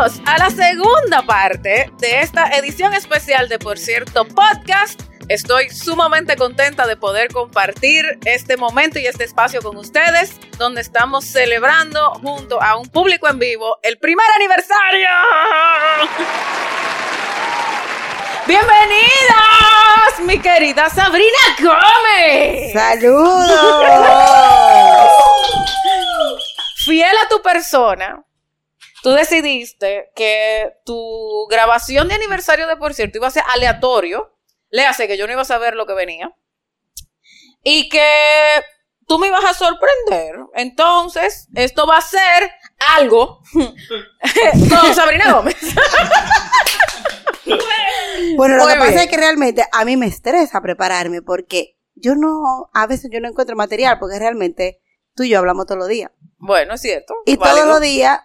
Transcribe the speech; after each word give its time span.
Bienvenidos 0.00 0.28
a 0.32 0.38
la 0.38 0.48
segunda 0.48 1.22
parte 1.26 1.90
de 1.98 2.20
esta 2.20 2.46
edición 2.56 2.94
especial 2.94 3.50
de 3.50 3.58
Por 3.58 3.76
cierto 3.76 4.24
Podcast. 4.24 5.02
Estoy 5.28 5.68
sumamente 5.68 6.36
contenta 6.36 6.86
de 6.86 6.96
poder 6.96 7.30
compartir 7.30 8.18
este 8.24 8.56
momento 8.56 8.98
y 8.98 9.06
este 9.06 9.24
espacio 9.24 9.60
con 9.60 9.76
ustedes, 9.76 10.40
donde 10.56 10.80
estamos 10.80 11.26
celebrando 11.26 12.14
junto 12.22 12.62
a 12.62 12.78
un 12.78 12.88
público 12.88 13.28
en 13.28 13.38
vivo 13.38 13.78
el 13.82 13.98
primer 13.98 14.24
aniversario. 14.36 15.08
Bienvenidas, 18.46 20.20
mi 20.20 20.38
querida 20.38 20.88
Sabrina 20.88 21.56
Gómez. 21.58 22.72
¡Saludos! 22.72 23.84
Fiel 26.86 27.16
a 27.22 27.28
tu 27.28 27.42
persona, 27.42 28.24
tú 29.02 29.10
decidiste 29.10 30.10
que 30.14 30.74
tu 30.84 31.46
grabación 31.48 32.08
de 32.08 32.14
aniversario 32.14 32.66
de 32.66 32.76
por 32.76 32.94
cierto 32.94 33.18
iba 33.18 33.28
a 33.28 33.32
ser 33.32 33.44
aleatorio. 33.48 34.36
Léase 34.70 35.08
que 35.08 35.16
yo 35.16 35.26
no 35.26 35.32
iba 35.32 35.42
a 35.42 35.46
saber 35.46 35.74
lo 35.74 35.86
que 35.86 35.94
venía. 35.94 36.34
Y 37.62 37.88
que 37.88 38.02
tú 39.06 39.18
me 39.18 39.26
ibas 39.26 39.44
a 39.44 39.54
sorprender. 39.54 40.36
Entonces, 40.54 41.48
esto 41.54 41.86
va 41.86 41.98
a 41.98 42.02
ser 42.02 42.50
algo 42.96 43.42
con 43.52 44.94
Sabrina 44.94 45.32
Gómez. 45.32 45.56
Bueno, 48.36 48.56
lo 48.56 48.64
Muy 48.64 48.72
que 48.74 48.78
pasa 48.78 49.02
es 49.02 49.10
que 49.10 49.16
realmente 49.16 49.64
a 49.72 49.84
mí 49.84 49.96
me 49.96 50.06
estresa 50.06 50.60
prepararme 50.60 51.22
porque 51.22 51.78
yo 51.94 52.14
no, 52.14 52.70
a 52.72 52.86
veces 52.86 53.10
yo 53.12 53.20
no 53.20 53.28
encuentro 53.28 53.56
material 53.56 53.98
porque 53.98 54.18
realmente 54.18 54.80
tú 55.14 55.22
y 55.24 55.30
yo 55.30 55.38
hablamos 55.38 55.66
todos 55.66 55.78
los 55.78 55.88
días. 55.88 56.10
bueno, 56.38 56.74
es 56.74 56.80
cierto. 56.80 57.14
Y 57.24 57.36
válido. 57.36 57.56
todos 57.56 57.68
los 57.68 57.80
días 57.80 58.20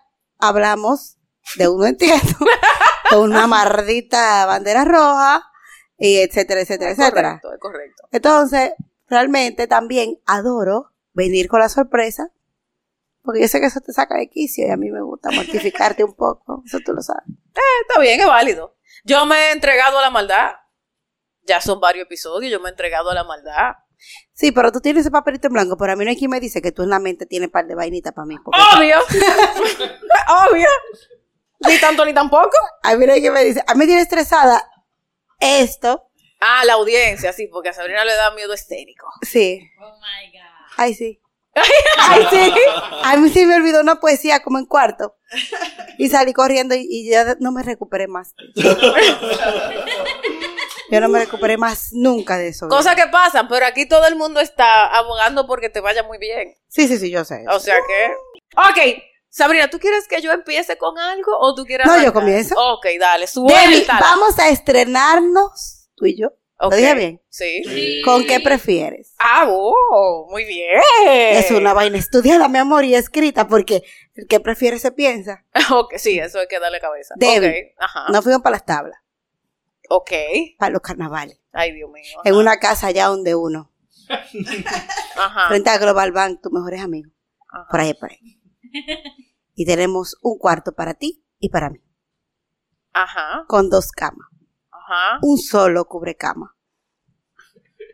hablamos 0.47 1.17
de 1.57 1.67
uno 1.67 1.85
entiendo, 1.85 2.37
de 3.11 3.17
una 3.17 3.47
maldita 3.47 4.45
bandera 4.45 4.85
roja, 4.85 5.43
y 5.97 6.17
etcétera, 6.17 6.61
etcétera, 6.61 6.91
Es 6.91 6.99
etcétera. 6.99 7.39
correcto, 7.41 7.53
es 7.53 7.59
correcto. 7.59 8.03
Entonces, 8.11 8.73
realmente 9.07 9.67
también 9.67 10.19
adoro 10.25 10.91
venir 11.13 11.47
con 11.47 11.59
la 11.59 11.69
sorpresa 11.69 12.31
porque 13.25 13.41
yo 13.41 13.47
sé 13.47 13.59
que 13.59 13.65
eso 13.65 13.81
te 13.81 13.91
saca 13.91 14.17
de 14.17 14.29
quicio 14.29 14.67
y 14.67 14.69
a 14.69 14.77
mí 14.77 14.91
me 14.91 15.01
gusta 15.01 15.31
mortificarte 15.31 16.03
un 16.03 16.13
poco, 16.13 16.61
eso 16.65 16.77
tú 16.85 16.93
lo 16.93 17.01
sabes. 17.01 17.23
Está 17.87 17.99
bien, 17.99 18.19
es 18.21 18.27
válido. 18.27 18.77
Yo 19.03 19.25
me 19.25 19.35
he 19.35 19.51
entregado 19.51 19.97
a 19.97 20.01
la 20.03 20.11
maldad. 20.11 20.51
Ya 21.41 21.59
son 21.59 21.79
varios 21.79 22.05
episodios, 22.05 22.51
yo 22.51 22.59
me 22.59 22.69
he 22.69 22.71
entregado 22.71 23.09
a 23.09 23.15
la 23.15 23.23
maldad. 23.23 23.73
Sí, 24.33 24.51
pero 24.51 24.71
tú 24.71 24.81
tienes 24.81 25.01
ese 25.01 25.11
papelito 25.11 25.47
en 25.47 25.53
blanco, 25.53 25.77
pero 25.77 25.93
a 25.93 25.95
mí 25.95 26.03
no 26.03 26.09
hay 26.09 26.17
quien 26.17 26.31
me 26.31 26.39
dice 26.39 26.61
que 26.61 26.71
tú 26.71 26.83
en 26.83 26.89
la 26.89 26.99
mente 26.99 27.25
tienes 27.25 27.49
par 27.49 27.67
de 27.67 27.75
vainitas 27.75 28.13
para 28.13 28.25
mí. 28.25 28.35
Obvio. 28.75 28.97
Obvio. 30.49 30.67
Ni 31.59 31.79
tanto 31.79 32.05
ni 32.05 32.13
tampoco. 32.13 32.57
A 32.83 32.95
mí 32.95 33.05
no 33.05 33.13
hay 33.13 33.21
quien 33.21 33.33
me 33.33 33.43
dice, 33.43 33.63
a 33.65 33.73
mí 33.73 33.79
me 33.79 33.85
tiene 33.85 34.01
estresada 34.01 34.63
esto. 35.39 36.09
Ah, 36.41 36.63
la 36.65 36.73
audiencia, 36.73 37.33
sí, 37.33 37.47
porque 37.47 37.69
a 37.69 37.73
Sabrina 37.73 38.03
le 38.05 38.13
da 38.13 38.31
miedo 38.31 38.53
escénico. 38.53 39.07
Sí. 39.21 39.61
Oh 39.81 39.95
my 39.95 40.31
God. 40.31 40.75
Ay, 40.77 40.93
sí. 40.93 41.21
Ay, 41.97 42.27
sí. 42.29 42.53
A 43.03 43.15
mí 43.17 43.29
sí 43.29 43.45
me 43.45 43.55
olvidó 43.55 43.79
una 43.79 43.95
poesía 43.95 44.41
como 44.41 44.59
en 44.59 44.65
cuarto. 44.65 45.15
Y 45.97 46.09
salí 46.09 46.33
corriendo 46.33 46.75
y, 46.75 46.85
y 46.89 47.09
ya 47.09 47.37
no 47.39 47.53
me 47.53 47.63
recuperé 47.63 48.07
más. 48.07 48.35
Yo 50.91 51.01
no 51.01 51.09
me 51.09 51.19
recuperé 51.19 51.57
más 51.57 51.89
nunca 51.93 52.37
de 52.37 52.49
eso. 52.49 52.67
Cosas 52.67 52.95
que 52.95 53.07
pasan, 53.07 53.47
pero 53.47 53.65
aquí 53.65 53.87
todo 53.87 54.05
el 54.07 54.15
mundo 54.15 54.39
está 54.39 54.85
abogando 54.87 55.47
porque 55.47 55.69
te 55.69 55.79
vaya 55.79 56.03
muy 56.03 56.17
bien. 56.17 56.55
Sí, 56.67 56.87
sí, 56.87 56.97
sí, 56.97 57.09
yo 57.09 57.25
sé. 57.25 57.45
O 57.49 57.59
sea 57.59 57.75
que. 57.75 58.13
Ok. 58.57 59.03
Sabrina, 59.29 59.69
¿tú 59.69 59.79
quieres 59.79 60.07
que 60.07 60.21
yo 60.21 60.31
empiece 60.31 60.77
con 60.77 60.97
algo 60.97 61.37
o 61.37 61.53
tú 61.55 61.65
quieres 61.65 61.85
No, 61.85 62.01
yo 62.01 62.13
comienzo. 62.13 62.55
Ok, 62.57 62.85
dale, 62.97 63.25
Debbie, 63.25 63.85
vamos 63.85 64.39
a 64.39 64.47
estrenarnos, 64.47 65.89
tú 65.97 66.05
y 66.05 66.17
yo. 66.17 66.27
Ok. 66.57 66.71
¿Lo 66.71 66.77
dije 66.77 66.95
bien? 66.95 67.21
Sí. 67.27 68.01
¿Con 68.05 68.25
qué 68.25 68.39
prefieres? 68.39 69.13
Ah, 69.19 69.45
oh, 69.49 70.27
muy 70.29 70.45
bien. 70.45 70.79
Es 71.05 71.51
una 71.51 71.73
vaina 71.73 71.97
estudiada, 71.97 72.47
mi 72.47 72.59
amor, 72.59 72.85
y 72.85 72.95
escrita, 72.95 73.45
porque 73.45 73.83
el 74.13 74.25
que 74.27 74.39
prefiere 74.39 74.79
se 74.79 74.93
piensa. 74.93 75.43
Ok, 75.71 75.95
sí, 75.97 76.17
eso 76.17 76.39
hay 76.39 76.47
que 76.47 76.59
darle 76.59 76.79
cabeza. 76.79 77.13
Debbie. 77.17 77.73
Ok, 77.75 77.83
ajá. 77.83 78.05
No 78.13 78.21
fuimos 78.21 78.41
para 78.41 78.55
las 78.55 78.65
tablas, 78.65 78.97
Ok. 79.89 80.11
para 80.57 80.71
los 80.71 80.81
carnavales. 80.81 81.39
Ay, 81.51 81.73
Dios 81.73 81.89
mío. 81.91 82.03
En 82.23 82.35
una 82.35 82.57
casa 82.59 82.87
allá 82.87 83.07
donde 83.07 83.35
uno, 83.35 83.71
Ajá. 85.17 85.47
frente 85.47 85.69
a 85.69 85.77
Global 85.77 86.11
Bank, 86.11 86.41
tus 86.41 86.51
mejores 86.51 86.81
amigos. 86.81 87.11
Ajá. 87.51 87.67
Por 87.69 87.79
ahí, 87.79 87.93
por 87.93 88.11
ahí. 88.11 88.41
Y 89.53 89.65
tenemos 89.65 90.17
un 90.21 90.37
cuarto 90.37 90.73
para 90.73 90.93
ti 90.95 91.23
y 91.39 91.49
para 91.49 91.69
mí, 91.69 91.79
Ajá. 92.93 93.45
con 93.47 93.69
dos 93.69 93.91
camas. 93.91 94.27
Ajá. 94.71 95.19
Un 95.21 95.37
solo 95.37 95.85
cubre 95.85 96.15
cama. 96.15 96.55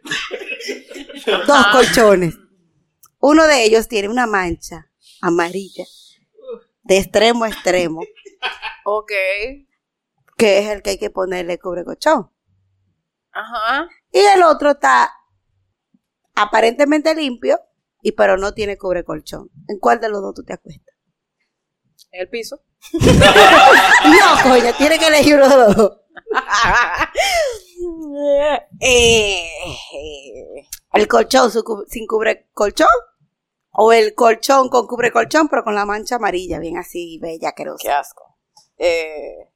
Dos 1.47 1.67
colchones. 1.71 2.35
Uno 3.19 3.45
de 3.45 3.63
ellos 3.65 3.87
tiene 3.87 4.09
una 4.09 4.25
mancha 4.25 4.91
amarilla 5.21 5.85
de 6.83 6.97
extremo 6.97 7.43
a 7.45 7.49
extremo, 7.49 8.01
Ok. 8.85 9.11
Que 10.41 10.57
es 10.57 10.69
el 10.69 10.81
que 10.81 10.89
hay 10.91 10.97
que 10.97 11.11
ponerle 11.11 11.59
cubre 11.59 11.85
colchón. 11.85 12.31
Ajá. 13.31 13.87
Y 14.11 14.19
el 14.19 14.41
otro 14.41 14.71
está 14.71 15.13
aparentemente 16.33 17.13
limpio, 17.13 17.59
y 18.01 18.13
pero 18.13 18.37
no 18.37 18.51
tiene 18.53 18.75
cubre 18.75 19.03
colchón. 19.03 19.51
¿En 19.67 19.77
cuál 19.77 19.99
de 19.99 20.09
los 20.09 20.19
dos 20.23 20.33
tú 20.33 20.43
te 20.43 20.53
acuestas? 20.53 20.95
En 22.11 22.21
el 22.21 22.29
piso. 22.29 22.59
No, 24.03 24.49
coño, 24.51 24.73
tiene 24.79 24.97
que 24.97 25.07
elegir 25.07 25.35
uno 25.35 25.47
de 25.47 25.57
los 25.57 25.75
dos. 25.75 25.97
Eh, 28.79 29.47
El 30.93 31.07
colchón 31.07 31.51
su 31.51 31.63
sin 31.87 32.07
cubre 32.07 32.49
colchón 32.53 32.87
o 33.71 33.93
el 33.93 34.13
colchón 34.15 34.69
con 34.69 34.87
cubre 34.87 35.11
colchón 35.11 35.47
pero 35.47 35.63
con 35.63 35.75
la 35.75 35.85
mancha 35.85 36.15
amarilla, 36.15 36.59
bien 36.59 36.77
así, 36.77 37.19
bella, 37.19 37.51
qué 37.51 37.63
querosa. 37.63 37.99
asco. 37.99 38.37
Eh, 38.77 39.50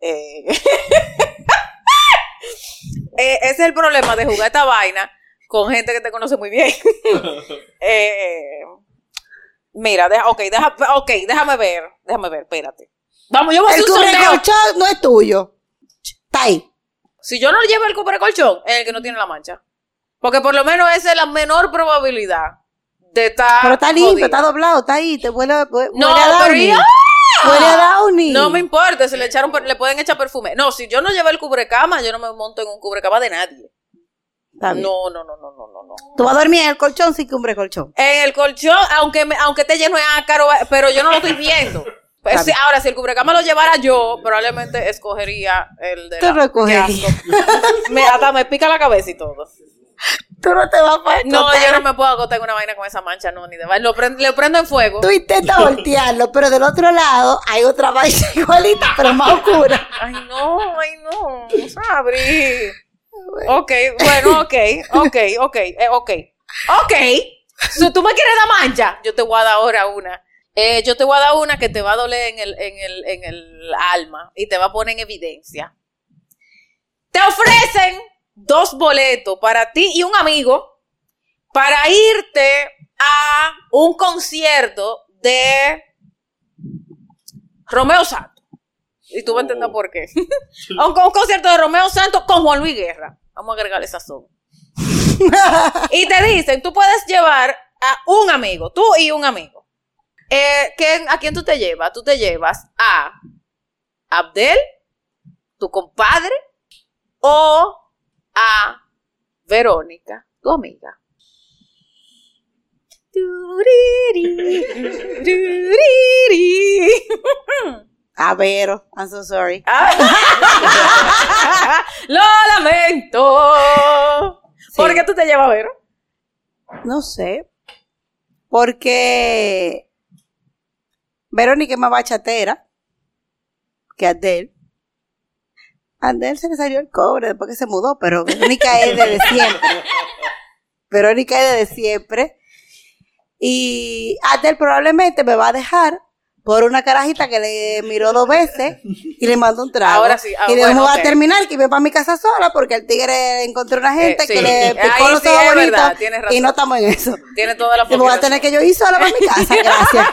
eh, 0.00 0.44
eh, 3.18 3.38
ese 3.42 3.52
es 3.52 3.60
el 3.60 3.74
problema 3.74 4.16
de 4.16 4.24
jugar 4.24 4.46
esta 4.46 4.64
vaina 4.64 5.10
con 5.48 5.70
gente 5.70 5.92
que 5.92 6.00
te 6.00 6.10
conoce 6.10 6.36
muy 6.36 6.50
bien. 6.50 6.72
Eh, 7.82 8.60
mira, 9.72 10.06
deja, 10.10 10.28
ok, 10.28 10.38
deja, 10.38 10.76
ok, 10.96 11.10
déjame 11.26 11.56
ver, 11.56 11.84
déjame 12.04 12.28
ver, 12.28 12.42
espérate. 12.42 12.90
Vamos, 13.30 13.54
yo 13.54 13.62
voy 13.62 13.70
a 13.72 13.74
hacer 13.74 13.86
El 13.86 13.90
un 13.90 14.24
colchón 14.26 14.78
no 14.78 14.86
es 14.86 15.00
tuyo. 15.00 15.56
Está 16.26 16.42
ahí. 16.42 16.70
Si 17.22 17.40
yo 17.40 17.52
no 17.52 17.60
llevo 17.62 17.86
el 17.86 17.94
cubre 17.94 18.18
colchón, 18.18 18.58
es 18.66 18.80
el 18.80 18.84
que 18.84 18.92
no 18.92 19.00
tiene 19.00 19.16
la 19.16 19.24
mancha. 19.26 19.62
Porque 20.18 20.42
por 20.42 20.54
lo 20.54 20.62
menos 20.64 20.88
esa 20.94 21.10
es 21.12 21.16
la 21.16 21.24
menor 21.26 21.70
probabilidad 21.72 22.58
de 22.98 23.26
estar. 23.26 23.60
Pero 23.62 23.74
está 23.74 23.92
limpio, 23.92 24.10
jodido. 24.12 24.26
está 24.26 24.42
doblado, 24.42 24.80
está 24.80 24.94
ahí, 24.94 25.18
te 25.18 25.30
huele, 25.30 25.64
huele 25.70 25.90
No, 25.94 26.08
a 26.08 26.14
pero 26.16 26.48
Downy. 26.48 26.66
ya. 26.66 26.84
Huele 27.48 27.66
a 27.66 27.94
Downy. 27.98 28.30
No 28.32 28.50
me 28.50 28.58
importa, 28.58 29.08
si 29.08 29.16
le 29.16 29.26
echaron, 29.26 29.52
le 29.64 29.76
pueden 29.76 29.98
echar 29.98 30.18
perfume. 30.18 30.54
No, 30.54 30.72
si 30.72 30.88
yo 30.88 31.00
no 31.00 31.10
llevo 31.10 31.28
el 31.28 31.38
cubrecama, 31.38 32.02
yo 32.02 32.12
no 32.12 32.18
me 32.18 32.32
monto 32.32 32.62
en 32.62 32.68
un 32.68 32.80
cubrecama 32.80 33.20
de 33.20 33.30
nadie. 33.30 33.70
No, 34.52 34.74
no, 34.74 35.24
no, 35.24 35.36
no, 35.36 35.52
no, 35.52 35.66
no, 35.72 35.82
no. 35.84 35.94
Tú 36.16 36.24
vas 36.24 36.34
a 36.34 36.38
dormir 36.38 36.62
en 36.62 36.70
el 36.70 36.76
colchón 36.76 37.14
sin 37.14 37.28
cubre 37.28 37.54
colchón. 37.54 37.94
En 37.96 38.24
el 38.24 38.32
colchón, 38.32 38.76
aunque 38.98 39.24
me, 39.24 39.34
aunque 39.36 39.62
esté 39.62 39.78
lleno 39.78 39.96
de 39.96 40.02
ácaro, 40.18 40.48
pero 40.68 40.90
yo 40.90 41.02
no 41.02 41.10
lo 41.10 41.16
estoy 41.16 41.32
viendo. 41.34 41.84
Pues, 42.22 42.46
ahora, 42.62 42.82
si 42.82 42.88
el 42.88 42.94
cubrecama 42.94 43.32
lo 43.32 43.40
llevara 43.40 43.76
yo, 43.76 44.20
probablemente 44.22 44.90
escogería 44.90 45.68
el 45.80 46.10
de 46.10 46.18
qué 46.18 46.26
asco. 46.26 46.66
me, 47.88 48.02
hasta 48.06 48.30
me 48.30 48.44
pica 48.44 48.68
la 48.68 48.78
cabeza 48.78 49.10
y 49.10 49.14
todo. 49.16 49.34
Tú 50.40 50.54
no 50.54 50.70
te 50.70 50.80
vas 50.80 50.98
para 51.00 51.22
No, 51.24 51.52
yo 51.52 51.72
no 51.72 51.80
me 51.82 51.94
puedo 51.94 52.08
acostar 52.10 52.38
en 52.38 52.44
una 52.44 52.54
vaina 52.54 52.74
con 52.74 52.86
esa 52.86 53.02
mancha, 53.02 53.30
no, 53.30 53.46
ni 53.46 53.56
de 53.56 53.66
vaina. 53.66 53.84
Lo 53.84 53.94
prendo, 53.94 54.18
le 54.22 54.32
prendo 54.32 54.58
en 54.58 54.66
fuego. 54.66 55.00
Tú 55.00 55.10
intentas 55.10 55.58
voltearlo, 55.64 56.32
pero 56.32 56.48
del 56.48 56.62
otro 56.62 56.90
lado 56.90 57.40
hay 57.46 57.64
otra 57.64 57.90
mancha 57.90 58.26
igualita, 58.34 58.94
pero 58.96 59.12
más 59.12 59.34
oscura. 59.34 59.88
Ay, 60.00 60.14
no, 60.28 60.80
ay, 60.80 60.90
no, 61.02 61.48
Sabri. 61.68 62.70
Ok, 63.48 63.72
bueno, 63.98 64.40
ok, 64.40 64.54
ok, 64.92 65.16
ok, 65.40 65.56
eh, 65.56 65.88
ok. 65.90 66.10
Ok. 66.82 66.94
Si 67.70 67.92
tú 67.92 68.02
me 68.02 68.12
quieres 68.14 68.34
dar 68.36 68.60
mancha, 68.60 69.00
yo 69.04 69.14
te 69.14 69.22
voy 69.22 69.38
a 69.40 69.44
dar 69.44 69.54
ahora 69.54 69.86
una. 69.86 70.24
Eh, 70.54 70.82
yo 70.82 70.96
te 70.96 71.04
voy 71.04 71.16
a 71.16 71.20
dar 71.20 71.34
una 71.36 71.58
que 71.58 71.68
te 71.68 71.82
va 71.82 71.92
a 71.92 71.96
doler 71.96 72.32
en 72.32 72.38
el, 72.38 72.58
en 72.58 72.78
el, 72.78 73.04
en 73.06 73.24
el 73.24 73.74
alma 73.92 74.32
y 74.34 74.48
te 74.48 74.58
va 74.58 74.66
a 74.66 74.72
poner 74.72 74.94
en 74.94 75.00
evidencia. 75.00 75.74
Te 77.10 77.20
ofrecen 77.20 78.00
dos 78.46 78.74
boletos 78.78 79.38
para 79.40 79.72
ti 79.72 79.90
y 79.94 80.02
un 80.02 80.14
amigo 80.16 80.80
para 81.52 81.88
irte 81.88 82.70
a 82.98 83.52
un 83.72 83.96
concierto 83.96 85.04
de 85.22 85.82
Romeo 87.66 88.04
Santos. 88.04 88.44
Y 89.12 89.24
tú 89.24 89.34
vas 89.34 89.40
a 89.40 89.42
entender 89.42 89.70
por 89.72 89.90
qué. 89.90 90.06
a 90.78 90.86
un, 90.86 90.98
un 90.98 91.10
concierto 91.10 91.48
de 91.50 91.56
Romeo 91.58 91.88
Santos 91.88 92.24
con 92.26 92.42
Juan 92.42 92.60
Luis 92.60 92.74
Guerra. 92.74 93.18
Vamos 93.34 93.54
a 93.56 93.58
agregarle 93.58 93.86
sazón. 93.88 94.26
y 95.90 96.06
te 96.06 96.22
dicen, 96.24 96.62
tú 96.62 96.72
puedes 96.72 97.04
llevar 97.06 97.50
a 97.50 97.96
un 98.06 98.30
amigo, 98.30 98.70
tú 98.72 98.82
y 98.98 99.10
un 99.10 99.24
amigo. 99.24 99.66
Eh, 100.28 100.72
¿quién- 100.76 101.08
¿A 101.08 101.18
quién 101.18 101.34
tú 101.34 101.42
te 101.42 101.58
llevas? 101.58 101.92
Tú 101.92 102.02
te 102.04 102.16
llevas 102.18 102.66
a 102.78 103.12
Abdel, 104.08 104.58
tu 105.58 105.70
compadre, 105.70 106.30
o 107.18 107.76
a 108.34 108.82
Verónica, 109.44 110.26
tu 110.40 110.50
amiga. 110.50 110.98
A 118.16 118.34
Vero, 118.34 118.86
I'm 118.96 119.08
so 119.08 119.22
sorry. 119.24 119.64
Ah. 119.66 119.90
Lo 122.08 122.20
lamento. 122.58 124.42
¿Por 124.76 124.94
qué 124.94 125.04
tú 125.04 125.14
te 125.14 125.24
llevas 125.24 125.46
a 125.48 125.50
Vero? 125.50 125.70
No 126.84 127.00
sé. 127.02 127.50
Porque 128.48 129.88
Verónica 131.30 131.74
es 131.74 131.80
más 131.80 131.90
bachatera 131.90 132.66
que 133.96 134.06
Adele. 134.06 134.54
Adele 136.00 136.36
se 136.36 136.48
le 136.48 136.56
salió 136.56 136.80
el 136.80 136.88
cobre 136.90 137.28
después 137.28 137.50
que 137.50 137.56
se 137.56 137.66
mudó, 137.66 137.98
pero 138.00 138.24
Verónica 138.24 138.80
es 138.80 138.96
desde 138.96 139.18
siempre. 139.28 139.84
Verónica 140.90 141.40
es 141.40 141.52
desde 141.68 141.74
siempre. 141.74 142.36
Y 143.38 144.16
Adele 144.22 144.56
probablemente 144.56 145.24
me 145.24 145.34
va 145.36 145.48
a 145.48 145.52
dejar 145.52 145.98
por 146.42 146.64
una 146.64 146.82
carajita 146.82 147.28
que 147.28 147.38
le 147.38 147.82
miró 147.86 148.12
dos 148.14 148.26
veces 148.26 148.78
y 148.82 149.26
le 149.26 149.36
mandó 149.36 149.62
un 149.62 149.70
trago. 149.72 150.02
Ahora 150.02 150.16
sí, 150.18 150.32
ah, 150.38 150.46
y 150.50 150.54
después 150.54 150.74
bueno, 150.74 150.80
me 150.82 150.86
va 150.86 150.94
a 150.94 151.02
terminar 151.02 151.46
que 151.46 151.54
iba 151.54 151.68
para 151.68 151.80
mi 151.80 151.90
casa 151.90 152.16
sola 152.16 152.50
porque 152.52 152.74
el 152.76 152.86
tigre 152.86 153.44
encontró 153.44 153.78
una 153.78 153.92
gente 153.92 154.24
Eh, 154.24 154.26
sí. 154.26 154.32
que 154.32 154.42
le 154.42 154.74
picó 154.74 155.04
Ahí 155.06 155.12
los 155.12 155.22
sí 155.22 155.28
ojos 155.28 155.54
bonitos 155.54 155.78
razón. 155.80 155.98
y 156.30 156.40
no 156.40 156.48
estamos 156.48 156.78
en 156.78 156.84
eso. 156.86 157.14
Tiene 157.34 157.54
toda 157.56 157.76
la 157.76 157.84
Y 157.84 157.90
me 157.90 157.96
voy 157.98 158.12
a 158.12 158.20
tener 158.20 158.40
que 158.40 158.50
yo 158.50 158.60
ir 158.62 158.74
sola 158.74 158.98
para 158.98 159.10
mi 159.10 159.26
casa, 159.26 159.54
gracias. 159.62 160.08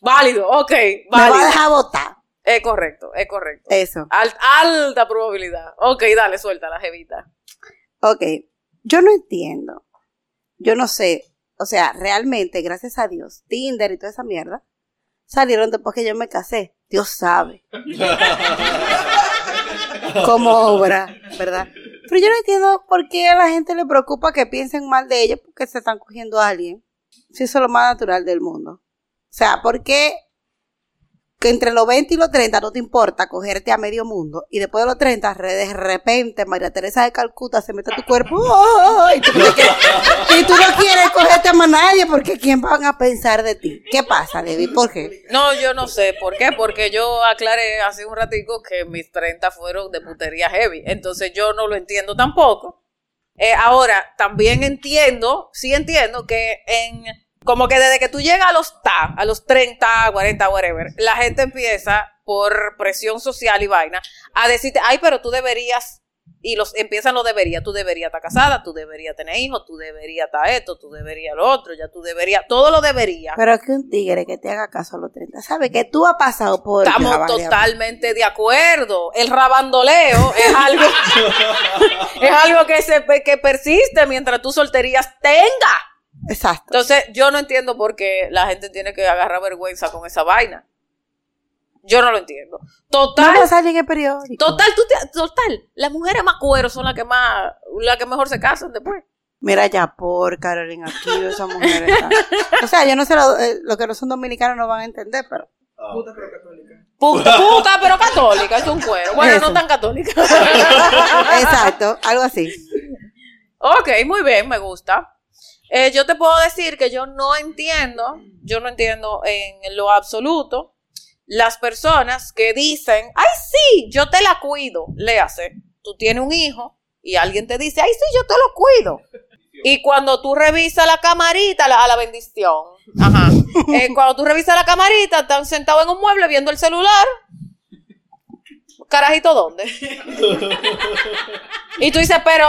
válido, 0.00 0.48
ok, 0.48 0.70
Me 0.72 1.04
va 1.12 1.26
a 1.26 1.30
válido. 1.30 1.46
dejar 1.46 1.68
votar. 1.70 2.16
Es 2.46 2.62
correcto, 2.62 3.12
es 3.14 3.26
correcto. 3.26 3.66
Eso. 3.70 4.06
Al- 4.08 4.32
alta 4.62 5.08
probabilidad. 5.08 5.74
Ok, 5.78 6.04
dale, 6.14 6.38
suelta 6.38 6.70
la 6.70 6.78
jevita. 6.78 7.28
Ok. 8.00 8.22
Yo 8.84 9.02
no 9.02 9.10
entiendo. 9.10 9.84
Yo 10.58 10.76
no 10.76 10.86
sé. 10.86 11.24
O 11.58 11.66
sea, 11.66 11.92
realmente, 11.92 12.62
gracias 12.62 12.98
a 12.98 13.08
Dios, 13.08 13.42
Tinder 13.48 13.90
y 13.90 13.98
toda 13.98 14.12
esa 14.12 14.22
mierda 14.22 14.62
salieron 15.24 15.72
después 15.72 15.92
que 15.94 16.06
yo 16.06 16.14
me 16.14 16.28
casé. 16.28 16.76
Dios 16.88 17.08
sabe. 17.10 17.64
Como 20.24 20.50
obra, 20.56 21.14
¿verdad? 21.38 21.68
Pero 22.08 22.20
yo 22.20 22.28
no 22.30 22.36
entiendo 22.36 22.84
por 22.88 23.08
qué 23.08 23.28
a 23.28 23.34
la 23.34 23.48
gente 23.48 23.74
le 23.74 23.84
preocupa 23.86 24.32
que 24.32 24.46
piensen 24.46 24.88
mal 24.88 25.08
de 25.08 25.22
ellos 25.22 25.40
porque 25.44 25.66
se 25.66 25.78
están 25.78 25.98
cogiendo 25.98 26.40
a 26.40 26.48
alguien. 26.48 26.84
Si 27.32 27.44
eso 27.44 27.58
es 27.58 27.62
lo 27.62 27.68
más 27.68 27.92
natural 27.92 28.24
del 28.24 28.40
mundo. 28.40 28.72
O 28.74 28.80
sea, 29.30 29.60
¿por 29.62 29.82
qué 29.82 30.14
que 31.38 31.50
entre 31.50 31.72
los 31.72 31.86
20 31.86 32.14
y 32.14 32.16
los 32.16 32.30
30 32.30 32.60
no 32.60 32.72
te 32.72 32.78
importa 32.78 33.28
cogerte 33.28 33.70
a 33.70 33.76
medio 33.78 34.04
mundo 34.04 34.46
y 34.50 34.58
después 34.58 34.82
de 34.84 34.86
los 34.86 34.98
30 34.98 35.34
re- 35.34 35.54
de 35.54 35.74
repente 35.74 36.46
María 36.46 36.70
Teresa 36.70 37.04
de 37.04 37.12
Calcuta 37.12 37.60
se 37.60 37.74
mete 37.74 37.92
a 37.92 37.96
tu 37.96 38.04
cuerpo 38.04 38.36
y, 39.14 39.20
tú 39.20 39.38
no 39.38 39.44
quieres, 39.54 39.74
y 40.38 40.44
tú 40.44 40.54
no 40.54 40.76
quieres 40.78 41.10
cogerte 41.10 41.48
a 41.48 41.52
nadie 41.66 42.06
porque 42.06 42.38
¿quién 42.38 42.60
van 42.60 42.84
a 42.84 42.96
pensar 42.96 43.42
de 43.42 43.54
ti? 43.54 43.82
¿Qué 43.90 44.02
pasa, 44.02 44.42
Debbie? 44.42 44.68
¿Por 44.68 44.90
qué? 44.90 45.24
No, 45.30 45.52
yo 45.54 45.74
no 45.74 45.88
sé 45.88 46.14
por 46.18 46.36
qué, 46.36 46.50
porque 46.56 46.90
yo 46.90 47.22
aclaré 47.24 47.80
hace 47.80 48.06
un 48.06 48.16
ratico 48.16 48.62
que 48.62 48.84
mis 48.84 49.10
30 49.12 49.50
fueron 49.50 49.90
de 49.90 50.00
putería 50.00 50.48
heavy, 50.48 50.82
entonces 50.86 51.32
yo 51.34 51.52
no 51.52 51.66
lo 51.66 51.76
entiendo 51.76 52.16
tampoco. 52.16 52.82
Eh, 53.38 53.52
ahora, 53.52 54.14
también 54.16 54.62
entiendo, 54.62 55.50
sí 55.52 55.74
entiendo 55.74 56.26
que 56.26 56.62
en, 56.66 57.04
como 57.46 57.68
que 57.68 57.78
desde 57.78 57.98
que 57.98 58.08
tú 58.10 58.20
llegas 58.20 58.50
a 58.50 58.52
los 58.52 58.82
ta, 58.82 59.14
a 59.16 59.24
los 59.24 59.46
30, 59.46 60.10
40, 60.12 60.48
whatever, 60.50 60.88
la 60.98 61.16
gente 61.16 61.42
empieza 61.42 62.12
por 62.24 62.76
presión 62.76 63.20
social 63.20 63.62
y 63.62 63.68
vaina 63.68 64.02
a 64.34 64.48
decirte, 64.48 64.80
ay, 64.82 64.98
pero 65.00 65.20
tú 65.22 65.30
deberías, 65.30 66.02
y 66.42 66.56
los 66.56 66.74
empiezan 66.74 67.14
los 67.14 67.24
deberías, 67.24 67.62
tú 67.62 67.70
deberías 67.70 68.08
estar 68.08 68.20
casada, 68.20 68.64
tú 68.64 68.72
deberías 68.72 69.14
tener 69.14 69.36
hijos, 69.36 69.64
tú 69.64 69.76
deberías 69.76 70.26
estar 70.26 70.48
esto, 70.50 70.76
tú 70.76 70.90
deberías 70.90 71.36
lo 71.36 71.48
otro, 71.48 71.72
ya 71.74 71.88
tú 71.88 72.02
deberías, 72.02 72.42
todo 72.48 72.72
lo 72.72 72.80
deberías. 72.80 73.34
Pero 73.36 73.56
que 73.60 73.70
un 73.70 73.88
tigre 73.88 74.26
que 74.26 74.38
te 74.38 74.50
haga 74.50 74.68
caso 74.68 74.96
a 74.96 74.98
los 74.98 75.12
30 75.12 75.40
sabe 75.40 75.70
que 75.70 75.84
tú 75.84 76.04
has 76.04 76.16
pasado 76.18 76.64
por 76.64 76.84
Estamos 76.84 77.12
ya, 77.12 77.18
vale, 77.18 77.44
totalmente 77.44 78.12
de 78.12 78.24
acuerdo. 78.24 79.12
El 79.14 79.28
rabandoleo 79.28 80.34
es 80.36 80.54
algo, 80.54 80.82
es 82.20 82.30
algo 82.30 82.66
que 82.66 82.82
se 82.82 83.04
que 83.24 83.38
persiste 83.38 84.04
mientras 84.06 84.42
tu 84.42 84.50
solterías 84.50 85.08
tenga. 85.20 85.95
Exacto. 86.28 86.64
Entonces, 86.68 87.04
yo 87.12 87.30
no 87.30 87.38
entiendo 87.38 87.76
por 87.76 87.94
qué 87.96 88.28
la 88.30 88.46
gente 88.48 88.70
tiene 88.70 88.92
que 88.94 89.06
agarrar 89.06 89.40
vergüenza 89.42 89.90
con 89.90 90.06
esa 90.06 90.22
vaina. 90.22 90.64
Yo 91.82 92.02
no 92.02 92.10
lo 92.10 92.18
entiendo. 92.18 92.58
No 92.60 92.68
Total, 92.90 93.36
a 93.36 93.46
salir 93.46 93.70
en 93.70 93.76
el 93.78 93.86
periódico. 93.86 94.44
total, 94.44 94.68
tú 94.74 94.82
te- 94.88 95.08
total. 95.12 95.68
Las 95.74 95.92
mujeres 95.92 96.24
más 96.24 96.34
cueros 96.40 96.72
son 96.72 96.84
las 96.84 96.94
que 96.94 97.04
más, 97.04 97.52
las 97.80 97.96
que 97.96 98.06
mejor 98.06 98.28
se 98.28 98.40
casan 98.40 98.72
después. 98.72 99.04
Mira 99.38 99.66
ya 99.68 99.94
por 99.94 100.40
Carolina, 100.40 100.86
aquí 100.88 101.24
esas 101.24 101.48
mujeres. 101.48 101.88
están- 101.90 102.10
O 102.64 102.66
sea, 102.66 102.84
yo 102.86 102.96
no 102.96 103.04
sé, 103.04 103.14
lo, 103.14 103.38
eh, 103.38 103.58
lo 103.62 103.76
que 103.76 103.86
no 103.86 103.94
son 103.94 104.08
dominicanos 104.08 104.56
no 104.56 104.66
van 104.66 104.80
a 104.80 104.84
entender, 104.84 105.26
pero 105.30 105.48
Puta 105.92 106.12
pero 106.16 106.30
católica. 106.30 106.74
Puta, 106.98 107.36
puta, 107.36 107.78
pero 107.80 107.98
católica, 107.98 108.56
es 108.56 108.66
un 108.66 108.80
cuero. 108.80 109.14
Bueno, 109.14 109.34
Eso. 109.36 109.46
no 109.48 109.52
tan 109.52 109.68
católica. 109.68 110.10
exacto, 111.38 111.98
algo 112.04 112.22
así. 112.22 112.50
Ok, 113.58 113.88
muy 114.06 114.22
bien, 114.22 114.48
me 114.48 114.58
gusta. 114.58 115.15
Eh, 115.70 115.90
yo 115.92 116.06
te 116.06 116.14
puedo 116.14 116.36
decir 116.40 116.78
que 116.78 116.90
yo 116.90 117.06
no 117.06 117.34
entiendo, 117.36 118.20
yo 118.42 118.60
no 118.60 118.68
entiendo 118.68 119.20
en 119.24 119.76
lo 119.76 119.90
absoluto 119.90 120.74
las 121.26 121.58
personas 121.58 122.32
que 122.32 122.52
dicen, 122.54 123.10
ay 123.16 123.26
sí, 123.50 123.88
yo 123.90 124.08
te 124.08 124.20
la 124.22 124.38
cuido, 124.40 124.86
léase, 124.94 125.54
tú 125.82 125.96
tienes 125.96 126.22
un 126.22 126.32
hijo 126.32 126.78
y 127.02 127.16
alguien 127.16 127.46
te 127.48 127.58
dice, 127.58 127.80
ay 127.80 127.90
sí, 127.92 128.14
yo 128.14 128.24
te 128.26 128.34
lo 128.34 128.54
cuido. 128.54 129.00
Y 129.64 129.82
cuando 129.82 130.20
tú 130.22 130.34
revisas 130.36 130.86
la 130.86 130.98
camarita, 130.98 131.66
la- 131.66 131.82
a 131.82 131.88
la 131.88 131.96
bendición, 131.96 132.64
ajá, 133.00 133.30
Eh, 133.74 133.88
cuando 133.94 134.14
tú 134.14 134.24
revisas 134.24 134.54
la 134.54 134.64
camarita, 134.64 135.20
están 135.20 135.46
sentados 135.46 135.82
en 135.84 135.88
un 135.88 135.98
mueble 136.00 136.28
viendo 136.28 136.50
el 136.50 136.58
celular. 136.58 137.06
Carajito, 138.88 139.34
¿dónde? 139.34 139.64
y 141.80 141.90
tú 141.90 141.98
dices, 141.98 142.18
pero... 142.24 142.46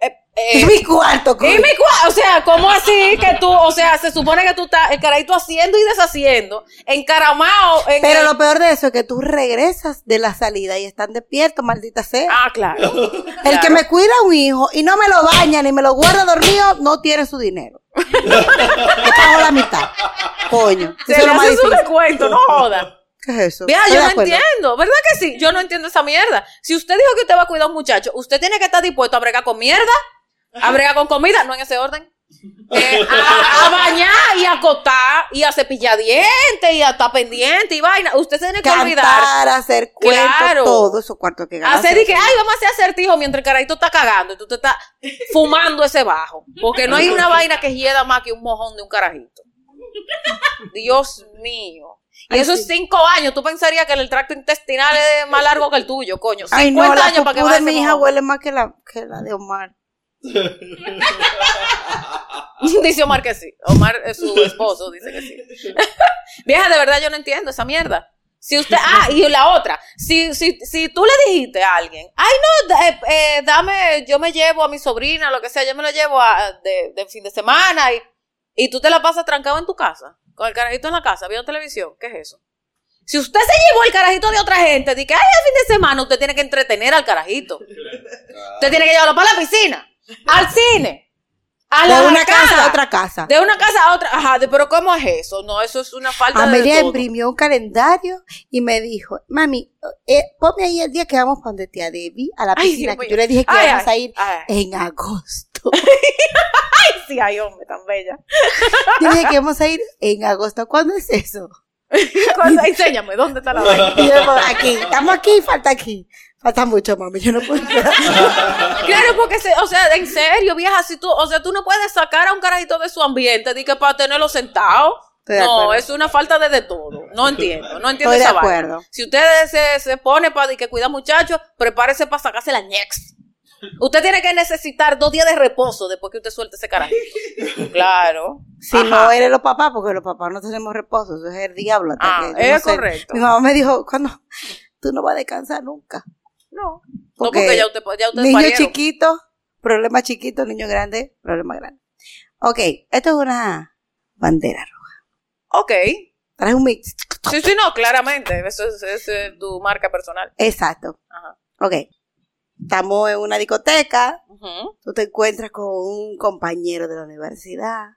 eh, 0.00 0.16
eh, 0.36 0.58
Y 0.60 0.64
mi 0.66 0.82
cuarto, 0.84 1.32
y 1.32 1.36
coño. 1.36 1.50
mi 1.52 1.62
cua- 1.62 2.08
o 2.08 2.10
sea, 2.10 2.44
¿cómo 2.44 2.70
así 2.70 3.16
que 3.18 3.36
tú, 3.40 3.50
o 3.50 3.72
sea, 3.72 3.96
se 3.98 4.12
supone 4.12 4.44
que 4.46 4.52
tú 4.54 4.64
estás 4.64 4.90
el 4.90 5.00
carajito 5.00 5.34
haciendo 5.34 5.78
y 5.78 5.82
deshaciendo, 5.84 6.64
encaramado 6.84 7.88
en 7.88 8.02
Pero 8.02 8.20
el- 8.20 8.26
lo 8.26 8.36
peor 8.38 8.58
de 8.58 8.70
eso 8.70 8.86
es 8.88 8.92
que 8.92 9.02
tú 9.04 9.20
regresas 9.20 10.04
de 10.04 10.18
la 10.18 10.34
salida 10.34 10.78
y 10.78 10.84
están 10.84 11.12
despiertos, 11.12 11.64
maldita 11.64 12.02
sea. 12.02 12.28
Ah, 12.30 12.50
claro. 12.52 12.76
El 13.44 13.60
que 13.60 13.70
me 13.70 13.86
cuida 13.88 14.12
a 14.22 14.26
un 14.26 14.34
hijo 14.34 14.68
y 14.72 14.82
no 14.82 14.96
me 14.96 15.08
lo 15.08 15.22
baña 15.38 15.62
ni 15.62 15.72
me 15.72 15.82
lo 15.82 15.94
guarda 15.94 16.24
dormido, 16.24 16.74
no 16.80 17.00
tiene 17.00 17.24
su 17.26 17.38
dinero. 17.38 17.80
Yo 17.94 18.40
pago 19.16 19.40
la 19.40 19.50
mitad. 19.50 19.88
Coño. 20.50 20.96
Se 21.06 21.26
le 21.26 21.32
difícil. 21.32 21.70
descuento, 21.70 22.28
no 22.28 22.38
joda. 22.46 22.92
¿Qué 23.22 23.32
es 23.32 23.38
eso? 23.54 23.66
Vea, 23.66 23.80
Estoy 23.86 23.96
yo 23.96 24.02
no 24.14 24.22
entiendo, 24.22 24.76
¿verdad 24.76 24.94
que 25.10 25.18
sí? 25.18 25.36
Yo 25.40 25.50
no 25.50 25.60
entiendo 25.60 25.88
esa 25.88 26.02
mierda. 26.02 26.46
Si 26.62 26.76
usted 26.76 26.94
dijo 26.94 27.08
que 27.16 27.22
usted 27.22 27.36
va 27.36 27.42
a 27.42 27.46
cuidar 27.46 27.64
a 27.64 27.66
un 27.68 27.72
muchacho, 27.74 28.10
usted 28.14 28.38
tiene 28.38 28.58
que 28.58 28.66
estar 28.66 28.82
dispuesto 28.82 29.16
a 29.16 29.20
bregar 29.20 29.42
con 29.42 29.58
mierda, 29.58 29.90
a 30.62 30.72
bregar 30.72 30.94
con 30.94 31.06
comida, 31.06 31.44
no 31.44 31.54
en 31.54 31.60
ese 31.60 31.78
orden. 31.78 32.12
Eh, 32.72 33.06
a, 33.08 33.66
a 33.66 33.70
bañar 33.70 34.36
y 34.36 34.44
a 34.44 34.54
acotar 34.54 35.26
y 35.30 35.44
a 35.44 35.52
cepillar 35.52 35.96
dientes 35.96 36.72
y 36.72 36.82
a 36.82 36.90
estar 36.90 37.12
pendiente 37.12 37.76
y 37.76 37.80
vaina. 37.80 38.16
Usted 38.16 38.38
se 38.38 38.46
tiene 38.46 38.62
que 38.62 38.70
olvidar. 38.70 39.04
Cantar, 39.04 39.48
hacer 39.50 39.92
cuentos, 39.94 40.26
Claro. 40.38 40.64
todo 40.64 40.98
eso 40.98 41.16
cuarto 41.16 41.46
que 41.48 41.60
ganas. 41.60 41.78
Hacer 41.78 42.04
que, 42.04 42.12
ay, 42.14 42.32
vamos 42.36 42.52
a 42.52 42.56
hacer 42.56 42.68
acertijo 42.70 43.16
mientras 43.16 43.38
el 43.40 43.44
carajito 43.44 43.74
está 43.74 43.90
cagando 43.90 44.34
y 44.34 44.36
tú 44.36 44.48
te 44.48 44.56
estás 44.56 44.74
fumando 45.32 45.84
ese 45.84 46.02
bajo. 46.02 46.44
Porque 46.60 46.88
no 46.88 46.96
hay 46.96 47.08
una 47.10 47.28
vaina 47.28 47.60
que 47.60 47.72
hieda 47.74 48.02
más 48.02 48.22
que 48.22 48.32
un 48.32 48.42
mojón 48.42 48.76
de 48.76 48.82
un 48.82 48.88
carajito. 48.88 49.42
Dios 50.74 51.24
mío. 51.40 52.00
Y 52.28 52.34
Ay, 52.34 52.40
esos 52.40 52.58
sí. 52.60 52.64
cinco 52.76 52.98
años, 53.16 53.34
tú 53.34 53.42
pensarías 53.42 53.86
que 53.86 53.92
el 53.92 54.08
tracto 54.10 54.34
intestinal 54.34 54.96
es 54.96 55.28
más 55.28 55.44
largo 55.44 55.70
que 55.70 55.76
el 55.76 55.86
tuyo, 55.86 56.18
coño. 56.18 56.48
50 56.48 56.56
Ay, 56.56 56.70
no, 56.72 56.94
la 56.94 57.04
años 57.06 57.24
para 57.24 57.34
que 57.36 57.42
vaya 57.44 57.60
mi 57.60 57.78
hija 57.80 57.94
huele 57.94 58.20
más 58.22 58.38
que 58.40 58.50
la, 58.50 58.74
que 58.92 59.04
la 59.06 59.22
de 59.22 59.32
Omar. 59.32 59.76
dice 62.82 63.02
Omar 63.02 63.22
que 63.22 63.34
sí. 63.34 63.52
Omar, 63.66 64.00
es 64.04 64.18
su 64.18 64.34
esposo, 64.42 64.90
dice 64.90 65.12
que 65.12 65.22
sí. 65.22 65.36
Vieja, 66.44 66.68
de 66.68 66.78
verdad 66.78 67.00
yo 67.00 67.10
no 67.10 67.16
entiendo 67.16 67.50
esa 67.50 67.64
mierda. 67.64 68.10
Si 68.38 68.56
usted, 68.56 68.76
ah, 68.78 69.08
y 69.10 69.28
la 69.28 69.54
otra, 69.54 69.80
si, 69.96 70.32
si, 70.34 70.60
si 70.60 70.88
tú 70.88 71.04
le 71.04 71.32
dijiste 71.32 71.64
a 71.64 71.76
alguien, 71.76 72.06
ay 72.14 72.32
no, 72.68 72.76
eh, 72.76 73.00
eh, 73.08 73.42
dame, 73.44 74.04
yo 74.06 74.20
me 74.20 74.30
llevo 74.30 74.62
a 74.62 74.68
mi 74.68 74.78
sobrina, 74.78 75.32
lo 75.32 75.40
que 75.40 75.48
sea, 75.48 75.64
yo 75.64 75.74
me 75.74 75.82
lo 75.82 75.90
llevo 75.90 76.20
a, 76.20 76.52
de, 76.62 76.92
de 76.94 77.06
fin 77.06 77.24
de 77.24 77.30
semana 77.30 77.92
y, 77.92 78.00
y 78.54 78.70
tú 78.70 78.80
te 78.80 78.88
la 78.88 79.02
pasas 79.02 79.24
trancado 79.24 79.58
en 79.58 79.66
tu 79.66 79.74
casa, 79.74 80.16
con 80.34 80.46
el 80.46 80.54
carajito 80.54 80.86
en 80.86 80.94
la 80.94 81.02
casa, 81.02 81.26
viendo 81.26 81.44
televisión, 81.44 81.96
¿qué 81.98 82.06
es 82.06 82.14
eso? 82.14 82.40
Si 83.06 83.18
usted 83.18 83.40
se 83.40 83.46
llevó 83.46 83.84
el 83.84 83.92
carajito 83.92 84.30
de 84.30 84.38
otra 84.38 84.56
gente, 84.56 84.94
di 84.94 85.06
que, 85.06 85.14
ay, 85.14 85.20
el 85.20 85.44
fin 85.44 85.54
de 85.62 85.74
semana 85.74 86.02
usted 86.02 86.18
tiene 86.18 86.34
que 86.34 86.40
entretener 86.40 86.92
al 86.92 87.04
carajito. 87.04 87.58
Usted 87.58 88.70
tiene 88.70 88.84
que 88.84 88.90
llevarlo 88.90 89.14
para 89.14 89.32
la 89.32 89.38
piscina, 89.38 89.88
al 90.26 90.48
cine, 90.50 91.12
A 91.68 91.86
de 91.88 92.06
una 92.08 92.24
casa 92.24 92.64
a 92.64 92.68
otra 92.68 92.88
casa. 92.88 93.26
De 93.26 93.40
una 93.40 93.58
casa 93.58 93.78
a 93.86 93.94
otra. 93.94 94.08
Ajá, 94.12 94.38
de- 94.38 94.46
pero 94.48 94.68
¿cómo 94.68 94.94
es 94.94 95.04
eso? 95.04 95.42
No, 95.42 95.60
eso 95.62 95.80
es 95.80 95.92
una 95.94 96.12
falta 96.12 96.40
de 96.40 96.44
Amelia 96.46 96.80
imprimió 96.80 97.28
un 97.28 97.34
calendario 97.34 98.22
y 98.50 98.60
me 98.60 98.80
dijo, 98.80 99.18
mami, 99.28 99.72
eh, 100.06 100.22
ponme 100.38 100.64
ahí 100.64 100.80
el 100.80 100.92
día 100.92 101.06
que 101.06 101.16
vamos 101.16 101.38
para 101.40 101.50
donde 101.50 101.66
tía 101.66 101.90
Debbie, 101.90 102.30
a 102.36 102.46
la 102.46 102.54
Ay, 102.56 102.70
piscina, 102.70 102.96
que 102.96 103.08
yo 103.08 103.16
le 103.16 103.26
dije 103.26 103.44
que 103.44 103.52
Ay, 103.52 103.66
íbamos 103.66 103.86
ay, 103.88 103.92
a 103.92 103.96
ir 104.04 104.12
ay. 104.16 104.44
en 104.48 104.74
agosto. 104.76 105.70
Ay, 105.72 107.00
sí, 107.08 107.18
ay, 107.20 107.40
hombre, 107.40 107.66
tan 107.66 107.84
bella. 107.86 108.16
Yo 109.00 109.08
le 109.08 109.14
dije 109.16 109.28
que 109.28 109.34
íbamos 109.34 109.60
a 109.60 109.66
ir 109.68 109.80
en 110.00 110.24
agosto. 110.24 110.66
¿Cuándo 110.66 110.94
es 110.94 111.10
eso? 111.10 111.48
Cuando- 112.34 112.62
enséñame, 112.62 113.16
¿dónde 113.16 113.40
está 113.40 113.52
la 113.52 113.62
vaina? 113.62 113.94
Y 113.96 114.08
yo, 114.08 114.30
aquí, 114.48 114.74
estamos 114.74 115.14
aquí, 115.14 115.40
falta 115.44 115.70
aquí. 115.70 116.08
Falta 116.38 116.66
mucho, 116.66 116.96
mami, 116.96 117.18
yo 117.20 117.32
no 117.32 117.40
puedo. 117.40 117.62
Claro, 118.86 119.16
porque, 119.16 119.38
se- 119.40 119.54
o 119.62 119.66
sea, 119.66 119.94
en 119.94 120.06
serio, 120.06 120.54
vieja, 120.54 120.82
si 120.82 120.96
tú, 120.96 121.08
o 121.10 121.26
sea, 121.26 121.42
tú 121.42 121.52
no 121.52 121.64
puedes 121.64 121.92
sacar 121.92 122.28
a 122.28 122.32
un 122.32 122.40
carajito 122.40 122.78
de 122.78 122.88
su 122.88 123.02
ambiente, 123.02 123.54
di 123.54 123.64
que 123.64 123.76
para 123.76 123.96
tenerlo 123.96 124.28
sentado. 124.28 124.96
Estoy 125.20 125.36
de 125.36 125.42
No, 125.44 125.74
es 125.74 125.90
una 125.90 126.08
falta 126.08 126.38
de, 126.38 126.48
de 126.48 126.62
todo. 126.62 127.06
No 127.14 127.28
entiendo, 127.28 127.80
no 127.80 127.90
entiendo 127.90 128.14
Estoy 128.14 128.18
de 128.18 128.24
esa 128.24 128.32
vaina. 128.32 128.58
acuerdo. 128.58 128.82
Si 128.90 129.02
usted 129.04 129.20
se, 129.50 129.80
se 129.80 129.96
pone 129.96 130.30
para 130.30 130.54
que 130.56 130.68
cuida 130.68 130.88
muchachos, 130.88 131.40
prepárese 131.58 132.06
para 132.06 132.22
sacarse 132.22 132.52
la 132.52 132.60
ñex. 132.60 133.14
Usted 133.80 134.02
tiene 134.02 134.22
que 134.22 134.32
necesitar 134.34 134.98
dos 134.98 135.10
días 135.10 135.26
de 135.26 135.34
reposo 135.34 135.88
después 135.88 136.12
que 136.12 136.18
usted 136.18 136.30
suelte 136.30 136.54
ese 136.56 136.68
carajito. 136.68 136.96
Claro. 137.72 138.40
Si 138.60 138.76
Ajá. 138.76 138.84
no 138.88 139.10
eres 139.10 139.30
los 139.30 139.40
papás, 139.40 139.70
porque 139.74 139.92
los 139.94 140.04
papás 140.04 140.30
no 140.32 140.40
tenemos 140.40 140.72
reposo, 140.72 141.16
eso 141.16 141.26
es 141.28 141.48
el 141.50 141.54
diablo. 141.54 141.94
hasta 141.94 142.18
Ah, 142.18 142.20
que 142.36 142.48
no 142.50 142.56
es 142.56 142.62
sé. 142.62 142.70
correcto. 142.70 143.14
Mi 143.14 143.20
mamá 143.20 143.40
me 143.40 143.52
dijo, 143.52 143.84
cuando 143.84 144.10
tú 144.80 144.92
no 144.92 145.02
vas 145.02 145.14
a 145.14 145.16
descansar 145.16 145.62
nunca. 145.64 146.04
No. 146.56 146.82
No, 146.86 147.02
Porque 147.16 147.40
porque 147.40 147.56
ya 147.56 147.66
usted, 147.66 147.80
ya 147.98 148.08
usted 148.08 148.22
Niño 148.22 148.32
parieron. 148.32 148.58
chiquito, 148.58 149.20
problema 149.60 150.02
chiquito, 150.02 150.44
niño 150.44 150.66
grande, 150.68 151.16
problema 151.22 151.56
grande. 151.56 151.80
Ok, 152.40 152.58
esto 152.90 153.08
es 153.10 153.14
una 153.14 153.76
bandera 154.14 154.64
roja. 154.64 155.62
Ok. 155.62 155.72
Traes 156.36 156.54
un 156.54 156.64
mix. 156.64 156.94
Sí, 157.30 157.40
sí, 157.42 157.52
no, 157.56 157.72
claramente. 157.74 158.46
Eso 158.46 158.64
es, 158.68 158.82
es 158.82 159.38
tu 159.38 159.60
marca 159.60 159.90
personal. 159.90 160.32
Exacto. 160.36 161.00
Ajá. 161.08 161.38
Ok. 161.60 161.72
Estamos 162.60 163.10
en 163.10 163.18
una 163.18 163.36
discoteca, 163.36 164.22
tú 164.82 164.92
te 164.94 165.02
encuentras 165.02 165.50
con 165.50 165.66
un 165.66 166.16
compañero 166.16 166.88
de 166.88 166.94
la 166.96 167.02
universidad. 167.04 167.88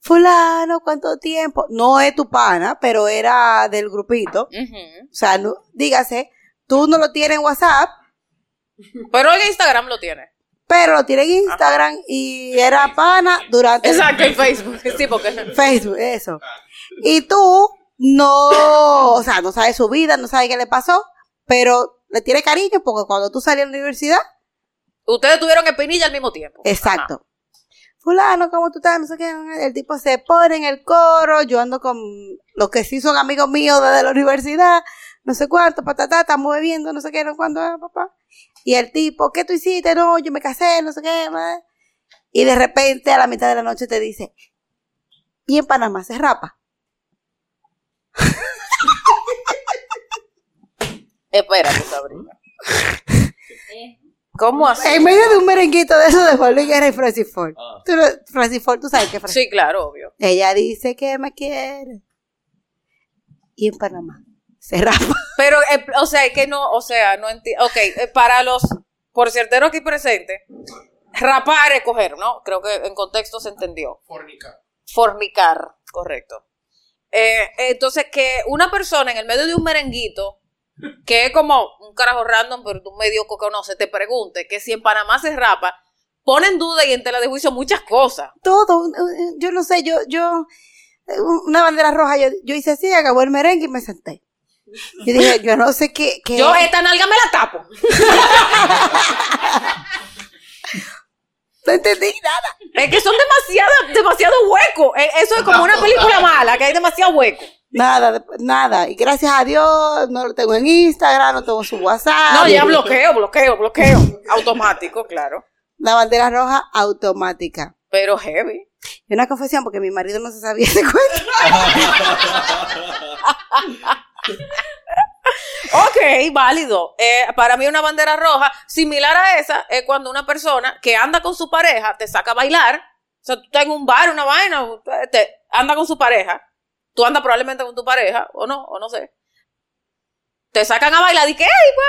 Fulano, 0.00 0.80
¿cuánto 0.80 1.16
tiempo? 1.18 1.64
No 1.70 1.98
es 2.00 2.14
tu 2.14 2.28
pana, 2.28 2.78
pero 2.78 3.08
era 3.08 3.68
del 3.70 3.88
grupito. 3.88 4.48
O 4.50 5.14
sea, 5.14 5.38
no, 5.38 5.54
dígase, 5.72 6.30
tú 6.66 6.86
no 6.86 6.98
lo 6.98 7.12
tienes 7.12 7.38
en 7.38 7.44
WhatsApp, 7.44 7.90
Pero 9.12 9.32
en 9.32 9.46
Instagram 9.48 9.86
lo 9.86 9.98
tiene. 9.98 10.30
pero 10.66 10.94
lo 10.94 11.04
tienes 11.06 11.26
en 11.26 11.44
Instagram 11.44 11.96
y 12.08 12.58
era 12.58 12.94
pana 12.94 13.38
durante 13.50 13.88
Exacto, 13.90 14.22
en 14.24 14.34
Facebook. 14.34 14.80
Sí, 14.98 15.06
porque. 15.06 15.30
Facebook, 15.54 15.96
eso. 15.98 16.40
Y 17.02 17.22
tú 17.22 17.68
no, 17.98 19.12
o 19.12 19.22
sea, 19.22 19.40
no 19.40 19.52
sabes 19.52 19.76
su 19.76 19.88
vida, 19.88 20.16
no 20.16 20.26
sabes 20.28 20.48
qué 20.48 20.56
le 20.56 20.66
pasó, 20.66 21.04
pero 21.46 22.02
le 22.08 22.20
tienes 22.22 22.42
cariño 22.42 22.80
porque 22.84 23.06
cuando 23.06 23.30
tú 23.30 23.40
salías 23.40 23.66
de 23.66 23.72
la 23.72 23.78
universidad, 23.78 24.18
Ustedes 25.06 25.38
tuvieron 25.38 25.66
espinilla 25.66 26.06
al 26.06 26.12
mismo 26.12 26.32
tiempo. 26.32 26.60
exacto. 26.64 27.26
Fulano, 28.00 28.50
¿cómo 28.50 28.70
tú 28.70 28.78
estás? 28.80 29.00
No 29.00 29.06
sé 29.06 29.16
qué. 29.16 29.32
El 29.60 29.72
tipo 29.72 29.96
se 29.98 30.18
pone 30.18 30.56
en 30.56 30.64
el 30.64 30.82
coro, 30.84 31.42
yo 31.42 31.58
ando 31.60 31.80
con 31.80 31.96
los 32.54 32.68
que 32.70 32.84
sí 32.84 33.00
son 33.00 33.16
amigos 33.16 33.48
míos 33.48 33.80
desde 33.80 34.02
la 34.02 34.10
universidad, 34.10 34.82
no 35.24 35.34
sé 35.34 35.48
cuánto, 35.48 35.82
patatá, 35.82 36.20
estamos 36.20 36.54
bebiendo, 36.54 36.92
no 36.92 37.00
sé 37.00 37.10
qué, 37.10 37.24
no 37.24 37.34
cuánto, 37.34 37.60
ah, 37.60 37.78
papá. 37.80 38.14
Y 38.62 38.74
el 38.74 38.92
tipo, 38.92 39.32
¿qué 39.32 39.44
tú 39.44 39.54
hiciste? 39.54 39.94
No, 39.94 40.18
yo 40.18 40.30
me 40.30 40.40
casé, 40.40 40.82
no 40.82 40.92
sé 40.92 41.00
qué, 41.02 41.30
ma. 41.30 41.60
Y 42.30 42.44
de 42.44 42.54
repente 42.54 43.10
a 43.10 43.18
la 43.18 43.26
mitad 43.26 43.48
de 43.48 43.54
la 43.54 43.62
noche 43.62 43.86
te 43.86 44.00
dice, 44.00 44.34
y 45.46 45.58
en 45.58 45.66
Panamá 45.66 46.04
se 46.04 46.18
rapa. 46.18 46.58
Espérate, 51.30 51.80
Sabrina. 51.80 52.38
¿Cómo 54.36 54.68
así? 54.68 54.88
En 54.88 55.04
medio 55.04 55.28
de 55.30 55.38
un 55.38 55.46
merenguito 55.46 55.96
de 55.96 56.08
eso 56.08 56.24
de 56.24 56.36
Juan 56.36 56.54
Luis 56.54 56.66
Guerra 56.66 56.88
y 56.88 56.92
Francis 56.92 57.32
Ford. 57.32 57.54
Ah. 57.56 57.82
Tú, 57.86 57.92
Francis 58.26 58.62
Ford, 58.62 58.80
tú 58.80 58.88
sabes 58.88 59.08
que 59.08 59.20
Francis 59.20 59.44
Sí, 59.44 59.48
claro, 59.48 59.88
obvio. 59.88 60.12
Ella 60.18 60.52
dice 60.54 60.96
que 60.96 61.16
me 61.18 61.32
quiere. 61.32 62.02
Y 63.54 63.68
en 63.68 63.78
Panamá 63.78 64.23
se 64.64 64.78
rapa. 64.78 65.14
Pero, 65.36 65.58
eh, 65.70 65.84
o 66.00 66.06
sea, 66.06 66.24
es 66.24 66.32
que 66.32 66.46
no, 66.46 66.70
o 66.70 66.80
sea, 66.80 67.18
no 67.18 67.28
entiendo. 67.28 67.66
Ok, 67.66 67.76
eh, 67.76 68.10
para 68.12 68.42
los, 68.42 68.62
por 69.12 69.30
ciertero 69.30 69.66
aquí 69.66 69.82
presente, 69.82 70.44
rapar 71.12 71.72
es 71.72 71.82
coger, 71.82 72.16
¿no? 72.16 72.42
Creo 72.44 72.62
que 72.62 72.74
en 72.74 72.94
contexto 72.94 73.40
se 73.40 73.50
entendió. 73.50 74.00
Fornica. 74.06 74.58
Fornicar, 74.86 75.76
correcto. 75.92 76.46
Eh, 77.10 77.50
entonces, 77.58 78.06
que 78.10 78.40
una 78.46 78.70
persona 78.70 79.12
en 79.12 79.18
el 79.18 79.26
medio 79.26 79.46
de 79.46 79.54
un 79.54 79.62
merenguito, 79.62 80.40
que 81.04 81.26
es 81.26 81.32
como 81.32 81.68
un 81.80 81.94
carajo 81.94 82.24
random, 82.24 82.64
pero 82.64 82.82
tú 82.82 82.92
medio 82.96 83.24
que 83.24 83.36
conoce, 83.38 83.76
te 83.76 83.86
pregunte 83.86 84.48
que 84.48 84.60
si 84.60 84.72
en 84.72 84.82
Panamá 84.82 85.18
se 85.18 85.36
rapa, 85.36 85.74
pone 86.24 86.48
en 86.48 86.58
duda 86.58 86.86
y 86.86 86.92
en 86.92 87.02
tela 87.02 87.20
de 87.20 87.28
juicio 87.28 87.50
muchas 87.52 87.82
cosas. 87.82 88.30
Todo. 88.42 88.90
Yo 89.36 89.52
no 89.52 89.62
sé, 89.62 89.82
yo, 89.82 89.98
yo, 90.08 90.46
una 91.46 91.62
bandera 91.62 91.90
roja, 91.90 92.16
yo, 92.16 92.28
yo 92.44 92.54
hice 92.54 92.72
así, 92.72 92.90
acabó 92.92 93.20
el 93.20 93.30
merengue 93.30 93.66
y 93.66 93.68
me 93.68 93.82
senté. 93.82 94.24
Yo 94.66 95.12
dije, 95.12 95.40
yo 95.42 95.56
no 95.56 95.72
sé 95.72 95.92
qué. 95.92 96.20
qué 96.24 96.38
Yo 96.38 96.54
esta 96.54 96.82
nalga 96.82 97.06
me 97.06 97.16
la 97.24 97.30
tapo. 97.30 97.62
no 101.66 101.72
entendí 101.72 102.12
nada. 102.22 102.56
Es 102.74 102.90
que 102.90 103.00
son 103.00 103.14
demasiado, 103.16 103.70
demasiado 103.94 104.34
huecos. 104.48 104.92
Eh, 104.96 105.10
Eso 105.22 105.36
es 105.36 105.42
como 105.42 105.62
una 105.62 105.80
película 105.80 106.20
mala, 106.20 106.58
que 106.58 106.64
hay 106.64 106.72
demasiado 106.72 107.12
hueco. 107.12 107.44
Nada, 107.70 108.12
de- 108.12 108.24
nada. 108.38 108.88
Y 108.88 108.94
gracias 108.94 109.32
a 109.34 109.44
Dios, 109.44 110.08
no 110.10 110.28
lo 110.28 110.34
tengo 110.34 110.54
en 110.54 110.66
Instagram, 110.66 111.34
no 111.34 111.44
tengo 111.44 111.64
su 111.64 111.76
WhatsApp. 111.76 112.34
No, 112.34 112.48
ya 112.48 112.64
bloqueo, 112.64 113.14
bloqueo, 113.14 113.56
bloqueo. 113.56 113.98
Automático, 114.30 115.06
claro. 115.06 115.44
La 115.78 115.94
bandera 115.94 116.30
roja 116.30 116.64
automática. 116.72 117.74
Pero 117.90 118.16
heavy. 118.18 118.68
Y 119.08 119.14
una 119.14 119.26
confesión, 119.26 119.64
porque 119.64 119.80
mi 119.80 119.90
marido 119.90 120.20
no 120.20 120.30
se 120.30 120.40
sabía 120.40 120.66
ese 120.66 120.82
cuento. 120.82 121.00
Ok, 125.72 126.32
válido. 126.32 126.94
Eh, 126.98 127.26
para 127.34 127.56
mí 127.56 127.66
una 127.66 127.80
bandera 127.80 128.16
roja, 128.16 128.52
similar 128.68 129.16
a 129.16 129.38
esa, 129.38 129.66
es 129.68 129.82
cuando 129.84 130.10
una 130.10 130.26
persona 130.26 130.78
que 130.82 130.96
anda 130.96 131.22
con 131.22 131.34
su 131.34 131.50
pareja 131.50 131.96
te 131.96 132.06
saca 132.06 132.32
a 132.32 132.34
bailar. 132.34 132.76
O 132.76 133.24
sea, 133.24 133.36
tú 133.36 133.42
estás 133.44 133.64
en 133.64 133.70
un 133.70 133.86
bar, 133.86 134.10
una 134.10 134.24
vaina, 134.24 134.68
te, 135.10 135.42
anda 135.50 135.74
con 135.74 135.86
su 135.86 135.96
pareja. 135.96 136.42
Tú 136.94 137.04
andas 137.04 137.22
probablemente 137.22 137.64
con 137.64 137.74
tu 137.74 137.84
pareja, 137.84 138.28
o 138.34 138.46
no, 138.46 138.64
o 138.64 138.78
no 138.78 138.88
sé. 138.88 139.12
Te 140.52 140.64
sacan 140.64 140.94
a 140.94 141.00
bailar 141.00 141.28
y 141.28 141.34
que, 141.34 141.44
ay, 141.44 141.70
pues, 141.74 141.88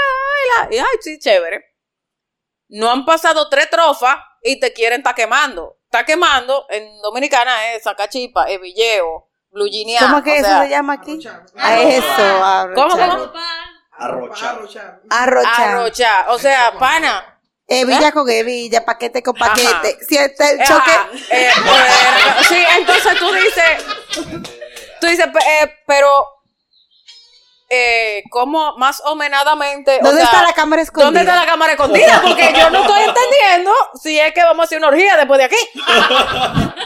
baila. 0.59 0.75
Y 0.75 0.79
ay, 0.79 0.97
sí, 1.01 1.19
chévere. 1.19 1.75
No 2.69 2.89
han 2.89 3.05
pasado 3.05 3.49
tres 3.49 3.69
trofas 3.69 4.17
y 4.41 4.59
te 4.59 4.73
quieren 4.73 5.01
estar 5.01 5.13
quemando. 5.13 5.77
Está 5.83 6.05
quemando, 6.05 6.65
en 6.69 6.99
Dominicana 7.01 7.73
es 7.73 7.83
sacachipa, 7.83 8.45
es 8.45 8.59
villeo, 8.59 9.29
blue 9.55 9.69
jeanear, 9.71 10.03
¿Cómo 10.03 10.21
que 10.21 10.31
o 10.31 10.35
eso 10.35 10.45
sea, 10.45 10.63
se 10.63 10.69
llama 10.69 10.93
aquí? 10.93 11.11
Arrochar. 11.13 11.45
A 11.57 11.79
eso, 11.81 12.43
arrochar. 12.45 13.09
¿Cómo, 13.09 13.31
cómo? 13.31 13.43
Arrochar. 13.97 14.55
Arrochar. 15.09 15.61
Arrochar. 15.69 16.25
O 16.29 16.37
sea, 16.37 16.73
pana. 16.77 17.39
Hebilla 17.67 18.11
con 18.11 18.29
hebilla, 18.29 18.85
paquete 18.85 19.23
con 19.23 19.35
Ajá. 19.41 19.53
paquete. 19.53 19.97
Siente 20.05 20.51
el 20.51 20.61
Ajá, 20.61 20.67
choque. 20.75 20.91
eh, 21.31 21.49
sí, 22.49 22.63
entonces 22.77 23.17
tú 23.17 23.31
dices, 23.31 24.45
tú 25.01 25.07
dices, 25.07 25.25
eh, 25.25 25.73
pero, 25.87 26.27
eh, 27.69 28.21
¿cómo 28.29 28.77
más 28.77 29.01
homenadamente? 29.05 29.99
o 30.01 30.03
¿Dónde 30.03 30.21
sea, 30.21 30.31
está 30.31 30.43
la 30.45 30.53
cámara 30.53 30.81
escondida? 30.83 31.05
¿Dónde 31.05 31.21
está 31.21 31.35
la 31.37 31.45
cámara 31.47 31.71
escondida? 31.71 32.21
Porque 32.21 32.53
yo 32.55 32.69
no 32.69 32.81
estoy 32.81 33.01
entendiendo 33.07 33.71
si 34.03 34.19
es 34.19 34.33
que 34.33 34.43
vamos 34.43 34.59
a 34.59 34.65
hacer 34.65 34.77
una 34.77 34.89
orgía 34.89 35.15
después 35.17 35.39
de 35.39 35.45
aquí. 35.45 35.55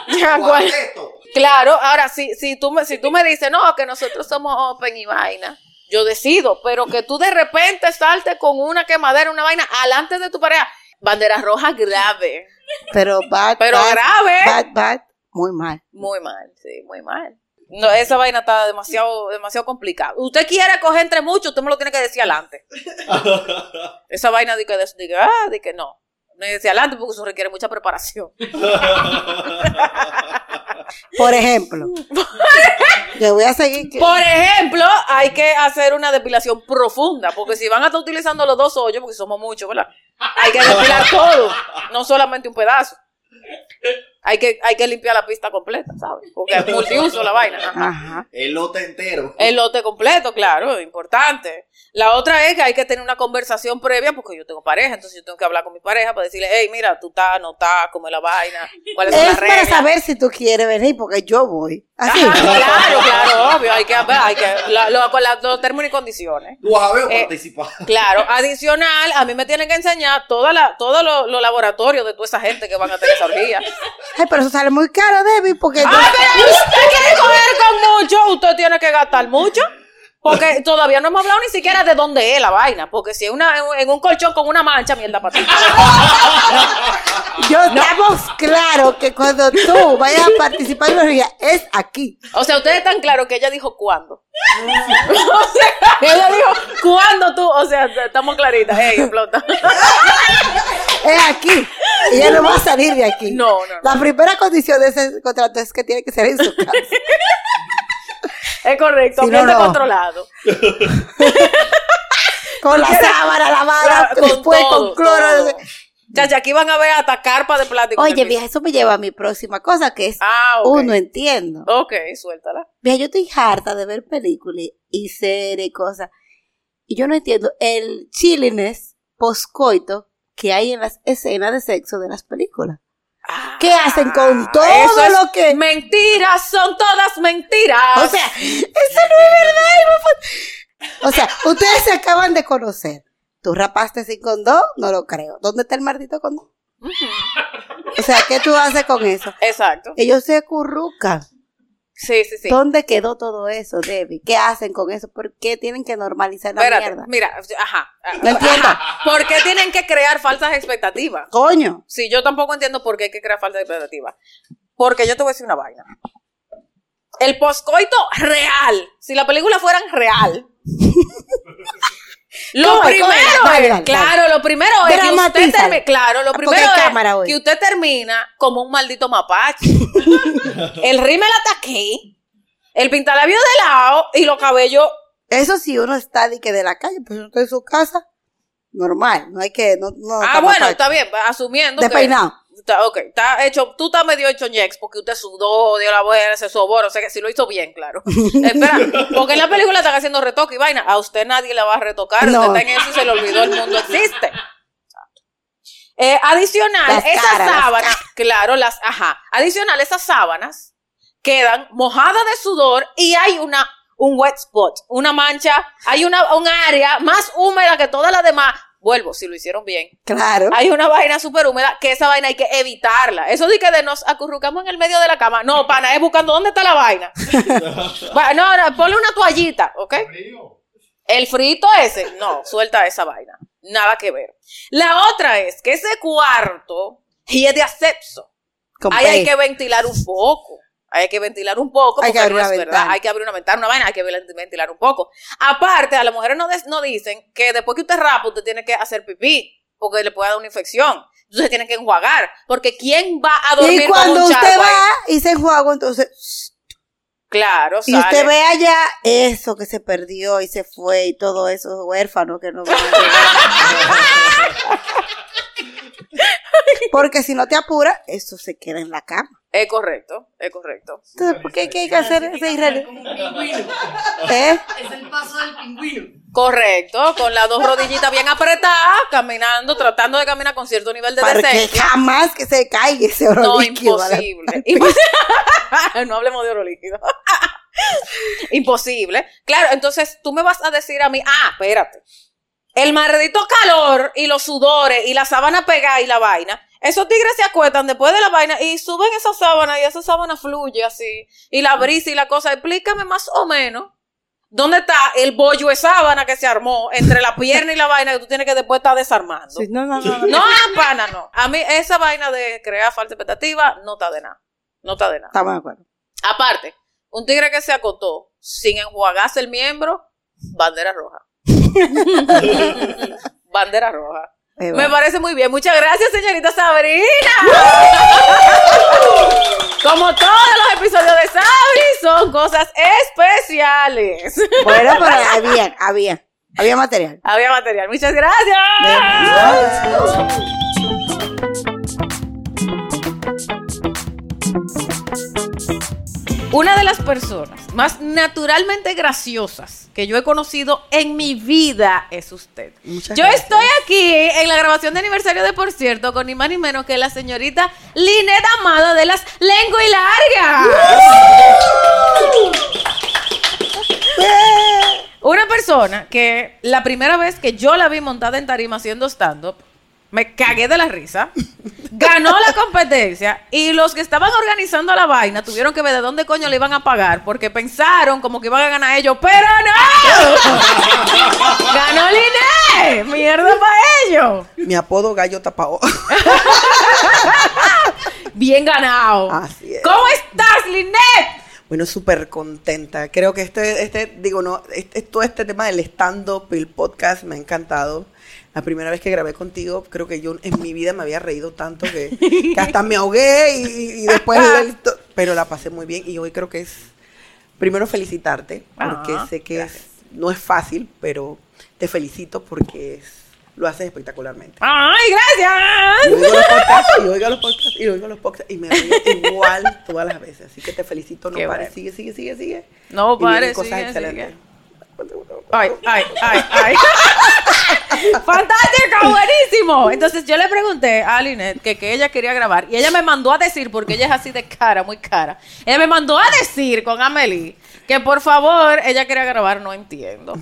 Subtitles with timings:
[1.33, 4.97] Claro, ahora si, si, tú me, si tú me dices, no, que nosotros somos open
[4.97, 5.57] y vaina,
[5.89, 10.29] yo decido, pero que tú de repente salte con una quemadera, una vaina, alante de
[10.29, 10.67] tu pareja,
[10.99, 12.47] bandera roja grave,
[12.93, 14.99] Pero bad, pero bad, grave, bad, bad,
[15.31, 15.81] muy mal.
[15.91, 17.39] muy mal, sí, muy mal.
[17.69, 20.13] No, esa vaina está demasiado, demasiado complicada.
[20.17, 22.65] Usted quiere coger entre muchos, usted me lo tiene que decir adelante.
[24.09, 25.99] Esa vaina de que, de, de que, ah, de que no.
[26.39, 28.29] No es decir adelante porque eso requiere mucha preparación.
[31.17, 31.85] Por ejemplo,
[33.19, 33.89] yo voy a seguir.
[33.89, 38.45] que- Por ejemplo, hay que hacer una depilación profunda, porque si van a estar utilizando
[38.45, 39.87] los dos hoyos, porque somos muchos, ¿verdad?
[40.37, 41.51] Hay que depilar todo,
[41.91, 42.95] no solamente un pedazo.
[44.21, 46.29] Hay que, hay que limpiar la pista completa, ¿sabes?
[46.35, 47.57] Porque es multiuso la vaina.
[47.75, 48.27] Ajá.
[48.31, 49.33] El lote entero.
[49.39, 51.67] El lote completo, claro, importante.
[51.93, 55.19] La otra es que hay que tener una conversación previa porque yo tengo pareja, entonces
[55.19, 57.87] yo tengo que hablar con mi pareja para decirle, hey, mira, tú estás, no estás,
[57.91, 59.69] cómo es la vaina, cuáles son Es las para reglas.
[59.69, 61.85] saber si tú quieres venir, porque yo voy.
[61.97, 62.19] Así.
[62.23, 65.91] Ajá, claro, claro, obvio, hay que hay que, la- lo- con la- los términos y
[65.91, 66.57] condiciones.
[66.61, 67.67] Tú vas a ver o Eh, participar.
[67.85, 72.13] Claro, adicional, a mí me tienen que enseñar toda la, todos los los laboratorios de
[72.13, 73.59] toda esa gente que van a tener esa orgía.
[74.17, 78.33] Ay, pero eso sale muy caro, Debbie, porque ¡Ah, pero usted quiere coger con mucho!
[78.33, 79.61] Usted tiene que gastar mucho.
[80.21, 82.91] Porque todavía no hemos hablado ni siquiera de dónde es la vaina.
[82.91, 85.47] Porque si es una, en un colchón con una mancha, mierda para ti.
[87.49, 92.19] yo estamos claro que cuando tú vayas a participar en la orgía, es aquí.
[92.33, 94.15] O sea, ustedes están claros que ella dijo cuándo.
[94.15, 97.49] o sea, ella dijo cuándo tú.
[97.49, 98.77] O sea, estamos claritas.
[98.77, 99.41] Ey, explota.
[101.05, 101.67] Es aquí.
[102.11, 103.31] Ella no va a salir de aquí.
[103.31, 103.75] No, no.
[103.83, 106.73] La primera condición de ese contrato es que tiene que ser en su casa.
[108.65, 109.23] es correcto.
[109.23, 110.27] Si no, controlado.
[112.61, 115.25] Con la sábana lavada, Con después todo, con cloro.
[115.49, 115.57] todo.
[116.13, 118.01] Chacha, aquí van a ver hasta carpa de plástico.
[118.01, 120.75] Oye, vieja, eso me lleva a mi próxima cosa, que es Ah, ok.
[120.77, 121.63] uno entiendo.
[121.67, 122.67] Ok, suéltala.
[122.81, 126.09] Vieja, yo estoy harta de ver películas y series y cosas.
[126.85, 130.08] Y yo no entiendo el chilliness poscoito
[130.39, 132.79] que hay en las escenas de sexo de las películas.
[133.59, 135.53] ¿Qué hacen con todo Ah, Eso lo que...
[135.53, 137.97] Mentiras, son todas mentiras.
[137.97, 140.99] O sea, eso no es verdad.
[141.03, 143.03] O sea, ustedes se acaban de conocer.
[143.41, 144.61] ¿Tú rapaste sin condón?
[144.77, 145.37] No lo creo.
[145.41, 146.49] ¿Dónde está el maldito condón?
[147.97, 149.33] O sea, ¿qué tú haces con eso?
[149.41, 149.91] Exacto.
[149.97, 151.21] Ellos se acurrucan.
[152.01, 152.47] Sí, sí, sí.
[152.49, 154.21] ¿Dónde quedó todo eso, Debbie?
[154.25, 155.09] ¿Qué hacen con eso?
[155.09, 157.05] ¿Por qué tienen que normalizar la Espérate, mierda?
[157.09, 157.29] mira,
[157.59, 157.89] ajá.
[158.23, 158.67] No entiendo.
[159.03, 161.27] ¿Por qué tienen que crear falsas expectativas?
[161.29, 161.83] Coño.
[161.87, 164.15] Sí, yo tampoco entiendo por qué hay que crear falsas expectativas.
[164.75, 165.83] Porque yo te voy a decir una vaina.
[167.19, 170.47] El poscoito real, si la película fuera real.
[172.53, 173.25] Lo primero ¿Cómo es?
[173.35, 176.63] es, Dale, dale, claro, lo primero es que usted termina, claro, lo Ah, primero hay
[176.65, 177.27] es cámara hoy.
[177.27, 179.65] que usted termina como un maldito mapache.
[180.83, 182.17] el rímel hasta aquí,
[182.73, 184.87] el pintalabio de lado y los cabellos
[185.29, 188.05] Eso sí, uno está de que de la calle, pues uno está en su casa,
[188.71, 189.27] normal.
[189.31, 189.75] No hay que...
[189.79, 190.71] No, no Ah, bueno, mapache.
[190.71, 191.87] está bien, asumiendo que...
[191.87, 192.33] Despeinado.
[192.59, 196.35] Está, ok, está hecho, tú estás medio hecho ñex porque usted sudó, dio la vuelta,
[196.35, 198.03] se sobó, o sea que si lo hizo bien, claro.
[198.05, 198.77] Espera,
[199.15, 201.79] porque en la película están haciendo retoque y vaina, a usted nadie la va a
[201.79, 202.41] retocar, No.
[202.41, 204.31] usted está en eso y se le olvidó, el mundo existe.
[205.97, 210.73] Eh, adicional, Las esas caras, las sábanas, claro, las, ajá, adicional, esas sábanas
[211.21, 216.47] quedan mojadas de sudor y hay una, un wet spot, una mancha, hay una, un
[216.47, 218.55] área más húmeda que todas las demás.
[218.81, 219.89] Vuelvo, si lo hicieron bien.
[220.05, 220.49] Claro.
[220.53, 223.29] Hay una vaina súper húmeda que esa vaina hay que evitarla.
[223.29, 225.43] Eso de que de nos acurrucamos en el medio de la cama.
[225.43, 227.11] No, pana, es buscando dónde está la vaina.
[228.17, 229.93] Va- no, no, ponle una toallita, ¿ok?
[231.05, 233.37] El frito ese, no, suelta esa vaina.
[233.63, 234.37] Nada que ver.
[234.69, 238.31] La otra es que ese cuarto y es de asepso.
[238.91, 240.58] Ahí hay que ventilar un poco.
[240.91, 242.01] Hay que ventilar un poco.
[242.03, 242.71] Hay que porque abrir no una es verdad.
[242.73, 242.93] ventana.
[242.93, 245.11] Hay que abrir una ventana, una vaina, hay que ventilar un poco.
[245.39, 248.73] Aparte, a las mujeres no, no dicen que después que usted rapa, usted tiene que
[248.73, 251.03] hacer pipí, porque le puede dar una infección.
[251.25, 252.29] Entonces tiene que enjuagar.
[252.47, 254.57] Porque ¿quién va a dormir Y con cuando un usted ahí?
[254.59, 254.73] va
[255.07, 256.55] y se enjuaga, entonces...
[257.31, 258.03] Claro, Y sale.
[258.05, 262.51] usted ve allá eso que se perdió y se fue y todo eso huérfano que
[262.51, 262.99] no van a llegar.
[266.91, 269.29] Porque si no te apura, eso se queda en la cama.
[269.51, 271.01] Es correcto, es correcto.
[271.15, 272.83] Entonces, ¿por qué, qué hay que hacer ese irreal?
[272.85, 273.57] Como un pingüino.
[274.29, 274.59] ¿Eh?
[274.83, 276.19] Es el paso del pingüino.
[276.31, 281.21] Correcto, con las dos rodillitas bien apretadas, caminando, tratando de caminar con cierto nivel de
[281.21, 281.81] Para que decencia.
[281.83, 284.63] jamás que se caiga ese oro No, imposible.
[284.67, 284.95] Impos-
[286.07, 286.99] no hablemos de oro líquido.
[288.51, 289.25] imposible.
[289.45, 292.03] Claro, entonces tú me vas a decir a mí, ah, espérate.
[292.73, 296.61] El maldito calor y los sudores y la sábana pegada y la vaina.
[296.81, 300.37] Esos tigres se acuestan después de la vaina y suben esa sábana y esa sábana
[300.37, 301.27] fluye así.
[301.49, 302.53] Y la brisa y la cosa.
[302.53, 303.91] Explícame más o menos.
[304.51, 308.13] ¿Dónde está el bollo de sábana que se armó entre la pierna y la vaina
[308.13, 309.49] que tú tienes que después estar desarmando?
[309.49, 310.27] Sí, no, no, no, no.
[310.27, 310.43] No,
[310.75, 311.29] pana, no.
[311.33, 314.41] A mí esa vaina de crear falsa expectativa no está de nada.
[314.81, 315.29] No está de nada.
[315.29, 315.85] Estamos de acuerdo.
[316.23, 316.73] Aparte,
[317.11, 320.03] un tigre que se acotó sin enjuagarse el miembro,
[320.55, 321.19] bandera roja.
[323.53, 324.31] bandera roja.
[324.59, 325.51] Eh, Me parece muy bien.
[325.51, 327.05] Muchas gracias, señorita Sabrina.
[329.83, 332.69] Como todos los episodios de Sabri, son cosas
[333.07, 334.35] especiales.
[334.65, 336.21] Bueno, pero había, había,
[336.57, 337.21] había material.
[337.23, 337.87] Había material.
[337.87, 338.57] Muchas gracias.
[346.51, 352.31] Una de las personas más naturalmente graciosas que yo he conocido en mi vida es
[352.31, 352.73] usted.
[352.83, 353.43] Muchas yo gracias.
[353.43, 356.87] estoy aquí en la grabación de aniversario de Por cierto con ni más ni menos
[356.87, 360.65] que la señorita Linet Amado de las Lengua y Larga.
[365.21, 369.55] Una persona que la primera vez que yo la vi montada en tarima haciendo stand-up,
[370.11, 371.29] me cagué de la risa,
[371.91, 376.25] ganó la competencia y los que estaban organizando la vaina tuvieron que ver de dónde
[376.25, 380.33] coño le iban a pagar porque pensaron como que iban a ganar ellos, pero no.
[381.73, 383.75] ganó Liné, mierda para
[384.07, 384.47] ellos.
[384.57, 385.79] Mi apodo gallo tapao.
[388.33, 389.31] Bien ganado.
[389.31, 389.83] Así es.
[389.83, 390.93] ¿Cómo estás, Linet?
[391.67, 393.11] Bueno, súper contenta.
[393.11, 397.35] Creo que este, este, digo, no, este, todo este tema del stand-up, el podcast, me
[397.35, 398.07] ha encantado.
[398.53, 401.51] La primera vez que grabé contigo, creo que yo en mi vida me había reído
[401.51, 402.09] tanto que,
[402.55, 403.63] que hasta me ahogué y,
[404.03, 404.75] y después, el-
[405.15, 406.75] pero la pasé muy bien y hoy creo que es,
[407.59, 411.37] primero felicitarte, porque Ah, sé que es- no es fácil, pero
[411.77, 413.19] te felicito porque es-
[413.55, 414.57] lo haces espectacularmente.
[414.61, 416.07] Ay, gracias.
[416.07, 418.95] oigo los podcasts, y oigo los podcasts, y oigo los podcasts, y me río
[419.29, 420.47] igual todas las veces.
[420.49, 422.63] Así que te felicito, no Qué pares, sigue, sigue, sigue, sigue.
[422.89, 424.33] No pares, cosas sigue, excelentes.
[425.51, 426.75] Ay, ay, ay, ay.
[428.25, 429.91] Fantástico, buenísimo.
[429.91, 433.31] Entonces yo le pregunté a Linet que, que ella quería grabar y ella me mandó
[433.31, 436.83] a decir, porque ella es así de cara, muy cara, ella me mandó a decir
[436.83, 437.55] con Amelie
[437.87, 440.35] que por favor ella quería grabar, no entiendo.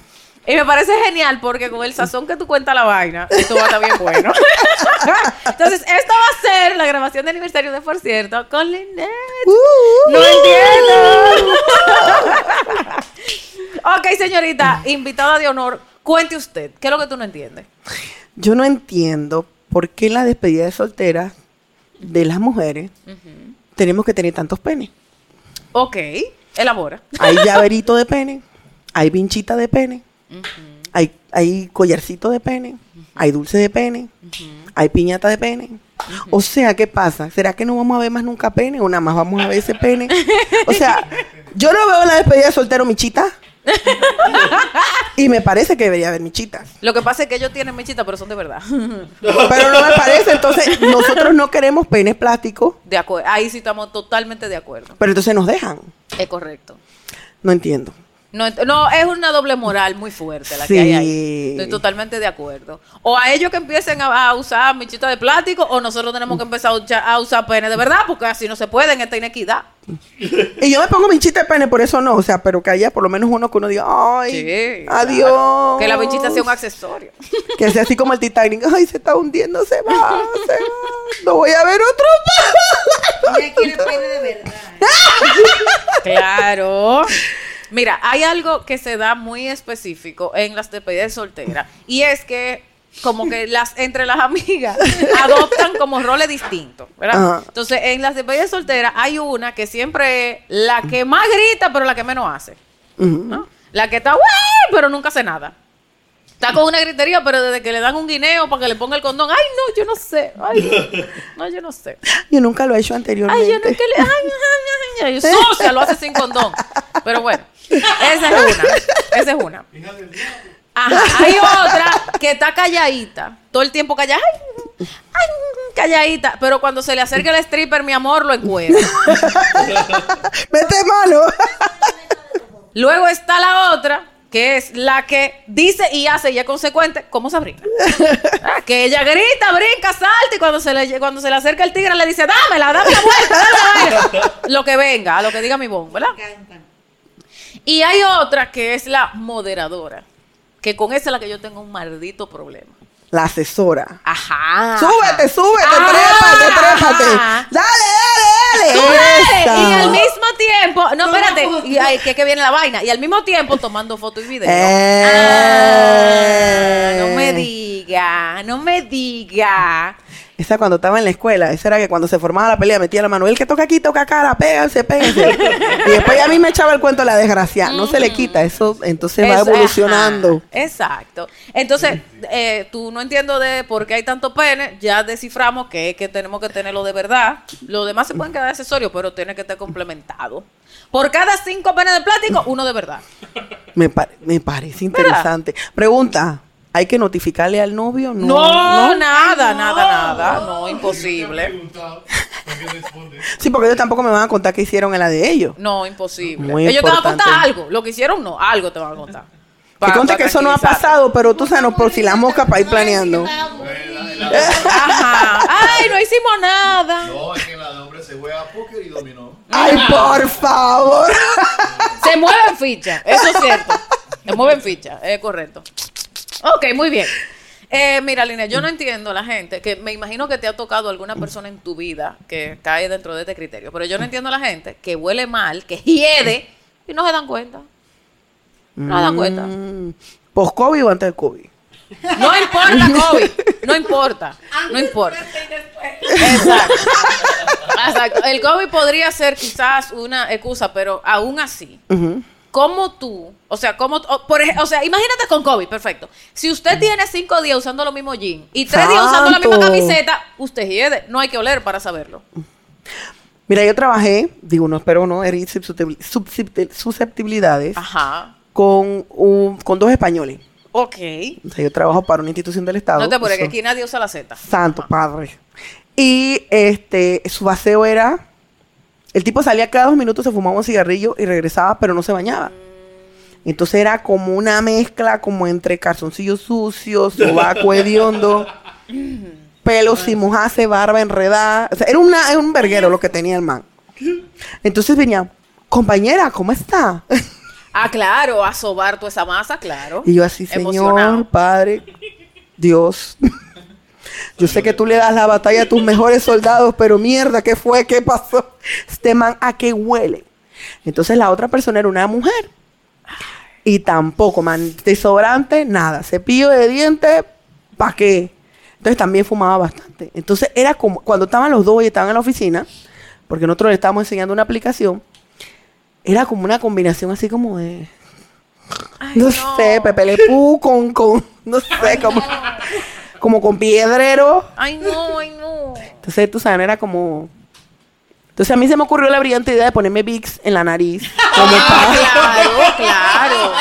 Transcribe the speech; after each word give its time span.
Y 0.46 0.56
me 0.56 0.64
parece 0.64 0.94
genial 1.04 1.40
porque 1.42 1.70
con 1.70 1.84
el 1.84 1.94
sazón 1.94 2.26
que 2.26 2.38
tú 2.38 2.48
cuentas 2.48 2.74
la 2.74 2.86
vaina, 2.86 3.28
esto 3.30 3.56
va 3.56 3.64
a 3.64 3.66
estar 3.66 3.82
bien 3.82 3.98
bueno. 4.00 4.32
Entonces, 5.46 5.82
esta 5.82 6.14
va 6.14 6.26
a 6.26 6.42
ser 6.42 6.78
la 6.78 6.86
grabación 6.86 7.26
de 7.26 7.32
aniversario 7.32 7.74
de 7.74 7.82
Por 7.82 8.00
cierto 8.00 8.48
con 8.48 8.72
Linet. 8.72 9.10
No 10.08 10.20
entiendo. 10.24 11.54
ok, 13.84 14.08
señorita, 14.18 14.82
invitada 14.86 15.40
de 15.40 15.48
honor, 15.48 15.82
cuente 16.04 16.36
usted, 16.36 16.72
¿qué 16.80 16.88
es 16.88 16.92
lo 16.92 17.00
que 17.00 17.08
tú 17.08 17.18
no 17.18 17.24
entiendes? 17.24 17.66
Yo 18.36 18.56
no 18.56 18.64
entiendo 18.64 19.46
por 19.70 19.90
qué 19.90 20.08
en 20.08 20.14
la 20.14 20.26
despedida 20.26 20.66
de 20.66 20.72
soltera 20.72 21.34
de 22.00 22.26
las 22.26 22.40
mujeres 22.40 22.92
tenemos 23.76 24.06
que 24.06 24.14
tener 24.14 24.34
tantos 24.34 24.60
penes. 24.60 24.90
Ok, 25.72 25.98
elabora. 26.56 27.02
Hay 27.20 27.36
llaverito 27.46 27.96
de 27.96 28.06
pene, 28.06 28.42
hay 28.94 29.10
vinchita 29.10 29.56
de 29.56 29.68
pene, 29.68 30.04
hay, 30.94 31.12
hay 31.32 31.70
collarcito 31.74 32.30
de 32.30 32.40
pene, 32.40 32.78
hay 33.16 33.32
dulce 33.32 33.58
de 33.58 33.70
pene, 33.70 34.10
hay 34.76 34.90
piñata 34.90 35.28
de 35.28 35.38
pene. 35.38 35.70
O 36.30 36.42
sea, 36.42 36.76
¿qué 36.76 36.88
pasa? 36.88 37.30
¿Será 37.32 37.54
que 37.54 37.66
no 37.66 37.76
vamos 37.76 37.98
a 37.98 38.00
ver 38.00 38.12
más 38.12 38.24
nunca 38.24 38.52
pene 38.52 38.80
o 38.80 38.88
nada 38.88 39.02
más 39.02 39.16
vamos 39.16 39.42
a 39.42 39.48
ver 39.48 39.58
ese 39.58 39.76
pene? 39.76 40.08
O 40.68 40.74
sea, 40.74 41.08
yo 41.56 41.74
no 41.74 41.80
veo 41.88 42.06
la 42.06 42.16
despedida 42.16 42.46
de 42.46 42.52
soltero 42.52 42.86
michita. 42.86 43.26
Y 45.16 45.30
me 45.30 45.42
parece 45.42 45.76
que 45.78 45.86
debería 45.86 46.10
haber 46.10 46.22
michitas. 46.22 46.70
Lo 46.82 46.94
que 46.94 47.02
pasa 47.02 47.24
es 47.24 47.30
que 47.30 47.36
ellos 47.36 47.52
tienen 47.52 47.76
mechita, 47.76 48.06
pero 48.06 48.18
son 48.18 48.30
de 48.30 48.36
verdad. 48.36 48.62
Pero 49.22 49.72
no 49.72 49.82
me 49.86 49.92
parece, 49.96 50.32
entonces 50.32 50.80
nosotros 50.82 51.34
no 51.34 51.50
queremos 51.52 51.88
penes 51.88 52.16
plásticos, 52.16 52.76
De 52.86 52.98
acuerdo, 52.98 53.30
ahí 53.30 53.50
sí 53.50 53.58
estamos 53.60 53.92
totalmente 53.92 54.48
de 54.50 54.56
acuerdo. 54.56 54.96
pero 54.98 55.12
entonces 55.12 55.34
nos 55.34 55.46
dejan. 55.48 55.80
Es 56.18 56.28
correcto. 56.28 56.78
No 57.44 57.52
entiendo. 57.52 57.94
No, 58.38 58.90
es 58.90 59.06
una 59.06 59.32
doble 59.32 59.56
moral 59.56 59.96
muy 59.96 60.12
fuerte 60.12 60.56
la 60.58 60.68
que 60.68 60.80
hay 60.80 60.94
ahí. 60.94 61.50
Estoy 61.52 61.70
totalmente 61.70 62.20
de 62.20 62.28
acuerdo. 62.28 62.80
O 63.02 63.18
a 63.18 63.32
ellos 63.34 63.50
que 63.52 63.58
empiecen 63.58 64.02
a, 64.02 64.30
a 64.30 64.34
usar 64.36 64.76
michita 64.76 65.10
de 65.10 65.18
plástico, 65.18 65.64
o 65.64 65.82
nosotros 65.82 66.14
tenemos 66.14 66.38
que 66.38 66.44
empezar 66.44 66.72
a 66.72 66.76
usar, 66.76 67.04
a 67.06 67.20
usar 67.20 67.46
pene 67.46 67.70
de 67.70 67.76
verdad, 67.76 68.02
porque 68.08 68.26
así 68.26 68.48
no 68.48 68.56
se 68.56 68.68
puede 68.68 68.94
en 68.94 69.02
esta 69.02 69.18
inequidad. 69.18 69.64
Y 70.60 70.72
yo 70.72 70.82
me 70.82 70.88
pongo 70.88 71.08
minchita 71.08 71.42
de 71.42 71.46
pene, 71.46 71.68
por 71.68 71.80
eso 71.82 72.02
no. 72.02 72.16
O 72.16 72.22
sea, 72.24 72.42
pero 72.44 72.62
que 72.62 72.70
haya 72.72 72.92
por 72.92 73.04
lo 73.04 73.10
menos 73.10 73.30
uno 73.32 73.50
que 73.50 73.58
uno 73.58 73.68
diga, 73.68 73.86
ay, 73.88 74.32
Sí, 74.32 74.86
adiós. 74.90 75.30
claro. 75.30 75.78
Que 75.80 75.88
la 75.88 75.98
bichita 75.98 76.30
sea 76.32 76.44
un 76.44 76.50
accesorio. 76.50 77.12
Que 77.58 77.72
sea 77.72 77.82
así 77.84 77.96
como 77.96 78.14
el 78.14 78.20
Titanic. 78.20 78.64
Ay, 78.74 78.86
se 78.86 78.98
está 78.98 79.16
hundiendo, 79.16 79.64
se 79.66 79.82
va, 79.82 80.20
se 80.46 80.54
va. 80.54 80.60
No 81.26 81.36
voy 81.36 81.50
a 81.52 81.64
ver 81.64 81.80
otro 81.82 82.06
más. 82.28 83.38
Quiere 83.56 83.78
pene 83.78 83.98
de 84.08 84.20
verdad. 84.20 84.54
Claro. 86.04 87.02
Mira, 87.72 88.00
hay 88.02 88.24
algo 88.24 88.66
que 88.66 88.78
se 88.78 88.98
da 88.98 89.16
muy 89.16 89.48
específico 89.48 90.32
en 90.36 90.56
las 90.56 90.72
despedidas 90.72 91.14
solteras 91.14 91.68
y 91.86 92.02
es 92.04 92.24
que 92.26 92.64
como 93.04 93.30
que 93.30 93.46
las 93.46 93.78
entre 93.78 94.06
las 94.06 94.20
amigas 94.20 94.78
adoptan 95.24 95.74
como 95.78 96.00
roles 96.02 96.28
distintos, 96.28 96.88
¿verdad? 96.98 97.44
Entonces, 97.48 97.80
en 97.84 98.02
las 98.02 98.16
despedidas 98.16 98.50
solteras 98.50 98.94
hay 98.96 99.20
una 99.20 99.54
que 99.54 99.68
siempre 99.68 100.32
es 100.32 100.38
la 100.48 100.82
que 100.84 101.06
más 101.06 101.26
grita, 101.32 101.72
pero 101.74 101.86
la 101.86 101.94
que 101.94 102.04
menos 102.04 102.28
hace. 102.34 102.56
¿no? 102.98 103.48
La 103.74 103.90
que 103.90 103.98
está, 103.98 104.16
"Ué", 104.16 104.22
pero 104.72 104.90
nunca 104.90 105.10
hace 105.10 105.22
nada. 105.24 105.54
Está 106.40 106.54
con 106.54 106.66
una 106.66 106.80
gritería, 106.80 107.24
pero 107.24 107.42
desde 107.42 107.64
que 107.64 107.72
le 107.72 107.80
dan 107.80 107.96
un 107.96 108.08
guineo 108.08 108.48
para 108.48 108.62
que 108.62 108.68
le 108.68 108.76
ponga 108.76 108.96
el 108.96 109.02
condón, 109.02 109.28
ay, 109.32 109.44
no, 109.56 109.76
yo 109.76 109.86
no 109.86 109.96
sé, 109.96 110.34
ay, 110.40 110.88
no, 111.36 111.50
yo 111.50 111.62
no 111.62 111.72
sé. 111.72 111.98
Yo 112.30 112.40
nunca 112.40 112.68
lo 112.68 112.76
he 112.76 112.80
hecho 112.80 112.94
anteriormente. 112.94 113.44
Ay, 113.44 113.52
yo 113.52 113.56
no 113.56 113.62
que 113.62 113.72
le. 113.72 113.96
Ay, 113.98 114.08
ay, 114.08 115.04
ay, 115.04 115.14
ay, 115.16 115.22
sucia, 115.22 115.72
lo 115.72 115.82
hace 115.82 115.96
sin 115.96 116.14
condón. 116.14 116.54
Pero 117.04 117.22
bueno, 117.22 117.44
esa 117.70 118.30
es 118.30 118.56
una. 118.56 118.64
Esa 119.14 119.32
es 119.32 119.44
una. 119.44 119.66
Ajá, 120.76 121.26
hay 121.26 121.38
otra 121.38 121.92
que 122.20 122.30
está 122.30 122.54
calladita. 122.54 123.36
Todo 123.52 123.64
el 123.64 123.72
tiempo 123.72 123.96
callada. 123.96 124.22
Ay, 124.80 124.86
ay, 124.86 125.74
calladita. 125.74 126.38
Pero 126.40 126.62
cuando 126.62 126.84
se 126.84 126.94
le 126.94 127.02
acerca 127.02 127.32
el 127.32 127.44
stripper, 127.44 127.82
mi 127.82 127.94
amor, 127.94 128.26
lo 128.26 128.34
encuentra. 128.34 128.88
Vete 130.52 130.84
malo. 130.86 131.22
Luego 132.76 133.08
está 133.08 133.40
la 133.40 133.72
otra, 133.72 134.06
que 134.32 134.58
es 134.58 134.76
la 134.76 135.06
que 135.06 135.44
dice 135.48 135.88
y 135.94 136.08
hace 136.08 136.32
y 136.32 136.40
es 136.40 136.44
consecuente, 136.46 137.06
como 137.10 137.30
Sabrina. 137.30 137.62
Ah, 138.44 138.62
Que 138.66 138.84
ella 138.86 139.04
grita, 139.04 139.52
brinca, 139.54 139.94
salta 139.94 140.36
y 140.36 140.38
cuando 140.40 140.60
se 140.60 140.74
le, 140.74 141.00
cuando 141.00 141.22
se 141.22 141.30
le 141.30 141.36
acerca 141.36 141.64
el 141.64 141.72
tigre 141.74 141.96
le 141.96 142.06
dice, 142.06 142.26
dámela, 142.28 142.74
dame 142.74 142.92
la 142.92 143.02
vuelta, 143.02 143.36
dame 143.38 143.92
la 143.92 144.08
vuelta. 144.08 144.34
Lo 144.50 144.64
que 144.66 144.76
venga, 144.78 145.18
a 145.18 145.22
lo 145.22 145.32
que 145.32 145.42
diga 145.42 145.58
mi 145.58 145.68
bon, 145.68 145.92
¿verdad? 145.94 146.10
Y 147.66 147.82
hay 147.82 148.02
otra 148.04 148.52
que 148.52 148.74
es 148.74 148.86
la 148.88 149.12
moderadora, 149.14 150.04
que 150.62 150.76
con 150.76 150.92
esa 150.94 151.10
es 151.10 151.12
la 151.14 151.20
que 151.20 151.30
yo 151.30 151.40
tengo 151.40 151.62
un 151.62 151.72
maldito 151.72 152.28
problema. 152.30 152.74
La 153.10 153.24
asesora. 153.24 154.02
Ajá. 154.04 154.78
Súbete, 154.80 155.30
súbete, 155.30 155.66
Ah, 155.66 155.88
trépate, 155.90 156.60
trépate. 156.60 157.04
ajá. 157.16 157.48
Dale, 157.50 157.68
dale, 157.70 158.27
Tú 158.74 158.82
dale. 158.82 159.70
y 159.70 159.74
al 159.74 159.92
mismo 159.92 160.26
tiempo, 160.38 160.84
no, 160.96 161.06
espérate, 161.06 161.50
y 161.66 161.78
ahí 161.78 162.00
que, 162.00 162.14
que 162.16 162.26
viene 162.26 162.42
la 162.42 162.52
vaina, 162.52 162.84
y 162.84 162.90
al 162.90 163.00
mismo 163.00 163.24
tiempo 163.24 163.58
tomando 163.58 163.98
fotos 163.98 164.26
y 164.26 164.28
videos. 164.28 164.52
Eh. 164.52 165.06
Ah, 167.00 167.08
no 167.08 167.16
me 167.16 167.34
diga, 167.34 168.44
no 168.44 168.58
me 168.58 168.82
diga. 168.82 169.98
Esa 170.38 170.58
cuando 170.60 170.76
estaba 170.76 171.00
en 171.00 171.04
la 171.06 171.10
escuela, 171.10 171.52
esa 171.52 171.70
era 171.70 171.78
que 171.78 171.90
cuando 171.90 172.08
se 172.08 172.20
formaba 172.20 172.50
la 172.50 172.60
pelea 172.60 172.78
metía 172.78 173.02
la 173.02 173.10
mano, 173.10 173.26
el 173.28 173.36
que 173.36 173.48
toca 173.48 173.64
aquí, 173.64 173.80
toca 173.80 174.02
acá, 174.02 174.36
péganse, 174.38 174.84
péganse. 174.84 175.36
y 175.88 175.90
después 175.90 176.22
a 176.22 176.28
mí 176.28 176.38
me 176.38 176.50
echaba 176.50 176.74
el 176.74 176.80
cuento 176.80 177.04
la 177.04 177.16
desgracia. 177.16 177.70
No 177.72 177.88
se 177.88 178.00
le 178.00 178.14
quita, 178.14 178.44
eso 178.44 178.78
entonces 178.84 179.28
va 179.28 179.40
evolucionando. 179.40 180.38
ajá, 180.52 180.64
exacto. 180.64 181.28
Entonces, 181.56 182.02
eh, 182.30 182.68
tú 182.72 182.92
no 182.92 183.02
entiendo 183.02 183.40
de 183.40 183.64
por 183.64 183.88
qué 183.88 183.96
hay 183.96 184.04
tanto 184.04 184.34
pene, 184.36 184.78
ya 184.80 185.02
desciframos 185.04 185.68
que, 185.70 185.96
que 185.98 186.08
tenemos 186.08 186.40
que 186.40 186.50
tenerlo 186.50 186.84
de 186.84 186.92
verdad. 186.94 187.40
Los 187.68 187.88
demás 187.88 188.08
se 188.08 188.14
pueden 188.14 188.32
quedar 188.32 188.48
accesorios, 188.50 188.92
pero 188.94 189.14
tiene 189.14 189.34
que 189.34 189.42
estar 189.42 189.58
complementado. 189.58 190.44
Por 190.92 191.10
cada 191.10 191.36
cinco 191.38 191.74
penes 191.74 191.96
de 191.96 192.02
plástico, 192.02 192.44
uno 192.46 192.64
de 192.64 192.74
verdad. 192.74 193.00
Me, 193.74 193.90
pa- 193.90 194.08
me 194.22 194.40
parece 194.40 194.86
interesante. 194.86 195.56
Pregunta, 195.74 196.42
¿hay 196.78 196.86
que 196.86 196.98
notificarle 196.98 197.60
al 197.62 197.76
novio? 197.76 198.14
No, 198.14 198.96
nada, 198.96 199.54
nada, 199.54 200.14
nada. 200.14 200.40
No, 200.46 200.70
imposible. 200.70 201.64
Sí, 203.40 203.50
porque 203.50 203.68
ellos 203.68 203.78
tampoco 203.78 204.02
me 204.02 204.10
van 204.10 204.24
a 204.24 204.28
contar 204.28 204.54
qué 204.54 204.62
hicieron 204.62 204.94
en 204.94 205.00
la 205.00 205.10
de 205.10 205.30
ellos. 205.30 205.54
No, 205.58 205.86
imposible. 205.86 206.52
Muy 206.52 206.68
Ellos 206.68 206.84
te 206.84 206.90
van 206.90 207.00
a 207.00 207.04
contar 207.04 207.28
algo. 207.44 207.68
Lo 207.70 207.84
que 207.84 207.90
hicieron, 207.92 208.24
no. 208.24 208.40
Algo 208.40 208.72
te 208.72 208.80
van 208.80 208.94
a 208.94 208.96
contar. 208.96 209.24
Que 209.26 209.80
Pa- 209.80 209.94
conte 209.94 210.14
pa 210.14 210.18
que 210.18 210.24
eso 210.24 210.42
no 210.42 210.52
ha 210.52 210.58
pasado, 210.58 211.12
pero 211.14 211.36
tú 211.36 211.46
sabes, 211.46 211.62
no, 211.62 211.76
por 211.76 211.92
si 211.92 212.02
la 212.02 212.16
mosca 212.16 212.46
para 212.46 212.62
ir 212.62 212.68
planeando. 212.68 213.26
Ajá. 213.26 215.40
Ay, 215.50 215.90
no 215.90 216.00
hicimos 216.00 216.32
nada. 216.42 217.06
No, 217.08 217.36
es 217.36 217.46
que 217.46 217.56
la 217.58 217.72
de 217.74 217.80
hombre 217.82 218.02
se 218.04 218.18
juega 218.18 218.44
póker 218.46 218.86
y 218.86 218.90
dominó. 218.90 219.34
Ay, 219.52 219.78
por 219.90 220.28
favor. 220.30 221.08
Se 222.04 222.18
mueven 222.18 222.58
fichas. 222.58 223.02
Eso 223.06 223.28
es 223.28 223.38
cierto. 223.42 223.74
Se 224.26 224.34
mueven 224.36 224.62
fichas. 224.62 225.00
Es 225.04 225.20
correcto. 225.20 225.62
Ok, 226.44 226.66
muy 226.76 226.90
bien. 226.90 227.08
Eh, 227.70 228.00
mira, 228.02 228.24
Lina, 228.26 228.46
yo 228.46 228.62
no 228.62 228.68
entiendo 228.70 229.14
la 229.14 229.26
gente, 229.26 229.62
que 229.62 229.76
me 229.76 229.92
imagino 229.92 230.28
que 230.28 230.38
te 230.38 230.48
ha 230.48 230.56
tocado 230.56 230.90
alguna 230.90 231.16
persona 231.18 231.50
en 231.50 231.58
tu 231.58 231.76
vida 231.76 232.18
que 232.28 232.58
cae 232.62 232.88
dentro 232.88 233.14
de 233.14 233.22
este 233.22 233.36
criterio, 233.36 233.74
pero 233.74 233.84
yo 233.84 233.98
no 233.98 234.06
entiendo 234.06 234.30
la 234.30 234.40
gente 234.40 234.78
que 234.82 234.96
huele 234.96 235.28
mal, 235.28 235.66
que 235.66 235.78
hiede 235.78 236.48
y 236.88 236.94
no 236.94 237.06
se 237.06 237.12
dan 237.12 237.28
cuenta. 237.28 237.62
No 238.76 238.98
se 238.98 239.04
dan 239.04 239.16
cuenta. 239.16 239.42
Mm, 239.44 239.94
¿Post-COVID 240.34 240.86
o 240.86 240.90
antes 240.90 241.08
del 241.08 241.16
COVID? 241.16 241.46
No 242.20 242.38
importa, 242.38 242.92
COVID. 243.12 243.32
No 243.64 243.76
importa. 243.76 244.38
No 244.72 244.80
importa. 244.80 245.26
Exacto. 246.02 246.74
Exacto. 247.88 248.24
El 248.24 248.42
COVID 248.42 248.68
podría 248.70 249.12
ser 249.12 249.36
quizás 249.36 249.92
una 249.92 250.32
excusa, 250.32 250.72
pero 250.74 251.02
aún 251.04 251.40
así. 251.40 251.80
¿Cómo 252.58 252.92
tú? 252.94 253.32
O 253.50 253.56
sea, 253.56 253.78
¿cómo, 253.78 253.98
o, 253.98 254.26
por 254.26 254.42
ej- 254.42 254.58
o 254.60 254.66
sea, 254.66 254.84
imagínate 254.84 255.28
con 255.30 255.44
COVID, 255.44 255.68
perfecto. 255.68 256.10
Si 256.34 256.50
usted 256.52 256.80
tiene 256.80 257.06
cinco 257.06 257.40
días 257.44 257.56
usando 257.56 257.86
los 257.86 257.94
mismos 257.94 258.18
jeans 258.18 258.46
y 258.52 258.66
tres 258.66 258.90
días 258.90 259.06
usando 259.06 259.30
la 259.30 259.38
misma 259.38 259.60
camiseta, 259.60 260.20
usted 260.40 260.68
hiede. 260.68 261.06
No 261.08 261.20
hay 261.20 261.30
que 261.30 261.38
oler 261.38 261.64
para 261.64 261.80
saberlo. 261.80 262.24
Mira, 263.48 263.64
yo 263.64 263.76
trabajé, 263.76 264.30
digo, 264.42 264.68
no 264.68 264.78
espero 264.78 265.06
no 265.06 265.24
herir 265.24 265.48
susceptibilidades 266.72 267.78
Ajá. 267.78 268.36
con, 268.54 269.06
un- 269.10 269.58
con 269.64 269.78
dos 269.78 269.92
españoles. 269.92 270.40
Ok. 270.72 270.96
O 271.46 271.50
sea, 271.54 271.64
yo 271.64 271.72
trabajo 271.72 272.02
para 272.04 272.22
una 272.22 272.30
institución 272.32 272.66
del 272.66 272.78
Estado. 272.78 273.00
No 273.02 273.08
te 273.10 273.16
apures, 273.16 273.38
que 273.38 273.44
aquí 273.46 273.62
nadie 273.62 273.84
usa 273.84 274.00
la 274.00 274.08
Z. 274.08 274.36
Santo 274.36 274.84
Padre. 274.88 275.38
Y 275.96 276.42
este, 276.50 277.22
su 277.30 277.46
baseo 277.46 277.86
era. 277.86 278.24
El 279.18 279.24
tipo 279.24 279.42
salía 279.42 279.68
cada 279.72 279.88
dos 279.88 279.98
minutos, 279.98 280.24
se 280.24 280.32
fumaba 280.32 280.58
un 280.58 280.64
cigarrillo 280.64 281.16
y 281.18 281.26
regresaba, 281.26 281.80
pero 281.80 281.96
no 281.96 282.04
se 282.04 282.12
bañaba. 282.12 282.52
Entonces 283.44 283.82
era 283.82 284.04
como 284.04 284.36
una 284.36 284.62
mezcla, 284.62 285.22
como 285.22 285.48
entre 285.48 285.80
calzoncillos 285.80 286.40
sucios, 286.40 287.16
sobaco 287.16 287.74
hediondo, 287.74 288.46
pelo 289.64 289.96
sin 289.96 290.20
mojarse, 290.20 290.68
barba 290.68 291.02
enredada. 291.02 291.68
O 291.72 291.76
sea, 291.76 291.88
era, 291.88 291.98
una, 291.98 292.30
era 292.30 292.38
un 292.38 292.54
verguero 292.54 292.92
lo 292.92 293.00
que 293.00 293.10
tenía 293.10 293.38
el 293.38 293.42
man. 293.42 293.64
Entonces 294.62 294.96
venía, 294.96 295.28
compañera, 295.68 296.30
¿cómo 296.30 296.52
está? 296.52 297.04
Ah, 297.74 297.90
claro, 297.90 298.46
a 298.46 298.54
sobar 298.54 299.00
toda 299.00 299.10
esa 299.10 299.26
masa, 299.26 299.58
claro. 299.58 300.04
Y 300.06 300.14
yo 300.14 300.24
así, 300.24 300.46
Señor, 300.46 300.76
Emocionado. 300.76 301.28
Padre, 301.28 301.84
Dios. 302.56 303.18
Yo 304.38 304.48
sé 304.48 304.64
que 304.64 304.74
tú 304.74 304.86
le 304.86 304.96
das 304.96 305.14
la 305.14 305.28
batalla 305.28 305.64
a 305.64 305.70
tus 305.70 305.82
mejores 305.84 306.24
soldados, 306.24 306.76
pero 306.78 306.98
mierda, 306.98 307.42
¿qué 307.42 307.56
fue? 307.56 307.86
¿Qué 307.86 308.02
pasó? 308.02 308.52
Este 308.88 309.14
man, 309.16 309.38
¿a 309.40 309.56
qué 309.58 309.74
huele? 309.74 310.24
Entonces 310.86 311.18
la 311.18 311.32
otra 311.32 311.48
persona 311.48 311.80
era 311.80 311.88
una 311.88 312.08
mujer. 312.08 312.50
Y 313.64 313.80
tampoco, 313.80 314.42
man, 314.42 314.74
desodorante, 314.86 315.66
nada. 315.66 316.04
Cepillo 316.04 316.50
de 316.50 316.68
dientes, 316.68 317.24
¿para 317.76 317.94
qué? 317.94 318.32
Entonces 318.78 318.98
también 318.98 319.26
fumaba 319.26 319.58
bastante. 319.58 320.12
Entonces 320.14 320.52
era 320.56 320.74
como, 320.74 321.02
cuando 321.02 321.26
estaban 321.26 321.52
los 321.52 321.66
dos 321.66 321.84
y 321.84 321.88
estaban 321.88 322.10
en 322.10 322.14
la 322.14 322.20
oficina, 322.20 322.66
porque 323.28 323.46
nosotros 323.46 323.70
le 323.70 323.76
estábamos 323.76 324.04
enseñando 324.04 324.34
una 324.34 324.44
aplicación, 324.44 325.02
era 326.04 326.26
como 326.26 326.46
una 326.46 326.60
combinación 326.60 327.12
así 327.12 327.28
como 327.28 327.58
de... 327.58 327.88
Ay, 329.00 329.14
No, 329.16 329.32
sé, 329.32 329.82
Pepe 329.84 330.06
Le 330.06 330.18
Pew 330.18 330.60
con, 330.62 330.94
con, 330.94 331.24
no 331.44 331.60
sé, 331.60 332.00
como, 332.02 332.22
como 333.20 333.42
con 333.42 333.58
piedrero. 333.58 334.46
Ay, 334.56 334.78
no, 334.78 335.20
ay, 335.20 335.32
no. 335.32 335.74
Entonces, 335.78 336.30
tú 336.32 336.40
sabes, 336.40 336.60
era 336.64 336.78
como... 336.78 337.30
Entonces, 338.30 338.54
a 338.54 338.56
mí 338.58 338.68
se 338.68 338.78
me 338.78 338.84
ocurrió 338.84 339.10
la 339.10 339.20
brillante 339.20 339.52
idea 339.52 339.66
de 339.66 339.72
ponerme 339.72 340.04
Vicks 340.04 340.40
en 340.44 340.54
la 340.54 340.64
nariz. 340.64 341.04
Como 341.36 341.52
Ah, 341.58 341.96
claro, 342.78 342.78
claro. 342.78 343.52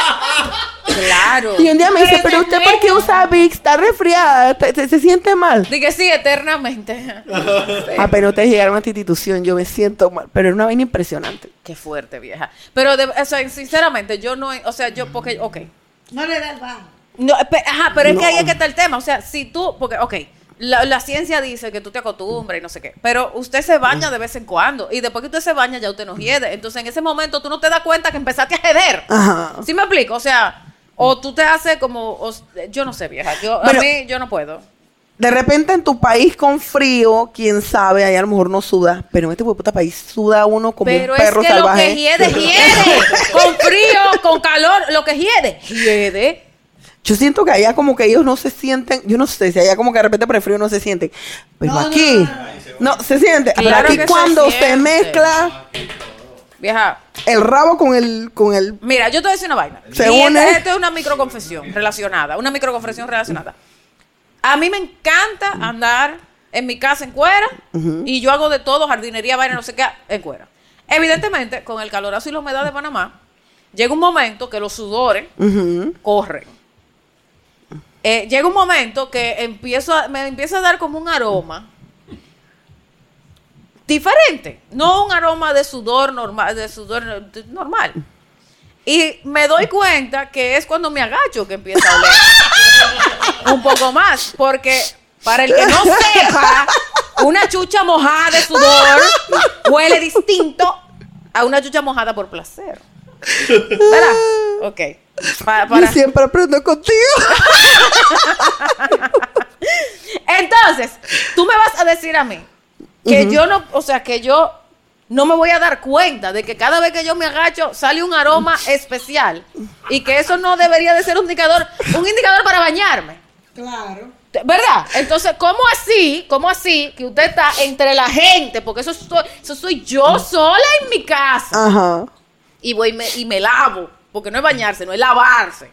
Claro. 0.85 1.55
Y 1.59 1.69
un 1.71 1.79
día 1.79 1.91
me 1.91 2.03
dice, 2.03 2.21
pero 2.23 2.41
usted 2.41 2.59
por 2.63 2.79
qué 2.81 2.93
usa 2.93 3.27
Vicks? 3.27 3.57
Está 3.57 3.77
resfriada, 3.77 4.55
¿Te- 4.55 4.73
te- 4.73 4.89
se, 4.89 5.01
siente 5.01 5.35
mal. 5.35 5.65
Dije 5.69 5.91
sí, 5.93 6.09
eternamente. 6.11 6.95
Apenas 7.99 8.31
ustedes 8.31 8.51
llegaron 8.51 8.75
a 8.75 8.79
esta 8.79 8.91
institución, 8.91 9.43
yo 9.45 9.55
me 9.55 9.65
siento 9.65 10.11
mal. 10.11 10.27
Pero 10.33 10.49
era 10.49 10.55
una 10.55 10.67
vaina 10.67 10.83
impresionante. 10.83 11.51
Qué 11.65 11.75
fuerte, 11.75 12.19
vieja. 12.21 12.51
Pero, 12.75 12.97
de, 12.97 13.07
o 13.07 13.25
sea, 13.25 13.49
sinceramente, 13.49 14.19
yo 14.19 14.37
no, 14.37 14.51
o 14.65 14.73
sea, 14.73 14.91
yo, 14.91 15.07
porque, 15.13 15.39
ok. 15.41 15.59
No 16.13 16.25
le 16.27 16.39
da 16.39 16.51
el 16.53 16.61
bajo. 16.61 16.83
No, 17.19 17.35
pe- 17.51 17.63
ajá, 17.67 17.93
pero 17.95 18.11
es 18.11 18.19
que 18.19 18.25
ahí 18.25 18.37
es 18.39 18.45
que 18.45 18.51
está 18.53 18.65
el 18.67 18.75
tema. 18.75 18.97
O 18.97 19.01
sea, 19.01 19.21
si 19.23 19.45
tú, 19.47 19.77
porque, 19.79 19.99
ok, 19.99 20.15
la, 20.59 20.85
la 20.85 21.01
ciencia 21.01 21.41
dice 21.41 21.71
que 21.73 21.81
tú 21.81 21.91
te 21.91 21.99
acostumbras 21.99 22.59
y 22.59 22.63
no 22.63 22.69
sé 22.69 22.81
qué, 22.81 22.95
pero 23.03 23.31
usted 23.35 23.61
se 23.63 23.77
baña 23.79 24.11
de 24.11 24.19
vez 24.19 24.37
en 24.37 24.45
cuando 24.47 24.89
y 24.91 25.01
después 25.01 25.21
que 25.23 25.27
usted 25.27 25.41
se 25.41 25.53
baña 25.53 25.79
ya 25.79 25.91
usted 25.91 26.07
no 26.07 26.17
hiede. 26.17 26.53
Entonces, 26.53 26.81
en 26.81 26.87
ese 26.89 27.03
momento 27.03 27.41
tú 27.43 27.49
no 27.49 27.61
te 27.61 27.69
das 27.69 27.81
cuenta 27.81 28.11
que 28.11 28.17
empezaste 28.17 28.55
a 28.55 28.71
heder. 28.71 29.05
Ajá. 29.09 29.57
¿Sí 29.65 29.75
me 29.75 29.83
explico? 29.83 30.15
O 30.15 30.21
sea, 30.21 30.63
o 30.95 31.19
tú 31.21 31.35
te 31.35 31.43
haces 31.43 31.77
como, 31.77 32.13
o- 32.13 32.35
yo 32.71 32.85
no 32.85 32.93
sé, 32.93 33.09
vieja. 33.09 33.33
Yo, 33.43 33.63
a 33.63 33.73
mí, 33.75 34.07
yo 34.07 34.19
no 34.19 34.29
puedo. 34.29 34.61
De 35.19 35.31
repente 35.31 35.73
en 35.73 35.83
tu 35.83 35.99
país 35.99 36.37
con 36.37 36.61
frío, 36.61 37.31
quién 37.35 37.63
sabe, 37.63 38.05
ahí 38.05 38.17
a 38.17 38.21
lo 38.21 38.27
mejor 38.27 38.51
no 38.51 38.61
suda, 38.61 39.03
pero 39.11 39.29
en 39.29 39.33
este 39.33 39.45
puta 39.45 39.73
país 39.73 39.95
suda 40.13 40.45
uno 40.45 40.73
como 40.73 40.91
Pero 40.91 41.15
un 41.15 41.19
perro 41.19 41.41
es 41.41 41.47
que 41.49 41.53
salvaje. 41.55 41.89
lo 41.89 41.95
que 41.95 42.01
hiede, 42.01 42.27
hiede. 42.33 43.01
con 43.33 43.55
frío, 43.57 44.23
con 44.23 44.41
calor, 44.41 44.83
lo 44.91 45.05
que 45.05 45.17
hiede, 45.19 45.59
hiede. 45.69 46.46
Yo 47.07 47.15
siento 47.15 47.45
que 47.45 47.53
allá 47.53 47.73
como 47.73 47.95
que 47.95 48.05
ellos 48.05 48.25
no 48.25 48.37
se 48.37 48.51
sienten, 48.51 49.01
yo 49.07 49.17
no 49.17 49.29
sé 49.29 49.53
si 49.53 49.61
allá 49.61 49.77
como 49.77 49.93
que 49.93 50.01
de 50.01 50.03
repente 50.03 50.27
por 50.27 50.35
el 50.35 50.43
frío 50.43 50.59
no 50.59 50.69
se 50.69 50.81
sienten, 50.81 51.13
pero 51.57 51.73
No, 51.73 51.79
aquí 51.79 52.29
no, 52.81 52.97
no, 52.97 53.03
se 53.03 53.21
siente. 53.21 53.53
Pero 53.55 53.77
aquí 53.77 53.95
se 53.95 54.07
cuando 54.07 54.51
se, 54.51 54.77
mezcla 54.77 55.69
Vieja, 56.59 56.99
el 57.27 57.43
rabo 57.43 57.79
con 57.79 57.95
el 57.95 58.33
con 58.35 58.57
el 58.57 58.77
Mira, 58.81 59.09
yo 59.09 59.21
te 59.21 59.29
voy 59.29 59.31
a 59.31 59.33
decir 59.35 59.47
una 59.47 59.55
vaina. 59.55 59.83
Se 59.93 60.07
y 60.07 60.27
une. 60.27 60.41
esta, 60.41 60.59
esta 60.59 60.71
es 60.73 60.77
una 60.77 60.91
microconfesión 60.91 61.73
relacionada. 61.73 62.39
Una 62.39 62.51
microconfesión 62.51 63.07
relacionada. 63.07 63.55
A 64.43 64.57
mí 64.57 64.69
me 64.69 64.79
encanta 64.79 65.53
andar 65.61 66.17
en 66.51 66.67
mi 66.67 66.77
casa 66.81 67.05
en 67.05 67.13
cuera 67.13 67.47
y 68.05 68.21
yo 68.21 68.33
hago 68.33 68.49
de 68.49 68.59
todo, 68.59 68.89
jardinería, 68.89 69.37
vaina, 69.37 69.55
no 69.55 69.63
sé 69.63 69.77
qué, 69.77 69.85
en 70.09 70.23
cuera. 70.23 70.49
Evidentemente, 70.89 71.63
con 71.63 71.81
el 71.81 71.89
calorazo 71.89 72.31
y 72.31 72.33
la 72.33 72.41
humedad 72.41 72.65
de 72.65 72.73
Panamá, 72.73 73.21
llega 73.73 73.93
un 73.93 74.01
momento 74.01 74.51
que 74.51 74.59
los 74.59 74.73
sudores 74.73 75.29
corren. 76.03 76.56
Eh, 78.09 78.29
llega 78.31 78.47
un 78.47 78.55
momento 78.55 79.11
que 79.11 79.35
empiezo 79.43 79.93
a- 79.93 80.07
me 80.07 80.29
empieza 80.29 80.59
a 80.59 80.61
dar 80.61 80.79
como 80.79 80.97
un 80.97 81.09
aroma 81.09 81.69
diferente, 83.87 84.61
no 84.71 85.05
un 85.07 85.13
aroma 85.13 85.53
de 85.53 85.65
sudor 85.65 86.13
normal, 86.13 86.55
de 86.55 86.69
sudor 86.69 87.03
normal. 87.49 87.93
Y 88.85 89.19
me 89.25 89.49
doy 89.49 89.67
cuenta 89.67 90.31
que 90.31 90.57
es 90.57 90.67
cuando 90.67 90.91
me 90.91 91.03
agacho 91.03 91.47
que 91.49 91.55
empieza 91.55 91.91
a 91.91 91.97
oler 91.97 92.11
un 93.55 93.63
poco 93.63 93.91
más, 93.93 94.35
porque 94.37 94.81
para 95.25 95.45
el 95.45 95.55
que 95.55 95.67
no 95.67 95.83
sepa, 95.85 96.67
una 97.25 97.49
chucha 97.49 97.83
mojada 97.83 98.31
de 98.31 98.43
sudor 98.43 99.01
huele 99.71 99.99
distinto 99.99 100.81
a 101.33 101.45
una 101.45 101.61
chucha 101.61 101.83
mojada 101.83 102.15
por 102.15 102.29
placer. 102.29 102.81
¿Verdad? 103.49 104.15
Ok. 104.63 104.81
Pa- 105.45 105.67
para- 105.67 105.87
Yo 105.87 105.93
siempre 105.93 106.23
aprendo 106.25 106.63
contigo. 106.63 106.95
Entonces, 110.27 110.93
tú 111.35 111.45
me 111.47 111.57
vas 111.57 111.81
a 111.81 111.85
decir 111.85 112.17
a 112.17 112.25
mí 112.25 112.45
que 113.05 113.31
yo 113.31 113.47
no, 113.47 113.65
o 113.73 113.83
sea, 113.83 114.03
que 114.03 114.21
yo 114.21 114.53
no 115.09 115.27
me 115.27 115.37
voy 115.37 115.51
a 115.51 115.59
dar 115.59 115.81
cuenta 115.81 116.33
de 116.33 116.43
que 116.43 116.57
cada 116.57 116.81
vez 116.81 116.93
que 116.93 117.05
yo 117.05 117.15
me 117.15 117.27
agacho 117.27 117.73
sale 117.75 118.03
un 118.03 118.13
aroma 118.13 118.57
especial 118.69 119.45
y 119.89 120.03
que 120.03 120.19
eso 120.19 120.37
no 120.37 120.57
debería 120.57 120.95
de 120.95 121.05
ser 121.05 121.17
un 121.17 121.25
indicador, 121.25 121.67
un 121.97 122.07
indicador 122.07 122.43
para 122.45 122.59
bañarme. 122.59 123.19
Claro. 123.55 124.11
¿Verdad? 124.45 124.87
Entonces, 124.95 125.33
¿cómo 125.39 125.59
así? 125.73 126.27
¿Cómo 126.29 126.51
así 126.51 126.93
que 126.97 127.07
usted 127.07 127.25
está 127.25 127.53
entre 127.63 127.95
la 127.95 128.09
gente? 128.09 128.61
Porque 128.61 128.83
eso 128.83 128.93
soy, 128.93 129.25
eso 129.41 129.55
soy 129.55 129.83
yo 129.83 130.19
sola 130.19 130.65
en 130.83 130.91
mi 130.91 131.05
casa. 131.05 131.67
Ajá. 131.67 132.07
Y 132.61 132.75
voy 132.75 132.91
y 132.91 132.93
me, 132.93 133.09
y 133.17 133.25
me 133.25 133.41
lavo. 133.41 133.89
Porque 134.13 134.31
no 134.31 134.39
es 134.39 134.45
bañarse, 134.45 134.85
no 134.85 134.93
es 134.93 134.99
lavarse. 134.99 135.71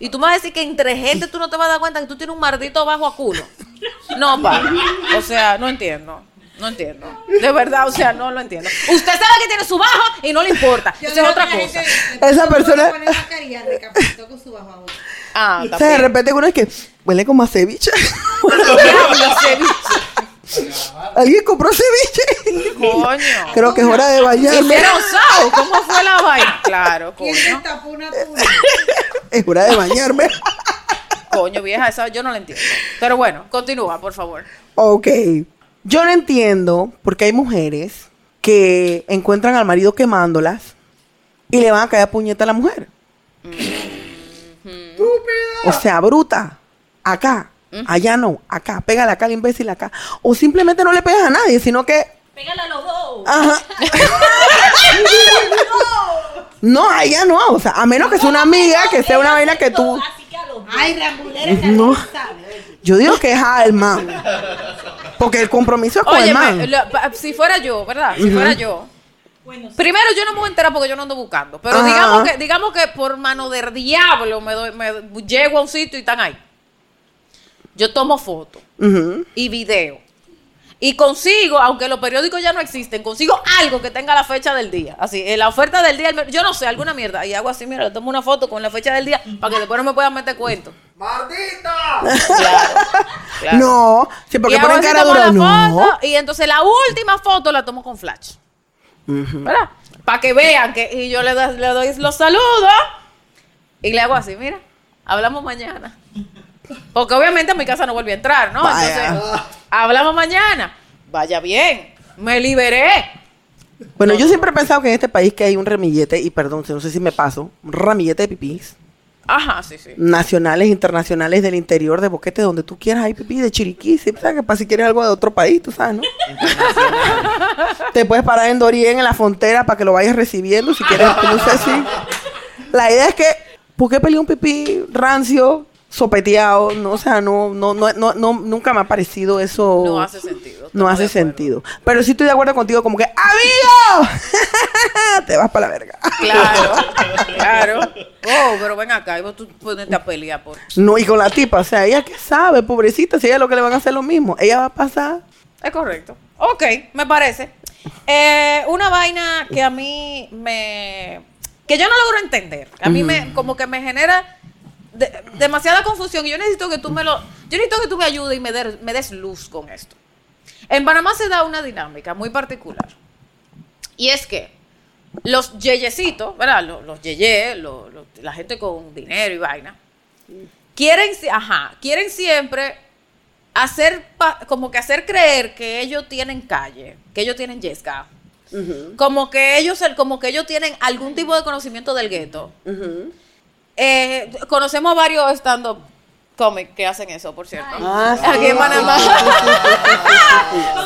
Y 0.00 0.08
tú 0.10 0.18
me 0.18 0.22
vas 0.26 0.32
a 0.32 0.36
decir 0.36 0.52
que 0.52 0.62
entre 0.62 0.96
gente 0.96 1.26
tú 1.28 1.38
no 1.38 1.48
te 1.48 1.56
vas 1.56 1.66
a 1.68 1.70
dar 1.72 1.80
cuenta 1.80 2.00
que 2.00 2.06
tú 2.06 2.16
tienes 2.16 2.34
un 2.34 2.40
mardito 2.40 2.84
bajo 2.84 3.06
a 3.06 3.14
culo. 3.16 3.44
No, 4.18 4.40
pa. 4.42 4.62
O 5.16 5.22
sea, 5.22 5.56
no 5.58 5.68
entiendo. 5.68 6.22
No 6.58 6.68
entiendo. 6.68 7.24
De 7.40 7.50
verdad, 7.52 7.88
o 7.88 7.92
sea, 7.92 8.12
no 8.12 8.30
lo 8.30 8.40
entiendo. 8.40 8.68
Usted 8.88 9.12
sabe 9.12 9.34
que 9.42 9.48
tiene 9.48 9.64
su 9.64 9.76
bajo 9.76 10.02
y 10.22 10.32
no 10.32 10.42
le 10.42 10.50
importa. 10.50 10.94
Esa 11.00 11.22
es 11.22 11.28
otra 11.28 11.46
cosa. 11.50 11.82
Esa 12.28 12.46
persona- 12.48 12.92
con 14.28 14.40
su 14.40 14.52
bajo. 14.52 14.86
Ah, 15.34 15.64
O 15.70 15.76
sea, 15.78 15.88
de 15.88 15.98
repente 15.98 16.32
uno 16.32 16.46
es 16.46 16.54
que 16.54 16.68
huele 17.04 17.24
como 17.26 17.42
a 17.42 17.48
ceviche. 17.48 17.90
Ceviche. 19.42 19.72
¿Alguien 21.16 21.44
compró 21.44 21.70
ceviche? 21.72 22.74
Coño. 22.78 23.52
Creo 23.54 23.74
que 23.74 23.80
es 23.80 23.86
hora 23.86 24.08
de 24.08 24.20
bañarme. 24.20 24.60
Hicieron 24.74 25.02
sao. 25.10 25.50
¿Cómo 25.50 25.82
fue 25.82 26.02
la 26.02 26.22
vaina? 26.22 26.60
Claro, 26.62 27.14
¿Quién 27.16 27.34
coño. 27.34 27.62
tapó 27.62 27.88
una 27.90 28.10
tuna? 28.10 28.42
Es 29.30 29.46
hora 29.48 29.64
de 29.64 29.74
bañarme. 29.74 30.28
Coño, 31.30 31.60
vieja, 31.62 31.88
esa 31.88 32.06
yo 32.08 32.22
no 32.22 32.30
la 32.30 32.36
entiendo. 32.38 32.62
Pero 33.00 33.16
bueno, 33.16 33.46
continúa, 33.50 34.00
por 34.00 34.12
favor. 34.12 34.44
Ok. 34.76 35.08
Yo 35.82 36.04
no 36.04 36.10
entiendo 36.12 36.92
porque 37.02 37.24
hay 37.24 37.32
mujeres 37.32 38.08
que 38.40 39.04
encuentran 39.08 39.56
al 39.56 39.64
marido 39.64 39.94
quemándolas 39.94 40.74
y 41.50 41.60
le 41.60 41.70
van 41.72 41.82
a 41.82 41.88
caer 41.88 42.04
a 42.04 42.10
puñeta 42.10 42.44
a 42.44 42.46
la 42.46 42.52
mujer. 42.52 42.88
O 45.64 45.72
sea, 45.72 46.00
bruta. 46.00 46.58
Acá. 47.02 47.50
Allá 47.86 48.16
no. 48.16 48.40
Acá. 48.48 48.80
Pégale 48.80 49.12
acá 49.12 49.24
al 49.26 49.32
imbécil 49.32 49.68
acá. 49.68 49.90
O 50.22 50.34
simplemente 50.34 50.84
no 50.84 50.92
le 50.92 51.02
pegas 51.02 51.24
a 51.24 51.30
nadie, 51.30 51.58
sino 51.60 51.84
que. 51.84 52.06
Pégale 52.34 52.60
a 52.62 52.68
los 52.68 52.84
dos. 52.84 53.28
Ajá. 53.28 53.62
no, 56.60 56.88
allá 56.88 57.24
no. 57.24 57.38
O 57.48 57.60
sea, 57.60 57.72
a 57.72 57.86
menos 57.86 58.10
que 58.10 58.18
sea 58.18 58.28
una 58.28 58.42
amiga, 58.42 58.80
que 58.90 59.02
sea 59.02 59.18
una 59.18 59.32
vaina 59.32 59.56
que 59.56 59.70
tú. 59.70 59.96
Así 59.96 60.24
que 60.24 60.36
a 60.36 60.46
los 60.46 60.64
dos. 60.64 60.74
Ay, 60.76 60.98
Rambulera, 60.98 61.52
No. 61.68 61.96
Yo 62.82 62.96
digo 62.96 63.18
que 63.18 63.32
es 63.32 63.42
al 63.42 63.72
man. 63.72 64.06
Porque 65.18 65.40
el 65.40 65.48
compromiso 65.48 66.00
es 66.00 66.04
con 66.04 66.16
Oye, 66.16 66.28
el 66.28 66.34
man. 66.34 66.68
si 67.14 67.32
fuera 67.32 67.58
yo, 67.58 67.86
¿verdad? 67.86 68.14
Si 68.16 68.30
fuera 68.30 68.52
yo. 68.52 68.86
Bueno, 69.44 69.68
sí. 69.68 69.74
Primero, 69.76 70.04
yo 70.16 70.24
no 70.24 70.32
me 70.32 70.38
voy 70.40 70.46
a 70.46 70.50
enterar 70.50 70.72
porque 70.72 70.88
yo 70.88 70.96
no 70.96 71.02
ando 71.02 71.14
buscando. 71.16 71.60
Pero 71.60 71.76
Ajá. 71.78 71.86
digamos 71.86 72.28
que, 72.28 72.36
digamos 72.38 72.72
que 72.72 72.88
por 72.88 73.16
mano 73.18 73.50
del 73.50 73.72
diablo 73.74 74.40
me, 74.40 74.52
doy, 74.54 74.72
me 74.72 74.92
llego 75.26 75.58
a 75.58 75.62
un 75.62 75.68
sitio 75.68 75.98
y 75.98 76.00
están 76.00 76.20
ahí. 76.20 76.36
Yo 77.76 77.92
tomo 77.92 78.18
fotos 78.18 78.62
y 79.34 79.48
video. 79.48 80.00
Y 80.80 80.96
consigo, 80.96 81.58
aunque 81.58 81.88
los 81.88 81.98
periódicos 81.98 82.42
ya 82.42 82.52
no 82.52 82.60
existen, 82.60 83.02
consigo 83.02 83.40
algo 83.60 83.80
que 83.80 83.90
tenga 83.90 84.14
la 84.14 84.22
fecha 84.24 84.54
del 84.54 84.70
día. 84.70 84.96
Así, 84.98 85.22
en 85.24 85.38
la 85.38 85.48
oferta 85.48 85.82
del 85.82 85.96
día, 85.96 86.10
yo 86.28 86.42
no 86.42 86.52
sé, 86.52 86.66
alguna 86.66 86.92
mierda. 86.92 87.24
Y 87.24 87.32
hago 87.32 87.48
así, 87.48 87.66
mira, 87.66 87.84
le 87.84 87.90
tomo 87.90 88.10
una 88.10 88.20
foto 88.20 88.50
con 88.50 88.60
la 88.60 88.70
fecha 88.70 88.92
del 88.92 89.06
día 89.06 89.22
para 89.40 89.54
que 89.54 89.60
después 89.60 89.78
no 89.78 89.84
me 89.84 89.94
puedan 89.94 90.12
meter 90.12 90.36
cuentos. 90.36 90.74
¡Maldita! 90.96 92.02
Claro. 92.36 92.80
claro. 93.40 93.58
No, 93.58 94.08
sí, 94.28 94.38
porque 94.38 94.56
y 94.56 94.60
ponen 94.60 94.82
cara 94.82 95.04
dura. 95.04 95.26
la 95.26 95.32
No. 95.32 95.78
foto, 95.78 95.98
y 96.06 96.14
entonces 96.16 96.46
la 96.46 96.60
última 96.62 97.18
foto 97.18 97.50
la 97.50 97.64
tomo 97.64 97.82
con 97.82 97.96
flash. 97.96 98.32
¿Verdad? 99.06 99.70
Para 100.04 100.20
que 100.20 100.34
vean 100.34 100.74
que 100.74 100.90
y 100.92 101.08
yo 101.08 101.22
le, 101.22 101.34
le 101.34 101.66
doy 101.68 101.94
los 101.96 102.14
saludos 102.16 102.42
y 103.80 103.90
le 103.92 104.00
hago 104.00 104.14
así, 104.14 104.36
mira, 104.36 104.58
hablamos 105.06 105.42
mañana. 105.42 105.96
Porque 106.92 107.14
obviamente 107.14 107.52
a 107.52 107.54
mi 107.54 107.66
casa 107.66 107.86
no 107.86 107.94
volví 107.94 108.10
a 108.10 108.14
entrar, 108.14 108.52
¿no? 108.52 108.62
Vaya. 108.62 109.08
Entonces, 109.08 109.40
hablamos 109.70 110.14
mañana. 110.14 110.74
Vaya 111.10 111.40
bien, 111.40 111.94
me 112.16 112.40
liberé. 112.40 112.88
Bueno, 113.96 114.14
yo 114.14 114.26
siempre 114.28 114.50
he 114.50 114.52
pensado 114.52 114.80
que 114.80 114.88
en 114.88 114.94
este 114.94 115.08
país 115.08 115.32
que 115.32 115.44
hay 115.44 115.56
un 115.56 115.66
ramillete, 115.66 116.20
y 116.20 116.30
perdón, 116.30 116.64
no 116.68 116.80
sé 116.80 116.90
si 116.90 117.00
me 117.00 117.12
paso, 117.12 117.50
un 117.62 117.72
ramillete 117.72 118.22
de 118.22 118.28
pipís, 118.28 118.76
Ajá, 119.26 119.62
sí, 119.62 119.78
sí. 119.78 119.90
nacionales, 119.96 120.68
internacionales 120.68 121.42
del 121.42 121.54
interior, 121.54 122.00
de 122.00 122.08
boquete, 122.08 122.42
donde 122.42 122.62
tú 122.62 122.78
quieras, 122.78 123.04
hay 123.04 123.14
pipí 123.14 123.40
de 123.40 123.50
chiriquí, 123.50 123.98
¿sí? 123.98 124.12
¿sabes? 124.20 124.36
Que 124.36 124.42
para 124.42 124.56
si 124.56 124.66
quieres 124.66 124.86
algo 124.86 125.02
de 125.02 125.08
otro 125.08 125.32
país, 125.32 125.62
tú 125.62 125.72
sabes, 125.72 125.96
¿no? 125.96 126.02
Te 127.92 128.04
puedes 128.04 128.24
parar 128.24 128.50
en 128.50 128.58
Dorién, 128.58 128.98
en 128.98 129.04
la 129.04 129.14
frontera, 129.14 129.64
para 129.64 129.76
que 129.76 129.84
lo 129.84 129.94
vayas 129.94 130.14
recibiendo, 130.14 130.74
si 130.74 130.84
quieres, 130.84 131.08
no 131.22 131.38
sé 131.38 131.58
si... 131.58 131.84
La 132.72 132.90
idea 132.90 133.08
es 133.08 133.14
que, 133.14 133.24
¿por 133.76 133.90
qué 133.90 134.00
peleé 134.00 134.18
un 134.18 134.26
pipí 134.26 134.84
rancio, 134.92 135.66
sopeteado? 135.94 136.72
No, 136.72 136.92
o 136.92 136.98
sea, 136.98 137.20
no, 137.20 137.54
no, 137.54 137.72
no, 137.72 137.92
no, 137.92 138.14
no, 138.14 138.32
nunca 138.32 138.74
me 138.74 138.80
ha 138.80 138.84
parecido 138.84 139.38
eso... 139.38 139.84
No 139.86 140.02
hace 140.02 140.20
sentido. 140.20 140.68
No 140.72 140.88
hace 140.88 141.08
sentido. 141.08 141.62
Pero 141.84 142.02
sí 142.02 142.10
estoy 142.10 142.26
de 142.26 142.32
acuerdo 142.32 142.52
contigo, 142.52 142.82
como 142.82 142.96
que, 142.96 143.04
¡Amigo! 143.04 144.10
Te 145.26 145.36
vas 145.36 145.50
para 145.52 145.68
la 145.68 145.72
verga. 145.72 145.98
Claro, 146.18 146.72
claro. 147.36 147.80
Oh, 148.26 148.56
pero 148.58 148.74
ven 148.74 148.90
acá, 148.90 149.20
y 149.20 149.22
vos 149.22 149.36
tú 149.36 149.46
ponerte 149.46 149.94
a 149.94 150.04
pelear 150.04 150.42
por. 150.42 150.58
No, 150.74 150.98
y 150.98 151.04
con 151.04 151.16
la 151.16 151.30
tipa, 151.30 151.60
o 151.60 151.64
sea, 151.64 151.86
ella 151.86 152.02
que 152.02 152.18
sabe, 152.18 152.64
pobrecita, 152.64 153.20
si 153.20 153.28
ella 153.28 153.38
lo 153.38 153.48
que 153.48 153.54
le 153.54 153.60
van 153.60 153.72
a 153.72 153.76
hacer 153.76 153.94
lo 153.94 154.02
mismo. 154.02 154.34
Ella 154.40 154.58
va 154.58 154.64
a 154.64 154.74
pasar. 154.74 155.20
Es 155.62 155.70
correcto. 155.70 156.16
Ok, 156.38 156.64
me 156.92 157.06
parece. 157.06 157.50
Eh, 158.06 158.64
una 158.66 158.90
vaina 158.90 159.46
que 159.48 159.62
a 159.62 159.70
mí 159.70 160.28
me... 160.32 161.20
que 161.68 161.78
yo 161.78 161.86
no 161.88 161.94
logro 162.04 162.24
entender. 162.24 162.68
A 162.80 162.88
mí 162.88 163.04
me 163.04 163.32
como 163.32 163.56
que 163.56 163.68
me 163.68 163.80
genera 163.80 164.38
de- 164.94 165.22
demasiada 165.38 165.82
confusión 165.82 166.26
y 166.26 166.30
yo 166.30 166.38
necesito 166.38 166.68
que 166.68 166.78
tú 166.78 166.90
me 166.90 167.04
lo... 167.04 167.18
Yo 167.48 167.58
necesito 167.58 167.80
que 167.80 167.88
tú 167.88 167.96
me 167.96 168.04
ayudes 168.04 168.36
y 168.36 168.40
me, 168.40 168.52
des 168.52 169.10
luz 169.12 169.48
con 169.48 169.68
esto. 169.68 169.96
En 170.68 170.84
Panamá 170.84 171.14
se 171.14 171.28
da 171.28 171.44
una 171.44 171.62
dinámica 171.62 172.14
muy 172.14 172.30
particular. 172.30 172.88
Y 173.96 174.08
es 174.08 174.26
que 174.26 174.50
los 175.22 175.56
yeyecitos, 175.58 176.36
¿verdad? 176.36 176.64
Los, 176.64 176.84
los 176.84 177.00
yeye, 177.02 177.54
los- 177.56 177.92
los- 177.92 178.06
la 178.22 178.32
gente 178.32 178.58
con 178.58 178.94
dinero 178.94 179.34
y 179.34 179.38
vaina, 179.38 179.76
quieren, 180.74 181.10
ajá, 181.30 181.76
quieren 181.80 182.10
siempre 182.10 182.76
hacer, 183.52 184.04
pa- 184.16 184.40
como 184.48 184.70
que 184.70 184.78
hacer 184.78 185.06
creer 185.06 185.54
que 185.54 185.80
ellos 185.80 186.08
tienen 186.08 186.40
calle, 186.40 186.96
que 187.14 187.20
ellos 187.20 187.36
tienen 187.36 187.60
yesca. 187.60 188.06
Como 188.96 189.30
que 189.30 189.58
ellos, 189.58 189.80
como 189.96 190.18
que 190.18 190.28
ellos 190.28 190.46
tienen 190.46 190.74
algún 190.80 191.14
tipo 191.14 191.34
de 191.36 191.42
conocimiento 191.44 191.92
del 191.94 192.08
gueto. 192.08 192.52
Eh, 193.76 194.30
conocemos 194.48 194.92
a 194.92 194.94
varios 194.94 195.32
stand-up 195.32 195.78
comics 196.36 196.74
que 196.74 196.86
hacen 196.86 197.10
eso, 197.10 197.34
por 197.34 197.46
cierto. 197.46 197.76
Ah, 197.80 198.16
sí. 198.18 198.24
Aquí 198.26 198.46
en 198.46 198.58
Panamá. 198.58 198.98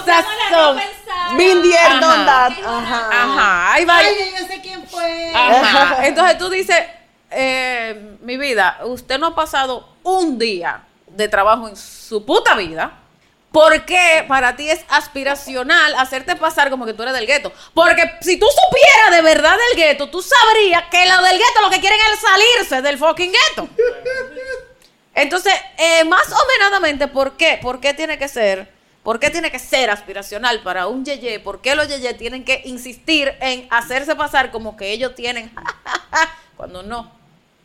Sazón. 0.04 0.78
Been 1.36 1.62
there, 1.62 1.78
Ajá. 1.78 2.56
Ajá. 2.64 3.08
Ajá, 3.12 3.72
hay 3.74 3.84
varios. 3.84 4.14
Ay, 4.14 4.32
yo 4.40 4.46
sé 4.46 4.60
quién 4.62 4.86
fue. 4.86 5.32
Ajá. 5.34 6.06
Entonces 6.06 6.38
tú 6.38 6.48
dices, 6.48 6.78
eh, 7.30 8.16
mi 8.22 8.36
vida, 8.36 8.78
usted 8.84 9.18
no 9.18 9.26
ha 9.28 9.34
pasado 9.34 9.88
un 10.02 10.38
día 10.38 10.84
de 11.06 11.28
trabajo 11.28 11.68
en 11.68 11.76
su 11.76 12.24
puta 12.24 12.54
vida. 12.54 12.92
¿Por 13.52 13.86
qué 13.86 14.24
para 14.28 14.56
ti 14.56 14.70
es 14.70 14.84
aspiracional 14.88 15.94
hacerte 15.96 16.36
pasar 16.36 16.68
como 16.68 16.84
que 16.84 16.92
tú 16.92 17.02
eres 17.02 17.14
del 17.14 17.26
gueto? 17.26 17.50
Porque 17.72 18.02
si 18.20 18.38
tú 18.38 18.46
supieras 18.46 19.16
de 19.16 19.22
verdad 19.22 19.56
del 19.70 19.84
gueto, 19.84 20.10
tú 20.10 20.20
sabrías 20.22 20.84
que 20.90 21.06
los 21.06 21.22
del 21.22 21.38
gueto 21.38 21.62
lo 21.62 21.70
que 21.70 21.80
quieren 21.80 21.98
es 22.12 22.20
salirse 22.20 22.82
del 22.82 22.98
fucking 22.98 23.32
gueto. 23.32 23.68
Entonces, 25.14 25.54
eh, 25.78 26.04
más 26.04 26.26
omenadamente, 26.30 27.08
¿por 27.08 27.36
qué? 27.36 27.58
¿Por 27.60 27.80
qué 27.80 27.94
tiene 27.94 28.18
que 28.18 28.28
ser? 28.28 28.70
¿Por 29.02 29.18
qué 29.18 29.30
tiene 29.30 29.50
que 29.50 29.58
ser 29.58 29.90
aspiracional 29.90 30.60
para 30.62 30.86
un 30.86 31.04
yeye? 31.04 31.40
¿Por 31.40 31.62
qué 31.62 31.74
los 31.74 31.88
yeye 31.88 32.12
tienen 32.14 32.44
que 32.44 32.60
insistir 32.66 33.34
en 33.40 33.66
hacerse 33.70 34.14
pasar 34.14 34.50
como 34.50 34.76
que 34.76 34.92
ellos 34.92 35.14
tienen 35.14 35.50
cuando 36.56 36.82
no? 36.82 37.10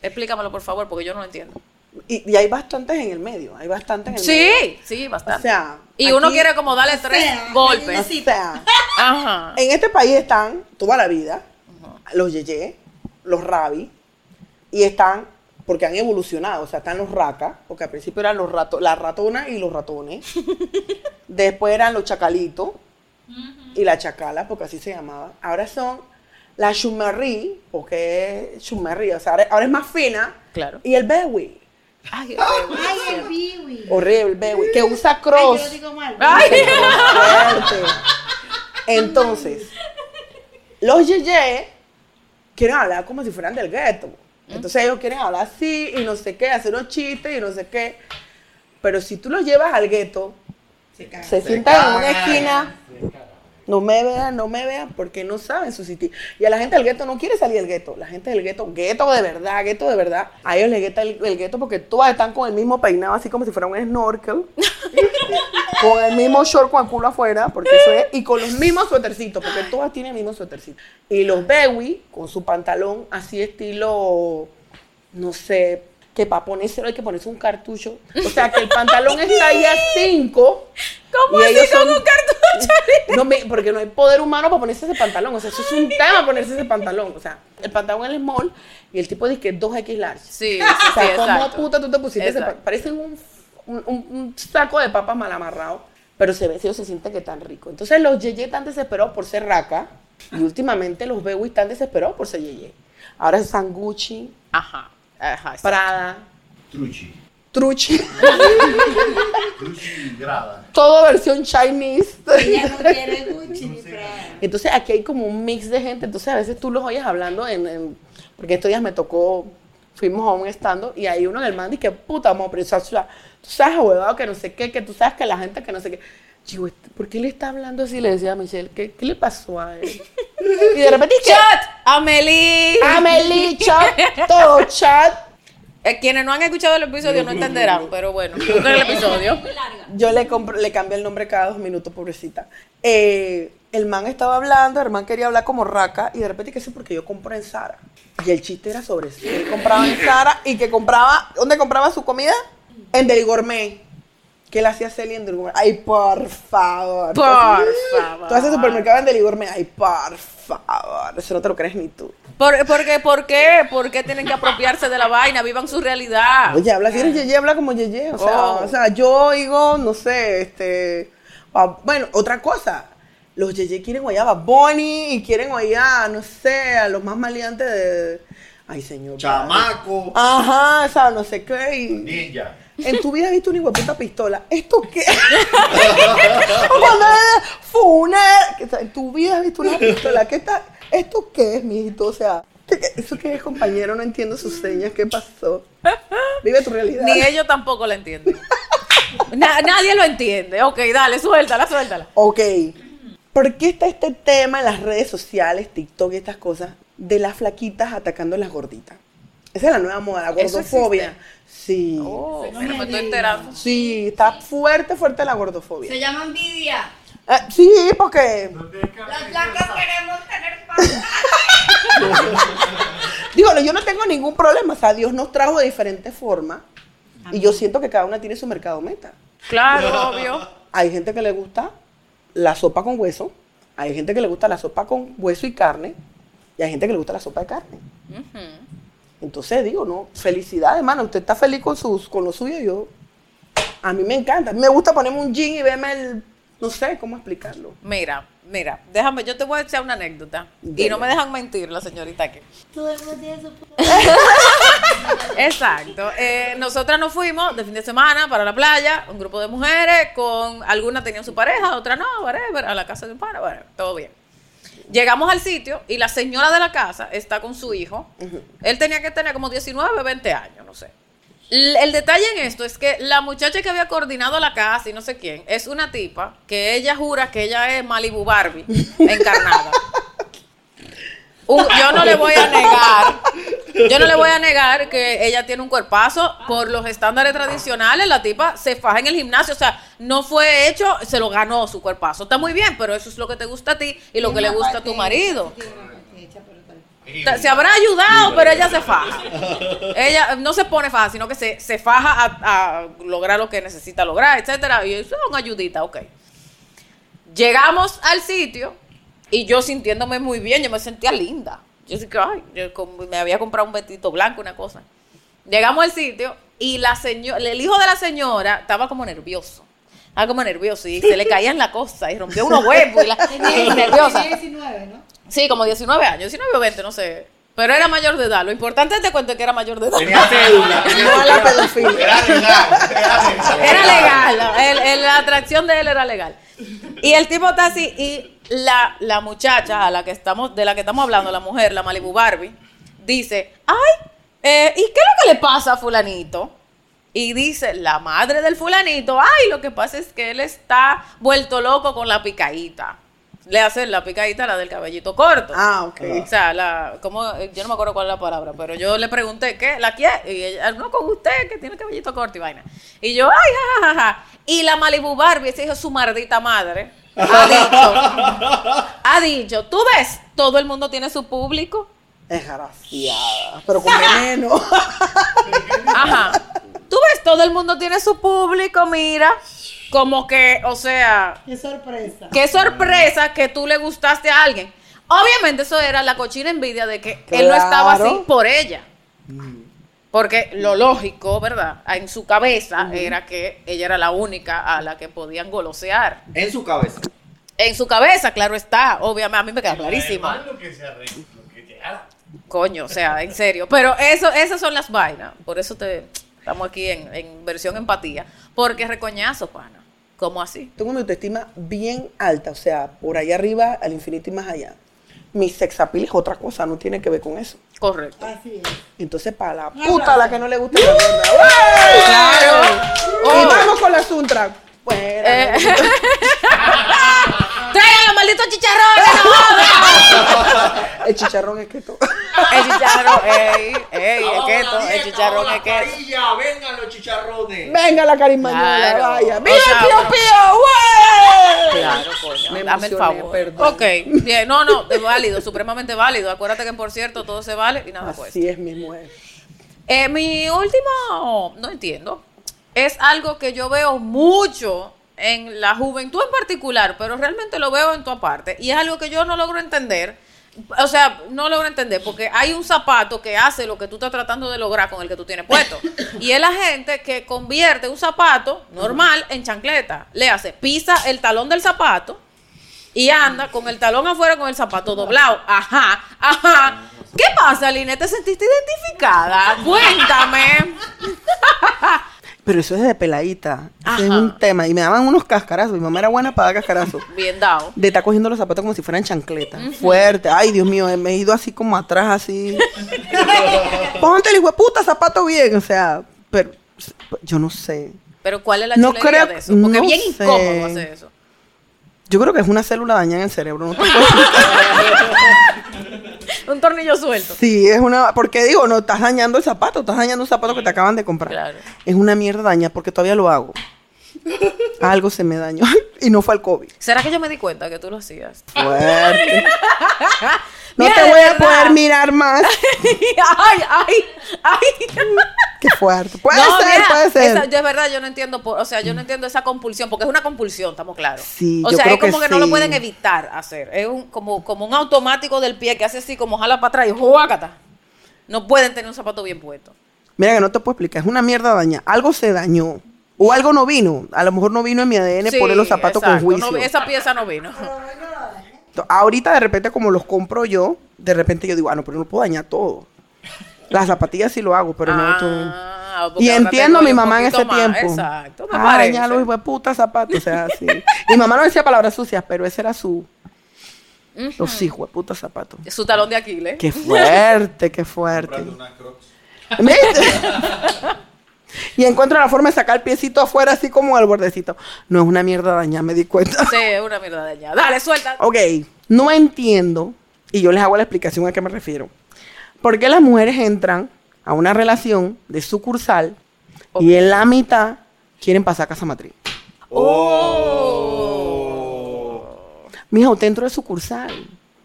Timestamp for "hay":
2.35-2.47, 3.55-3.67, 76.87-76.93, 83.79-83.87, 114.93-115.03, 121.05-121.27, 230.73-230.91, 233.77-233.93, 236.61-236.69, 462.31-462.53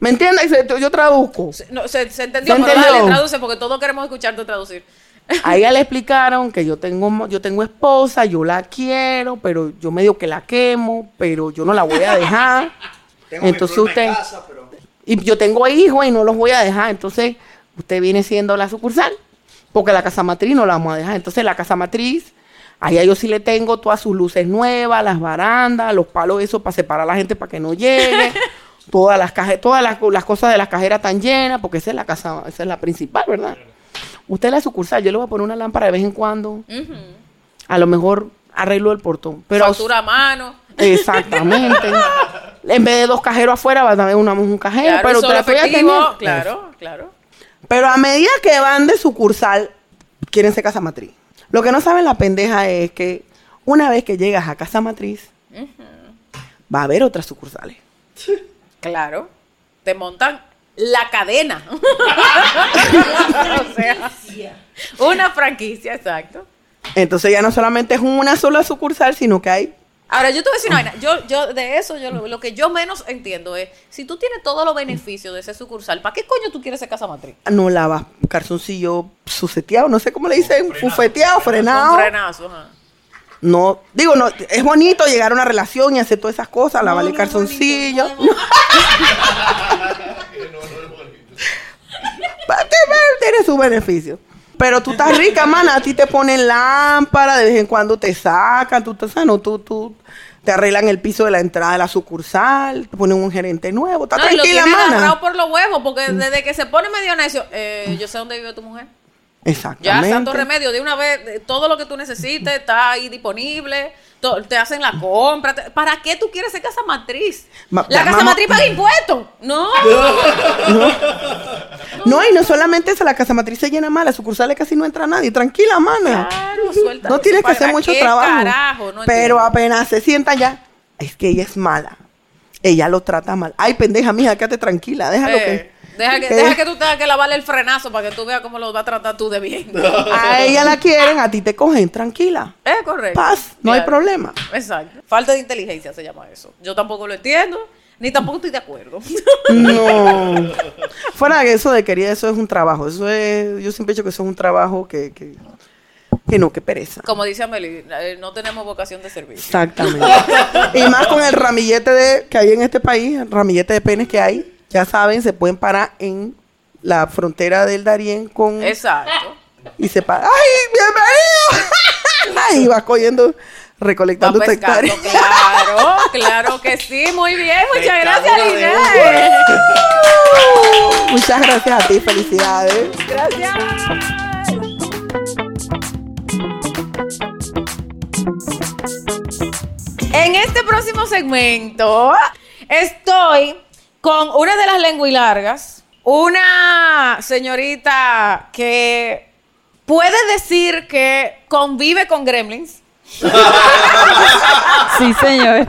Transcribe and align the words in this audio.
¿Me 0.00 0.10
entiendes? 0.10 0.50
Yo- 0.78 0.90
traduzco. 0.90 1.52
Se, 1.52 1.66
no, 1.72 1.88
se, 1.88 2.08
se 2.10 2.24
entendió, 2.24 2.54
¿Se 2.54 2.60
pero 2.62 2.72
entendió? 2.74 2.92
dale, 3.00 3.06
traduce 3.12 3.38
porque 3.38 3.56
todos 3.56 3.80
queremos 3.80 4.04
escucharte 4.04 4.44
traducir. 4.44 4.84
A 5.42 5.56
ella 5.56 5.70
le 5.72 5.80
explicaron 5.80 6.50
que 6.50 6.64
yo 6.64 6.78
tengo, 6.78 7.26
yo 7.28 7.40
tengo 7.40 7.62
esposa, 7.62 8.24
yo 8.24 8.44
la 8.44 8.62
quiero, 8.62 9.36
pero 9.36 9.72
yo 9.78 9.90
medio 9.90 10.16
que 10.16 10.26
la 10.26 10.40
quemo, 10.40 11.12
pero 11.18 11.50
yo 11.50 11.64
no 11.66 11.74
la 11.74 11.82
voy 11.82 12.02
a 12.02 12.16
dejar. 12.16 12.72
Tengo 13.28 13.46
Entonces 13.46 13.76
usted, 13.76 14.06
en 14.06 14.14
casa, 14.14 14.42
pero... 14.48 14.70
y 15.04 15.22
yo 15.22 15.36
tengo 15.36 15.68
hijos 15.68 16.06
y 16.06 16.10
no 16.10 16.24
los 16.24 16.34
voy 16.34 16.50
a 16.50 16.60
dejar, 16.60 16.88
entonces 16.88 17.36
usted 17.76 18.00
viene 18.00 18.22
siendo 18.22 18.56
la 18.56 18.70
sucursal, 18.70 19.12
porque 19.70 19.92
la 19.92 20.02
casa 20.02 20.22
matriz 20.22 20.56
no 20.56 20.64
la 20.64 20.72
vamos 20.74 20.94
a 20.94 20.96
dejar. 20.96 21.16
Entonces 21.16 21.44
la 21.44 21.54
casa 21.54 21.76
matriz, 21.76 22.32
allá 22.80 23.04
yo 23.04 23.14
sí 23.14 23.28
le 23.28 23.40
tengo 23.40 23.80
todas 23.80 24.00
sus 24.00 24.16
luces 24.16 24.46
nuevas, 24.46 25.04
las 25.04 25.20
barandas, 25.20 25.94
los 25.94 26.06
palos 26.06 26.42
esos 26.42 26.62
para 26.62 26.72
separar 26.72 27.02
a 27.02 27.06
la 27.06 27.16
gente 27.16 27.36
para 27.36 27.50
que 27.50 27.60
no 27.60 27.74
llegue. 27.74 28.32
Todas 28.90 29.18
las 29.18 29.32
cajas, 29.32 29.60
todas 29.60 29.82
las, 29.82 29.98
las 30.00 30.24
cosas 30.24 30.50
de 30.50 30.56
las 30.56 30.68
cajeras 30.68 31.00
están 31.00 31.20
llenas, 31.20 31.60
porque 31.60 31.76
esa 31.76 31.90
es 31.90 31.94
la 31.94 32.06
casa, 32.06 32.42
esa 32.46 32.62
es 32.62 32.66
la 32.66 32.80
principal, 32.80 33.22
¿verdad? 33.28 33.58
Usted 34.26 34.48
es 34.48 34.54
la 34.54 34.60
sucursal, 34.60 35.02
yo 35.02 35.10
le 35.10 35.18
voy 35.18 35.26
a 35.26 35.30
poner 35.30 35.44
una 35.44 35.56
lámpara 35.56 35.86
de 35.86 35.92
vez 35.92 36.02
en 36.02 36.12
cuando. 36.12 36.62
A 37.66 37.78
lo 37.78 37.86
mejor 37.86 38.30
arreglo 38.54 38.92
el 38.92 38.98
portón. 38.98 39.44
Pero 39.48 39.66
Factura 39.66 39.98
a 39.98 40.02
mano. 40.02 40.54
Exactamente. 40.76 41.88
en 42.64 42.84
vez 42.84 42.94
de 42.96 43.06
dos 43.06 43.20
cajeros 43.20 43.54
afuera, 43.54 43.82
va 43.82 43.90
a 43.90 44.04
haber 44.04 44.16
una, 44.16 44.32
un 44.32 44.58
cajero. 44.58 45.00
Claro, 45.00 45.20
pero 45.20 45.38
efectivo. 45.38 46.16
Claro, 46.18 46.70
claro. 46.78 47.12
Pero 47.66 47.88
a 47.88 47.96
medida 47.96 48.30
que 48.42 48.58
van 48.60 48.86
de 48.86 48.96
sucursal, 48.96 49.70
quieren 50.30 50.52
ser 50.52 50.62
casa 50.62 50.80
matriz. 50.80 51.10
Lo 51.50 51.62
que 51.62 51.72
no 51.72 51.80
saben 51.80 52.04
la 52.04 52.14
pendeja 52.14 52.68
es 52.68 52.92
que 52.92 53.24
una 53.64 53.90
vez 53.90 54.04
que 54.04 54.16
llegas 54.16 54.48
a 54.48 54.56
casa 54.56 54.80
matriz, 54.80 55.30
va 56.74 56.80
a 56.80 56.84
haber 56.84 57.02
otras 57.02 57.26
sucursales. 57.26 57.76
Claro. 58.80 59.28
Te 59.82 59.94
montan 59.94 60.40
la 60.78 61.10
cadena. 61.10 61.62
o 61.70 61.78
sea, 63.74 64.10
una 64.98 65.30
franquicia, 65.30 65.94
exacto. 65.94 66.46
Entonces 66.94 67.30
ya 67.32 67.42
no 67.42 67.52
solamente 67.52 67.94
es 67.94 68.00
una 68.00 68.36
sola 68.36 68.62
sucursal, 68.64 69.14
sino 69.14 69.42
que 69.42 69.50
hay 69.50 69.74
Ahora, 70.10 70.30
yo 70.30 70.42
te 70.42 70.48
voy 70.48 70.54
a 70.54 70.56
decir 70.56 70.70
una 70.70 70.82
vaina. 70.82 70.94
Yo, 71.00 71.26
yo, 71.26 71.52
de 71.52 71.76
eso, 71.76 71.98
yo, 71.98 72.10
lo, 72.10 72.26
lo 72.28 72.40
que 72.40 72.54
yo 72.54 72.70
menos 72.70 73.04
entiendo 73.08 73.56
es, 73.56 73.68
si 73.90 74.06
tú 74.06 74.16
tienes 74.16 74.42
todos 74.42 74.64
los 74.64 74.74
beneficios 74.74 75.34
de 75.34 75.40
ese 75.40 75.52
sucursal, 75.52 76.00
¿para 76.00 76.14
qué 76.14 76.24
coño 76.26 76.50
tú 76.50 76.62
quieres 76.62 76.80
ser 76.80 76.88
casa 76.88 77.06
matriz? 77.06 77.34
No 77.50 77.68
lavas 77.68 78.04
calzoncillo 78.26 79.04
suceteado, 79.26 79.86
no 79.88 79.98
sé 79.98 80.10
cómo 80.10 80.28
le 80.28 80.36
dicen, 80.36 80.72
fufeteado, 80.80 81.40
frenado. 81.40 81.90
Con 81.90 82.00
frenazo, 82.00 82.46
ajá. 82.46 82.68
No, 83.42 83.80
digo, 83.92 84.16
no, 84.16 84.28
es 84.28 84.64
bonito 84.64 85.04
llegar 85.04 85.30
a 85.30 85.34
una 85.34 85.44
relación 85.44 85.94
y 85.94 86.00
hacer 86.00 86.18
todas 86.18 86.36
esas 86.36 86.48
cosas, 86.48 86.82
lavarle 86.82 87.12
calzoncillo. 87.12 88.08
Pa- 88.08 88.16
te- 89.76 89.77
Tiene 93.20 93.44
su 93.44 93.56
beneficio. 93.56 94.18
Pero 94.56 94.82
tú 94.82 94.90
estás 94.92 95.16
rica, 95.16 95.46
mana. 95.46 95.76
A 95.76 95.80
ti 95.80 95.94
te 95.94 96.06
ponen 96.06 96.46
lámpara, 96.48 97.36
de 97.36 97.44
vez 97.44 97.60
en 97.60 97.66
cuando 97.66 97.96
te 97.98 98.12
sacan, 98.12 98.82
tú, 98.82 98.94
tú, 98.94 99.08
no, 99.24 99.38
tú, 99.38 99.58
tú 99.60 99.94
te 100.44 100.52
arreglan 100.52 100.88
el 100.88 101.00
piso 101.00 101.24
de 101.24 101.30
la 101.30 101.40
entrada 101.40 101.72
de 101.72 101.78
la 101.78 101.88
sucursal, 101.88 102.88
te 102.88 102.96
ponen 102.96 103.18
un 103.18 103.30
gerente 103.30 103.70
nuevo. 103.70 104.04
Está 104.04 104.16
No, 104.16 104.24
y 104.24 104.36
lo 104.36 104.42
tranquila, 104.42 104.62
tiene 104.64 104.76
mana. 104.76 104.88
agarrado 104.96 105.20
por 105.20 105.36
los 105.36 105.50
huevos, 105.50 105.80
porque 105.84 106.10
desde 106.12 106.42
que 106.42 106.54
se 106.54 106.66
pone 106.66 106.88
medio 106.90 107.14
necio, 107.16 107.44
eh, 107.52 107.96
yo 108.00 108.08
sé 108.08 108.18
dónde 108.18 108.38
vive 108.38 108.52
tu 108.52 108.62
mujer. 108.62 108.86
Ya, 109.44 109.50
Exactamente. 109.52 110.10
santo 110.10 110.32
remedio, 110.34 110.72
de 110.72 110.80
una 110.80 110.94
vez, 110.94 111.46
todo 111.46 111.68
lo 111.68 111.78
que 111.78 111.86
tú 111.86 111.96
necesites 111.96 112.52
está 112.54 112.90
ahí 112.90 113.08
disponible, 113.08 113.92
te 114.48 114.56
hacen 114.58 114.82
la 114.82 114.92
compra. 115.00 115.54
te- 115.54 115.70
¿Para 115.70 116.02
qué 116.02 116.16
tú 116.16 116.26
quieres 116.30 116.52
ser 116.52 116.60
casa 116.60 116.80
matriz? 116.86 117.46
Ma- 117.70 117.86
la 117.88 118.04
casa 118.04 118.24
matriz 118.24 118.46
paga 118.48 118.66
impuestos. 118.66 119.24
No. 119.40 119.68
No, 122.04 122.20
y 122.28 122.32
no 122.34 122.42
solamente 122.44 122.92
eso, 122.92 123.04
la 123.04 123.14
casa 123.14 123.34
matriz 123.34 123.58
se 123.58 123.70
llena 123.70 123.90
más, 123.90 124.04
la 124.04 124.12
sucursales 124.12 124.56
casi 124.56 124.76
no 124.76 124.84
entra 124.84 125.06
nadie. 125.06 125.30
Tranquila, 125.30 125.78
mana. 125.78 126.28
Claro, 126.28 126.72
suelta 126.72 127.08
No 127.08 127.18
tienes 127.20 127.40
que 127.40 127.44
¿Para 127.44 127.54
hacer 127.54 127.72
mucho 127.72 127.92
trabajo. 127.98 128.28
Carajo, 128.28 128.92
no 128.92 129.02
pero 129.06 129.38
apenas 129.40 129.88
se 129.88 130.00
sienta 130.00 130.34
ya, 130.34 130.64
es 130.98 131.16
que 131.16 131.28
ella 131.28 131.42
es 131.42 131.56
mala. 131.56 131.96
Ella 132.62 132.88
lo 132.88 133.00
trata 133.02 133.36
mal. 133.36 133.54
Ay, 133.56 133.74
pendeja, 133.74 134.12
mija, 134.12 134.36
quédate 134.36 134.58
tranquila, 134.58 135.10
déjalo 135.10 135.36
Eh, 135.36 135.44
que. 135.44 135.77
Deja 135.98 136.20
que, 136.20 136.32
deja 136.32 136.54
que 136.54 136.64
tú 136.64 136.76
tengas 136.76 136.96
que 136.96 137.06
lavarle 137.08 137.34
el 137.34 137.42
frenazo 137.42 137.90
para 137.90 138.08
que 138.08 138.14
tú 138.14 138.24
veas 138.24 138.40
cómo 138.40 138.58
lo 138.60 138.72
va 138.72 138.80
a 138.80 138.84
tratar 138.84 139.16
tú 139.16 139.28
de 139.28 139.40
bien. 139.40 139.72
A 140.12 140.44
ella 140.44 140.64
la 140.64 140.78
quieren, 140.78 141.18
a 141.18 141.28
ti 141.28 141.42
te 141.42 141.56
cogen, 141.56 141.88
tranquila. 141.88 142.54
Es 142.64 142.84
correcto. 142.84 143.20
Paz, 143.20 143.56
no 143.62 143.72
hay 143.72 143.82
problema. 143.82 144.32
Exacto. 144.52 145.00
Falta 145.06 145.32
de 145.32 145.40
inteligencia 145.40 145.92
se 145.92 146.04
llama 146.04 146.28
eso. 146.32 146.54
Yo 146.62 146.76
tampoco 146.76 147.08
lo 147.08 147.14
entiendo, 147.14 147.58
ni 147.98 148.12
tampoco 148.12 148.36
estoy 148.36 148.50
de 148.50 148.58
acuerdo. 148.58 149.00
No. 149.50 150.52
Fuera 151.14 151.40
de 151.40 151.54
eso 151.54 151.72
de 151.72 151.82
quería, 151.82 152.12
eso 152.12 152.28
es 152.28 152.36
un 152.36 152.46
trabajo. 152.46 152.86
Eso 152.86 153.08
es, 153.08 153.64
yo 153.64 153.72
siempre 153.72 153.92
he 153.92 153.94
dicho 153.94 154.04
que 154.04 154.10
eso 154.10 154.22
es 154.22 154.28
un 154.28 154.34
trabajo 154.34 154.86
que, 154.86 155.10
que, 155.10 155.34
que 156.28 156.38
no, 156.38 156.52
que 156.52 156.60
pereza. 156.60 157.00
Como 157.00 157.24
dice 157.24 157.42
Amelie, 157.42 157.84
eh, 157.90 158.18
no 158.20 158.32
tenemos 158.32 158.64
vocación 158.64 159.02
de 159.02 159.08
servicio. 159.10 159.42
Exactamente. 159.42 160.06
y 160.74 160.82
más 160.88 161.06
con 161.06 161.22
el 161.24 161.32
ramillete 161.32 161.90
de, 161.90 162.26
que 162.28 162.38
hay 162.38 162.52
en 162.52 162.62
este 162.62 162.78
país, 162.78 163.18
el 163.18 163.30
ramillete 163.30 163.72
de 163.72 163.80
penes 163.80 164.06
que 164.06 164.20
hay, 164.20 164.57
ya 164.70 164.84
saben, 164.84 165.22
se 165.22 165.32
pueden 165.32 165.56
parar 165.56 165.92
en 165.98 166.34
la 166.82 167.06
frontera 167.06 167.66
del 167.66 167.84
Darién 167.84 168.28
con 168.28 168.62
Exacto. 168.62 169.36
y 169.78 169.88
se 169.88 170.02
para. 170.02 170.26
¡Ay, 170.26 170.30
bienvenido! 170.72 172.44
Ahí 172.50 172.66
va 172.66 172.84
cogiendo, 172.84 173.34
recolectando 173.80 174.38
pescando, 174.38 174.86
hectáreas. 174.86 174.98
claro, 175.10 175.96
claro 176.12 176.60
que 176.60 176.76
sí, 176.76 177.06
muy 177.14 177.34
bien, 177.34 177.60
muchas 177.74 178.00
gracias, 178.02 178.38
Linet. 178.46 178.74
Muchas 181.10 181.40
gracias 181.40 181.84
a 181.84 181.88
ti, 181.88 182.00
felicidades. 182.00 182.90
Gracias. 183.08 183.56
En 190.12 190.34
este 190.34 190.62
próximo 190.64 191.06
segmento 191.06 192.12
estoy 192.68 193.56
con 194.00 194.30
una 194.34 194.56
de 194.56 194.66
las 194.66 194.80
lenguilargas, 194.80 195.84
una 196.04 197.18
señorita 197.20 198.48
que 198.52 199.28
puede 199.84 200.32
decir 200.32 200.86
que 200.86 201.44
convive 201.48 202.06
con 202.06 202.24
gremlins. 202.24 202.82
Sí, 204.98 205.14
señor. 205.14 205.66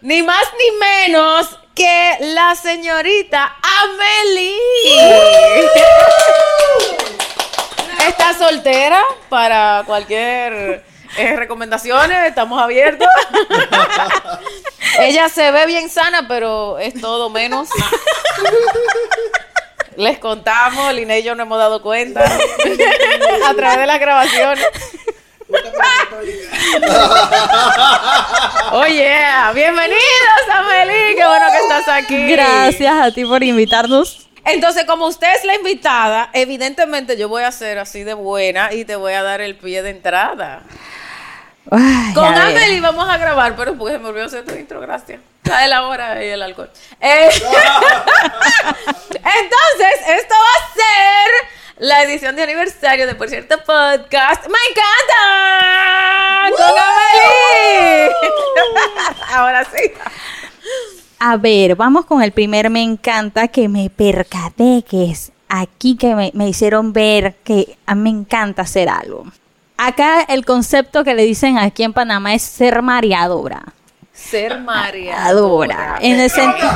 Ni 0.00 0.22
más 0.22 0.44
ni 0.58 0.78
menos 0.78 1.58
que 1.74 2.16
la 2.20 2.54
señorita 2.54 3.56
Amelie. 3.82 4.56
Está 8.06 8.34
soltera 8.38 9.02
para 9.28 9.82
cualquier 9.86 10.84
eh, 11.18 11.36
recomendaciones, 11.36 12.26
estamos 12.26 12.62
abiertos. 12.62 13.08
Ella 14.98 15.28
se 15.28 15.50
ve 15.50 15.66
bien 15.66 15.88
sana, 15.88 16.26
pero 16.28 16.78
es 16.78 17.00
todo 17.00 17.30
menos. 17.30 17.68
Les 19.96 20.18
contamos, 20.18 20.92
Liné 20.94 21.20
y 21.20 21.22
yo 21.22 21.34
no 21.34 21.44
hemos 21.44 21.58
dado 21.58 21.82
cuenta 21.82 22.24
a 22.24 23.54
través 23.54 23.78
de 23.78 23.86
las 23.86 24.00
grabaciones. 24.00 24.66
Oye, 28.72 29.16
bienvenidos, 29.54 30.48
Amelie, 30.52 31.14
qué 31.14 31.24
bueno 31.24 31.46
que 31.50 31.58
estás 31.58 31.88
aquí. 31.88 32.28
Gracias 32.28 32.94
a 32.94 33.10
ti 33.12 33.24
por 33.24 33.42
invitarnos. 33.42 34.28
Entonces, 34.44 34.84
como 34.84 35.06
usted 35.06 35.34
es 35.34 35.44
la 35.44 35.54
invitada, 35.54 36.30
evidentemente 36.32 37.16
yo 37.16 37.28
voy 37.28 37.42
a 37.42 37.50
ser 37.50 37.78
así 37.78 38.04
de 38.04 38.14
buena 38.14 38.72
y 38.72 38.84
te 38.84 38.96
voy 38.96 39.12
a 39.12 39.22
dar 39.22 39.40
el 39.40 39.56
pie 39.56 39.82
de 39.82 39.90
entrada. 39.90 40.62
Ay, 41.70 42.14
Con. 42.14 42.24
Amelie 42.26 42.80
vamos 42.80 43.08
a 43.08 43.16
grabar, 43.18 43.56
pero 43.56 43.76
porque 43.76 43.94
se 43.94 43.98
me 43.98 44.08
olvidó 44.08 44.26
hacer 44.26 44.44
tu 44.44 44.54
intro, 44.54 44.80
gracias. 44.80 45.20
Trae 45.42 45.68
la 45.68 45.86
hora 45.86 46.24
y 46.24 46.28
el 46.28 46.42
alcohol. 46.42 46.70
Eh, 47.00 47.28
Entonces, 49.10 49.94
esto 50.08 50.34
va 50.34 50.52
a 50.58 50.74
ser 50.74 51.30
la 51.78 52.02
edición 52.02 52.36
de 52.36 52.42
aniversario 52.44 53.06
de 53.06 53.14
Por 53.14 53.28
cierto 53.28 53.58
Podcast. 53.58 54.46
¡Me 54.46 54.58
encanta! 54.70 56.50
¡Con 56.50 56.78
Amelie! 56.78 58.12
Ahora 59.34 59.64
sí. 59.64 59.92
A 61.18 61.36
ver, 61.36 61.74
vamos 61.76 62.06
con 62.06 62.22
el 62.22 62.32
primer 62.32 62.70
me 62.70 62.82
encanta 62.82 63.48
que 63.48 63.68
me 63.68 63.90
percaté 63.90 64.84
que 64.88 65.10
es 65.10 65.32
aquí 65.48 65.96
que 65.96 66.14
me, 66.14 66.30
me 66.34 66.48
hicieron 66.48 66.92
ver 66.92 67.34
que 67.44 67.76
a 67.86 67.94
mí 67.94 68.02
me 68.12 68.20
encanta 68.20 68.62
hacer 68.62 68.88
algo. 68.88 69.26
Acá 69.76 70.22
el 70.22 70.44
concepto 70.44 71.04
que 71.04 71.14
le 71.14 71.24
dicen 71.24 71.58
aquí 71.58 71.82
en 71.82 71.92
Panamá 71.92 72.34
es 72.34 72.42
ser 72.42 72.82
mareadora. 72.82 73.74
Ser. 74.16 74.60
Mareadora. 74.60 75.98
En 76.00 76.18
el 76.18 76.30
sentido. 76.30 76.70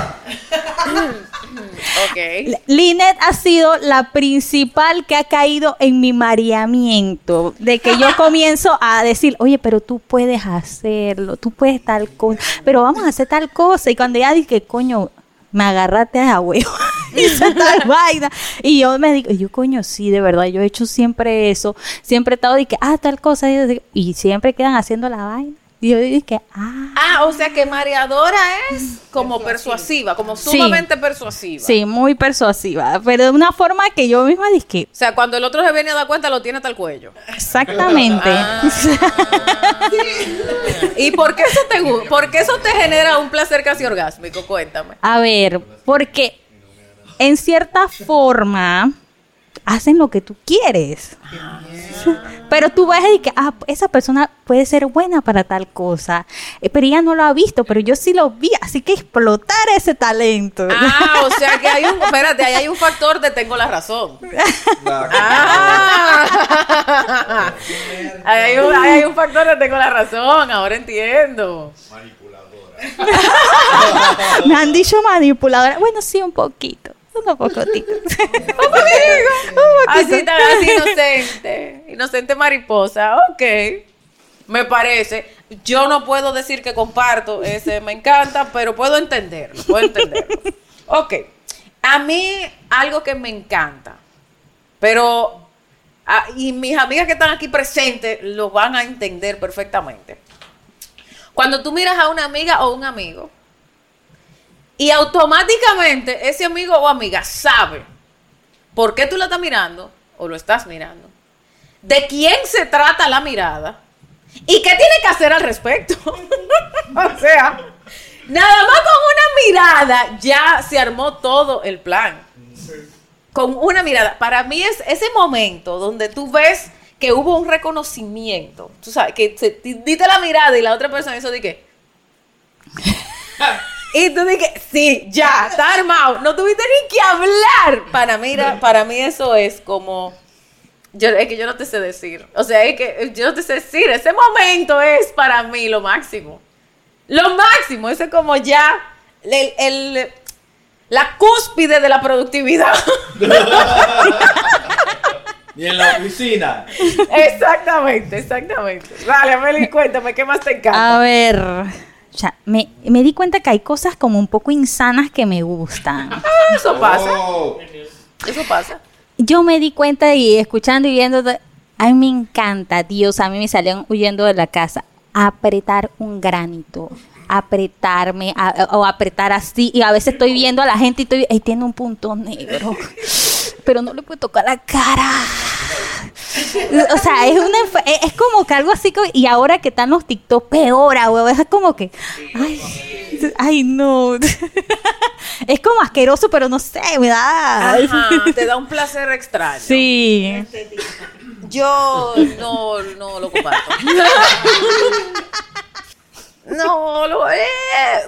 Ok. 2.11 2.59
Linet 2.67 3.17
ha 3.21 3.33
sido 3.33 3.77
la 3.79 4.13
principal 4.13 5.07
que 5.07 5.17
ha 5.17 5.25
caído 5.25 5.77
en 5.81 6.01
mi 6.01 6.13
mareamiento. 6.13 7.55
De 7.59 7.79
que 7.79 7.99
yo 7.99 8.09
comienzo 8.17 8.79
a 8.81 9.03
decir, 9.03 9.37
oye, 9.39 9.59
pero 9.59 9.81
tú 9.81 9.99
puedes 9.99 10.45
hacerlo, 10.47 11.37
tú 11.37 11.51
puedes 11.51 11.83
tal 11.83 12.09
cosa, 12.11 12.41
pero 12.65 12.83
vamos 12.83 13.03
a 13.05 13.09
hacer 13.09 13.27
tal 13.27 13.51
cosa. 13.51 13.91
Y 13.91 13.97
cuando 13.97 14.19
ella 14.19 14.33
dice, 14.33 14.63
coño, 14.63 15.11
me 15.53 15.65
agarraste 15.65 16.21
a 16.21 16.41
huevo, 16.41 16.71
hice 17.17 17.55
tal 17.55 17.81
vaina. 17.89 18.31
Y 18.63 18.81
yo 18.81 18.99
me 18.99 19.13
digo, 19.13 19.31
y 19.33 19.39
yo, 19.39 19.51
coño, 19.51 19.83
sí, 19.83 20.11
de 20.11 20.21
verdad, 20.21 20.47
yo 20.47 20.61
he 20.61 20.67
hecho 20.67 20.87
siempre 20.87 21.51
eso. 21.51 21.77
Siempre 22.03 22.35
he 22.35 22.37
estado 22.37 22.55
de 22.55 22.67
que, 22.67 22.77
ah, 22.81 22.99
tal 22.99 23.21
cosa. 23.21 23.51
Y 23.51 23.57
yo 23.57 23.67
digo, 23.67 23.83
Y 23.93 24.15
siempre 24.15 24.55
quedan 24.55 24.75
haciendo 24.75 25.09
la 25.09 25.25
vaina. 25.25 25.60
Y 25.83 25.91
yo 25.91 25.99
dije, 25.99 26.41
ah. 26.55 26.93
Ah, 26.95 27.25
o 27.25 27.33
sea 27.33 27.49
que 27.55 27.65
mareadora 27.65 28.37
es 28.71 28.99
como 29.11 29.41
persuasiva, 29.41 30.15
como 30.15 30.37
Sí. 30.37 30.51
sumamente 30.51 30.97
persuasiva. 30.99 31.65
Sí, 31.65 31.87
muy 31.87 32.15
persuasiva, 32.15 33.01
pero 33.03 33.25
de 33.25 33.31
una 33.31 33.51
forma 33.53 33.85
que 33.97 34.07
yo 34.07 34.25
misma 34.25 34.49
dije, 34.51 34.89
O 34.93 34.95
sea, 34.95 35.15
cuando 35.15 35.39
el 35.39 35.45
otro 35.45 35.65
se 35.65 35.73
viene 35.73 35.91
a 35.91 35.95
dar 35.95 36.07
cuenta, 36.07 36.29
lo 36.29 36.43
tiene 36.43 36.59
hasta 36.59 36.69
el 36.69 36.77
cuello. 36.77 37.13
exactamente. 37.35 38.29
Ah. 38.29 38.63
¿Y 40.97 41.11
por 41.13 41.35
qué 41.35 41.43
eso 41.45 41.61
te 41.69 42.09
¿Por 42.09 42.31
qué 42.31 42.39
eso 42.41 42.59
te 42.63 42.71
genera 42.71 43.19
un 43.19 43.31
placer 43.31 43.63
casi 43.65 43.85
orgásmico? 43.85 44.45
Cuéntame. 44.47 44.97
A 45.01 45.19
ver, 45.21 45.61
porque 45.85 46.39
en 47.19 47.37
cierta 47.37 47.89
forma 47.89 48.93
hacen 49.65 49.99
lo 49.99 50.09
que 50.09 50.21
tú 50.21 50.37
quieres. 50.45 51.17
Pero 52.49 52.71
tú 52.71 52.87
ves 52.87 53.01
y 53.15 53.19
que 53.21 53.33
ah, 53.37 53.53
esa 53.67 53.89
persona 53.89 54.31
puede 54.45 54.67
ser 54.67 54.87
buena 54.87 55.21
para 55.21 55.45
tal 55.45 55.69
cosa, 55.69 56.27
Eh, 56.61 56.69
pero 56.71 56.87
ella 56.87 57.03
no 57.03 57.15
lo 57.15 57.23
ha 57.23 57.33
visto, 57.33 57.65
pero 57.65 57.79
yo 57.81 57.95
sí 57.95 58.13
lo 58.13 58.31
vi, 58.31 58.51
así 58.61 58.81
que 58.83 58.93
explotar 58.95 59.69
ese 59.77 59.95
talento. 59.95 60.67
Ah, 60.71 61.23
o 61.25 61.31
sea 61.31 61.61
que 61.61 61.69
hay 61.69 61.85
un, 61.85 62.03
espérate, 62.03 62.43
ahí 62.43 62.55
hay 62.55 62.69
un 62.69 62.77
factor 62.77 63.21
de 63.21 63.31
tengo 63.31 63.57
la 63.57 63.69
razón. 63.69 64.19
Ah, 64.87 66.27
ahí 68.25 68.43
hay 68.43 68.59
un, 68.59 68.75
ahí 68.75 68.91
hay 68.91 69.05
un 69.05 69.15
factor 69.15 69.47
de 69.47 69.57
tengo 69.57 69.77
la 69.77 69.91
razón, 69.91 70.51
ahora 70.51 70.75
entiendo. 70.77 71.73
Me 74.47 74.55
han 74.55 74.73
dicho 74.73 74.97
manipuladora. 75.03 75.79
Bueno, 75.79 76.01
sí, 76.03 76.23
un 76.23 76.33
poquito. 76.33 76.93
Un 77.15 77.37
poquitito. 77.37 77.93
Así 79.89 80.25
tan 80.25 80.41
así 80.41 80.71
inocente. 80.71 81.85
Inocente 81.89 82.35
mariposa. 82.35 83.17
Ok. 83.31 83.43
Me 84.51 84.65
parece. 84.65 85.33
yo 85.65 85.89
no 85.89 86.05
puedo 86.05 86.33
decir 86.33 86.61
que 86.61 86.75
comparto 86.75 87.43
ese 87.45 87.81
me 87.81 87.93
encanta, 87.93 88.51
pero 88.53 88.75
puedo 88.75 88.97
entenderlo, 88.97 89.63
puedo 89.63 89.87
entenderlo. 89.87 90.41
Ok, 90.87 91.15
a 91.83 92.01
mí 92.01 92.35
algo 92.69 93.05
que 93.05 93.15
me 93.15 93.29
encanta, 93.29 93.95
pero, 94.81 95.49
ah, 96.05 96.27
y 96.37 96.53
mis 96.53 96.77
amigas 96.77 97.07
que 97.07 97.13
están 97.13 97.31
aquí 97.31 97.47
presentes 97.47 98.19
lo 98.23 98.51
van 98.51 98.75
a 98.75 98.83
entender 98.83 99.39
perfectamente. 99.39 100.19
Cuando 101.33 101.63
tú 101.63 101.71
miras 101.71 101.97
a 101.97 102.09
una 102.09 102.25
amiga 102.25 102.65
o 102.65 102.75
un 102.75 102.83
amigo, 102.83 103.31
y 104.81 104.91
automáticamente 104.93 106.27
ese 106.27 106.47
amigo 106.47 106.75
o 106.75 106.89
amiga 106.89 107.23
sabe 107.23 107.85
por 108.75 108.95
qué 108.95 109.07
tú 109.07 109.19
la 109.19 109.27
estás 109.27 109.39
mirando 109.39 109.91
o 110.17 110.27
lo 110.27 110.35
estás 110.35 110.67
mirando, 110.67 111.07
de 111.83 112.07
quién 112.07 112.35
se 112.47 112.65
trata 112.65 113.07
la 113.07 113.21
mirada 113.21 113.81
y 114.47 114.63
qué 114.63 114.71
tiene 114.71 114.95
que 115.03 115.07
hacer 115.07 115.35
al 115.35 115.43
respecto. 115.43 115.95
o 116.07 117.19
sea, 117.19 117.61
nada 118.27 118.67
más 118.67 118.81
con 118.81 118.97
una 119.13 119.27
mirada 119.45 120.19
ya 120.19 120.65
se 120.67 120.79
armó 120.79 121.19
todo 121.19 121.63
el 121.63 121.79
plan. 121.79 122.19
Con 123.35 123.59
una 123.59 123.83
mirada. 123.83 124.19
Para 124.19 124.45
mí 124.45 124.63
es 124.63 124.83
ese 124.87 125.11
momento 125.11 125.79
donde 125.79 126.09
tú 126.09 126.31
ves 126.31 126.71
que 126.99 127.13
hubo 127.13 127.39
un 127.39 127.47
reconocimiento. 127.47 128.71
Tú 128.83 128.91
sabes, 128.91 129.13
que 129.13 129.37
se, 129.37 129.61
diste 129.63 130.07
la 130.07 130.21
mirada 130.21 130.57
y 130.57 130.63
la 130.63 130.73
otra 130.73 130.89
persona 130.91 131.19
hizo 131.19 131.31
de 131.31 131.43
que... 131.43 131.67
Y 133.93 134.11
tú 134.15 134.25
dije, 134.25 134.53
sí, 134.71 135.07
ya, 135.11 135.49
está 135.51 135.75
armado. 135.75 136.21
No 136.21 136.37
tuviste 136.37 136.63
ni 136.63 136.89
que 136.89 137.01
hablar. 137.01 137.91
Para 137.91 138.19
mí, 138.19 138.37
para 138.61 138.85
mí 138.85 138.99
eso 138.99 139.35
es 139.35 139.61
como... 139.61 140.13
Yo, 140.93 141.09
es 141.11 141.29
que 141.29 141.37
yo 141.37 141.47
no 141.47 141.57
te 141.57 141.65
sé 141.67 141.81
decir. 141.81 142.27
O 142.35 142.43
sea, 142.45 142.63
es 142.65 142.77
que 142.77 143.13
yo 143.15 143.27
no 143.27 143.35
te 143.35 143.43
sé 143.43 143.55
decir. 143.55 143.89
Ese 143.91 144.13
momento 144.13 144.81
es 144.81 145.09
para 145.09 145.43
mí 145.45 145.69
lo 145.69 145.81
máximo. 145.81 146.41
Lo 147.09 147.37
máximo. 147.37 147.89
Ese 147.89 148.05
es 148.05 148.11
como 148.11 148.37
ya 148.37 148.79
el, 149.23 149.53
el- 149.59 150.13
la 150.89 151.17
cúspide 151.19 151.79
de 151.81 151.89
la 151.89 152.01
productividad. 152.01 152.75
Y 155.57 155.67
en 155.67 155.77
la 155.77 155.97
oficina. 155.99 156.65
exactamente, 157.13 158.19
exactamente. 158.19 158.87
Dale, 159.05 159.37
Meli, 159.39 159.69
cuéntame, 159.69 160.15
¿qué 160.15 160.25
más 160.25 160.41
te 160.41 160.53
encanta? 160.53 160.97
A 160.97 160.99
ver, 161.01 161.37
me, 162.45 162.69
me 162.85 163.03
di 163.03 163.13
cuenta 163.13 163.41
que 163.41 163.51
hay 163.51 163.61
cosas 163.61 163.97
como 163.97 164.19
un 164.19 164.27
poco 164.27 164.51
insanas 164.51 165.11
que 165.11 165.27
me 165.27 165.43
gustan. 165.43 166.11
Eso 166.55 166.79
pasa. 166.81 167.11
Oh. 167.19 167.59
Eso 168.27 168.43
pasa. 168.49 168.81
Yo 169.19 169.43
me 169.43 169.61
di 169.61 169.71
cuenta 169.71 170.15
y 170.15 170.37
escuchando 170.37 170.89
y 170.89 170.93
viendo, 170.93 171.23
a 171.79 171.87
mí 171.87 171.95
me 171.95 172.07
encanta, 172.09 172.83
Dios, 172.83 173.21
a 173.21 173.29
mí 173.29 173.39
me 173.39 173.49
salían 173.49 173.85
huyendo 173.89 174.25
de 174.25 174.35
la 174.35 174.47
casa, 174.47 174.85
apretar 175.13 175.91
un 175.99 176.21
granito, 176.21 176.91
apretarme 177.29 178.33
a- 178.37 178.69
o 178.73 178.85
apretar 178.85 179.33
así 179.33 179.71
y 179.75 179.83
a 179.83 179.93
veces 179.93 180.15
estoy 180.15 180.33
viendo 180.33 180.63
a 180.63 180.67
la 180.67 180.77
gente 180.79 181.03
y 181.03 181.05
estoy, 181.05 181.27
ahí 181.31 181.41
tiene 181.41 181.65
un 181.65 181.73
punto 181.73 182.17
negro, 182.17 182.77
pero 183.71 183.83
no 183.83 183.95
le 183.95 184.03
puedo 184.03 184.19
tocar 184.19 184.45
la 184.45 184.57
cara. 184.57 185.13
O 186.93 186.99
sea, 186.99 187.29
es 187.29 187.39
una 187.39 187.57
enf- 187.59 187.83
es 188.03 188.13
como 188.15 188.45
que 188.45 188.55
algo 188.55 188.73
así 188.73 188.91
como- 188.91 189.09
y 189.13 189.27
ahora 189.27 189.61
que 189.61 189.69
están 189.69 189.91
los 189.91 190.05
TikTok 190.05 190.49
peor, 190.49 190.97
huevo, 190.97 191.29
es 191.29 191.39
como 191.49 191.77
que 191.77 191.93
ay, 192.35 192.61
ay 193.39 193.63
no. 193.63 194.17
Es 195.47 195.61
como 195.61 195.81
asqueroso, 195.83 196.29
pero 196.31 196.49
no 196.49 196.59
sé, 196.59 196.81
me 196.99 197.07
da 197.09 197.75
Ajá, 197.75 198.09
te 198.35 198.45
da 198.45 198.57
un 198.57 198.67
placer 198.67 199.09
extraño. 199.13 199.61
Sí. 199.61 200.45
Yo 201.49 202.15
no, 202.41 202.83
no 202.99 203.21
lo 203.21 203.31
comparto. 203.31 203.71
no, 206.47 207.07
lo 207.07 207.31
eh, 207.31 207.39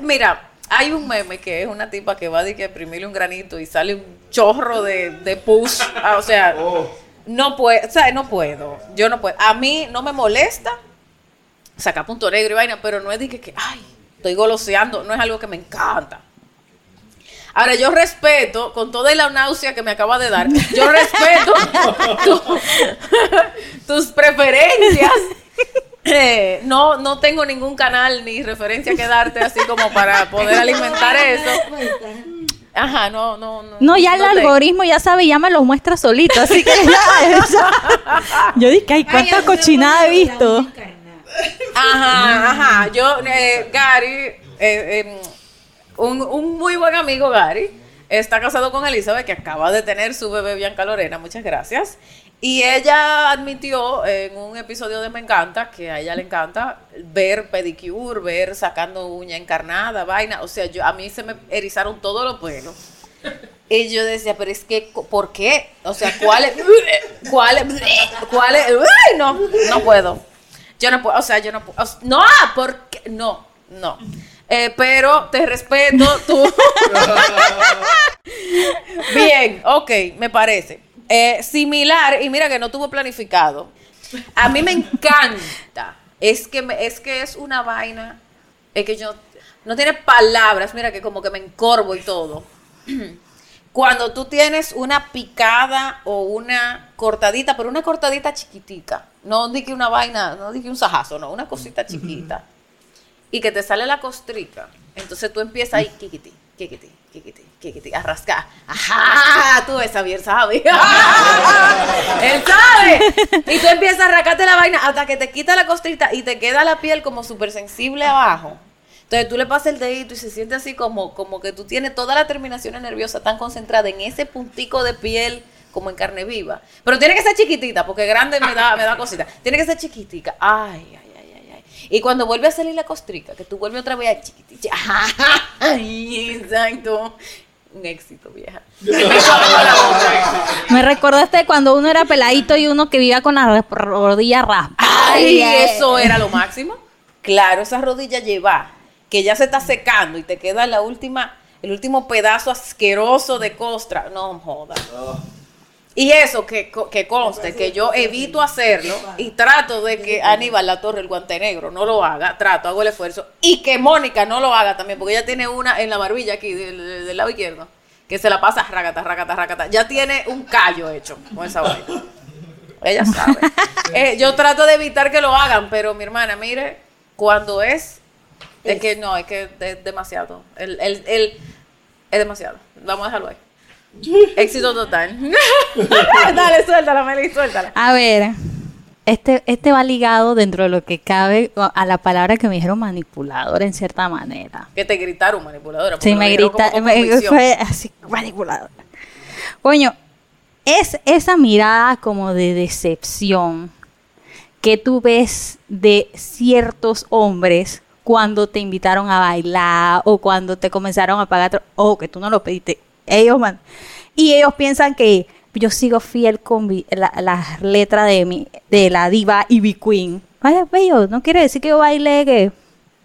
Mira, 0.01 0.51
hay 0.75 0.91
un 0.93 1.07
meme 1.07 1.39
que 1.39 1.63
es 1.63 1.69
una 1.69 1.91
tipa 1.91 2.17
que 2.17 2.29
va 2.29 2.41
a 2.41 2.45
que 2.45 2.65
exprimirle 2.65 3.07
un 3.07 3.13
granito 3.13 3.59
y 3.61 3.67
sale 3.67 3.97
un 3.97 4.05
chorro 4.31 4.83
de, 4.83 5.11
de 5.11 5.37
pus. 5.37 5.81
Ah, 6.03 6.17
o 6.19 6.23
sea, 6.23 6.55
Oh. 6.59 6.89
no 7.27 7.57
puedo, 7.57 7.87
o 7.87 7.91
sea, 7.91 8.11
no 8.13 8.29
puedo. 8.29 8.79
Yo 8.95 9.09
no 9.09 9.21
puedo. 9.21 9.37
A 9.39 9.55
mí 9.55 9.87
no 9.91 10.03
me 10.03 10.13
molesta 10.13 10.71
sacar 11.77 12.07
punto 12.07 12.31
negro 12.31 12.53
y 12.53 12.55
vaina, 12.55 12.81
pero 12.81 13.01
no 13.01 13.13
es 13.13 13.19
de 13.19 13.29
que, 13.29 13.41
que, 13.41 13.53
ay, 13.57 13.81
estoy 14.17 14.35
goloseando, 14.35 15.03
no 15.05 15.13
es 15.15 15.21
algo 15.21 15.39
que 15.39 15.47
me 15.47 15.57
encanta. 15.57 16.21
Ahora, 17.55 17.75
yo 17.75 17.91
respeto, 17.91 18.73
con 18.73 18.91
toda 18.91 19.15
la 19.15 19.29
náusea 19.29 19.75
que 19.75 19.83
me 19.83 19.91
acaba 19.91 20.19
de 20.19 20.31
dar, 20.31 20.49
yo 20.75 20.91
respeto 20.91 21.53
tu- 22.25 22.59
tus 23.87 24.07
preferencias. 24.07 25.13
Eh, 26.05 26.61
no, 26.65 26.99
no 26.99 27.19
tengo 27.19 27.45
ningún 27.45 27.77
canal 27.77 28.25
ni 28.25 28.43
referencia 28.43 28.95
que 28.95 29.07
darte 29.07 29.41
así 29.41 29.61
como 29.67 29.93
para 29.93 30.31
poder 30.31 30.59
alimentar 30.59 31.17
eso. 31.17 31.51
Ajá, 32.75 33.11
no, 33.11 33.37
no, 33.37 33.63
no. 33.63 33.77
No, 33.81 33.99
ya 33.99 34.15
el 34.15 34.23
algoritmo 34.23 34.83
ya 34.83 34.99
sabe, 34.99 35.27
ya 35.27 35.39
me 35.39 35.51
lo 35.51 35.63
muestra 35.63 35.97
solito, 35.97 36.41
así 36.41 36.65
que 36.65 36.71
ya, 36.71 37.31
ya. 37.31 37.71
Yo 38.57 38.71
dije, 38.71 38.87
ay, 38.95 39.05
cuánta 39.05 39.45
cochinada 39.45 40.07
he 40.07 40.11
visto. 40.11 40.67
Ajá, 41.75 42.51
ajá. 42.51 42.93
Yo, 42.93 43.19
eh, 43.27 43.69
Gary, 43.73 44.09
eh, 44.09 44.39
eh, 44.59 45.21
un, 45.99 46.23
un 46.23 46.59
muy 46.59 46.77
buen 46.77 46.95
amigo, 46.95 47.29
Gary, 47.29 47.71
está 48.09 48.41
casado 48.41 48.73
con 48.73 48.87
Elizabeth, 48.87 49.27
que 49.27 49.33
acaba 49.33 49.71
de 49.71 49.83
tener 49.83 50.15
su 50.15 50.31
bebé 50.31 50.55
Bianca 50.55 50.87
Lorena, 50.87 51.19
muchas 51.19 51.45
gracias. 51.45 51.99
Y 52.45 52.65
ella 52.65 53.31
admitió 53.31 54.05
en 54.05 54.37
un 54.37 54.57
episodio 54.57 55.01
de 55.01 55.09
Me 55.09 55.21
Encanta 55.21 55.71
que 55.71 55.93
a 55.93 56.01
ella 56.01 56.17
le 56.17 56.23
encanta 56.23 56.81
ver 56.97 57.49
pedicure, 57.51 58.19
ver 58.19 58.57
sacando 58.57 59.07
uña 59.07 59.37
encarnada, 59.37 60.05
vaina. 60.05 60.43
O 60.43 60.49
sea, 60.49 60.67
yo 60.67 60.85
a 60.85 60.93
mí 60.93 61.09
se 61.09 61.23
me 61.23 61.37
erizaron 61.51 62.01
todos 62.01 62.25
los 62.25 62.41
pelos. 62.41 62.75
Y 63.69 63.91
yo 63.91 64.05
decía, 64.05 64.37
pero 64.37 64.51
es 64.51 64.65
que, 64.65 64.91
¿por 65.09 65.31
qué? 65.31 65.71
O 65.85 65.95
sea, 65.95 66.13
¿cuál 66.19 66.47
es? 66.47 66.55
¿Cuál? 67.31 67.59
¿Cuál 68.29 68.57
es? 68.57 68.67
¡Ay, 68.67 69.19
no, 69.19 69.39
no 69.71 69.81
puedo. 69.85 70.19
Yo 70.81 70.91
no 70.91 71.01
puedo, 71.01 71.17
o 71.17 71.23
sea, 71.23 71.39
yo 71.39 71.53
no 71.53 71.65
puedo. 71.65 71.79
no, 72.03 72.25
porque, 72.57 73.09
no, 73.09 73.47
no. 73.71 73.99
Eh, 74.49 74.75
pero 74.77 75.29
te 75.31 75.47
respeto, 75.47 76.05
tú. 76.27 76.43
Bien, 79.15 79.63
ok, 79.65 79.91
me 80.19 80.29
parece. 80.29 80.91
Eh, 81.15 81.43
similar, 81.43 82.23
y 82.23 82.31
mira 82.31 82.49
que 82.49 82.59
no 82.59 82.71
tuvo 82.71 82.89
planificado. 82.89 83.69
A 84.35 84.49
mí 84.49 84.63
me 84.63 84.73
encanta. 84.73 85.97
Es 86.19 86.49
que, 86.49 86.63
me- 86.63 86.87
es 86.87 87.01
que 87.01 87.21
es 87.23 87.37
una 87.37 87.61
vaina. 87.63 88.19
Es 88.73 88.87
que 88.87 88.97
yo. 88.97 89.15
No 89.67 89.77
tiene 89.77 89.93
palabras. 89.93 90.73
Mira 90.73 90.91
que 90.91 91.03
como 91.03 91.21
que 91.21 91.29
me 91.29 91.39
encorvo 91.39 91.95
y 91.95 92.01
todo. 92.01 92.45
Cuando 93.73 94.13
tú 94.13 94.25
tienes 94.27 94.73
una 94.73 95.13
picada 95.13 96.01
o 96.05 96.23
una 96.23 96.93
cortadita, 96.97 97.57
pero 97.57 97.69
una 97.69 97.83
cortadita 97.83 98.33
chiquitica. 98.33 99.07
No 99.25 99.49
dije 99.51 99.73
una 99.75 99.89
vaina, 99.91 100.35
no 100.37 100.51
dije 100.53 100.69
un 100.69 100.77
sajazo, 100.77 101.19
no, 101.19 101.31
una 101.33 101.47
cosita 101.49 101.85
chiquita. 101.87 102.45
Y 103.31 103.41
que 103.41 103.51
te 103.53 103.63
sale 103.63 103.87
la 103.87 104.01
costrica. 104.01 104.69
Entonces 104.95 105.33
tú 105.33 105.41
empiezas 105.41 105.75
ahí, 105.75 105.89
kikiti, 105.99 106.33
kikiti, 106.59 106.91
kikiti, 107.13 107.43
kikiti, 107.61 107.95
a 107.95 108.03
rascar. 108.03 108.47
Ajá, 108.67 109.65
tú 109.67 109.77
ves, 109.77 109.93
Javier 109.93 110.23
sabe. 110.23 110.57
Él 112.23 112.43
sabe. 112.45 113.15
Y 113.47 113.59
tú 113.59 113.67
empiezas 113.69 114.01
a 114.01 114.07
arrancarte 114.07 114.47
la 114.47 114.57
vaina 114.57 114.79
hasta 114.79 115.07
que 115.07 115.17
te 115.17 115.31
quita 115.31 115.55
la 115.55 115.67
costrita 115.67 116.13
y 116.13 116.23
te 116.23 116.39
queda 116.39 116.65
la 116.65 116.81
piel 116.81 117.03
como 117.03 117.23
súper 117.23 117.53
sensible 117.53 118.05
abajo. 118.05 118.57
Entonces 119.05 119.29
tú 119.29 119.37
le 119.37 119.45
pasas 119.45 119.75
el 119.75 119.79
dedito 119.79 120.15
y 120.15 120.17
se 120.17 120.31
siente 120.31 120.55
así 120.55 120.75
como, 120.75 121.13
como 121.13 121.41
que 121.41 121.53
tú 121.53 121.65
tienes 121.65 121.95
toda 121.95 122.15
la 122.15 122.27
terminación 122.27 122.81
nerviosa 122.81 123.23
tan 123.23 123.37
concentrada 123.37 123.91
en 123.91 124.01
ese 124.01 124.25
puntico 124.25 124.83
de 124.83 124.95
piel 124.95 125.45
como 125.71 125.91
en 125.91 125.97
carne 125.97 126.25
viva. 126.25 126.63
Pero 126.83 126.99
tiene 126.99 127.15
que 127.15 127.23
ser 127.23 127.37
chiquitita, 127.37 127.85
porque 127.85 128.07
grande 128.07 128.41
me 128.41 128.55
da, 128.55 128.75
me 128.77 128.85
da 128.85 128.97
cosita. 128.97 129.27
Tiene 129.43 129.59
que 129.59 129.67
ser 129.67 129.77
chiquitica. 129.77 130.35
Ay. 130.41 131.02
Y 131.95 132.01
cuando 132.01 132.25
vuelve 132.25 132.49
a 132.49 132.51
salir 132.51 132.75
la 132.75 132.85
costrica, 132.85 133.35
que 133.35 133.45
tú 133.45 133.59
vuelves 133.59 133.83
otra 133.83 133.97
vez 133.97 134.17
a 134.17 134.21
chiquitita. 134.23 134.71
Ay, 135.61 136.31
exacto. 136.31 137.15
Un 137.75 137.85
éxito, 137.85 138.31
vieja. 138.31 138.63
Me 140.71 140.81
recordaste 140.83 141.45
cuando 141.45 141.75
uno 141.77 141.89
era 141.89 142.07
peladito 142.07 142.57
y 142.57 142.67
uno 142.67 142.89
que 142.89 142.99
vivía 142.99 143.21
con 143.21 143.35
la 143.35 143.47
re- 143.47 143.65
rodilla 143.69 144.41
raspa. 144.43 144.75
Ay, 144.79 145.43
eso 145.43 145.99
era 145.99 146.17
lo 146.17 146.29
máximo. 146.31 146.77
Claro, 147.21 147.61
esa 147.63 147.79
rodilla 147.81 148.21
lleva, 148.21 148.71
que 149.11 149.23
ya 149.23 149.37
se 149.37 149.45
está 149.45 149.61
secando 149.61 150.17
y 150.19 150.23
te 150.23 150.39
queda 150.39 150.67
la 150.67 150.81
última, 150.81 151.37
el 151.61 151.73
último 151.73 152.09
pedazo 152.09 152.51
asqueroso 152.51 153.39
de 153.39 153.55
costra. 153.55 154.11
No 154.13 154.39
joda. 154.39 154.75
Y 155.95 156.11
eso 156.11 156.47
que, 156.47 156.73
que 156.91 157.07
conste, 157.07 157.55
que 157.55 157.71
yo 157.73 157.93
evito 157.93 158.41
hacerlo 158.41 158.95
y 159.19 159.33
trato 159.33 159.83
de 159.83 160.01
que 160.01 160.23
Aníbal 160.23 160.67
La 160.67 160.81
Torre, 160.81 161.01
el 161.01 161.07
guante 161.09 161.39
negro, 161.39 161.71
no 161.71 161.85
lo 161.85 162.03
haga, 162.03 162.39
trato, 162.39 162.69
hago 162.69 162.81
el 162.81 162.89
esfuerzo. 162.89 163.27
Y 163.43 163.63
que 163.63 163.77
Mónica 163.79 164.25
no 164.25 164.41
lo 164.41 164.55
haga 164.55 164.77
también, 164.77 164.99
porque 164.99 165.15
ella 165.15 165.27
tiene 165.27 165.47
una 165.49 165.81
en 165.83 165.91
la 165.91 165.99
barbilla 165.99 166.33
aquí, 166.35 166.55
del 166.55 167.15
lado 167.17 167.29
izquierdo, 167.29 167.69
que 168.09 168.17
se 168.19 168.31
la 168.31 168.41
pasa 168.41 168.63
racata, 168.71 169.03
racata, 169.03 169.37
racata. 169.37 169.67
Ya 169.67 169.87
tiene 169.87 170.25
un 170.29 170.45
callo 170.45 170.89
hecho 170.91 171.19
con 171.35 171.47
esa 171.47 171.61
vaina. 171.61 172.03
Ella 172.83 173.05
sabe. 173.05 173.37
Eh, 173.95 174.17
yo 174.17 174.35
trato 174.35 174.65
de 174.65 174.73
evitar 174.75 175.11
que 175.11 175.21
lo 175.21 175.35
hagan, 175.37 175.69
pero 175.69 175.93
mi 175.93 176.05
hermana, 176.05 176.35
mire, 176.35 176.79
cuando 177.15 177.61
es, 177.61 178.01
es 178.65 178.81
que 178.81 178.97
no, 178.97 179.15
es 179.19 179.27
que 179.27 179.51
es 179.61 179.85
demasiado. 179.85 180.43
El, 180.57 180.81
el, 180.81 181.05
el- 181.07 181.33
es 182.11 182.19
demasiado. 182.19 182.57
Vamos 182.77 183.05
a 183.05 183.09
dejarlo 183.11 183.29
ahí. 183.29 183.37
Éxito 184.37 184.75
total. 184.75 185.19
Dale, 186.35 186.65
suéltala, 186.67 187.03
Meli, 187.05 187.31
suéltala. 187.31 187.73
A 187.75 187.93
ver, 187.93 188.31
este, 189.07 189.43
este 189.47 189.73
va 189.73 189.85
ligado 189.85 190.35
dentro 190.35 190.65
de 190.65 190.69
lo 190.71 190.85
que 190.85 190.99
cabe 190.99 191.53
a 191.57 191.87
la 191.87 191.99
palabra 191.99 192.37
que 192.37 192.49
me 192.49 192.55
dijeron 192.57 192.79
manipuladora 192.79 193.65
en 193.65 193.75
cierta 193.75 194.09
manera. 194.09 194.69
Que 194.75 194.85
te 194.85 194.97
gritaron 194.97 195.45
manipuladora. 195.45 195.97
porque 195.97 196.05
Sí, 196.09 196.15
lo 196.15 196.19
me 196.19 196.31
dijeron 196.31 196.49
grita, 196.51 196.71
como 196.71 196.73
con 196.73 196.85
me- 196.85 196.95
convicción. 196.95 197.35
fue 197.35 197.53
así, 197.61 197.91
manipuladora. 198.09 198.71
Coño, 199.61 199.95
es 200.65 200.99
esa 201.05 201.37
mirada 201.37 201.97
como 201.97 202.33
de 202.35 202.55
decepción 202.55 203.71
que 204.61 204.77
tú 204.77 205.01
ves 205.01 205.59
de 205.69 206.09
ciertos 206.15 207.07
hombres 207.11 207.83
cuando 208.05 208.49
te 208.49 208.59
invitaron 208.61 209.11
a 209.11 209.19
bailar 209.21 210.03
o 210.05 210.19
cuando 210.19 210.57
te 210.57 210.71
comenzaron 210.71 211.21
a 211.21 211.27
pagar, 211.27 211.63
o 211.75 211.99
que 211.99 212.09
tú 212.09 212.19
no 212.21 212.31
lo 212.31 212.43
pediste, 212.43 212.79
ellos 213.07 213.39
man, 213.39 213.59
y 214.15 214.35
ellos 214.35 214.55
piensan 214.55 214.95
que 214.95 215.27
yo 215.55 215.71
sigo 215.71 216.01
fiel 216.01 216.41
con 216.41 216.67
mi- 216.67 216.87
la, 216.91 217.13
la 217.21 217.59
letra 217.61 218.05
de 218.05 218.25
mi 218.25 218.49
de 218.71 218.89
la 218.91 219.11
diva 219.11 219.45
Ivy 219.49 219.75
Queen. 219.75 220.23
Vaya, 220.41 220.67
bello, 220.71 221.07
no 221.09 221.23
quiere 221.23 221.41
decir 221.43 221.61
que 221.61 221.69
yo 221.69 221.79
baile 221.79 222.25
que 222.25 222.53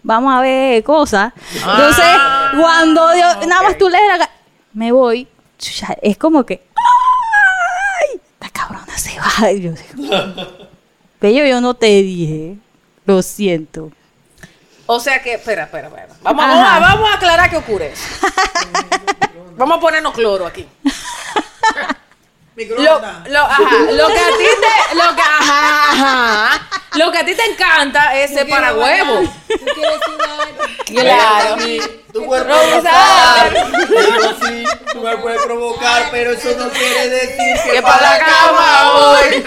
vamos 0.02 0.34
a 0.34 0.40
ver 0.40 0.82
cosas. 0.82 1.32
Entonces, 1.54 2.04
Ah, 2.06 2.52
cuando 2.58 3.14
yo, 3.14 3.46
nada 3.46 3.62
más 3.62 3.76
tú 3.78 3.88
lees 3.88 4.18
la 4.18 4.30
me 4.72 4.92
voy, 4.92 5.26
es 6.02 6.16
como 6.18 6.44
que 6.46 6.62
¡ay! 6.74 8.20
Esta 8.40 8.50
cabrona 8.50 8.96
se 8.98 9.18
va. 9.18 9.50
Y 9.52 9.60
yo 9.60 9.72
digo, 9.72 10.08
Bello, 11.20 11.44
yo 11.46 11.60
no 11.60 11.74
te 11.74 11.86
dije. 12.02 12.56
Lo 13.04 13.22
siento. 13.22 13.90
O 14.86 15.00
sea 15.00 15.22
que, 15.22 15.34
espera, 15.34 15.64
espera, 15.64 15.88
espera. 15.88 16.08
Vamos, 16.22 16.44
vamos, 16.46 16.66
a, 16.66 16.78
vamos 16.80 17.10
a 17.10 17.14
aclarar 17.14 17.50
qué 17.50 17.56
ocurre. 17.56 17.92
vamos 19.58 19.76
a 19.76 19.80
ponernos 19.80 20.14
cloro 20.14 20.46
aquí. 20.46 20.66
Lo, 22.58 23.00
lo, 23.28 23.38
ajá, 23.38 23.62
lo 23.92 24.08
que 24.08 24.18
a 24.18 24.36
ti 24.36 24.44
te, 24.60 24.94
lo 24.96 25.14
que, 25.14 25.22
ajá, 25.22 25.92
ajá, 25.92 26.60
lo 26.94 27.12
que 27.12 27.18
a 27.18 27.24
ti 27.24 27.32
te 27.36 27.44
encanta 27.44 28.18
es 28.18 28.32
ser 28.32 28.48
para 28.48 28.74
huevo. 28.74 29.22
Claro. 30.86 31.56
Tu 32.12 32.26
cuerpo. 32.26 32.52
Pero 33.88 34.36
sí, 34.44 34.64
tú 34.92 35.00
me 35.02 35.16
puedes 35.18 35.40
provocar, 35.42 36.08
pero 36.10 36.32
eso 36.32 36.48
no 36.58 36.68
quiere 36.70 37.08
decir 37.08 37.62
que, 37.64 37.70
Que 37.74 37.82
para 37.82 38.00
la 38.00 38.18
cama 38.18 38.92
hoy. 38.94 39.44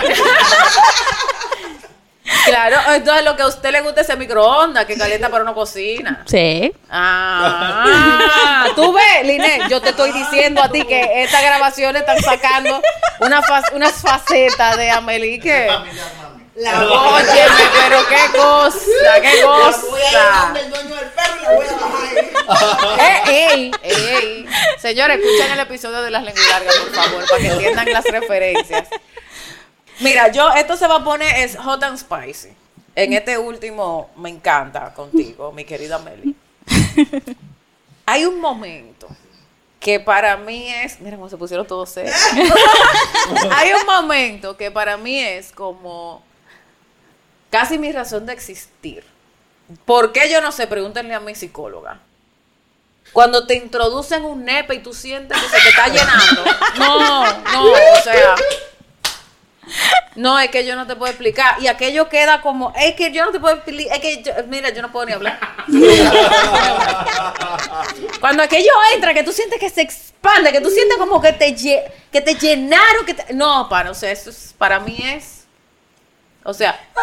Claro, 2.46 2.78
entonces 2.94 3.24
lo 3.26 3.36
que 3.36 3.42
a 3.44 3.48
usted 3.48 3.72
le 3.72 3.82
gusta 3.82 4.02
es 4.02 4.10
el 4.10 4.18
microondas 4.18 4.86
que 4.86 4.98
calienta 4.98 5.30
para 5.30 5.44
una 5.44 5.54
cocina. 5.54 6.24
Sí. 6.26 6.72
Ah, 6.90 8.66
tú 8.76 8.94
ves, 8.94 9.26
Linet, 9.26 9.68
yo 9.70 9.82
te 9.82 9.90
estoy 9.90 10.12
diciendo 10.12 10.62
a 10.62 10.70
ti 10.70 10.84
que 10.86 11.24
estas 11.24 11.42
grabaciones 11.42 12.02
están 12.02 12.20
sacando 12.22 12.82
una 13.20 13.42
fa- 13.42 13.64
unas 13.74 13.94
facetas 14.02 14.78
de 14.78 14.92
Amelie 14.92 15.40
que... 15.40 15.70
La 16.56 16.82
Óyeme, 16.86 17.64
pero 17.88 18.08
qué 18.10 18.38
cosa, 18.38 19.22
qué 19.22 19.42
cosa. 19.42 20.54
Eh, 23.00 23.22
ey, 23.54 23.72
ey. 23.84 24.46
Señores, 24.78 25.18
escuchen 25.20 25.52
el 25.54 25.60
episodio 25.60 26.02
de 26.02 26.12
las 26.12 26.24
lenguas 26.24 26.46
largas, 26.50 26.76
por 26.76 26.94
favor, 26.94 27.24
para 27.30 27.42
que 27.42 27.48
entiendan 27.48 27.92
las 27.94 28.04
referencias. 28.06 28.88
Mira, 30.02 30.32
yo, 30.32 30.50
esto 30.52 30.76
se 30.76 30.88
va 30.88 30.96
a 30.98 31.04
poner, 31.04 31.36
es 31.38 31.56
hot 31.58 31.84
and 31.84 31.98
spicy. 31.98 32.50
En 32.96 33.14
este 33.14 33.38
último, 33.38 34.10
me 34.18 34.30
encanta 34.30 34.94
contigo, 34.94 35.52
mi 35.52 35.64
querida 35.64 36.00
Meli. 36.00 36.36
Hay 38.06 38.26
un 38.26 38.40
momento 38.40 39.08
que 39.80 40.00
para 40.00 40.38
mí 40.38 40.68
es, 40.68 41.00
mira 41.00 41.16
cómo 41.16 41.30
se 41.30 41.38
pusieron 41.38 41.66
todos 41.66 41.90
serios. 41.90 42.16
Hay 43.52 43.72
un 43.74 43.86
momento 43.86 44.58
que 44.58 44.70
para 44.70 44.98
mí 44.98 45.20
es 45.20 45.52
como 45.52 46.22
casi 47.50 47.78
mi 47.78 47.92
razón 47.92 48.26
de 48.26 48.34
existir. 48.34 49.06
¿Por 49.86 50.12
qué 50.12 50.30
yo 50.30 50.42
no 50.42 50.52
sé? 50.52 50.68
Pregúntenle 50.68 51.14
a 51.14 51.20
mi 51.20 51.34
psicóloga. 51.34 52.00
Cuando 53.14 53.48
te 53.48 53.56
introducen 53.56 54.24
un 54.24 54.46
nepe 54.46 54.76
y 54.76 54.80
tú 54.80 54.94
sientes 54.94 55.38
que 55.38 55.50
se 55.50 55.62
te 55.62 55.70
está 55.70 55.88
llenando. 55.88 56.44
No, 56.78 57.24
no, 57.24 57.72
o 57.72 58.02
sea. 58.04 58.36
No, 60.16 60.40
es 60.40 60.50
que 60.50 60.66
yo 60.66 60.76
no 60.76 60.88
te 60.88 60.96
puedo 60.96 61.12
explicar. 61.12 61.62
Y 61.62 61.68
aquello 61.68 62.10
queda 62.10 62.42
como, 62.42 62.74
es 62.76 62.96
que 62.96 63.12
yo 63.12 63.26
no 63.26 63.32
te 63.32 63.40
puedo 63.40 63.56
explicar. 63.56 63.96
Es 63.96 64.02
que, 64.02 64.24
yo- 64.24 64.34
mira, 64.48 64.70
yo 64.70 64.82
no 64.82 64.92
puedo 64.92 65.06
ni 65.06 65.14
hablar. 65.14 65.40
Cuando 68.20 68.44
aquello 68.44 68.72
entra, 68.94 69.14
que 69.14 69.24
tú 69.24 69.32
sientes 69.32 69.60
que 69.60 69.70
se 69.70 69.82
expande, 69.82 70.52
que 70.52 70.60
tú 70.62 70.70
sientes 70.70 70.98
como 70.98 71.22
que 71.22 71.32
te, 71.34 71.56
que 71.56 72.22
te 72.22 72.36
llenaron, 72.36 73.06
que 73.06 73.14
te- 73.14 73.34
No, 73.34 73.68
para, 73.70 73.92
o 73.92 73.94
sea, 73.94 74.12
eso 74.12 74.30
es- 74.32 74.54
para 74.58 74.80
mí 74.80 74.98
es... 75.04 75.46
O 76.44 76.54
sea... 76.54 76.78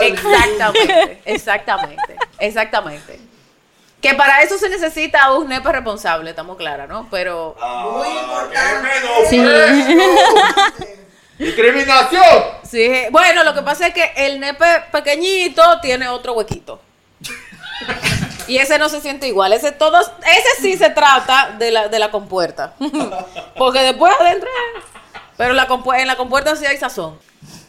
Exactamente, 0.00 1.20
exactamente, 1.24 2.16
exactamente. 2.38 3.20
Que 4.04 4.12
para 4.14 4.42
eso 4.42 4.58
se 4.58 4.68
necesita 4.68 5.32
un 5.32 5.48
nepe 5.48 5.72
responsable, 5.72 6.28
estamos 6.28 6.58
claras, 6.58 6.86
¿no? 6.90 7.08
Pero... 7.10 7.56
Sí. 9.30 9.42
¡Discriminación! 11.38 12.22
Sí, 12.68 12.92
bueno, 13.10 13.42
lo 13.44 13.54
que 13.54 13.62
pasa 13.62 13.86
es 13.86 13.94
que 13.94 14.12
el 14.16 14.40
nepe 14.40 14.66
pequeñito 14.92 15.80
tiene 15.80 16.08
otro 16.08 16.34
huequito. 16.34 16.80
Y 18.46 18.58
ese 18.58 18.78
no 18.78 18.90
se 18.90 19.00
siente 19.00 19.26
igual. 19.26 19.54
Ese 19.54 19.72
todo, 19.72 19.98
ese 19.98 20.60
sí 20.60 20.76
se 20.76 20.90
trata 20.90 21.54
de 21.58 21.70
la, 21.70 21.88
de 21.88 21.98
la 21.98 22.10
compuerta. 22.10 22.74
Porque 23.56 23.78
después 23.80 24.12
adentro. 24.20 24.50
Pero 25.38 25.54
la 25.54 25.66
compu- 25.66 25.98
en 25.98 26.06
la 26.06 26.16
compuerta 26.16 26.54
sí 26.54 26.66
hay 26.66 26.76
sazón. 26.76 27.18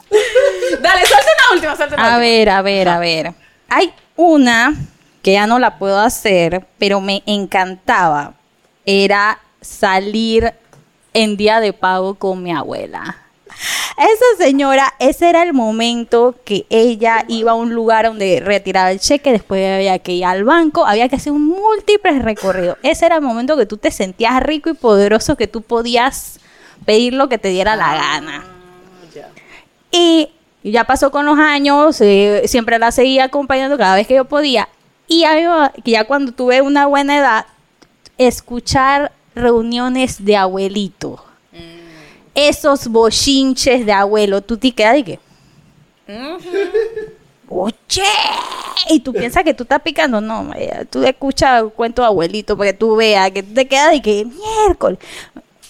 Dale, 0.81 1.05
suelta 1.05 1.31
una 1.47 1.53
última, 1.55 1.75
suelta 1.77 1.95
una 1.95 2.03
A 2.03 2.17
última. 2.17 2.19
ver, 2.19 2.49
a 2.49 2.61
ver, 2.61 2.89
a 2.89 2.99
ver. 2.99 3.33
Hay 3.69 3.93
una 4.17 4.73
que 5.25 5.31
ya 5.31 5.47
no 5.47 5.57
la 5.57 5.79
puedo 5.79 5.99
hacer, 5.99 6.67
pero 6.77 7.01
me 7.01 7.23
encantaba. 7.25 8.35
Era 8.85 9.39
salir 9.59 10.53
en 11.15 11.35
día 11.35 11.59
de 11.59 11.73
pago 11.73 12.13
con 12.13 12.43
mi 12.43 12.51
abuela. 12.51 13.23
Esa 13.97 14.45
señora, 14.45 14.93
ese 14.99 15.27
era 15.27 15.41
el 15.41 15.53
momento 15.53 16.35
que 16.45 16.67
ella 16.69 17.25
iba 17.27 17.53
a 17.53 17.55
un 17.55 17.73
lugar 17.73 18.05
donde 18.05 18.39
retiraba 18.39 18.91
el 18.91 18.99
cheque, 18.99 19.31
después 19.31 19.67
había 19.67 19.97
que 19.97 20.11
ir 20.11 20.25
al 20.25 20.43
banco, 20.43 20.85
había 20.85 21.09
que 21.09 21.15
hacer 21.15 21.33
un 21.33 21.47
múltiple 21.47 22.19
recorrido. 22.19 22.77
Ese 22.83 23.07
era 23.07 23.15
el 23.15 23.23
momento 23.23 23.57
que 23.57 23.65
tú 23.65 23.77
te 23.77 23.89
sentías 23.89 24.39
rico 24.43 24.69
y 24.69 24.75
poderoso, 24.75 25.35
que 25.35 25.47
tú 25.47 25.63
podías 25.63 26.39
pedir 26.85 27.13
lo 27.13 27.29
que 27.29 27.39
te 27.39 27.49
diera 27.49 27.75
la 27.75 27.95
gana. 27.95 28.45
Ya. 29.11 29.31
Y 29.89 30.29
ya 30.61 30.83
pasó 30.83 31.09
con 31.09 31.25
los 31.25 31.39
años, 31.39 31.99
eh, 32.01 32.43
siempre 32.45 32.77
la 32.77 32.91
seguía 32.91 33.23
acompañando 33.23 33.75
cada 33.75 33.95
vez 33.95 34.05
que 34.05 34.13
yo 34.13 34.25
podía. 34.25 34.69
Y 35.07 35.23
que 35.83 35.91
ya 35.91 36.05
cuando 36.05 36.31
tuve 36.31 36.61
una 36.61 36.87
buena 36.87 37.17
edad, 37.17 37.45
escuchar 38.17 39.11
reuniones 39.35 40.23
de 40.23 40.35
abuelito. 40.37 41.23
Esos 42.33 42.87
bochinches 42.87 43.85
de 43.85 43.93
abuelo, 43.93 44.41
tú 44.41 44.57
te 44.57 44.71
quedas 44.71 44.97
y 44.97 45.03
que, 45.03 45.19
oye, 47.47 47.75
y 48.89 48.99
tú 48.99 49.13
piensas 49.13 49.43
que 49.43 49.53
tú 49.53 49.63
estás 49.63 49.81
picando, 49.81 50.19
no, 50.19 50.43
María, 50.43 50.85
tú 50.85 51.03
escuchas 51.03 51.63
cuento 51.75 52.01
de 52.01 52.07
abuelito 52.07 52.57
para 52.57 52.71
que 52.71 52.77
tú 52.77 52.95
veas, 52.95 53.31
que 53.31 53.43
tú 53.43 53.53
te 53.53 53.67
quedas 53.67 53.95
y 53.95 54.01
que, 54.01 54.25
miércoles. 54.25 54.99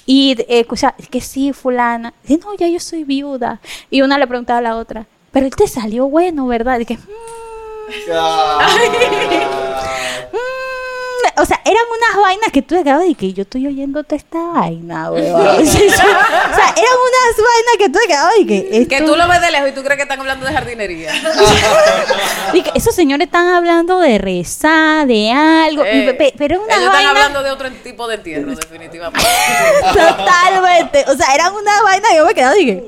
Y 0.07 0.35
eh, 0.41 0.61
escucha, 0.61 0.95
es 0.97 1.07
que 1.07 1.21
sí, 1.21 1.53
fulana, 1.53 2.13
dice, 2.23 2.39
no, 2.43 2.55
ya 2.55 2.67
yo 2.67 2.79
soy 2.79 3.03
viuda. 3.03 3.59
Y 3.89 4.01
una 4.01 4.17
le 4.17 4.27
preguntaba 4.27 4.59
a 4.59 4.61
la 4.63 4.75
otra, 4.75 5.05
pero 5.31 5.45
él 5.45 5.55
te 5.55 5.67
salió 5.67 6.07
bueno, 6.07 6.47
¿verdad? 6.47 6.79
Y 6.79 6.85
que, 6.85 6.95
"Mm, 6.97 6.99
mm". 7.01 7.44
o 11.37 11.45
sea, 11.45 11.59
eran 11.65 11.83
unas 11.89 12.21
vainas 12.23 12.49
que 12.51 12.61
tú 12.61 12.75
te 12.75 12.83
quedabas 12.83 13.05
y 13.07 13.15
que 13.15 13.33
yo 13.33 13.41
estoy 13.43 13.67
oyéndote 13.67 14.15
esta 14.15 14.39
vaina, 14.39 15.11
weón. 15.11 15.35
O 15.35 15.65
sea, 15.65 16.73
eran 16.77 16.95
unas 16.95 17.35
vainas 17.37 17.75
que 17.77 17.89
tú 17.89 17.99
te 17.99 18.07
quedabas 18.07 18.33
y 18.39 18.45
que... 18.47 18.87
Que 18.87 18.95
esto- 18.97 19.11
tú 19.11 19.17
lo 19.17 19.27
ves 19.27 19.41
de 19.41 19.51
lejos 19.51 19.69
y 19.69 19.73
tú 19.73 19.81
crees 19.83 19.97
que 19.97 20.03
están 20.03 20.19
hablando 20.21 20.45
de 20.45 20.53
jardinería. 20.53 21.11
y 22.53 22.61
que 22.61 22.71
esos 22.75 22.95
señores 22.95 23.25
están 23.27 23.49
hablando 23.49 23.99
de 23.99 24.17
rezar, 24.17 25.05
de 25.07 25.31
algo, 25.31 25.83
Eh, 25.83 26.13
pe- 26.17 26.33
pero 26.37 26.55
es 26.55 26.61
una 26.61 26.73
ellos 26.75 26.87
vaina 26.91 26.99
están 27.09 27.17
hablando 27.17 27.43
de 27.43 27.51
otro 27.51 27.69
tipo 27.83 28.07
de 28.07 28.15
entierro, 28.15 28.55
definitivamente. 28.55 29.27
totalmente, 29.93 31.03
o 31.09 31.15
sea, 31.17 31.35
eran 31.35 31.53
una 31.53 31.81
vaina 31.81 32.07
que 32.09 32.15
yo 32.17 32.25
me 32.25 32.33
quedaba 32.33 32.57
y 32.57 32.65
que, 32.65 32.83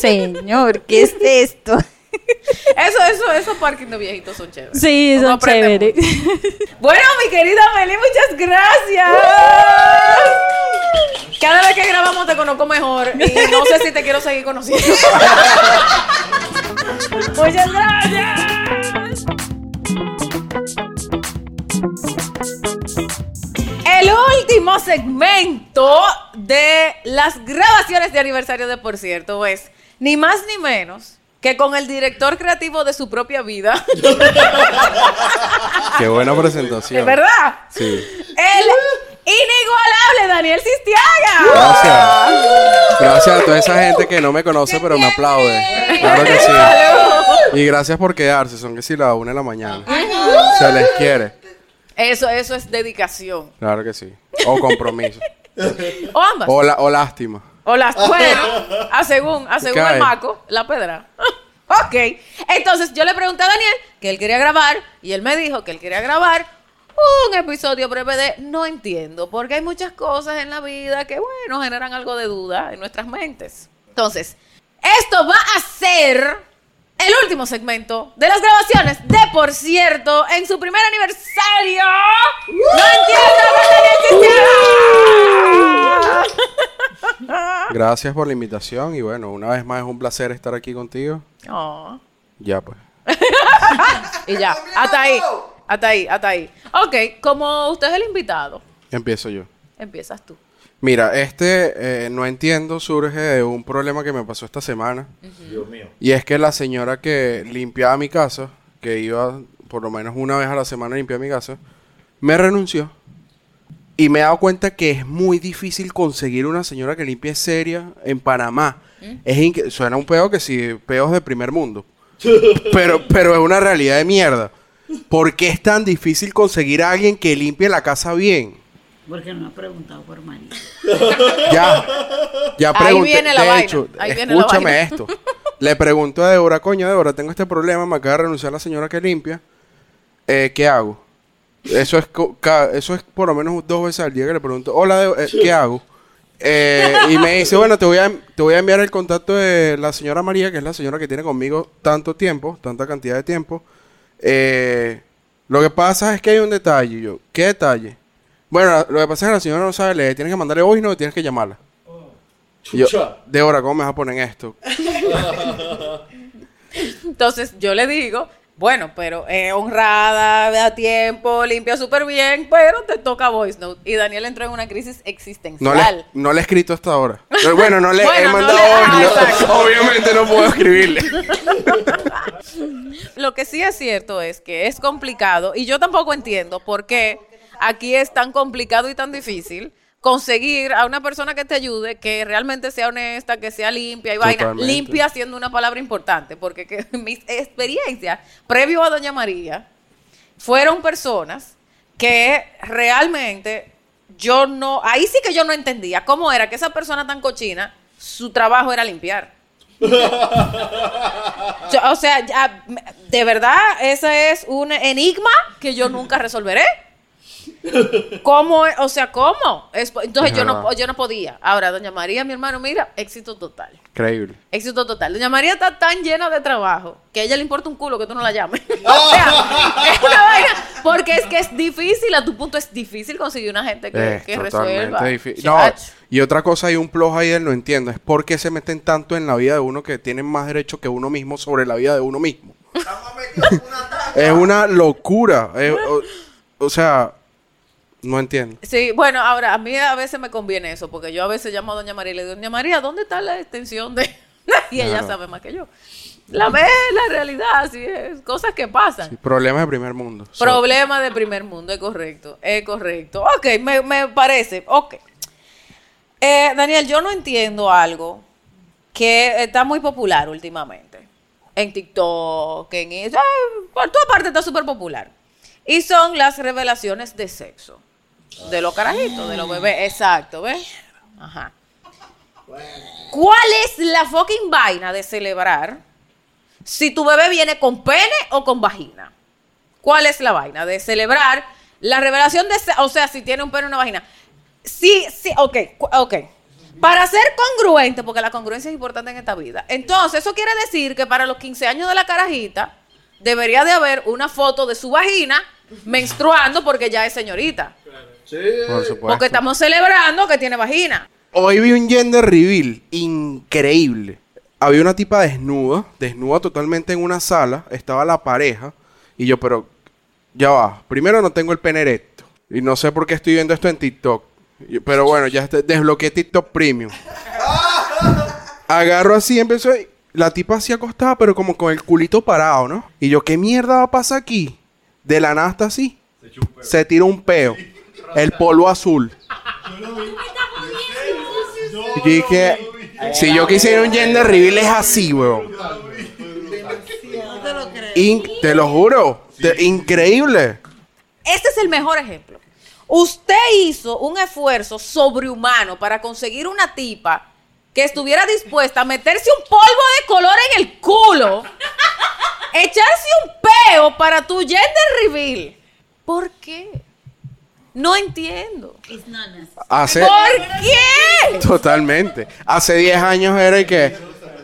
señor, 0.00 0.80
¿qué 0.82 1.02
es 1.02 1.14
esto? 1.20 1.78
Eso, 2.76 2.98
eso, 3.10 3.32
esos 3.32 3.56
parking 3.58 3.86
de 3.86 3.98
viejitos 3.98 4.36
son 4.36 4.50
chéveres. 4.50 4.80
Sí, 4.80 5.16
Uno 5.18 5.30
son 5.30 5.38
chéveres. 5.40 5.94
Bueno, 6.80 7.02
mi 7.22 7.30
querida 7.30 7.60
Meli, 7.74 7.94
muchas 7.96 8.36
gracias. 8.38 9.08
Cada 11.40 11.62
vez 11.62 11.74
que 11.74 11.86
grabamos 11.88 12.26
te 12.26 12.36
conozco 12.36 12.66
mejor 12.66 13.12
y 13.14 13.50
no 13.50 13.64
sé 13.64 13.78
si 13.84 13.92
te 13.92 14.02
quiero 14.02 14.20
seguir 14.20 14.44
conociendo. 14.44 14.84
muchas 17.36 17.72
gracias. 17.72 18.40
El 24.00 24.10
último 24.38 24.78
segmento 24.78 26.00
de 26.34 26.94
las 27.04 27.44
grabaciones 27.44 28.12
de 28.12 28.20
aniversario 28.20 28.68
de 28.68 28.76
Por 28.76 28.96
cierto 28.98 29.44
es 29.44 29.70
ni 29.98 30.16
más 30.16 30.36
ni 30.46 30.58
menos 30.58 31.18
que 31.40 31.56
con 31.56 31.76
el 31.76 31.86
director 31.86 32.36
creativo 32.38 32.82
de 32.84 32.92
su 32.92 33.08
propia 33.08 33.42
vida. 33.42 33.84
Qué 35.98 36.08
buena 36.08 36.34
presentación. 36.36 37.00
¿Es 37.00 37.06
verdad? 37.06 37.54
Sí. 37.70 37.84
El 37.84 38.64
inigualable 39.24 40.28
Daniel 40.28 40.60
Sistiaga. 40.60 41.52
Gracias. 41.52 43.00
Gracias 43.00 43.40
a 43.40 43.44
toda 43.44 43.58
esa 43.58 43.74
gente 43.82 44.06
que 44.06 44.20
no 44.20 44.32
me 44.32 44.44
conoce, 44.44 44.78
pero 44.80 44.96
me 44.98 45.08
aplaude. 45.12 45.60
Claro 46.00 46.24
que 46.24 46.38
sí. 46.38 46.52
Y 47.54 47.66
gracias 47.66 47.98
por 47.98 48.14
quedarse. 48.14 48.56
Son 48.58 48.74
que 48.76 48.82
si 48.82 48.96
la 48.96 49.14
una 49.14 49.30
de 49.32 49.36
la 49.36 49.42
mañana. 49.42 49.84
Se 50.58 50.72
les 50.72 50.88
quiere. 50.98 51.32
Eso, 51.96 52.28
eso 52.28 52.54
es 52.54 52.70
dedicación. 52.70 53.50
Claro 53.58 53.82
que 53.82 53.92
sí. 53.92 54.12
O 54.46 54.58
compromiso. 54.60 55.18
O 56.14 56.20
ambas. 56.20 56.48
O, 56.48 56.62
la- 56.62 56.76
o 56.76 56.88
lástima. 56.90 57.42
O 57.68 57.76
las, 57.76 57.94
bueno, 58.08 58.42
a 58.90 59.04
según, 59.04 59.46
a 59.46 59.60
según 59.60 59.82
el 59.82 59.98
maco, 59.98 60.42
la 60.48 60.66
pedra. 60.66 61.06
ok. 61.68 61.94
Entonces 62.48 62.94
yo 62.94 63.04
le 63.04 63.14
pregunté 63.14 63.42
a 63.42 63.46
Daniel 63.46 63.74
que 64.00 64.08
él 64.08 64.18
quería 64.18 64.38
grabar 64.38 64.78
y 65.02 65.12
él 65.12 65.20
me 65.20 65.36
dijo 65.36 65.64
que 65.64 65.72
él 65.72 65.78
quería 65.78 66.00
grabar 66.00 66.46
un 67.28 67.34
episodio 67.34 67.90
breve 67.90 68.16
de 68.16 68.34
No 68.38 68.64
entiendo, 68.64 69.28
porque 69.28 69.56
hay 69.56 69.60
muchas 69.60 69.92
cosas 69.92 70.42
en 70.42 70.48
la 70.48 70.60
vida 70.60 71.04
que, 71.06 71.20
bueno, 71.20 71.62
generan 71.62 71.92
algo 71.92 72.16
de 72.16 72.24
duda 72.24 72.72
en 72.72 72.80
nuestras 72.80 73.06
mentes. 73.06 73.68
Entonces, 73.88 74.38
esto 75.00 75.26
va 75.26 75.38
a 75.56 75.60
ser 75.60 76.38
el 76.98 77.12
último 77.22 77.44
segmento 77.44 78.12
de 78.16 78.28
las 78.28 78.40
grabaciones 78.40 79.06
de 79.06 79.18
Por 79.32 79.52
cierto 79.52 80.24
en 80.30 80.46
su 80.46 80.58
primer 80.58 80.82
aniversario. 80.86 81.82
No 82.48 82.82
entiendo, 83.00 84.17
Gracias 87.78 88.12
por 88.12 88.26
la 88.26 88.32
invitación. 88.32 88.96
Y 88.96 89.02
bueno, 89.02 89.30
una 89.30 89.50
vez 89.50 89.64
más 89.64 89.78
es 89.78 89.84
un 89.84 90.00
placer 90.00 90.32
estar 90.32 90.52
aquí 90.52 90.74
contigo. 90.74 91.22
Oh. 91.48 91.96
Ya 92.40 92.60
pues. 92.60 92.76
Y 94.26 94.36
ya, 94.36 94.56
hasta 94.76 95.00
ahí, 95.02 95.20
hasta 95.68 95.86
ahí, 95.86 96.06
hasta 96.08 96.28
ahí. 96.28 96.50
Ok, 96.72 97.20
como 97.20 97.70
usted 97.70 97.86
es 97.86 97.94
el 97.94 98.02
invitado, 98.02 98.60
Empiezo 98.90 99.30
yo. 99.30 99.44
empiezas 99.78 100.20
tú. 100.26 100.36
Mira, 100.80 101.18
este 101.20 102.06
eh, 102.06 102.10
no 102.10 102.26
entiendo 102.26 102.80
surge 102.80 103.16
de 103.18 103.42
un 103.44 103.62
problema 103.62 104.02
que 104.02 104.12
me 104.12 104.24
pasó 104.24 104.44
esta 104.44 104.60
semana. 104.60 105.06
Dios 105.48 105.68
mío. 105.68 105.86
Y 106.00 106.10
es 106.10 106.24
que 106.24 106.36
la 106.36 106.50
señora 106.50 107.00
que 107.00 107.44
limpiaba 107.46 107.96
mi 107.96 108.08
casa, 108.08 108.50
que 108.80 108.98
iba 108.98 109.40
por 109.68 109.82
lo 109.84 109.90
menos 109.90 110.14
una 110.16 110.36
vez 110.36 110.48
a 110.48 110.56
la 110.56 110.64
semana 110.64 110.96
a 110.96 110.98
limpiar 110.98 111.20
mi 111.20 111.28
casa, 111.28 111.58
me 112.20 112.36
renunció. 112.36 112.90
Y 113.98 114.08
me 114.08 114.20
he 114.20 114.22
dado 114.22 114.38
cuenta 114.38 114.74
que 114.74 114.92
es 114.92 115.04
muy 115.04 115.38
difícil 115.40 115.92
conseguir 115.92 116.46
una 116.46 116.62
señora 116.64 116.94
que 116.96 117.04
limpie 117.04 117.34
seria 117.34 117.92
en 118.04 118.20
Panamá. 118.20 118.80
Es 119.24 119.36
inque- 119.36 119.70
suena 119.70 119.96
un 119.96 120.04
peo 120.06 120.30
que 120.30 120.40
sí, 120.40 120.78
peos 120.86 121.10
de 121.12 121.20
primer 121.20 121.50
mundo. 121.52 121.84
pero, 122.72 123.06
pero 123.08 123.32
es 123.34 123.40
una 123.40 123.58
realidad 123.60 123.96
de 123.98 124.04
mierda. 124.04 124.50
¿Por 125.08 125.34
qué 125.36 125.48
es 125.48 125.60
tan 125.62 125.84
difícil 125.84 126.32
conseguir 126.32 126.82
a 126.82 126.92
alguien 126.92 127.16
que 127.16 127.36
limpie 127.36 127.68
la 127.68 127.82
casa 127.82 128.14
bien? 128.14 128.54
Porque 129.08 129.34
no 129.34 129.48
ha 129.48 129.50
preguntado 129.50 130.02
por 130.02 130.20
María. 130.22 130.48
Ya, 131.52 131.84
ya 132.58 132.70
Ahí 132.70 132.84
pregunté. 132.84 133.08
viene 133.12 133.34
la 133.34 133.42
de 133.42 133.48
vaina, 133.48 133.64
hecho, 133.64 133.88
ahí 133.98 134.14
viene 134.14 134.34
la 134.34 134.40
escúchame 134.40 134.64
vaina. 134.64 134.80
esto. 134.82 135.06
Le 135.60 135.76
pregunto 135.76 136.22
a 136.24 136.30
Débora, 136.30 136.60
coño, 136.60 136.88
Débora, 136.88 137.12
tengo 137.12 137.30
este 137.30 137.46
problema, 137.46 137.84
me 137.84 137.96
acaba 137.96 138.16
de 138.16 138.22
renunciar 138.22 138.52
la 138.52 138.58
señora 138.58 138.88
que 138.88 139.00
limpia. 139.00 139.40
Eh, 140.26 140.52
¿Qué 140.54 140.68
hago? 140.68 141.02
Eso 141.70 141.98
es, 141.98 142.08
eso 142.74 142.94
es 142.94 143.02
por 143.02 143.28
lo 143.28 143.34
menos 143.34 143.66
dos 143.66 143.84
veces 143.84 144.00
al 144.00 144.12
día 144.12 144.26
que 144.26 144.32
le 144.32 144.40
pregunto, 144.40 144.74
hola, 144.74 145.12
eh, 145.18 145.26
¿qué 145.30 145.52
hago? 145.52 145.82
Eh, 146.40 146.94
y 147.10 147.18
me 147.18 147.38
dice, 147.38 147.56
bueno, 147.56 147.78
te 147.78 147.84
voy, 147.84 147.98
a, 147.98 148.10
te 148.34 148.42
voy 148.42 148.54
a 148.54 148.58
enviar 148.58 148.80
el 148.80 148.90
contacto 148.90 149.34
de 149.34 149.76
la 149.76 149.92
señora 149.92 150.22
María, 150.22 150.50
que 150.52 150.58
es 150.58 150.62
la 150.62 150.72
señora 150.72 150.98
que 150.98 151.08
tiene 151.08 151.22
conmigo 151.22 151.70
tanto 151.82 152.14
tiempo, 152.14 152.58
tanta 152.60 152.86
cantidad 152.86 153.16
de 153.16 153.22
tiempo. 153.22 153.62
Eh, 154.20 155.02
lo 155.48 155.60
que 155.60 155.70
pasa 155.70 156.14
es 156.14 156.22
que 156.22 156.30
hay 156.30 156.38
un 156.38 156.50
detalle. 156.50 156.96
Y 156.96 157.02
yo, 157.02 157.18
¿qué 157.32 157.46
detalle? 157.46 157.96
Bueno, 158.50 158.86
lo 158.88 159.00
que 159.00 159.08
pasa 159.08 159.26
es 159.26 159.30
que 159.30 159.34
la 159.34 159.40
señora 159.40 159.64
no 159.64 159.72
sabe 159.72 159.94
leer. 159.94 160.14
Tienes 160.14 160.32
que 160.32 160.36
mandarle 160.36 160.62
voice 160.62 160.80
no 160.80 160.96
tienes 160.96 161.14
que 161.14 161.22
llamarla. 161.22 161.58
Yo, 162.72 162.86
Chucha. 162.86 163.16
Débora, 163.26 163.60
¿cómo 163.60 163.74
me 163.74 163.84
vas 163.84 163.90
a 163.90 163.94
poner 163.94 164.18
esto? 164.18 164.54
Entonces 167.04 167.54
yo 167.58 167.74
le 167.74 167.86
digo, 167.86 168.28
bueno, 168.58 168.90
pero 168.96 169.24
es 169.28 169.52
honrada, 169.52 170.50
da 170.50 170.74
tiempo, 170.74 171.46
limpia 171.46 171.76
súper 171.76 172.04
bien, 172.04 172.48
pero 172.50 172.82
te 172.82 172.98
toca 172.98 173.28
voice 173.28 173.56
note. 173.60 173.80
Y 173.88 173.94
Daniel 173.94 174.24
entró 174.24 174.44
en 174.46 174.50
una 174.50 174.66
crisis 174.66 174.96
No 174.96 175.02
existencial. 175.04 175.96
le, 175.98 176.04
no 176.20 176.32
le 176.32 176.40
he 176.40 176.42
escrito 176.42 176.74
hasta 176.74 176.90
ahora. 176.90 177.24
Pero 177.28 177.54
bueno, 177.54 177.80
no 177.80 177.92
le 177.92 178.02
Bueno, 178.04 178.20
he 178.20 178.24
no 178.24 178.32
mandado 178.32 178.58
le-. 178.58 179.46
Obviamente 179.52 180.14
no 180.14 180.26
puedo 180.26 180.46
escribirle. 180.46 181.00
Lo 183.16 183.34
que 183.34 183.44
sí 183.44 183.62
es 183.62 183.76
cierto 183.76 184.20
es 184.20 184.40
que 184.40 184.66
es 184.66 184.80
complicado 184.80 185.52
y 185.54 185.64
yo 185.64 185.78
tampoco 185.78 186.12
entiendo 186.12 186.60
por 186.60 186.86
qué 186.86 187.18
aquí 187.60 187.94
es 187.94 188.12
tan 188.12 188.32
complicado 188.32 188.88
y 188.90 188.94
tan 188.94 189.12
difícil 189.12 189.72
conseguir 190.00 190.72
a 190.72 190.86
una 190.86 191.00
persona 191.00 191.34
que 191.34 191.44
te 191.44 191.54
ayude, 191.54 191.96
que 191.96 192.24
realmente 192.24 192.70
sea 192.70 192.88
honesta, 192.88 193.38
que 193.38 193.50
sea 193.50 193.70
limpia 193.70 194.14
y 194.14 194.18
vaina. 194.18 194.38
Totalmente. 194.38 194.72
Limpia 194.72 195.08
siendo 195.08 195.36
una 195.36 195.50
palabra 195.50 195.80
importante, 195.80 196.36
porque 196.36 196.66
que 196.66 196.86
mis 196.96 197.20
experiencias 197.26 198.20
previo 198.46 198.82
a 198.82 198.90
Doña 198.90 199.12
María 199.12 199.68
fueron 200.38 200.82
personas 200.82 201.56
que 201.96 202.44
realmente 202.62 203.72
yo 204.16 204.46
no, 204.46 204.80
ahí 204.84 205.06
sí 205.06 205.18
que 205.22 205.34
yo 205.34 205.44
no 205.44 205.52
entendía 205.52 206.04
cómo 206.04 206.32
era 206.32 206.48
que 206.48 206.54
esa 206.54 206.70
persona 206.70 207.06
tan 207.06 207.20
cochina, 207.20 207.74
su 207.98 208.30
trabajo 208.30 208.72
era 208.72 208.84
limpiar. 208.84 209.36
Yo, 209.80 209.90
o 211.92 211.94
sea, 211.94 212.26
ya, 212.26 212.64
de 213.08 213.24
verdad, 213.24 213.56
ese 213.80 214.32
es 214.32 214.44
un 214.48 214.72
enigma 214.72 215.30
que 215.60 215.74
yo 215.74 215.88
nunca 215.88 216.18
resolveré. 216.18 216.64
¿Cómo? 218.22 218.64
O 218.78 218.88
sea, 218.88 219.10
¿cómo? 219.12 219.70
Es- 219.72 219.92
entonces 220.02 220.36
yo 220.36 220.44
no, 220.44 220.72
yo 220.72 220.86
no 220.86 220.94
podía. 220.94 221.38
Ahora, 221.40 221.70
doña 221.70 221.90
María, 221.90 222.24
mi 222.24 222.32
hermano, 222.32 222.58
mira, 222.60 222.92
éxito 222.96 223.36
total. 223.36 223.70
Increíble. 223.90 224.34
Éxito 224.52 224.86
total. 224.86 225.12
Doña 225.12 225.28
María 225.28 225.52
está 225.54 225.78
tan 225.78 226.02
llena 226.02 226.30
de 226.30 226.40
trabajo 226.40 226.98
que 227.12 227.20
a 227.20 227.22
ella 227.24 227.36
le 227.36 227.42
importa 227.42 227.68
un 227.68 227.76
culo 227.76 227.98
que 227.98 228.06
tú 228.06 228.14
no 228.14 228.20
la 228.22 228.32
llames. 228.32 228.60
o 228.84 229.10
sea, 229.10 229.26
es 229.92 229.98
una 230.02 230.22
vaina. 230.22 230.48
Porque 230.82 231.12
es 231.12 231.26
que 231.26 231.38
es 231.38 231.56
difícil, 231.56 232.14
a 232.14 232.24
tu 232.24 232.36
punto 232.36 232.56
es 232.58 232.72
difícil 232.72 233.18
conseguir 233.18 233.50
una 233.50 233.64
gente 233.64 233.90
que, 233.90 234.16
Es 234.16 234.24
que 234.24 234.36
totalmente 234.36 234.76
resuelva. 234.78 235.04
difícil. 235.04 235.44
No, 235.44 235.56
Chach. 235.58 235.80
y 236.08 236.20
otra 236.20 236.42
cosa, 236.42 236.68
hay 236.68 236.76
un 236.76 236.88
plus 236.88 237.12
ahí 237.14 237.28
del 237.30 237.44
no 237.44 237.52
entiendo. 237.52 237.90
Es 237.90 237.98
por 237.98 238.24
qué 238.24 238.38
se 238.38 238.50
meten 238.50 238.80
tanto 238.80 239.16
en 239.16 239.26
la 239.26 239.34
vida 239.36 239.54
de 239.54 239.60
uno 239.60 239.82
que 239.82 239.98
tienen 239.98 240.26
más 240.26 240.46
derecho 240.46 240.78
que 240.80 240.88
uno 240.88 241.10
mismo 241.10 241.36
sobre 241.36 241.66
la 241.66 241.74
vida 241.74 241.94
de 241.94 242.00
uno 242.00 242.18
mismo. 242.20 242.54
es 244.14 244.30
una 244.30 244.66
locura. 244.66 245.50
Es- 245.56 245.72
o, 245.74 246.02
o 246.64 246.70
sea, 246.70 247.12
no 248.02 248.18
entiendo. 248.18 248.58
Sí, 248.62 248.92
bueno, 248.92 249.20
ahora 249.20 249.54
a 249.54 249.58
mí 249.58 249.76
a 249.76 249.94
veces 249.94 250.20
me 250.20 250.30
conviene 250.30 250.72
eso, 250.72 250.88
porque 250.88 251.12
yo 251.12 251.24
a 251.24 251.26
veces 251.26 251.52
llamo 251.52 251.72
a 251.72 251.74
Doña 251.76 251.94
María 251.94 252.12
y 252.12 252.16
le 252.16 252.22
digo, 252.24 252.34
Doña 252.36 252.50
María, 252.50 252.80
¿dónde 252.80 253.02
está 253.02 253.20
la 253.20 253.40
extensión 253.40 253.94
de...? 253.94 254.08
y 254.70 254.80
ella 254.80 255.02
sabe 255.02 255.26
más 255.26 255.40
que 255.40 255.52
yo. 255.52 255.66
La 256.28 256.50
ve, 256.50 256.60
la 256.60 257.12
realidad, 257.12 257.46
así 257.54 257.82
es, 257.84 258.20
cosas 258.20 258.52
que 258.52 258.68
pasan. 258.68 259.08
Sí, 259.10 259.16
problemas 259.16 259.62
de 259.62 259.66
primer 259.66 259.94
mundo. 259.94 260.26
So, 260.30 260.44
Problema 260.44 261.00
de 261.00 261.10
primer 261.10 261.42
mundo, 261.42 261.72
es 261.72 261.78
correcto, 261.78 262.38
es 262.42 262.64
correcto. 262.64 263.24
Ok, 263.36 263.46
me, 263.60 263.80
me 263.80 264.08
parece, 264.08 264.62
ok. 264.66 264.96
Eh, 266.20 266.52
Daniel, 266.54 266.86
yo 266.86 267.00
no 267.00 267.10
entiendo 267.10 267.70
algo 267.70 268.22
que 268.92 269.42
está 269.42 269.64
muy 269.64 269.80
popular 269.80 270.28
últimamente. 270.28 270.98
En 271.54 271.72
TikTok, 271.72 272.72
en... 272.74 272.92
eh, 272.92 273.10
por 273.72 273.90
toda 273.90 274.04
parte 274.06 274.28
está 274.28 274.42
súper 274.42 274.64
popular. 274.64 275.10
Y 275.64 275.82
son 275.82 276.16
las 276.18 276.38
revelaciones 276.38 277.16
de 277.16 277.28
sexo. 277.28 277.80
De 278.50 278.60
los 278.60 278.74
carajitos, 278.74 279.28
de 279.28 279.36
los 279.36 279.48
bebés. 279.48 279.90
Exacto, 279.90 280.42
¿ves? 280.42 280.66
Ajá. 281.18 281.52
¿Cuál 283.10 283.48
es 283.64 283.78
la 283.78 284.04
fucking 284.04 284.50
vaina 284.50 284.92
de 284.92 285.02
celebrar 285.02 285.78
si 286.64 286.90
tu 286.90 287.04
bebé 287.04 287.28
viene 287.28 287.58
con 287.58 287.82
pene 287.82 288.14
o 288.30 288.44
con 288.44 288.60
vagina? 288.60 289.12
¿Cuál 289.80 290.06
es 290.06 290.20
la 290.20 290.32
vaina 290.32 290.66
de 290.66 290.80
celebrar 290.80 291.44
la 291.80 292.00
revelación 292.00 292.46
de, 292.48 292.54
o 292.78 292.88
sea, 292.88 293.08
si 293.08 293.22
tiene 293.22 293.42
un 293.42 293.50
pene 293.50 293.64
o 293.64 293.68
una 293.68 293.76
vagina? 293.76 294.02
Sí, 294.64 295.06
sí, 295.14 295.32
ok, 295.36 295.56
ok. 295.78 296.14
Para 296.80 297.06
ser 297.06 297.22
congruente, 297.36 298.02
porque 298.02 298.20
la 298.20 298.30
congruencia 298.30 298.68
es 298.68 298.74
importante 298.74 299.10
en 299.10 299.16
esta 299.16 299.34
vida. 299.34 299.64
Entonces, 299.68 300.20
eso 300.20 300.34
quiere 300.34 300.54
decir 300.64 300.94
que 300.94 301.06
para 301.06 301.26
los 301.26 301.38
15 301.38 301.66
años 301.66 301.88
de 301.88 301.94
la 301.94 302.06
carajita, 302.06 302.74
debería 303.20 303.64
de 303.64 303.72
haber 303.72 304.02
una 304.06 304.28
foto 304.28 304.66
de 304.66 304.74
su 304.74 304.90
vagina 304.90 305.42
menstruando 305.84 306.62
porque 306.62 306.90
ya 306.90 307.04
es 307.04 307.12
señorita. 307.12 307.74
Por 308.30 308.84
supuesto. 308.84 309.06
Porque 309.08 309.26
estamos 309.26 309.56
celebrando 309.58 310.26
que 310.28 310.38
tiene 310.38 310.56
vagina. 310.56 311.08
Hoy 311.32 311.60
vi 311.60 311.72
un 311.72 311.88
gender 311.88 312.24
reveal 312.24 312.82
increíble. 312.90 314.18
Había 314.60 314.80
una 314.80 314.94
tipa 314.96 315.20
desnuda, 315.22 315.84
desnuda 316.00 316.40
totalmente 316.40 316.92
en 316.92 317.02
una 317.02 317.20
sala, 317.20 317.64
estaba 317.70 318.04
la 318.04 318.22
pareja, 318.22 318.72
y 319.16 319.26
yo, 319.26 319.38
pero 319.38 319.68
ya 320.34 320.50
va. 320.50 320.82
Primero 320.88 321.22
no 321.22 321.30
tengo 321.30 321.52
el 321.52 321.58
pene 321.58 321.80
erecto, 321.82 322.24
y 322.50 322.60
no 322.60 322.74
sé 322.74 322.90
por 322.90 323.06
qué 323.06 323.14
estoy 323.14 323.34
viendo 323.34 323.54
esto 323.54 323.68
en 323.68 323.76
TikTok. 323.76 324.24
Y- 324.68 324.80
Pero 324.80 325.04
bueno, 325.04 325.28
ya 325.28 325.44
este- 325.44 325.62
desbloqueé 325.62 326.10
TikTok 326.10 326.48
Premium. 326.48 326.90
Agarro 328.68 329.14
así, 329.14 329.38
empezó, 329.38 329.74
y 329.76 329.88
la 330.12 330.30
tipa 330.32 330.56
así 330.56 330.72
acostada, 330.72 331.16
pero 331.16 331.34
como 331.34 331.56
con 331.56 331.72
el 331.72 331.82
culito 331.82 332.20
parado, 332.20 332.68
¿no? 332.68 332.84
Y 333.00 333.08
yo, 333.08 333.20
¿qué 333.22 333.36
mierda 333.38 333.76
va 333.76 333.82
a 333.84 333.90
pasar 333.90 334.18
aquí? 334.18 334.58
De 335.04 335.20
la 335.20 335.34
nada 335.34 335.50
está 335.50 335.66
así. 335.66 335.98
Se 336.60 336.84
tira 336.84 337.04
un 337.04 337.22
peo. 337.22 337.56
El 338.14 338.32
polvo 338.32 338.68
azul. 338.68 339.16
Y 341.96 342.08
dije, 342.08 342.58
si 343.14 343.34
yo 343.34 343.46
quisiera 343.46 343.82
un 343.82 343.92
gender 343.92 344.26
reveal 344.26 344.58
es 344.58 344.66
así, 344.66 345.12
weón. 345.12 345.52
In- 347.94 348.22
te 348.40 348.54
lo 348.54 348.68
juro. 348.68 349.26
Te- 349.40 349.62
increíble. 349.62 350.60
Este 351.24 351.48
es 351.48 351.58
el 351.58 351.68
mejor 351.68 351.98
ejemplo. 351.98 352.38
Usted 352.86 353.34
hizo 353.64 353.98
un 353.98 354.18
esfuerzo 354.18 354.78
sobrehumano 354.78 355.78
para 355.78 356.00
conseguir 356.00 356.48
una 356.48 356.74
tipa 356.74 357.26
que 357.74 357.84
estuviera 357.84 358.24
dispuesta 358.26 358.80
a 358.80 358.84
meterse 358.84 359.28
un 359.38 359.44
polvo 359.44 359.60
de 360.00 360.06
color 360.06 360.32
en 360.54 360.62
el 360.62 360.78
culo, 360.80 361.42
echarse 362.54 363.08
un 363.24 363.30
peo 363.42 363.96
para 363.96 364.26
tu 364.26 364.38
gender 364.40 364.58
reveal. 365.02 365.54
¿Por 366.04 366.30
qué? 366.30 366.70
No 367.78 367.94
entiendo. 367.94 368.74
Hace, 369.68 370.00
¿Por 370.00 370.08
qué? 370.60 371.38
totalmente. 371.38 372.26
Hace 372.44 372.74
10 372.74 372.96
años 372.96 373.38
era 373.38 373.64
que 373.64 373.96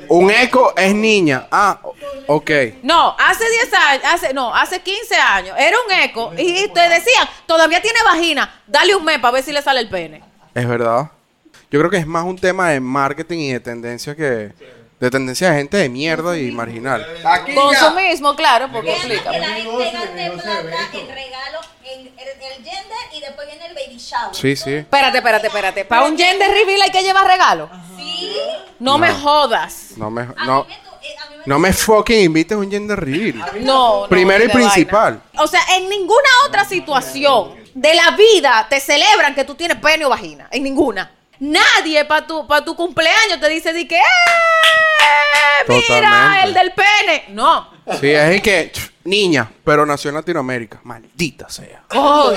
un 0.09 0.31
eco 0.31 0.73
es 0.77 0.95
niña. 0.95 1.49
Ah, 1.51 1.81
ok. 2.29 2.51
No, 2.85 3.17
hace 3.19 3.43
10 3.51 3.75
años, 3.75 4.05
hace, 4.07 4.33
no, 4.33 4.55
hace 4.55 4.81
15 4.81 5.17
años, 5.17 5.57
era 5.59 5.77
un 5.85 5.93
eco 5.93 6.33
y 6.39 6.69
te 6.69 6.89
decían, 6.89 7.29
todavía 7.45 7.83
tiene 7.83 7.99
vagina, 8.05 8.63
dale 8.69 8.95
un 8.95 9.05
mes 9.05 9.19
para 9.19 9.33
ver 9.33 9.43
si 9.43 9.51
le 9.51 9.63
sale 9.63 9.81
el 9.81 9.89
pene. 9.89 10.23
Es 10.55 10.69
verdad. 10.69 11.11
Yo 11.73 11.81
creo 11.81 11.91
que 11.91 11.97
es 11.97 12.07
más 12.07 12.25
un 12.25 12.39
tema 12.39 12.71
de 12.71 12.79
marketing 12.79 13.39
y 13.39 13.53
de 13.55 13.59
tendencia 13.59 14.15
que... 14.15 14.53
De 15.05 15.11
tendencia 15.11 15.51
de 15.51 15.59
gente 15.59 15.77
de 15.77 15.91
mierda 15.91 16.35
y 16.39 16.51
marginal. 16.51 17.07
Consumismo, 17.55 18.35
claro, 18.35 18.71
porque 18.73 18.95
Que 18.95 19.39
la 19.39 19.49
gente 19.49 19.91
gaste 19.93 20.31
plata 20.31 20.99
en 20.99 21.09
regalo 21.09 21.59
en 21.85 22.01
el, 22.01 22.09
el 22.17 22.55
gender 22.65 22.99
y 23.13 23.21
después 23.21 23.47
viene 23.47 23.67
el 23.67 23.75
baby 23.75 23.99
shower. 23.99 24.35
Sí, 24.35 24.57
sí. 24.57 24.77
Espérate, 24.77 25.19
espérate, 25.19 25.47
espérate. 25.49 25.85
Para 25.85 26.07
un 26.07 26.17
gender 26.17 26.51
reveal 26.51 26.81
hay 26.81 26.91
que 26.91 27.03
llevar 27.03 27.27
regalo. 27.27 27.69
Sí. 27.99 28.35
No, 28.79 28.97
me 28.97 29.13
jodas. 29.13 29.89
No 29.99 30.11
me... 30.11 30.25
No, 30.47 30.67
eh, 30.71 31.15
a 31.23 31.29
mí 31.29 31.37
me 31.37 31.43
no 31.45 31.59
me 31.59 31.75
fucking 31.75 32.21
invites 32.21 32.57
a 32.57 32.59
un 32.59 32.71
gender 32.71 32.99
reveal. 32.99 33.45
No, 33.61 34.05
no, 34.05 34.09
Primero 34.09 34.43
y 34.43 34.49
principal. 34.49 35.21
vaina. 35.21 35.43
O 35.43 35.47
sea, 35.47 35.61
en 35.77 35.87
ninguna 35.91 36.31
otra 36.49 36.65
situación 36.65 37.57
de 37.75 37.95
la 37.95 38.13
vida 38.13 38.67
te 38.71 38.81
celebran 38.81 39.35
que 39.35 39.45
tú 39.45 39.55
tienes 39.55 39.77
pene 39.77 40.07
o 40.07 40.09
vagina. 40.09 40.49
En 40.51 40.63
ninguna. 40.63 41.11
Nadie 41.41 42.05
para 42.05 42.27
tu, 42.27 42.47
pa 42.47 42.65
tu 42.65 42.75
cumpleaños 42.77 43.41
te 43.41 43.49
dice 43.49 43.73
de 43.73 43.87
que, 43.89 43.97
¡eh! 43.97 44.01
¡Mira, 45.69 46.45
el 46.45 46.55
del 46.55 46.73
pene! 46.73 47.25
No. 47.31 47.69
Sí, 48.01 48.11
es 48.11 48.43
que... 48.43 48.73
Niña, 49.05 49.51
pero 49.63 49.85
nació 49.85 50.09
en 50.09 50.15
Latinoamérica. 50.15 50.81
Maldita 50.83 51.49
sea. 51.51 51.83
Ah, 51.91 52.33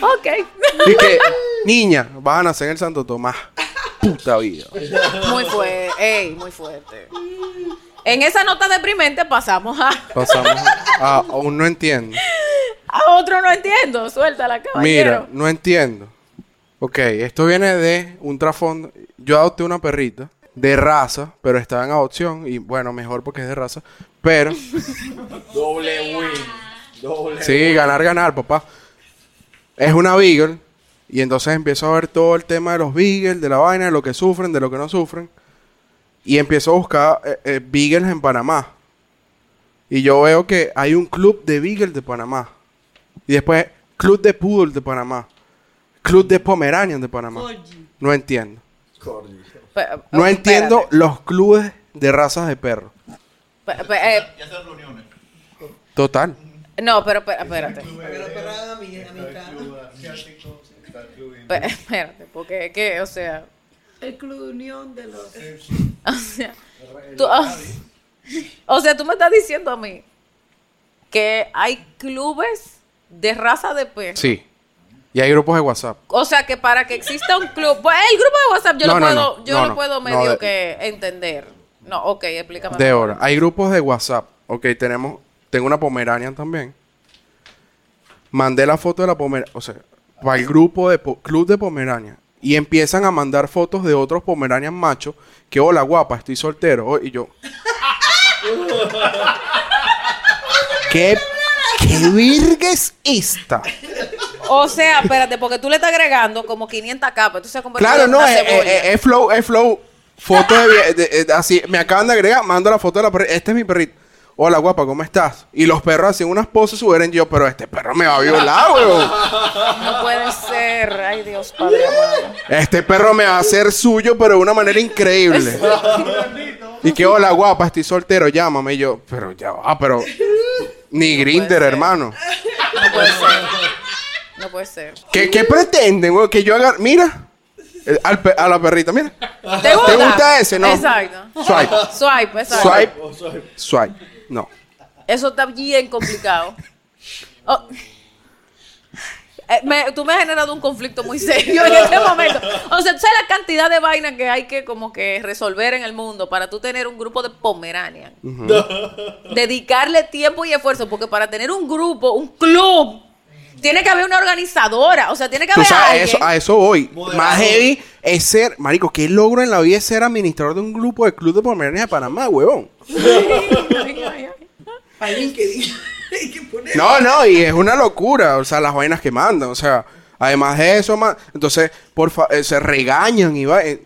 Ok. 0.00 0.26
Y 0.86 0.96
que, 0.96 1.18
niña, 1.64 2.08
vas 2.14 2.40
a 2.40 2.42
nacer 2.44 2.66
en 2.66 2.72
el 2.72 2.78
Santo 2.78 3.04
Tomás. 3.04 3.36
Puta 4.00 4.38
vida. 4.38 4.66
Muy 5.30 5.44
fuerte. 5.44 5.90
Ey, 5.98 6.30
muy 6.30 6.50
fuerte. 6.50 7.08
En 8.08 8.22
esa 8.22 8.42
nota 8.42 8.68
deprimente 8.68 9.22
pasamos 9.26 9.78
a, 9.78 9.90
Pasamos 10.14 10.50
a, 10.98 11.18
a 11.18 11.36
un 11.36 11.58
no 11.58 11.66
entiendo. 11.66 12.16
a 12.88 13.12
otro 13.12 13.42
no 13.42 13.52
entiendo. 13.52 14.08
Suéltala, 14.08 14.62
caballero. 14.62 15.10
Mira, 15.10 15.28
no 15.30 15.46
entiendo. 15.46 16.08
Ok, 16.78 16.98
esto 17.00 17.44
viene 17.44 17.74
de 17.74 18.16
un 18.20 18.38
trasfondo. 18.38 18.90
Yo 19.18 19.38
adopté 19.38 19.62
una 19.62 19.78
perrita 19.78 20.30
de 20.54 20.74
raza, 20.74 21.34
pero 21.42 21.58
estaba 21.58 21.84
en 21.84 21.90
adopción. 21.90 22.46
Y 22.46 22.56
bueno, 22.56 22.94
mejor 22.94 23.22
porque 23.22 23.42
es 23.42 23.48
de 23.48 23.54
raza. 23.54 23.82
Pero, 24.22 24.52
Doble 25.52 26.16
win. 26.16 26.30
Doble 27.02 27.42
sí, 27.42 27.74
ganar, 27.74 28.02
ganar, 28.02 28.34
papá. 28.34 28.64
Es 29.76 29.92
una 29.92 30.16
Beagle. 30.16 30.56
Y 31.10 31.20
entonces 31.20 31.54
empiezo 31.54 31.86
a 31.86 31.94
ver 31.94 32.08
todo 32.08 32.36
el 32.36 32.46
tema 32.46 32.72
de 32.72 32.78
los 32.78 32.94
Beagles, 32.94 33.42
de 33.42 33.50
la 33.50 33.58
vaina, 33.58 33.84
de 33.84 33.90
lo 33.90 34.02
que 34.02 34.14
sufren, 34.14 34.50
de 34.50 34.60
lo 34.60 34.70
que 34.70 34.78
no 34.78 34.88
sufren. 34.88 35.28
Y 36.28 36.36
empiezo 36.36 36.72
a 36.72 36.74
buscar 36.74 37.20
eh, 37.24 37.38
eh, 37.44 37.60
Beagles 37.64 38.12
en 38.12 38.20
Panamá. 38.20 38.68
Y 39.88 40.02
yo 40.02 40.20
veo 40.20 40.46
que 40.46 40.70
hay 40.74 40.94
un 40.94 41.06
club 41.06 41.42
de 41.46 41.58
Beagle 41.58 41.86
de 41.86 42.02
Panamá. 42.02 42.50
Y 43.26 43.32
después, 43.32 43.64
Club 43.96 44.20
de 44.20 44.34
Poodle 44.34 44.74
de 44.74 44.82
Panamá. 44.82 45.26
Club 46.02 46.26
de 46.28 46.38
Pomeranian 46.38 47.00
de 47.00 47.08
Panamá. 47.08 47.40
No 47.98 48.12
entiendo. 48.12 48.60
No 50.12 50.20
ok, 50.20 50.26
entiendo 50.26 50.80
espérate. 50.80 50.96
los 50.96 51.20
clubes 51.22 51.72
de 51.94 52.12
razas 52.12 52.46
de 52.46 52.56
perros. 52.56 52.92
Pe- 53.64 53.84
pe- 53.84 54.18
eh, 54.18 54.22
Total. 55.94 56.36
no, 56.82 57.02
pero 57.04 57.24
pe- 57.24 57.36
espérate. 57.40 57.80
Pe- 61.48 61.66
Espérate, 61.66 62.26
porque 62.32 62.66
es 62.66 62.72
que, 62.72 63.00
o 63.00 63.06
sea, 63.06 63.46
El 64.00 64.16
Club 64.16 64.50
Unión 64.50 64.94
de 64.94 65.06
los... 65.06 65.26
o 66.06 66.12
sea, 66.12 66.54
tú, 67.16 67.26
ah, 67.26 67.54
o 68.66 68.80
sea, 68.80 68.96
tú 68.96 69.04
me 69.04 69.14
estás 69.14 69.30
diciendo 69.30 69.70
a 69.70 69.76
mí 69.76 70.02
que 71.10 71.48
hay 71.54 71.84
clubes 71.98 72.78
de 73.08 73.34
raza 73.34 73.74
de 73.74 73.86
perro. 73.86 74.16
Sí. 74.16 74.44
Y 75.14 75.20
hay 75.20 75.30
grupos 75.30 75.54
de 75.56 75.60
WhatsApp. 75.62 75.96
O 76.08 76.24
sea, 76.24 76.46
que 76.46 76.56
para 76.56 76.86
que 76.86 76.94
exista 76.94 77.38
un 77.38 77.46
club, 77.48 77.78
pues 77.82 77.96
el 78.12 78.18
grupo 78.18 78.36
de 78.36 78.54
WhatsApp 78.54 78.76
yo 78.78 78.86
No, 78.86 78.94
lo 78.94 79.00
no, 79.00 79.06
puedo, 79.06 79.38
no, 79.38 79.44
yo 79.44 79.54
no, 79.54 79.62
lo 79.62 79.68
no, 79.68 79.74
puedo 79.74 79.94
no, 79.94 80.00
medio 80.02 80.30
de- 80.32 80.38
que 80.38 80.76
entender. 80.80 81.48
No, 81.86 82.04
ok, 82.04 82.24
explícame. 82.24 82.76
De 82.76 82.84
mejor. 82.84 83.10
hora. 83.10 83.18
Hay 83.20 83.34
grupos 83.36 83.70
de 83.72 83.80
WhatsApp. 83.80 84.26
Ok, 84.46 84.66
tenemos. 84.78 85.20
Tengo 85.50 85.66
una 85.66 85.80
Pomeranian 85.80 86.34
también. 86.34 86.74
Mandé 88.30 88.66
la 88.66 88.76
foto 88.76 89.02
de 89.02 89.08
la 89.08 89.16
Pomeranian. 89.16 89.50
O 89.56 89.60
sea, 89.62 89.74
para 90.22 90.38
el 90.38 90.46
grupo 90.46 90.90
de 90.90 90.98
po- 90.98 91.18
Club 91.20 91.46
de 91.48 91.56
Pomerania. 91.56 92.18
Y 92.40 92.56
empiezan 92.56 93.04
a 93.04 93.10
mandar 93.10 93.48
fotos 93.48 93.82
de 93.84 93.94
otros 93.94 94.22
Pomeranian 94.22 94.74
machos. 94.74 95.14
Que 95.50 95.60
hola 95.60 95.82
guapa, 95.82 96.16
estoy 96.16 96.36
soltero. 96.36 96.86
Oh, 96.86 96.98
Y 97.02 97.10
yo. 97.10 97.28
¿Qué, 100.90 101.18
¿Qué 101.78 102.08
virga 102.10 102.70
es 102.70 102.94
esta? 103.04 103.62
O 104.48 104.68
sea, 104.68 105.00
espérate, 105.00 105.36
porque 105.38 105.58
tú 105.58 105.68
le 105.68 105.76
estás 105.76 105.92
agregando 105.92 106.46
como 106.46 106.66
500 106.66 107.10
capas. 107.10 107.36
Entonces 107.44 107.62
se 107.62 107.72
Claro, 107.72 108.06
no, 108.06 108.18
una 108.18 108.32
es, 108.32 108.46
cebolla. 108.46 108.72
es- 108.72 108.94
es 108.94 109.00
flow, 109.00 109.30
es 109.30 109.44
flow. 109.46 109.80
Foto 110.16 110.54
de- 110.68 110.94
de- 110.94 111.32
así, 111.32 111.62
me 111.68 111.78
acaban 111.78 112.06
de 112.08 112.14
agregar, 112.14 112.42
mando 112.44 112.70
la 112.70 112.78
foto 112.78 112.98
de 112.98 113.04
la 113.04 113.10
perrita. 113.10 113.32
Este 113.34 113.50
es 113.52 113.54
mi 113.54 113.64
perrito. 113.64 113.94
Hola, 114.40 114.58
guapa, 114.58 114.86
¿cómo 114.86 115.02
estás? 115.02 115.48
Y 115.52 115.66
los 115.66 115.82
perros 115.82 116.10
hacían 116.10 116.30
unas 116.30 116.46
poses, 116.46 116.78
subieron 116.78 117.10
yo, 117.10 117.28
pero 117.28 117.48
este 117.48 117.66
perro 117.66 117.92
me 117.92 118.06
va 118.06 118.18
a 118.18 118.20
violar, 118.20 118.70
weón. 118.70 119.10
No 119.82 120.00
puede 120.00 120.30
ser. 120.30 120.92
Ay, 120.92 121.24
Dios, 121.24 121.52
Padre 121.58 121.84
amado. 121.84 122.34
Este 122.48 122.84
perro 122.84 123.12
me 123.14 123.24
va 123.24 123.38
a 123.38 123.38
hacer 123.40 123.72
suyo, 123.72 124.16
pero 124.16 124.34
de 124.34 124.40
una 124.40 124.54
manera 124.54 124.78
increíble. 124.78 125.58
y 126.84 126.92
que, 126.92 127.04
hola, 127.04 127.32
guapa, 127.32 127.66
estoy 127.66 127.82
soltero, 127.82 128.28
llámame. 128.28 128.74
Y 128.74 128.78
yo, 128.78 129.00
pero 129.10 129.32
ya 129.32 129.50
va, 129.50 129.76
pero... 129.76 130.04
Ni 130.92 131.16
Grinder, 131.16 131.60
hermano. 131.64 132.14
No 132.74 132.92
puede 132.92 133.08
ser. 133.08 133.42
No 134.36 134.48
puede 134.50 134.66
ser. 134.66 134.94
¿Qué, 135.10 135.30
qué 135.30 135.42
pretenden, 135.42 136.14
weón? 136.14 136.28
Que 136.28 136.44
yo 136.44 136.54
haga... 136.54 136.76
Mira, 136.78 137.26
eh, 137.84 137.98
al 138.04 138.20
a 138.36 138.48
la 138.48 138.62
perrita, 138.62 138.92
mira. 138.92 139.10
¿Te 139.62 139.74
gusta? 139.74 139.96
gusta 139.96 140.38
ese, 140.38 140.60
no? 140.60 140.68
Exacto. 140.72 141.42
Swipe. 141.42 141.76
Swipe, 141.92 142.40
exacto. 142.40 143.12
Swipe. 143.14 143.52
Swipe. 143.56 144.17
No. 144.28 144.48
Eso 145.06 145.28
está 145.28 145.46
bien 145.46 145.88
complicado. 145.88 146.54
Oh. 147.46 147.66
Eh, 149.50 149.60
me- 149.64 149.90
tú 149.92 150.04
me 150.04 150.12
has 150.12 150.18
generado 150.20 150.52
un 150.52 150.60
conflicto 150.60 151.02
muy 151.02 151.18
serio 151.18 151.64
en 151.64 151.72
este 151.72 151.98
momento. 151.98 152.38
O 152.70 152.82
sea, 152.82 152.92
tú 152.92 152.98
sabes 152.98 153.16
la 153.22 153.26
cantidad 153.34 153.70
de 153.70 153.80
vainas 153.80 154.12
que 154.12 154.28
hay 154.28 154.46
que 154.46 154.62
como 154.66 154.92
que 154.92 155.20
resolver 155.22 155.72
en 155.72 155.82
el 155.84 155.94
mundo 155.94 156.28
para 156.28 156.50
tú 156.50 156.60
tener 156.60 156.86
un 156.86 156.98
grupo 156.98 157.22
de 157.22 157.30
Pomeranian. 157.30 158.14
Dedicarle 159.34 160.02
tiempo 160.04 160.44
y 160.44 160.52
esfuerzo, 160.52 160.86
porque 160.90 161.06
para 161.06 161.30
tener 161.30 161.50
un 161.50 161.66
grupo, 161.66 162.12
un 162.12 162.28
club 162.28 163.02
Tiene 163.60 163.82
que 163.82 163.88
haber 163.88 164.04
una 164.04 164.18
organizadora. 164.18 165.10
O 165.12 165.16
sea, 165.16 165.28
tiene 165.28 165.46
que 165.46 165.52
Tú 165.52 165.60
haber 165.60 165.68
sabes, 165.68 165.88
alguien. 165.90 166.08
eso, 166.08 166.18
a 166.24 166.36
eso 166.36 166.56
voy. 166.56 166.90
Moderador. 166.92 167.16
Más 167.16 167.38
heavy 167.38 167.82
es 168.02 168.24
ser, 168.24 168.54
marico, 168.58 168.90
qué 168.90 169.08
logro 169.08 169.42
en 169.42 169.50
la 169.50 169.60
vida 169.60 169.78
es 169.78 169.84
ser 169.84 170.02
administrador 170.02 170.54
de 170.54 170.60
un 170.60 170.72
grupo 170.72 171.04
de 171.04 171.14
club 171.14 171.34
de 171.34 171.42
pomeranias 171.42 171.82
de 171.84 171.88
Panamá, 171.88 172.28
huevón. 172.28 172.68
Para 174.98 175.12
LinkedIn. 175.12 175.62
Hay 176.20 176.30
que 176.30 176.40
poner. 176.42 176.74
No, 176.76 177.00
no, 177.00 177.26
y 177.26 177.42
es 177.42 177.52
una 177.52 177.74
locura, 177.76 178.38
o 178.38 178.44
sea, 178.44 178.60
las 178.60 178.74
vainas 178.74 179.00
que 179.00 179.10
mandan, 179.10 179.50
o 179.50 179.54
sea, 179.54 179.84
además 180.18 180.56
de 180.58 180.78
eso, 180.78 180.96
ma- 180.96 181.16
entonces, 181.34 181.70
por 181.94 182.10
fa- 182.10 182.28
eh, 182.30 182.42
se 182.42 182.58
regañan 182.58 183.36
y 183.36 183.44
va. 183.44 183.62
eh, 183.62 183.82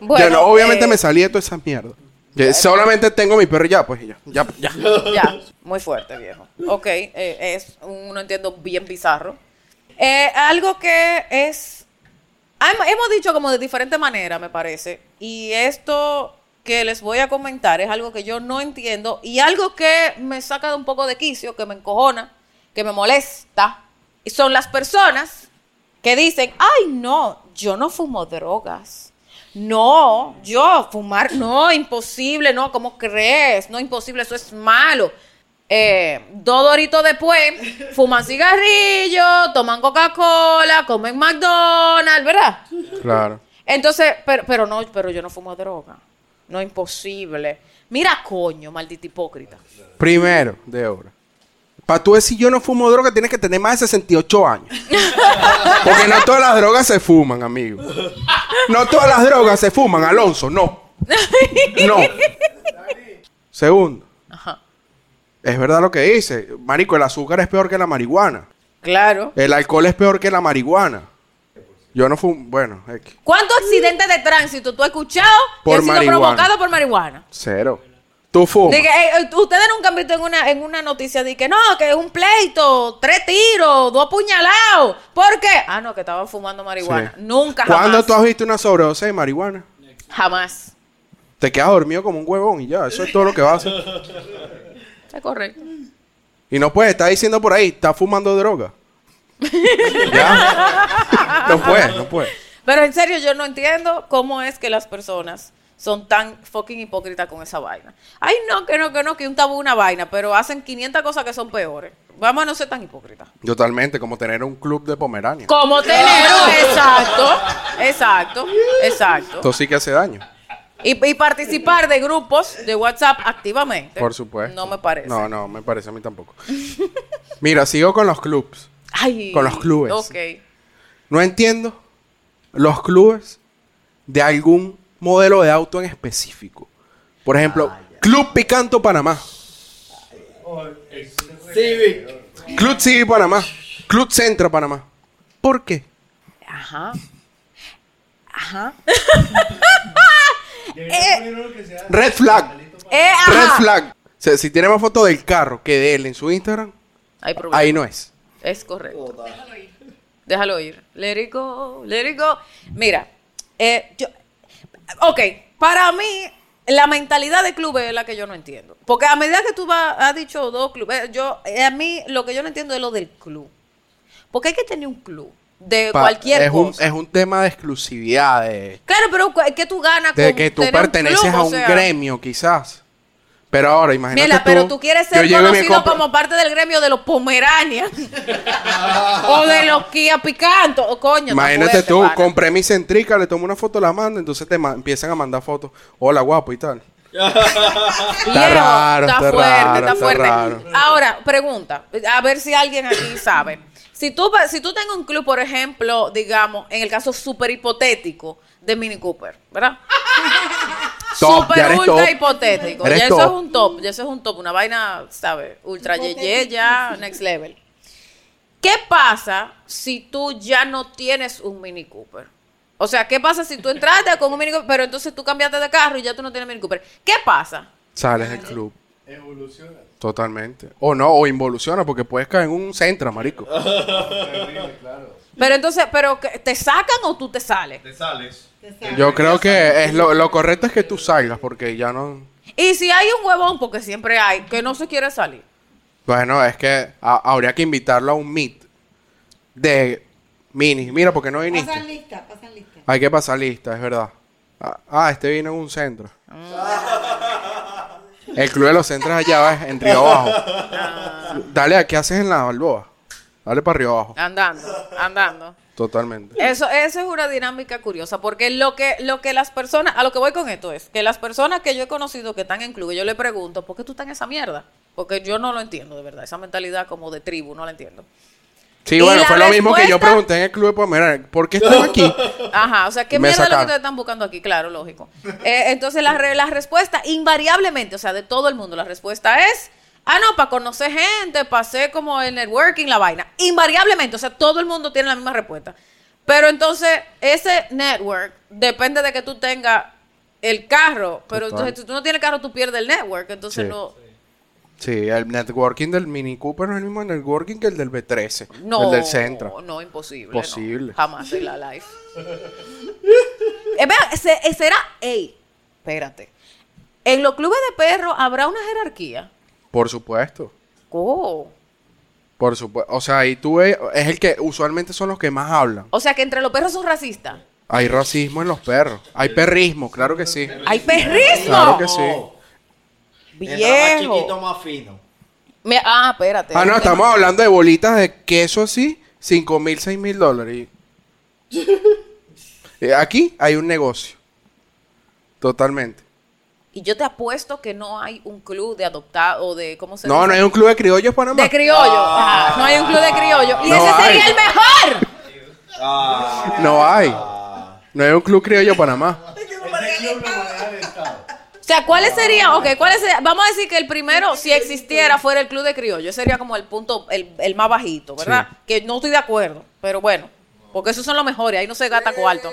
Bueno, 0.00 0.24
yo 0.24 0.30
no, 0.30 0.40
obviamente 0.42 0.86
eh, 0.86 0.88
me 0.88 0.96
salí 0.96 1.20
de 1.20 1.28
toda 1.28 1.40
esa 1.40 1.58
mierda. 1.62 1.90
Yo 2.34 2.54
solamente 2.54 3.10
tengo 3.10 3.36
mi 3.36 3.46
perro 3.46 3.66
y 3.66 3.68
ya, 3.68 3.86
pues 3.86 4.00
ya, 4.06 4.16
ya, 4.24 4.46
ya. 4.58 4.70
Ya, 5.12 5.40
muy 5.68 5.80
fuerte, 5.80 6.16
viejo. 6.16 6.48
Ok, 6.66 6.86
eh, 6.86 7.12
es 7.54 7.78
un, 7.82 8.12
no 8.12 8.20
entiendo, 8.20 8.52
bien 8.52 8.84
bizarro. 8.84 9.36
Eh, 9.96 10.30
algo 10.34 10.78
que 10.78 11.24
es... 11.30 11.86
hem- 12.58 12.86
Hemos 12.88 13.10
dicho 13.10 13.32
como 13.32 13.50
de 13.50 13.58
diferente 13.58 13.98
manera, 13.98 14.38
me 14.38 14.48
parece. 14.50 15.00
Y 15.20 15.52
esto 15.52 16.34
que 16.64 16.84
les 16.84 17.00
voy 17.00 17.18
a 17.18 17.28
comentar 17.28 17.80
es 17.80 17.88
algo 17.88 18.12
que 18.12 18.24
yo 18.24 18.40
no 18.40 18.60
entiendo 18.60 19.20
y 19.22 19.38
algo 19.38 19.74
que 19.74 20.14
me 20.18 20.42
saca 20.42 20.70
de 20.70 20.76
un 20.76 20.84
poco 20.84 21.06
de 21.06 21.16
quicio, 21.16 21.56
que 21.56 21.64
me 21.66 21.74
encojona, 21.74 22.32
que 22.74 22.84
me 22.84 22.92
molesta. 22.92 23.82
Y 24.24 24.30
son 24.30 24.52
las 24.52 24.66
personas 24.68 25.48
que 26.02 26.14
dicen, 26.14 26.52
ay, 26.58 26.86
no, 26.88 27.42
yo 27.54 27.76
no 27.76 27.90
fumo 27.90 28.26
drogas. 28.26 29.12
No, 29.54 30.36
yo 30.44 30.88
fumar, 30.92 31.32
no, 31.32 31.72
imposible, 31.72 32.52
no, 32.52 32.70
¿cómo 32.70 32.98
crees? 32.98 33.70
No, 33.70 33.80
imposible, 33.80 34.22
eso 34.22 34.34
es 34.34 34.52
malo. 34.52 35.10
Eh, 35.70 36.20
dos 36.32 36.64
doritos 36.64 37.04
después, 37.04 37.40
fuman 37.92 38.24
cigarrillos, 38.24 39.52
toman 39.52 39.80
Coca-Cola, 39.80 40.84
comen 40.86 41.18
McDonald's, 41.18 42.24
¿verdad? 42.24 42.58
Claro. 43.02 43.40
Entonces, 43.66 44.14
pero, 44.24 44.44
pero 44.46 44.66
no, 44.66 44.80
pero 44.92 45.10
yo 45.10 45.20
no 45.20 45.28
fumo 45.28 45.54
droga. 45.54 45.96
No, 46.48 46.62
imposible. 46.62 47.58
Mira, 47.90 48.20
coño, 48.24 48.72
maldito 48.72 49.06
hipócrita. 49.06 49.58
Primero, 49.98 50.56
de 50.64 50.86
obra. 50.86 51.10
Para 51.84 52.02
tú 52.02 52.14
decir 52.14 52.36
yo 52.38 52.50
no 52.50 52.60
fumo 52.60 52.90
droga, 52.90 53.12
tienes 53.12 53.30
que 53.30 53.38
tener 53.38 53.60
más 53.60 53.80
de 53.80 53.86
68 53.86 54.46
años. 54.46 54.68
Porque 55.84 56.08
no 56.08 56.22
todas 56.24 56.40
las 56.40 56.56
drogas 56.56 56.86
se 56.86 57.00
fuman, 57.00 57.42
amigo. 57.42 57.82
No 58.68 58.86
todas 58.86 59.08
las 59.08 59.24
drogas 59.24 59.60
se 59.60 59.70
fuman, 59.70 60.04
Alonso, 60.04 60.48
no. 60.50 60.88
No. 61.86 61.96
Segundo. 63.50 64.07
Es 65.48 65.58
verdad 65.58 65.80
lo 65.80 65.90
que 65.90 66.00
dice. 66.00 66.48
Marico, 66.60 66.96
el 66.96 67.02
azúcar 67.02 67.40
es 67.40 67.48
peor 67.48 67.70
que 67.70 67.78
la 67.78 67.86
marihuana. 67.86 68.46
Claro. 68.82 69.32
El 69.34 69.54
alcohol 69.54 69.86
es 69.86 69.94
peor 69.94 70.20
que 70.20 70.30
la 70.30 70.42
marihuana. 70.42 71.02
Yo 71.94 72.06
no 72.06 72.18
fumo. 72.18 72.44
Bueno, 72.48 72.82
X. 72.86 73.16
¿Cuántos 73.24 73.56
accidentes 73.56 74.06
de 74.08 74.18
tránsito 74.18 74.74
tú 74.74 74.82
has 74.82 74.90
escuchado 74.90 75.26
que 75.64 75.72
han 75.72 75.80
sido 75.80 75.94
marihuana. 75.94 76.18
provocados 76.18 76.56
por 76.58 76.68
marihuana? 76.68 77.24
Cero. 77.30 77.80
Tú 78.30 78.46
fumas. 78.46 78.72
De 78.72 78.82
que, 78.82 78.88
eh, 78.88 79.10
eh, 79.20 79.34
ustedes 79.34 79.64
nunca 79.74 79.88
han 79.88 79.94
visto 79.94 80.12
en 80.12 80.20
una, 80.20 80.50
en 80.50 80.62
una 80.62 80.82
noticia 80.82 81.24
de 81.24 81.34
que 81.34 81.48
no, 81.48 81.56
que 81.78 81.88
es 81.88 81.96
un 81.96 82.10
pleito, 82.10 82.98
tres 83.00 83.24
tiros, 83.24 83.90
dos 83.90 84.06
puñalados. 84.10 84.96
¿Por 85.14 85.40
qué? 85.40 85.64
Ah, 85.66 85.80
no, 85.80 85.94
que 85.94 86.00
estaban 86.00 86.28
fumando 86.28 86.62
marihuana. 86.62 87.14
Sí. 87.16 87.22
Nunca, 87.22 87.64
jamás. 87.64 87.80
¿Cuándo 87.80 88.04
tú 88.04 88.12
has 88.12 88.22
visto 88.22 88.44
una 88.44 88.58
sobredosis 88.58 89.06
de 89.06 89.12
marihuana? 89.14 89.64
Jamás. 90.10 90.72
Te 91.38 91.50
quedas 91.50 91.68
dormido 91.68 92.02
como 92.02 92.18
un 92.18 92.24
huevón 92.28 92.60
y 92.60 92.66
ya. 92.66 92.86
Eso 92.86 93.02
es 93.02 93.12
todo 93.12 93.24
lo 93.24 93.32
que 93.32 93.40
vas 93.40 93.64
a 93.64 93.68
hacer. 93.70 94.67
Es 95.18 95.22
correcto. 95.22 95.60
Y 96.48 96.60
no 96.60 96.72
puedes 96.72 96.92
estar 96.92 97.10
diciendo 97.10 97.40
por 97.40 97.52
ahí, 97.52 97.68
está 97.70 97.92
fumando 97.92 98.36
droga. 98.36 98.72
¿Ya? 100.12 101.46
No 101.48 101.60
puedes, 101.60 101.96
no 101.96 102.08
puedes. 102.08 102.30
Pero 102.64 102.84
en 102.84 102.92
serio, 102.92 103.18
yo 103.18 103.34
no 103.34 103.44
entiendo 103.44 104.06
cómo 104.08 104.42
es 104.42 104.60
que 104.60 104.70
las 104.70 104.86
personas 104.86 105.52
son 105.76 106.06
tan 106.06 106.38
fucking 106.44 106.78
hipócritas 106.78 107.26
con 107.26 107.42
esa 107.42 107.58
vaina. 107.58 107.92
Ay, 108.20 108.36
no, 108.48 108.64
que 108.64 108.78
no, 108.78 108.92
que 108.92 109.02
no, 109.02 109.16
que 109.16 109.26
un 109.26 109.34
tabú 109.34 109.58
una 109.58 109.74
vaina, 109.74 110.08
pero 110.08 110.36
hacen 110.36 110.62
500 110.62 111.02
cosas 111.02 111.24
que 111.24 111.32
son 111.32 111.50
peores. 111.50 111.92
Vamos 112.16 112.44
a 112.44 112.46
no 112.46 112.54
ser 112.54 112.68
tan 112.68 112.80
hipócritas. 112.80 113.28
Totalmente, 113.44 113.98
como 113.98 114.16
tener 114.16 114.44
un 114.44 114.54
club 114.54 114.86
de 114.86 114.96
Pomerania. 114.96 115.48
Como 115.48 115.82
tener, 115.82 116.26
exacto, 116.64 117.40
exacto, 117.80 118.46
exacto. 118.84 119.36
Esto 119.36 119.52
sí 119.52 119.66
que 119.66 119.74
hace 119.74 119.90
daño. 119.90 120.20
Y, 120.84 121.04
y 121.04 121.14
participar 121.14 121.88
de 121.88 121.98
grupos 122.00 122.56
de 122.64 122.74
WhatsApp 122.74 123.18
activamente. 123.24 123.98
Por 123.98 124.14
supuesto. 124.14 124.54
No 124.54 124.66
me 124.66 124.78
parece. 124.78 125.08
No, 125.08 125.28
no, 125.28 125.48
me 125.48 125.62
parece 125.62 125.88
a 125.88 125.92
mí 125.92 126.00
tampoco. 126.00 126.34
Mira, 127.40 127.66
sigo 127.66 127.92
con 127.92 128.06
los 128.06 128.20
clubs. 128.20 128.68
Ay, 128.92 129.32
Con 129.32 129.44
los 129.44 129.58
clubes. 129.58 129.92
Ok. 129.92 130.14
No 131.10 131.20
entiendo 131.20 131.80
los 132.52 132.82
clubes 132.82 133.38
de 134.06 134.22
algún 134.22 134.78
modelo 135.00 135.42
de 135.42 135.50
auto 135.50 135.80
en 135.80 135.86
específico. 135.86 136.68
Por 137.24 137.36
ejemplo, 137.36 137.72
Club 138.00 138.32
Picanto 138.32 138.80
Panamá, 138.80 139.18
Civic. 141.52 142.56
Club 142.56 142.80
Civi 142.80 143.04
Panamá, 143.04 143.44
Club 143.86 144.10
Centro 144.10 144.50
Panamá. 144.50 144.84
¿Por 145.40 145.64
qué? 145.64 145.84
Ajá. 146.46 146.92
Ajá. 148.32 148.72
Red 150.74 152.12
Flag. 152.12 152.60
Eh. 152.90 153.12
Red 153.26 153.48
Flag. 153.58 153.94
O 153.96 154.20
sea, 154.20 154.36
si 154.36 154.50
tiene 154.50 154.68
más 154.68 154.80
fotos 154.80 155.06
del 155.06 155.24
carro 155.24 155.62
que 155.62 155.78
de 155.78 155.94
él 155.94 156.06
en 156.06 156.14
su 156.14 156.30
Instagram, 156.30 156.72
Hay 157.20 157.34
problema. 157.34 157.56
ahí 157.58 157.72
no 157.72 157.84
es. 157.84 158.12
Es 158.42 158.64
correcto. 158.64 159.24
Déjalo 160.26 160.60
ir. 160.60 160.82
Let 160.94 161.20
it 161.22 161.32
go, 161.32 161.82
let 161.86 162.08
it 162.08 162.18
go. 162.18 162.38
Mira, 162.72 163.08
eh, 163.58 163.94
yo, 163.96 164.06
ok, 165.02 165.20
para 165.58 165.90
mí 165.92 166.04
la 166.66 166.86
mentalidad 166.86 167.42
de 167.42 167.54
clubes 167.54 167.84
es 167.84 167.94
la 167.94 168.04
que 168.04 168.16
yo 168.16 168.26
no 168.26 168.34
entiendo. 168.34 168.76
Porque 168.84 169.06
a 169.06 169.16
medida 169.16 169.42
que 169.46 169.52
tú 169.54 169.66
vas, 169.66 169.96
has 169.98 170.14
dicho 170.14 170.50
dos 170.50 170.72
clubes, 170.72 171.10
yo, 171.12 171.40
eh, 171.44 171.62
a 171.64 171.70
mí 171.70 172.02
lo 172.08 172.24
que 172.24 172.34
yo 172.34 172.42
no 172.42 172.48
entiendo 172.48 172.74
es 172.74 172.80
lo 172.80 172.90
del 172.90 173.08
club. 173.08 173.48
Porque 174.30 174.48
hay 174.48 174.54
que 174.54 174.64
tener 174.64 174.86
un 174.86 174.96
club 174.96 175.32
de 175.60 175.90
Pa- 175.92 176.00
cualquier 176.00 176.42
es 176.42 176.50
un, 176.52 176.66
cosa. 176.68 176.84
es 176.86 176.92
un 176.92 177.06
tema 177.06 177.42
de 177.42 177.48
exclusividad, 177.48 178.42
de, 178.42 178.80
Claro, 178.84 179.06
pero 179.10 179.32
¿qué 179.54 179.66
tú 179.66 179.80
ganas 179.80 180.14
de 180.14 180.28
con 180.30 180.36
que 180.36 180.50
tú 180.50 180.62
tener 180.62 180.74
un 180.74 180.80
perteneces 180.80 181.20
club? 181.20 181.34
a 181.34 181.40
O 181.42 181.44
un 181.46 181.50
sea, 181.50 181.68
gremio, 181.68 182.20
quizás. 182.20 182.82
Pero 183.50 183.70
ahora, 183.70 183.94
imagínate 183.94 184.22
Mira, 184.28 184.38
tú, 184.38 184.44
pero 184.44 184.68
tú 184.68 184.78
quieres 184.78 185.06
ser 185.06 185.26
conocido 185.30 185.82
como 185.82 186.12
parte 186.12 186.34
del 186.34 186.50
gremio 186.50 186.82
de 186.82 186.90
los 186.90 187.00
Pomeranias 187.00 187.90
o 189.26 189.46
de 189.46 189.64
los 189.64 189.86
Kia 189.86 190.18
Picanto. 190.18 190.86
O 190.86 191.00
coño, 191.00 191.28
está 191.28 191.32
Imagínate 191.32 191.82
tú, 191.82 192.06
compré 192.14 192.50
mi 192.50 192.62
centrica, 192.62 193.16
le 193.16 193.26
tomo 193.26 193.46
una 193.46 193.56
foto, 193.56 193.80
la 193.80 193.90
mando, 193.92 194.20
entonces 194.20 194.46
te 194.46 194.58
ma- 194.58 194.72
empiezan 194.74 195.10
a 195.10 195.14
mandar 195.14 195.40
fotos. 195.40 195.70
Hola, 195.98 196.20
guapo 196.20 196.52
y 196.52 196.58
tal. 196.58 196.82
Viejo, 197.12 198.54
raro, 198.54 199.06
está, 199.06 199.16
está 199.16 199.32
fuerte, 199.32 199.36
raro, 199.38 199.78
está 199.78 199.92
está 199.92 199.94
fuerte. 199.94 200.22
raro. 200.22 200.62
Ahora, 200.74 201.18
pregunta, 201.24 201.84
a 202.14 202.20
ver 202.20 202.40
si 202.40 202.52
alguien 202.52 202.84
aquí 202.86 203.16
sabe. 203.16 203.60
Si 203.98 204.12
tú, 204.12 204.30
si 204.48 204.60
tú 204.60 204.72
tengas 204.72 204.96
un 204.96 205.02
club, 205.02 205.24
por 205.24 205.40
ejemplo, 205.40 206.10
digamos, 206.10 206.68
en 206.70 206.82
el 206.82 206.88
caso 206.88 207.12
súper 207.12 207.50
hipotético 207.50 208.38
de 208.60 208.76
Mini 208.76 208.96
Cooper, 208.96 209.36
¿verdad? 209.50 209.76
Top, 211.18 211.50
eres 211.56 211.76
ultra 211.76 212.06
top. 212.06 212.10
hipotético. 212.12 212.86
Eres 212.86 212.98
ya 213.00 213.06
eso 213.06 213.16
top. 213.16 213.24
es 213.24 213.32
un 213.32 213.50
top, 213.50 213.80
ya 213.80 213.90
eso 213.90 214.02
es 214.02 214.08
un 214.08 214.22
top, 214.22 214.38
una 214.38 214.52
vaina, 214.52 215.06
¿sabes? 215.10 215.58
Ultra 215.64 215.96
yeye 215.96 216.46
ya, 216.46 216.96
next 217.00 217.20
level. 217.20 217.56
¿Qué 218.60 218.70
pasa 218.88 219.52
si 219.66 219.98
tú 219.98 220.38
ya 220.38 220.64
no 220.64 220.92
tienes 220.92 221.40
un 221.40 221.60
Mini 221.60 221.84
Cooper? 221.86 222.28
O 222.76 222.86
sea, 222.86 223.08
¿qué 223.08 223.18
pasa 223.18 223.44
si 223.44 223.56
tú 223.56 223.68
entraste 223.68 224.16
con 224.16 224.32
un 224.32 224.38
Mini 224.38 224.52
Cooper, 224.52 224.68
pero 224.68 224.84
entonces 224.84 225.12
tú 225.12 225.24
cambiaste 225.24 225.58
de 225.58 225.70
carro 225.70 225.98
y 225.98 226.02
ya 226.02 226.14
tú 226.14 226.22
no 226.22 226.30
tienes 226.30 226.46
Mini 226.46 226.60
Cooper? 226.60 226.84
¿Qué 227.02 227.14
pasa? 227.24 227.68
Sales 227.94 228.30
del 228.30 228.38
club. 228.42 228.72
Totalmente. 229.98 230.68
O 230.80 230.94
no, 230.94 231.10
o 231.10 231.26
involuciona, 231.26 231.84
porque 231.84 232.04
puedes 232.04 232.28
caer 232.28 232.44
en 232.44 232.50
un 232.50 232.72
centro, 232.74 233.10
marico. 233.12 233.46
Pero 235.38 235.54
entonces, 235.54 235.86
pero 235.92 236.18
que- 236.18 236.40
¿te 236.40 236.52
sacan 236.56 236.96
o 237.04 237.16
tú 237.16 237.28
te 237.30 237.38
sales? 237.38 237.80
Te 237.80 237.94
sales. 237.94 238.48
Yo 238.96 239.14
creo 239.14 239.38
que 239.38 239.84
es 239.84 239.94
lo, 239.94 240.12
lo 240.12 240.30
correcto 240.32 240.66
es 240.66 240.72
que 240.72 240.82
tú 240.82 240.98
salgas, 240.98 241.38
porque 241.38 241.76
ya 241.76 241.92
no... 241.92 242.22
Y 242.56 242.74
si 242.74 242.90
hay 242.90 243.06
un 243.20 243.24
huevón, 243.24 243.56
porque 243.60 243.80
siempre 243.80 244.18
hay, 244.18 244.40
que 244.42 244.62
no 244.62 244.74
se 244.74 244.88
quiere 244.88 245.12
salir. 245.12 245.42
Bueno, 246.04 246.44
es 246.44 246.56
que 246.56 246.88
a- 247.00 247.30
habría 247.32 247.54
que 247.54 247.62
invitarlo 247.62 248.10
a 248.10 248.14
un 248.16 248.32
meet 248.32 248.64
de 249.54 250.04
mini. 250.52 250.90
Mira, 250.90 251.12
porque 251.12 251.30
no 251.30 251.38
viniste? 251.40 251.68
Pasan 251.70 251.86
lista, 251.86 252.26
pasan 252.26 252.54
lista. 252.56 252.80
Hay 252.86 252.98
que 252.98 253.10
pasar 253.10 253.38
lista, 253.38 253.74
es 253.74 253.80
verdad. 253.80 254.10
Ah, 254.60 254.80
ah, 254.90 255.10
este 255.12 255.30
vino 255.30 255.52
en 255.52 255.56
un 255.56 255.70
centro. 255.70 256.10
El 258.38 258.52
club 258.52 258.66
de 258.68 258.72
los 258.72 258.86
centros 258.86 259.12
allá 259.12 259.40
va 259.40 259.66
en 259.66 259.80
Río 259.80 260.06
Abajo. 260.06 260.30
Dale, 261.52 261.84
¿qué 261.88 261.96
haces 261.96 262.20
en 262.20 262.28
la 262.28 262.44
Balboa? 262.44 262.88
Dale 263.44 263.62
para 263.62 263.78
Río 263.78 263.90
Abajo. 263.90 264.14
Andando, 264.16 264.88
andando. 264.96 265.56
Totalmente. 265.74 266.36
Eso, 266.38 266.68
eso 266.70 267.00
es 267.00 267.06
una 267.06 267.26
dinámica 267.26 267.80
curiosa, 267.80 268.20
porque 268.20 268.50
lo 268.50 268.76
que, 268.76 268.94
lo 269.00 269.20
que 269.20 269.32
las 269.32 269.50
personas, 269.50 269.94
a 269.96 270.04
lo 270.04 270.12
que 270.12 270.20
voy 270.20 270.30
con 270.30 270.48
esto 270.48 270.70
es, 270.70 270.88
que 270.88 271.02
las 271.02 271.18
personas 271.18 271.62
que 271.62 271.74
yo 271.74 271.82
he 271.82 271.88
conocido 271.88 272.32
que 272.32 272.42
están 272.42 272.62
en 272.62 272.72
club, 272.74 272.92
yo 272.92 273.04
le 273.04 273.16
pregunto, 273.16 273.66
¿por 273.66 273.74
qué 273.74 273.82
tú 273.82 273.90
estás 273.90 274.06
en 274.06 274.12
esa 274.12 274.28
mierda? 274.28 274.64
Porque 274.94 275.20
yo 275.20 275.40
no 275.40 275.52
lo 275.52 275.60
entiendo, 275.60 275.96
de 275.96 276.02
verdad, 276.02 276.22
esa 276.22 276.38
mentalidad 276.38 276.86
como 276.86 277.10
de 277.10 277.20
tribu, 277.20 277.56
no 277.56 277.64
la 277.64 277.72
entiendo. 277.72 278.04
Sí, 278.88 278.96
Y 278.96 279.00
bueno, 279.00 279.24
fue 279.24 279.36
lo 279.38 279.48
mismo 279.48 279.74
que 279.74 279.86
yo 279.88 279.98
pregunté 280.00 280.36
en 280.36 280.42
el 280.44 280.50
club 280.50 280.66
de 280.68 280.72
Pomerania. 280.72 281.26
¿Por 281.30 281.48
qué 281.48 281.58
están 281.58 281.82
aquí? 281.82 282.12
Ajá, 282.52 282.88
o 282.88 282.90
sea, 282.90 283.06
¿qué 283.06 283.18
Me 283.18 283.28
mierda 283.28 283.44
es 283.44 283.50
lo 283.50 283.56
que 283.56 283.60
ustedes 283.62 283.78
están 283.78 283.96
buscando 283.96 284.24
aquí? 284.24 284.40
Claro, 284.40 284.70
lógico. 284.70 285.08
Eh, 285.44 285.64
entonces, 285.66 286.02
la, 286.02 286.14
re- 286.14 286.34
la 286.34 286.46
respuesta, 286.46 287.02
invariablemente, 287.04 287.94
o 287.96 287.98
sea, 287.98 288.12
de 288.12 288.22
todo 288.22 288.48
el 288.48 288.54
mundo, 288.54 288.76
la 288.76 288.84
respuesta 288.84 289.44
es, 289.46 289.70
ah, 290.04 290.18
no, 290.20 290.36
para 290.36 290.48
conocer 290.50 290.90
gente, 290.92 291.44
pasé 291.44 291.90
como 291.90 292.20
el 292.22 292.34
networking, 292.34 292.86
la 292.86 292.98
vaina. 292.98 293.26
Invariablemente, 293.38 294.16
o 294.16 294.18
sea, 294.18 294.30
todo 294.30 294.60
el 294.60 294.66
mundo 294.66 294.92
tiene 294.92 295.08
la 295.08 295.14
misma 295.16 295.32
respuesta. 295.32 295.74
Pero 296.24 296.48
entonces, 296.48 297.00
ese 297.20 297.66
network 297.70 298.32
depende 298.50 299.02
de 299.02 299.12
que 299.12 299.22
tú 299.22 299.36
tengas 299.36 299.84
el 300.40 300.66
carro, 300.66 301.22
pero 301.28 301.48
Total. 301.48 301.66
entonces 301.68 301.80
si 301.82 301.86
tú 301.86 301.92
no 301.92 302.02
tienes 302.02 302.20
carro, 302.20 302.40
tú 302.40 302.52
pierdes 302.52 302.80
el 302.80 302.86
network, 302.88 303.28
entonces 303.30 303.64
Sí. 303.64 303.68
no... 303.68 303.90
Sí, 303.90 304.07
el 304.86 305.28
networking 305.28 305.90
del 305.90 306.06
Mini 306.06 306.36
Cooper 306.36 306.68
no 306.68 306.74
es 306.76 306.78
el 306.78 306.84
mismo 306.84 307.02
networking 307.04 307.56
que 307.58 307.66
el 307.66 307.76
del 307.76 307.90
B13. 307.90 308.48
No, 308.64 308.84
El 308.84 308.90
del 308.92 309.04
Centra. 309.04 309.50
no, 309.64 309.82
imposible. 309.82 310.32
Posible. 310.32 310.88
no. 310.92 310.94
Jamás 310.96 311.32
en 311.32 311.44
la 311.44 311.72
life. 311.72 311.86
Eh, 313.78 313.86
vea, 313.86 313.98
ese- 314.12 314.38
ese 314.44 314.66
era, 314.66 314.76
ey, 315.00 315.36
espérate. 315.78 316.28
En 317.04 317.22
los 317.22 317.34
clubes 317.34 317.58
de 317.70 317.76
perros 317.76 318.14
habrá 318.16 318.46
una 318.48 318.58
jerarquía. 318.68 319.30
Por 319.70 319.88
supuesto. 319.88 320.52
Oh. 320.90 321.48
Por 322.36 322.56
supuesto. 322.56 322.92
O 322.92 323.00
sea, 323.00 323.18
ahí 323.20 323.36
tú 323.36 323.56
ves, 323.56 323.76
es 323.94 324.06
el 324.08 324.18
que 324.20 324.36
usualmente 324.38 324.92
son 324.92 325.08
los 325.08 325.18
que 325.18 325.30
más 325.30 325.50
hablan. 325.50 325.86
O 325.90 326.00
sea 326.00 326.14
que 326.14 326.22
entre 326.22 326.40
los 326.40 326.52
perros 326.52 326.72
son 326.72 326.84
racistas. 326.86 327.40
Hay 327.68 327.88
racismo 327.88 328.42
en 328.42 328.48
los 328.48 328.60
perros. 328.60 329.00
Hay 329.12 329.30
perrismo, 329.30 329.90
claro 329.90 330.16
que 330.16 330.26
sí. 330.26 330.48
¡Hay 330.66 330.80
perrismo! 330.80 331.46
Claro 331.46 331.78
que 331.78 331.88
sí. 331.88 332.02
Mientras 333.38 333.70
más 333.70 333.90
chiquito, 334.00 334.14
¡Viejo! 334.26 334.40
más 334.40 334.62
fino. 334.62 335.00
Me- 335.64 335.80
ah, 335.84 336.10
espérate. 336.12 336.54
Ah, 336.56 336.64
no, 336.64 336.76
estamos 336.76 337.06
hablando 337.06 337.42
de 337.42 337.48
bolitas 337.48 337.96
de 337.96 338.14
queso 338.24 338.62
así, 338.62 339.02
5 339.20 339.58
mil, 339.60 339.78
6 339.78 339.98
mil 339.98 340.18
dólares. 340.18 340.68
Y- 341.50 341.66
Eh, 342.80 342.94
Aquí 342.94 343.34
hay 343.40 343.56
un 343.56 343.66
negocio. 343.66 344.16
Totalmente. 345.40 346.00
Y 346.72 346.82
yo 346.82 346.96
te 346.96 347.02
apuesto 347.02 347.60
que 347.60 347.74
no 347.74 348.00
hay 348.00 348.20
un 348.22 348.38
club 348.40 348.76
de 348.76 348.84
adoptado 348.84 349.44
o 349.46 349.54
de, 349.56 349.76
¿cómo 349.76 349.96
se 349.96 350.06
No, 350.06 350.14
dice? 350.14 350.26
no 350.28 350.34
hay 350.34 350.40
un 350.42 350.50
club 350.50 350.68
de 350.68 350.76
criollos 350.76 351.12
Panamá. 351.12 351.42
De 351.42 351.50
criollo. 351.50 351.76
Ajá, 351.98 352.56
no 352.56 352.64
hay 352.64 352.78
un 352.78 352.86
club 352.86 353.00
de 353.00 353.10
criollo. 353.10 353.58
Y 353.64 353.70
No 353.70 353.76
ese 353.76 353.88
hay. 353.88 354.04
sería 354.06 354.26
el 354.28 354.34
mejor. 354.36 355.08
Ah, 355.80 356.56
No 356.60 356.86
hay. 356.86 357.08
No 357.94 358.04
hay 358.04 358.10
un 358.12 358.20
club 358.20 358.42
criollo 358.44 358.76
Panamá. 358.76 359.18
O 361.68 361.70
sea, 361.70 361.84
¿cuáles 361.84 362.14
serían? 362.14 362.52
Ok, 362.52 362.64
¿cuáles 362.78 362.98
serían? 362.98 363.22
Vamos 363.22 363.44
a 363.44 363.48
decir 363.50 363.68
que 363.68 363.76
el 363.76 363.86
primero, 363.86 364.34
si 364.36 364.50
existiera, 364.50 365.18
fuera 365.18 365.42
el 365.42 365.48
club 365.48 365.62
de 365.64 365.74
criollo. 365.74 366.10
Sería 366.14 366.38
como 366.38 366.56
el 366.56 366.64
punto, 366.64 367.06
el, 367.10 367.28
el 367.36 367.54
más 367.54 367.68
bajito, 367.68 368.16
¿verdad? 368.16 368.48
Que 368.66 368.80
no 368.80 368.94
estoy 368.96 369.10
de 369.10 369.18
acuerdo, 369.18 369.62
pero 369.82 370.00
bueno. 370.00 370.30
Porque 370.72 370.92
esos 370.92 371.04
son 371.04 371.14
los 371.14 371.26
mejores, 371.26 371.60
ahí 371.60 371.66
no 371.66 371.74
se 371.74 371.90
gasta 371.90 372.14
cuarto. 372.14 372.50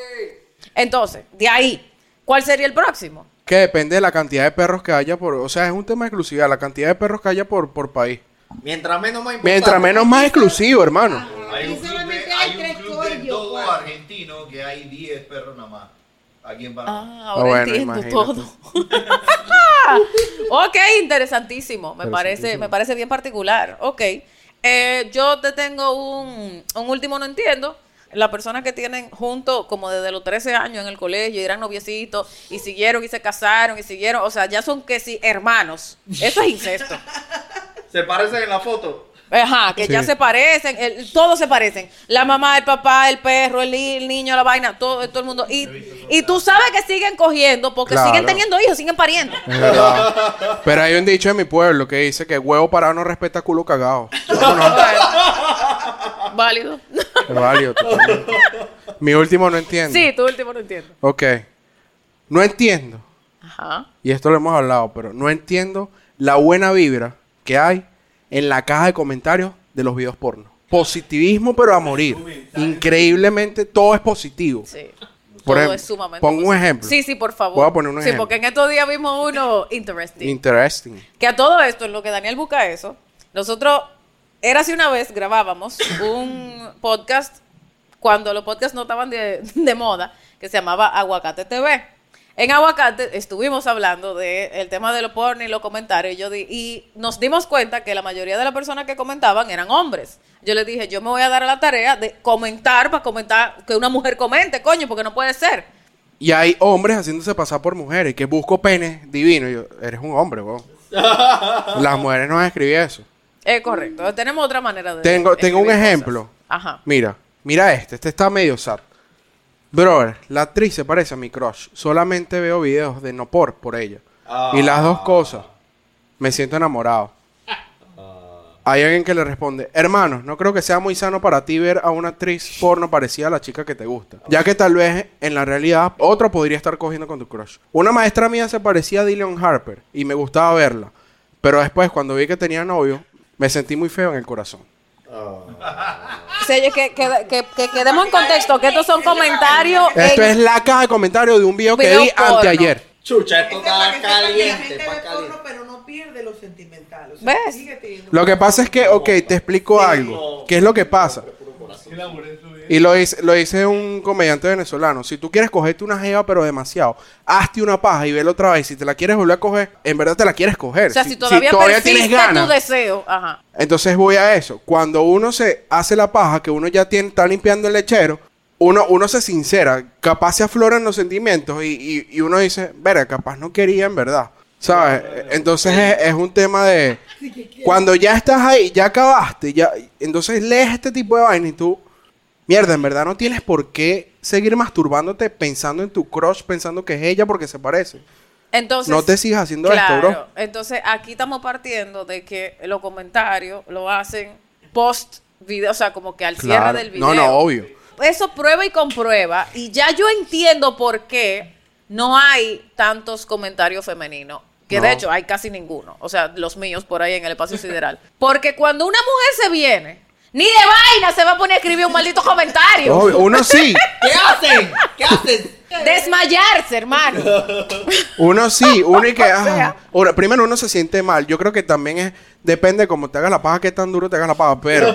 Entonces, 0.76 1.24
de 1.32 1.48
ahí, 1.48 1.94
¿cuál 2.26 2.44
sería 2.44 2.66
el 2.66 2.74
próximo? 2.74 3.26
Que 3.46 3.56
depende 3.56 3.96
de 3.96 4.02
la 4.02 4.12
cantidad 4.12 4.44
de 4.44 4.52
perros 4.52 4.84
que 4.84 4.92
haya 4.92 5.16
por... 5.16 5.36
O 5.36 5.48
sea, 5.48 5.66
es 5.66 5.72
un 5.72 5.86
tema 5.86 6.04
de 6.04 6.10
exclusividad. 6.10 6.50
La 6.50 6.60
cantidad 6.60 6.90
de 6.90 6.96
perros 6.96 7.22
que 7.22 7.30
haya 7.30 7.46
por, 7.46 7.72
por 7.72 7.94
país. 7.94 8.20
mientras 8.64 9.00
menos 9.00 9.24
más 9.24 9.36
importante. 9.36 9.50
Mientras 9.50 9.82
menos 9.82 10.06
más 10.06 10.26
exclusivo, 10.26 10.84
hermano. 10.84 11.26
Hay 11.54 11.68
un 11.68 11.74
Aquí 11.74 11.80
club 11.80 11.88
solamente 11.88 12.26
de, 12.26 12.34
hay 12.34 12.58
un 12.58 12.82
club 12.82 13.04
de 13.06 13.16
todo 13.30 13.58
argentino 13.72 14.48
que 14.50 14.62
hay 14.62 14.90
10 14.90 15.26
perros 15.28 15.56
nada 15.56 15.70
más. 15.70 15.95
Aquí 16.46 16.66
en 16.68 16.76
Panamá. 16.76 17.24
Ah, 17.24 17.30
ahora 17.32 17.50
bueno, 17.50 17.64
entiendo 17.64 17.94
imagínate. 17.94 18.12
todo. 18.12 18.46
ok, 20.50 20.78
interesantísimo. 21.02 21.96
Me 21.96 22.08
parece, 22.08 22.58
me 22.58 22.70
parece 22.70 22.94
bien 22.96 23.10
particular. 23.10 23.78
Ok. 23.82 24.02
Eh, 24.62 25.10
yo 25.12 25.40
te 25.40 25.52
tengo 25.52 25.92
un, 25.94 26.64
un 26.76 26.90
último 26.90 27.18
no 27.20 27.26
entiendo. 27.26 27.78
Las 28.14 28.30
personas 28.30 28.64
que 28.64 28.72
tienen 28.72 29.10
juntos 29.10 29.66
como 29.66 29.90
desde 29.90 30.12
los 30.12 30.24
13 30.24 30.56
años 30.56 30.84
en 30.84 30.88
el 30.88 30.98
colegio, 30.98 31.42
y 31.42 31.44
eran 31.44 31.60
noviecitos, 31.60 32.28
y 32.50 32.60
siguieron 32.60 33.04
y 33.04 33.08
se 33.10 33.22
casaron, 33.22 33.78
y 33.78 33.84
siguieron, 33.84 34.22
o 34.24 34.32
sea, 34.32 34.46
ya 34.46 34.62
son 34.62 34.84
que 34.84 35.00
sí, 35.00 35.20
hermanos. 35.22 35.98
Eso 36.22 36.42
es 36.42 36.48
incesto. 36.48 36.96
Se 37.92 38.04
parecen 38.04 38.44
en 38.44 38.50
la 38.50 38.60
foto. 38.60 39.14
Ajá, 39.32 39.74
que 39.76 39.88
Sí. 39.88 39.92
ya 39.92 40.04
se 40.04 40.16
parecen, 40.16 40.78
el- 40.80 41.12
todos 41.12 41.38
se 41.40 41.48
parecen. 41.48 41.90
La 42.08 42.24
mamá, 42.26 42.58
el 42.60 42.64
papá, 42.64 43.10
el 43.10 43.18
perro, 43.20 43.62
el, 43.62 43.72
ni- 43.72 43.98
el 43.98 44.08
niño, 44.08 44.36
la 44.36 44.44
vaina, 44.44 44.78
todo, 44.78 45.08
todo 45.10 45.20
el 45.20 45.26
mundo. 45.26 45.46
Y, 45.50 45.68
y 46.10 46.22
tú 46.24 46.40
sabes 46.40 46.70
que 46.72 46.84
siguen 46.84 47.18
cogiendo 47.18 47.74
porque 47.74 47.96
Claro. 47.96 48.10
siguen 48.12 48.26
teniendo 48.26 48.60
hijos, 48.62 48.78
siguen 48.78 48.96
pariendo. 48.96 49.36
Es 49.48 49.60
verdad. 49.60 50.62
Pero 50.64 50.82
hay 50.84 50.94
un 50.96 51.06
dicho 51.06 51.30
en 51.32 51.38
mi 51.38 51.44
pueblo 51.44 51.88
que 51.88 51.98
dice 51.98 52.26
que 52.28 52.38
huevo 52.38 52.70
parado 52.70 52.94
no 52.94 53.04
respeta 53.04 53.42
culo 53.42 53.66
cagado. 53.66 54.10
No, 54.30 54.56
Válido. 56.36 56.80
válido. 57.30 57.74
Mi 59.00 59.14
último 59.14 59.50
no 59.50 59.58
entiendo. 59.58 59.94
Sí, 59.94 60.14
tu 60.16 60.26
último 60.26 60.54
no 60.54 60.60
entiendo. 60.60 60.88
Ok. 61.02 61.24
No 62.30 62.42
entiendo. 62.44 63.00
Ajá. 63.42 63.88
Y 64.04 64.12
esto 64.12 64.30
lo 64.30 64.38
hemos 64.38 64.56
hablado, 64.56 64.92
pero 64.94 65.14
no 65.14 65.30
entiendo 65.30 65.90
la 66.18 66.36
buena 66.36 66.72
vibra 66.72 67.16
que 67.44 67.58
hay 67.58 67.86
en 68.38 68.50
la 68.50 68.66
caja 68.66 68.88
de 68.88 68.94
comentarios 68.94 69.52
de 69.74 69.84
los 69.84 69.96
videos 69.96 70.18
porno. 70.18 70.46
Positivismo, 70.70 71.56
pero 71.56 71.74
a 71.74 71.80
morir. 71.80 72.18
Increíblemente 72.58 73.64
todo 73.66 73.96
es 73.96 74.02
positivo. 74.02 74.64
Sí. 74.66 74.88
Por 75.46 75.54
Todo 75.54 75.58
ejemplo, 75.58 75.74
es 75.76 75.82
sumamente 75.84 76.22
pongo 76.22 76.50
un 76.50 76.56
ejemplo. 76.56 76.90
Sí, 76.90 77.02
sí, 77.04 77.16
por 77.16 77.32
favor. 77.32 77.56
Voy 77.58 77.68
a 77.68 77.72
poner 77.72 77.92
un 77.92 77.98
Sí, 78.02 78.10
ejemplo. 78.10 78.24
porque 78.24 78.36
en 78.36 78.46
estos 78.46 78.70
días 78.70 78.88
vimos 78.90 79.30
uno 79.32 79.68
interesting. 79.72 80.28
Interesting. 80.28 80.96
Que 81.20 81.28
a 81.28 81.36
todo 81.36 81.62
esto, 81.62 81.86
en 81.86 81.94
lo 81.94 82.02
que 82.04 82.10
Daniel 82.10 82.36
busca 82.36 82.68
eso, 82.68 82.98
nosotros, 83.34 83.82
era 84.42 84.62
así 84.62 84.74
una 84.74 84.90
vez, 84.90 85.14
grabábamos 85.14 85.78
un 86.02 86.70
podcast 86.82 87.38
cuando 88.00 88.34
los 88.34 88.44
podcasts 88.44 88.74
no 88.76 88.82
estaban 88.82 89.10
de, 89.12 89.42
de 89.56 89.76
moda, 89.76 90.14
que 90.40 90.50
se 90.50 90.58
llamaba 90.58 90.88
Aguacate 90.88 91.46
TV. 91.46 91.86
En 92.38 92.52
Aguacate 92.52 93.18
estuvimos 93.18 93.66
hablando 93.66 94.14
del 94.14 94.68
tema 94.68 94.92
de 94.94 95.02
los 95.02 95.12
porno 95.14 95.44
y 95.44 95.48
los 95.48 95.62
comentarios 95.62 96.16
y, 96.16 96.18
yo 96.18 96.30
di- 96.30 96.46
y 96.50 96.92
nos 96.96 97.18
dimos 97.20 97.48
cuenta 97.48 97.84
que 97.86 97.96
la 97.96 98.02
mayoría 98.02 98.38
de 98.38 98.44
las 98.44 98.54
personas 98.54 98.86
que 98.86 98.98
comentaban 98.98 99.50
eran 99.50 99.72
hombres. 99.72 100.20
Yo 100.42 100.54
les 100.54 100.66
dije, 100.66 100.90
yo 100.90 101.00
me 101.02 101.10
voy 101.10 101.22
a 101.22 101.30
dar 101.30 101.44
a 101.44 101.46
la 101.46 101.60
tarea 101.62 101.96
de 101.96 102.12
comentar 102.22 102.92
para 102.92 103.02
comentar, 103.02 103.64
que 103.66 103.76
una 103.76 103.88
mujer 103.88 104.18
comente, 104.18 104.62
coño, 104.62 104.86
porque 104.88 105.04
no 105.04 105.14
puede 105.14 105.34
ser. 105.34 105.64
Y 106.20 106.34
hay 106.34 106.58
hombres 106.60 106.98
haciéndose 106.98 107.34
pasar 107.34 107.62
por 107.62 107.74
mujeres 107.74 108.14
que 108.16 108.26
busco 108.26 108.62
penes 108.62 109.10
divinos. 109.12 109.50
Y 109.50 109.54
yo, 109.54 109.66
eres 109.82 110.02
un 110.02 110.12
hombre, 110.18 110.42
weón. 110.42 110.62
Las 110.92 111.98
mujeres 111.98 112.28
no 112.30 112.44
escribí 112.44 112.74
eso. 112.74 113.02
Es 113.44 113.62
correcto. 113.62 114.14
Tenemos 114.14 114.44
otra 114.46 114.60
manera 114.60 114.96
de... 114.96 115.02
Tengo, 115.02 115.36
tengo 115.38 115.60
un 115.60 115.72
ejemplo. 115.72 116.22
cosas. 116.24 116.36
Ajá. 116.50 116.82
Mira, 116.86 117.16
mira 117.44 117.74
este. 117.74 117.96
Este 117.96 118.10
está 118.10 118.30
medio 118.30 118.58
sad. 118.58 118.80
Brother, 119.76 120.16
la 120.30 120.44
actriz 120.44 120.74
se 120.74 120.86
parece 120.86 121.16
a 121.16 121.18
mi 121.18 121.30
crush. 121.30 121.68
Solamente 121.74 122.40
veo 122.40 122.62
videos 122.62 123.02
de 123.02 123.12
no 123.12 123.26
por 123.26 123.56
por 123.56 123.76
ella. 123.76 124.00
Y 124.54 124.62
las 124.62 124.82
dos 124.82 125.02
cosas. 125.02 125.44
Me 126.18 126.32
siento 126.32 126.56
enamorado. 126.56 127.12
Hay 128.64 128.82
alguien 128.84 129.04
que 129.04 129.14
le 129.14 129.26
responde, 129.26 129.70
hermano, 129.74 130.22
no 130.24 130.38
creo 130.38 130.54
que 130.54 130.62
sea 130.62 130.80
muy 130.80 130.96
sano 130.96 131.20
para 131.20 131.44
ti 131.44 131.60
ver 131.60 131.82
a 131.84 131.92
una 131.92 132.10
actriz 132.10 132.58
porno 132.60 132.90
parecida 132.90 133.28
a 133.28 133.30
la 133.30 133.42
chica 133.42 133.66
que 133.66 133.76
te 133.76 133.86
gusta. 133.86 134.18
Ya 134.30 134.46
que 134.46 134.56
tal 134.56 134.76
vez 134.76 135.08
en 135.20 135.36
la 135.36 135.44
realidad 135.44 135.92
otro 135.98 136.32
podría 136.32 136.56
estar 136.56 136.78
cogiendo 136.78 137.06
con 137.06 137.20
tu 137.20 137.28
crush. 137.28 137.58
Una 137.74 137.92
maestra 137.92 138.30
mía 138.30 138.48
se 138.48 138.62
parecía 138.62 139.02
a 139.02 139.06
Dillion 139.06 139.44
Harper 139.44 139.84
y 139.92 140.06
me 140.06 140.14
gustaba 140.14 140.54
verla. 140.54 140.92
Pero 141.42 141.60
después 141.60 141.92
cuando 141.92 142.16
vi 142.16 142.28
que 142.28 142.38
tenía 142.38 142.64
novio, 142.64 143.04
me 143.38 143.50
sentí 143.50 143.76
muy 143.76 143.90
feo 143.90 144.12
en 144.14 144.20
el 144.20 144.26
corazón. 144.26 144.62
O 145.16 146.46
sea, 146.46 146.62
que, 146.72 146.94
que- 146.94 147.26
que- 147.30 147.46
que 147.56 147.70
quedemos 147.70 148.06
en 148.06 148.12
contexto, 148.12 148.60
que 148.60 148.68
estos 148.68 148.86
son 148.86 149.02
comentarios. 149.02 149.88
Esto 149.96 150.22
en- 150.24 150.32
es 150.32 150.38
la 150.38 150.64
caja 150.64 150.82
de 150.82 150.88
comentarios 150.88 151.40
de 151.40 151.46
un 151.46 151.56
video 151.58 151.78
que 151.78 151.88
Video 151.88 152.02
vi 152.04 152.10
porno. 152.16 152.36
anteayer. 152.38 152.84
Chucha, 153.04 153.42
esto 153.42 153.58
Es 153.58 153.64
que 153.64 153.70
para 153.70 153.86
está 153.86 153.92
que 153.92 153.98
que 153.98 154.02
caliente, 154.08 154.76
está 154.76 155.44
pero 155.44 155.64
no 155.66 155.86
pierde 155.86 156.24
lo 156.24 156.34
sentimental. 156.34 157.12
O 157.14 157.18
sea, 157.18 157.36
¿Ves? 157.46 157.56
sigue 157.56 158.04
Lo 158.12 158.26
que 158.26 158.36
pasa 158.36 158.64
es 158.64 158.70
que, 158.70 158.88
ok, 158.88 159.06
te 159.06 159.36
explico 159.36 159.80
algo. 159.80 160.46
¿Qué 160.48 160.58
es 160.58 160.64
lo 160.64 160.74
que 160.74 160.86
pasa? 160.86 161.24
Y 162.70 162.80
lo 162.80 162.94
dice, 162.94 163.18
lo 163.22 163.34
dice 163.34 163.66
un 163.66 164.02
comediante 164.02 164.48
venezolano. 164.48 165.04
Si 165.04 165.18
tú 165.18 165.30
quieres 165.32 165.50
cogerte 165.52 165.84
una 165.84 166.00
jeva, 166.00 166.26
pero 166.26 166.44
demasiado, 166.44 166.98
hazte 167.26 167.62
una 167.62 167.82
paja 167.82 168.08
y 168.08 168.12
vela 168.12 168.32
otra 168.32 168.52
vez. 168.52 168.68
Si 168.68 168.76
te 168.76 168.86
la 168.86 168.96
quieres 168.96 169.16
volver 169.18 169.36
a 169.36 169.40
coger, 169.40 169.70
en 169.84 169.98
verdad 169.98 170.16
te 170.16 170.26
la 170.26 170.34
quieres 170.34 170.58
coger. 170.58 170.92
o 170.92 170.94
sea, 170.94 171.04
si, 171.04 171.16
todavía, 171.16 171.50
tienes 171.52 171.82
persiste 171.84 172.08
ganas. 172.10 172.46
tu 172.48 172.52
deseo. 172.54 173.04
Ajá. 173.08 173.42
Entonces 173.58 173.96
voy 173.96 174.16
a 174.16 174.36
eso. 174.36 174.60
Cuando 174.66 175.02
uno 175.04 175.32
se 175.32 175.66
hace 175.70 175.96
la 175.96 176.12
paja, 176.12 176.42
que 176.42 176.52
uno 176.52 176.68
ya 176.68 176.88
tiene, 176.90 177.10
está 177.10 177.28
limpiando 177.28 177.68
el 177.68 177.74
lechero, 177.74 178.20
uno, 178.58 178.86
uno 178.90 179.08
se 179.08 179.22
sincera, 179.22 179.84
capaz 180.00 180.34
se 180.34 180.44
afloran 180.44 180.84
los 180.84 180.96
sentimientos 180.96 181.64
y, 181.64 181.68
y- 181.68 182.08
y 182.18 182.22
uno 182.22 182.38
dice, 182.40 182.72
verga, 182.78 183.06
capaz 183.06 183.38
no 183.38 183.52
quería 183.52 183.86
en 183.86 183.96
verdad. 183.96 184.30
¿Sabes? 184.58 185.04
Entonces 185.30 185.78
es, 185.78 186.08
es 186.08 186.14
un 186.14 186.34
tema 186.34 186.66
de... 186.66 186.98
Cuando 187.64 187.94
ya 187.96 188.16
estás 188.16 188.42
ahí, 188.42 188.72
ya 188.72 188.86
acabaste, 188.86 189.54
ya, 189.54 189.72
entonces 190.00 190.42
lees 190.42 190.74
este 190.74 190.92
tipo 190.92 191.18
de 191.18 191.24
vaina 191.24 191.48
y 191.48 191.52
tú, 191.52 191.78
mierda, 192.48 192.74
en 192.74 192.82
verdad 192.82 193.06
no 193.06 193.18
tienes 193.18 193.42
por 193.42 193.72
qué 193.72 194.14
seguir 194.22 194.56
masturbándote 194.56 195.30
pensando 195.30 195.84
en 195.84 195.90
tu 195.90 196.10
crush, 196.10 196.44
pensando 196.44 196.84
que 196.84 196.96
es 196.96 197.04
ella 197.04 197.26
porque 197.26 197.48
se 197.48 197.60
parece. 197.60 198.02
Entonces, 198.52 198.90
No 198.90 199.04
te 199.04 199.18
sigas 199.18 199.44
haciendo 199.44 199.72
esto, 199.72 199.98
bro. 199.98 200.28
Entonces, 200.36 200.80
aquí 200.86 201.12
estamos 201.12 201.42
partiendo 201.42 202.06
de 202.06 202.24
que 202.24 202.58
los 202.64 202.80
comentarios 202.80 203.64
lo 203.68 203.90
hacen 203.90 204.32
post 204.72 205.18
video, 205.42 205.72
o 205.72 205.74
sea, 205.74 205.92
como 205.92 206.16
que 206.16 206.26
al 206.26 206.38
cierre 206.38 206.74
del 206.74 206.92
video. 206.92 207.08
No, 207.08 207.14
no, 207.14 207.28
obvio. 207.32 207.68
Eso 208.02 208.30
prueba 208.30 208.66
y 208.66 208.70
comprueba. 208.70 209.48
Y 209.54 209.72
ya 209.72 209.92
yo 209.92 210.06
entiendo 210.20 210.78
por 210.78 211.02
qué 211.02 211.54
no 211.90 212.18
hay 212.18 212.70
tantos 212.76 213.26
comentarios 213.26 213.86
femeninos. 213.86 214.42
Que 214.68 214.82
de 214.82 214.94
hecho 214.94 215.12
hay 215.12 215.24
casi 215.24 215.52
ninguno. 215.52 215.96
O 216.00 216.10
sea, 216.10 216.34
los 216.36 216.58
míos 216.58 216.86
por 216.86 217.04
ahí 217.04 217.14
en 217.14 217.24
el 217.24 217.34
espacio 217.34 217.56
sideral. 217.56 218.00
Porque 218.20 218.56
cuando 218.56 218.88
una 218.88 218.98
mujer 218.98 219.44
se 219.44 219.50
viene, 219.52 220.05
ni 220.36 220.44
de 220.44 220.52
vaina 220.52 221.14
se 221.16 221.24
va 221.24 221.32
a 221.32 221.38
poner 221.38 221.54
a 221.54 221.56
escribir 221.58 221.86
un 221.86 221.94
maldito 221.94 222.22
comentario. 222.22 222.94
Obvio, 222.94 223.18
Uno 223.20 223.42
sí, 223.44 223.74
¿Qué 224.02 224.12
hacen? 224.12 224.72
¿Qué 224.98 225.06
hacen? 225.06 225.56
Desmayarse, 225.86 226.78
hermano. 226.78 227.22
uno 228.18 228.50
sí, 228.50 228.84
uno 228.86 229.08
y 229.08 229.14
que... 229.14 229.24
Ah, 229.32 229.76
ahora, 229.94 230.14
primero 230.14 230.44
uno 230.44 230.58
se 230.58 230.68
siente 230.70 231.02
mal. 231.02 231.26
Yo 231.26 231.38
creo 231.38 231.52
que 231.54 231.64
también 231.64 231.98
es... 232.00 232.14
Depende 232.44 232.84
de 232.84 232.88
cómo 232.88 233.10
te 233.10 233.18
hagas 233.18 233.32
la 233.32 233.42
paja, 233.42 233.60
qué 233.60 233.72
tan 233.72 233.92
duro 233.92 234.10
te 234.10 234.16
hagas 234.18 234.28
la 234.28 234.36
paja. 234.36 234.60
Pero 234.62 234.94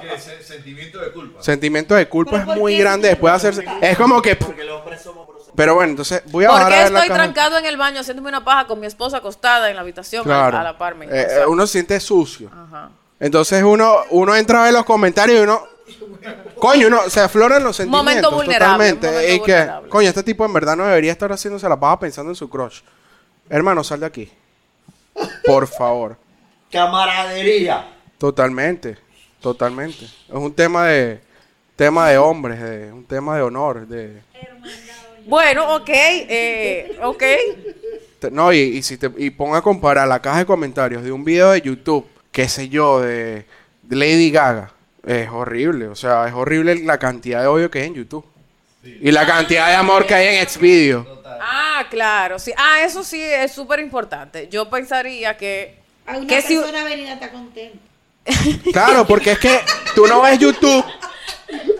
¿Qué? 0.00 0.18
Se- 0.20 0.42
Sentimiento 0.42 0.98
de 1.00 1.10
culpa. 1.12 1.42
sentimiento 1.42 1.94
de 1.94 2.08
culpa 2.08 2.32
¿Pero 2.32 2.42
es 2.42 2.46
por 2.48 2.56
muy 2.58 2.74
qué? 2.76 2.80
grande 2.80 3.08
después 3.08 3.32
de 3.32 3.36
hacerse... 3.36 3.64
Es 3.80 3.96
como 3.96 4.20
que... 4.20 4.34
Porque 4.36 4.64
los 4.64 4.80
hombres 4.80 5.02
somos 5.02 5.26
groseros. 5.26 5.52
Pero 5.56 5.74
bueno, 5.74 5.90
entonces 5.90 6.22
voy 6.26 6.44
a 6.44 6.48
¿Por 6.48 6.56
bajar 6.58 6.72
a 6.72 6.76
qué 6.76 6.82
ver 6.84 6.92
la 6.92 6.98
estoy 7.00 7.08
caja. 7.16 7.22
trancado 7.22 7.58
en 7.58 7.66
el 7.66 7.76
baño 7.76 8.00
haciéndome 8.00 8.28
una 8.28 8.44
paja 8.44 8.66
con 8.66 8.80
mi 8.80 8.86
esposa 8.86 9.18
acostada 9.18 9.70
en 9.70 9.76
la 9.76 9.82
habitación 9.82 10.22
a- 10.22 10.24
Claro. 10.24 10.58
a, 10.58 10.62
la 10.64 10.78
par 10.78 10.94
mía? 10.96 11.08
Eh, 11.10 11.24
O 11.26 11.28
sea, 11.30 11.42
eh, 11.42 11.46
uno 11.46 11.66
se 11.66 11.72
siente 11.72 11.98
sucio. 12.00 12.50
ajá. 12.52 12.90
Entonces 13.18 13.62
uno, 13.62 13.96
uno 14.10 14.34
entra 14.36 14.60
a 14.60 14.64
ver 14.64 14.72
los 14.72 14.84
comentarios 14.84 15.40
y 15.40 15.42
uno... 15.42 15.62
Coño, 16.58 16.88
uno 16.88 17.08
se 17.08 17.20
afloran 17.20 17.62
los 17.62 17.76
sentimientos. 17.76 18.04
Momento 18.04 18.30
vulnerable, 18.32 18.94
Totalmente. 18.94 19.06
momento 19.06 19.34
y 19.34 19.40
que, 19.46 19.88
coño, 19.88 20.08
este 20.08 20.22
tipo 20.22 20.44
en 20.44 20.52
verdad 20.52 20.76
no 20.76 20.86
debería 20.86 21.12
estar 21.12 21.30
haciéndose 21.30 21.68
la 21.68 21.78
paja 21.78 22.00
pensando 22.00 22.30
en 22.32 22.36
su 22.36 22.48
crush. 22.48 22.80
Hermano, 23.48 23.84
sal 23.84 24.00
de 24.00 24.06
aquí. 24.06 24.32
Por 25.44 25.66
favor. 25.68 26.16
Camaradería. 26.72 27.86
Totalmente. 28.18 28.98
Totalmente. 29.40 30.04
Es 30.04 30.34
un 30.34 30.52
tema 30.52 30.86
de... 30.86 31.20
Tema 31.76 32.08
de 32.08 32.16
hombres, 32.16 32.58
de, 32.58 32.90
un 32.90 33.04
tema 33.04 33.36
de 33.36 33.42
honor, 33.42 33.86
de... 33.86 34.22
Bueno, 35.26 35.74
ok, 35.76 35.88
eh, 35.90 36.98
ok. 37.02 37.22
No, 38.32 38.50
y, 38.50 38.58
y 38.58 38.82
si 38.82 38.96
te 38.96 39.12
y 39.18 39.28
ponga 39.28 39.58
a 39.58 39.62
comparar 39.62 40.08
la 40.08 40.22
caja 40.22 40.38
de 40.38 40.46
comentarios 40.46 41.04
de 41.04 41.12
un 41.12 41.22
video 41.22 41.50
de 41.50 41.60
YouTube, 41.60 42.06
qué 42.36 42.50
sé 42.50 42.68
yo, 42.68 43.00
de, 43.00 43.46
de 43.80 43.96
Lady 43.96 44.30
Gaga, 44.30 44.70
es 45.06 45.26
horrible. 45.30 45.88
O 45.88 45.94
sea, 45.94 46.28
es 46.28 46.34
horrible 46.34 46.74
la 46.84 46.98
cantidad 46.98 47.40
de 47.40 47.46
odio 47.46 47.70
que 47.70 47.78
hay 47.80 47.86
en 47.86 47.94
YouTube. 47.94 48.26
Y 48.84 49.10
la 49.10 49.24
cantidad 49.26 49.68
de 49.68 49.74
amor 49.74 50.04
que 50.04 50.14
hay 50.14 50.36
en 50.36 50.46
Xvideo. 50.46 51.22
Ah, 51.40 51.86
claro, 51.88 52.38
sí. 52.38 52.52
Ah, 52.58 52.82
eso 52.82 53.02
sí 53.02 53.22
es 53.22 53.52
súper 53.52 53.80
importante. 53.80 54.48
Yo 54.50 54.68
pensaría 54.68 55.34
que... 55.38 55.78
que 56.28 56.42
si- 56.42 56.58
venida 56.58 57.14
está 57.14 57.30
contenta. 57.32 57.78
Claro, 58.70 59.06
porque 59.06 59.32
es 59.32 59.38
que 59.38 59.58
tú 59.94 60.06
no 60.06 60.20
ves 60.20 60.38
YouTube. 60.38 60.84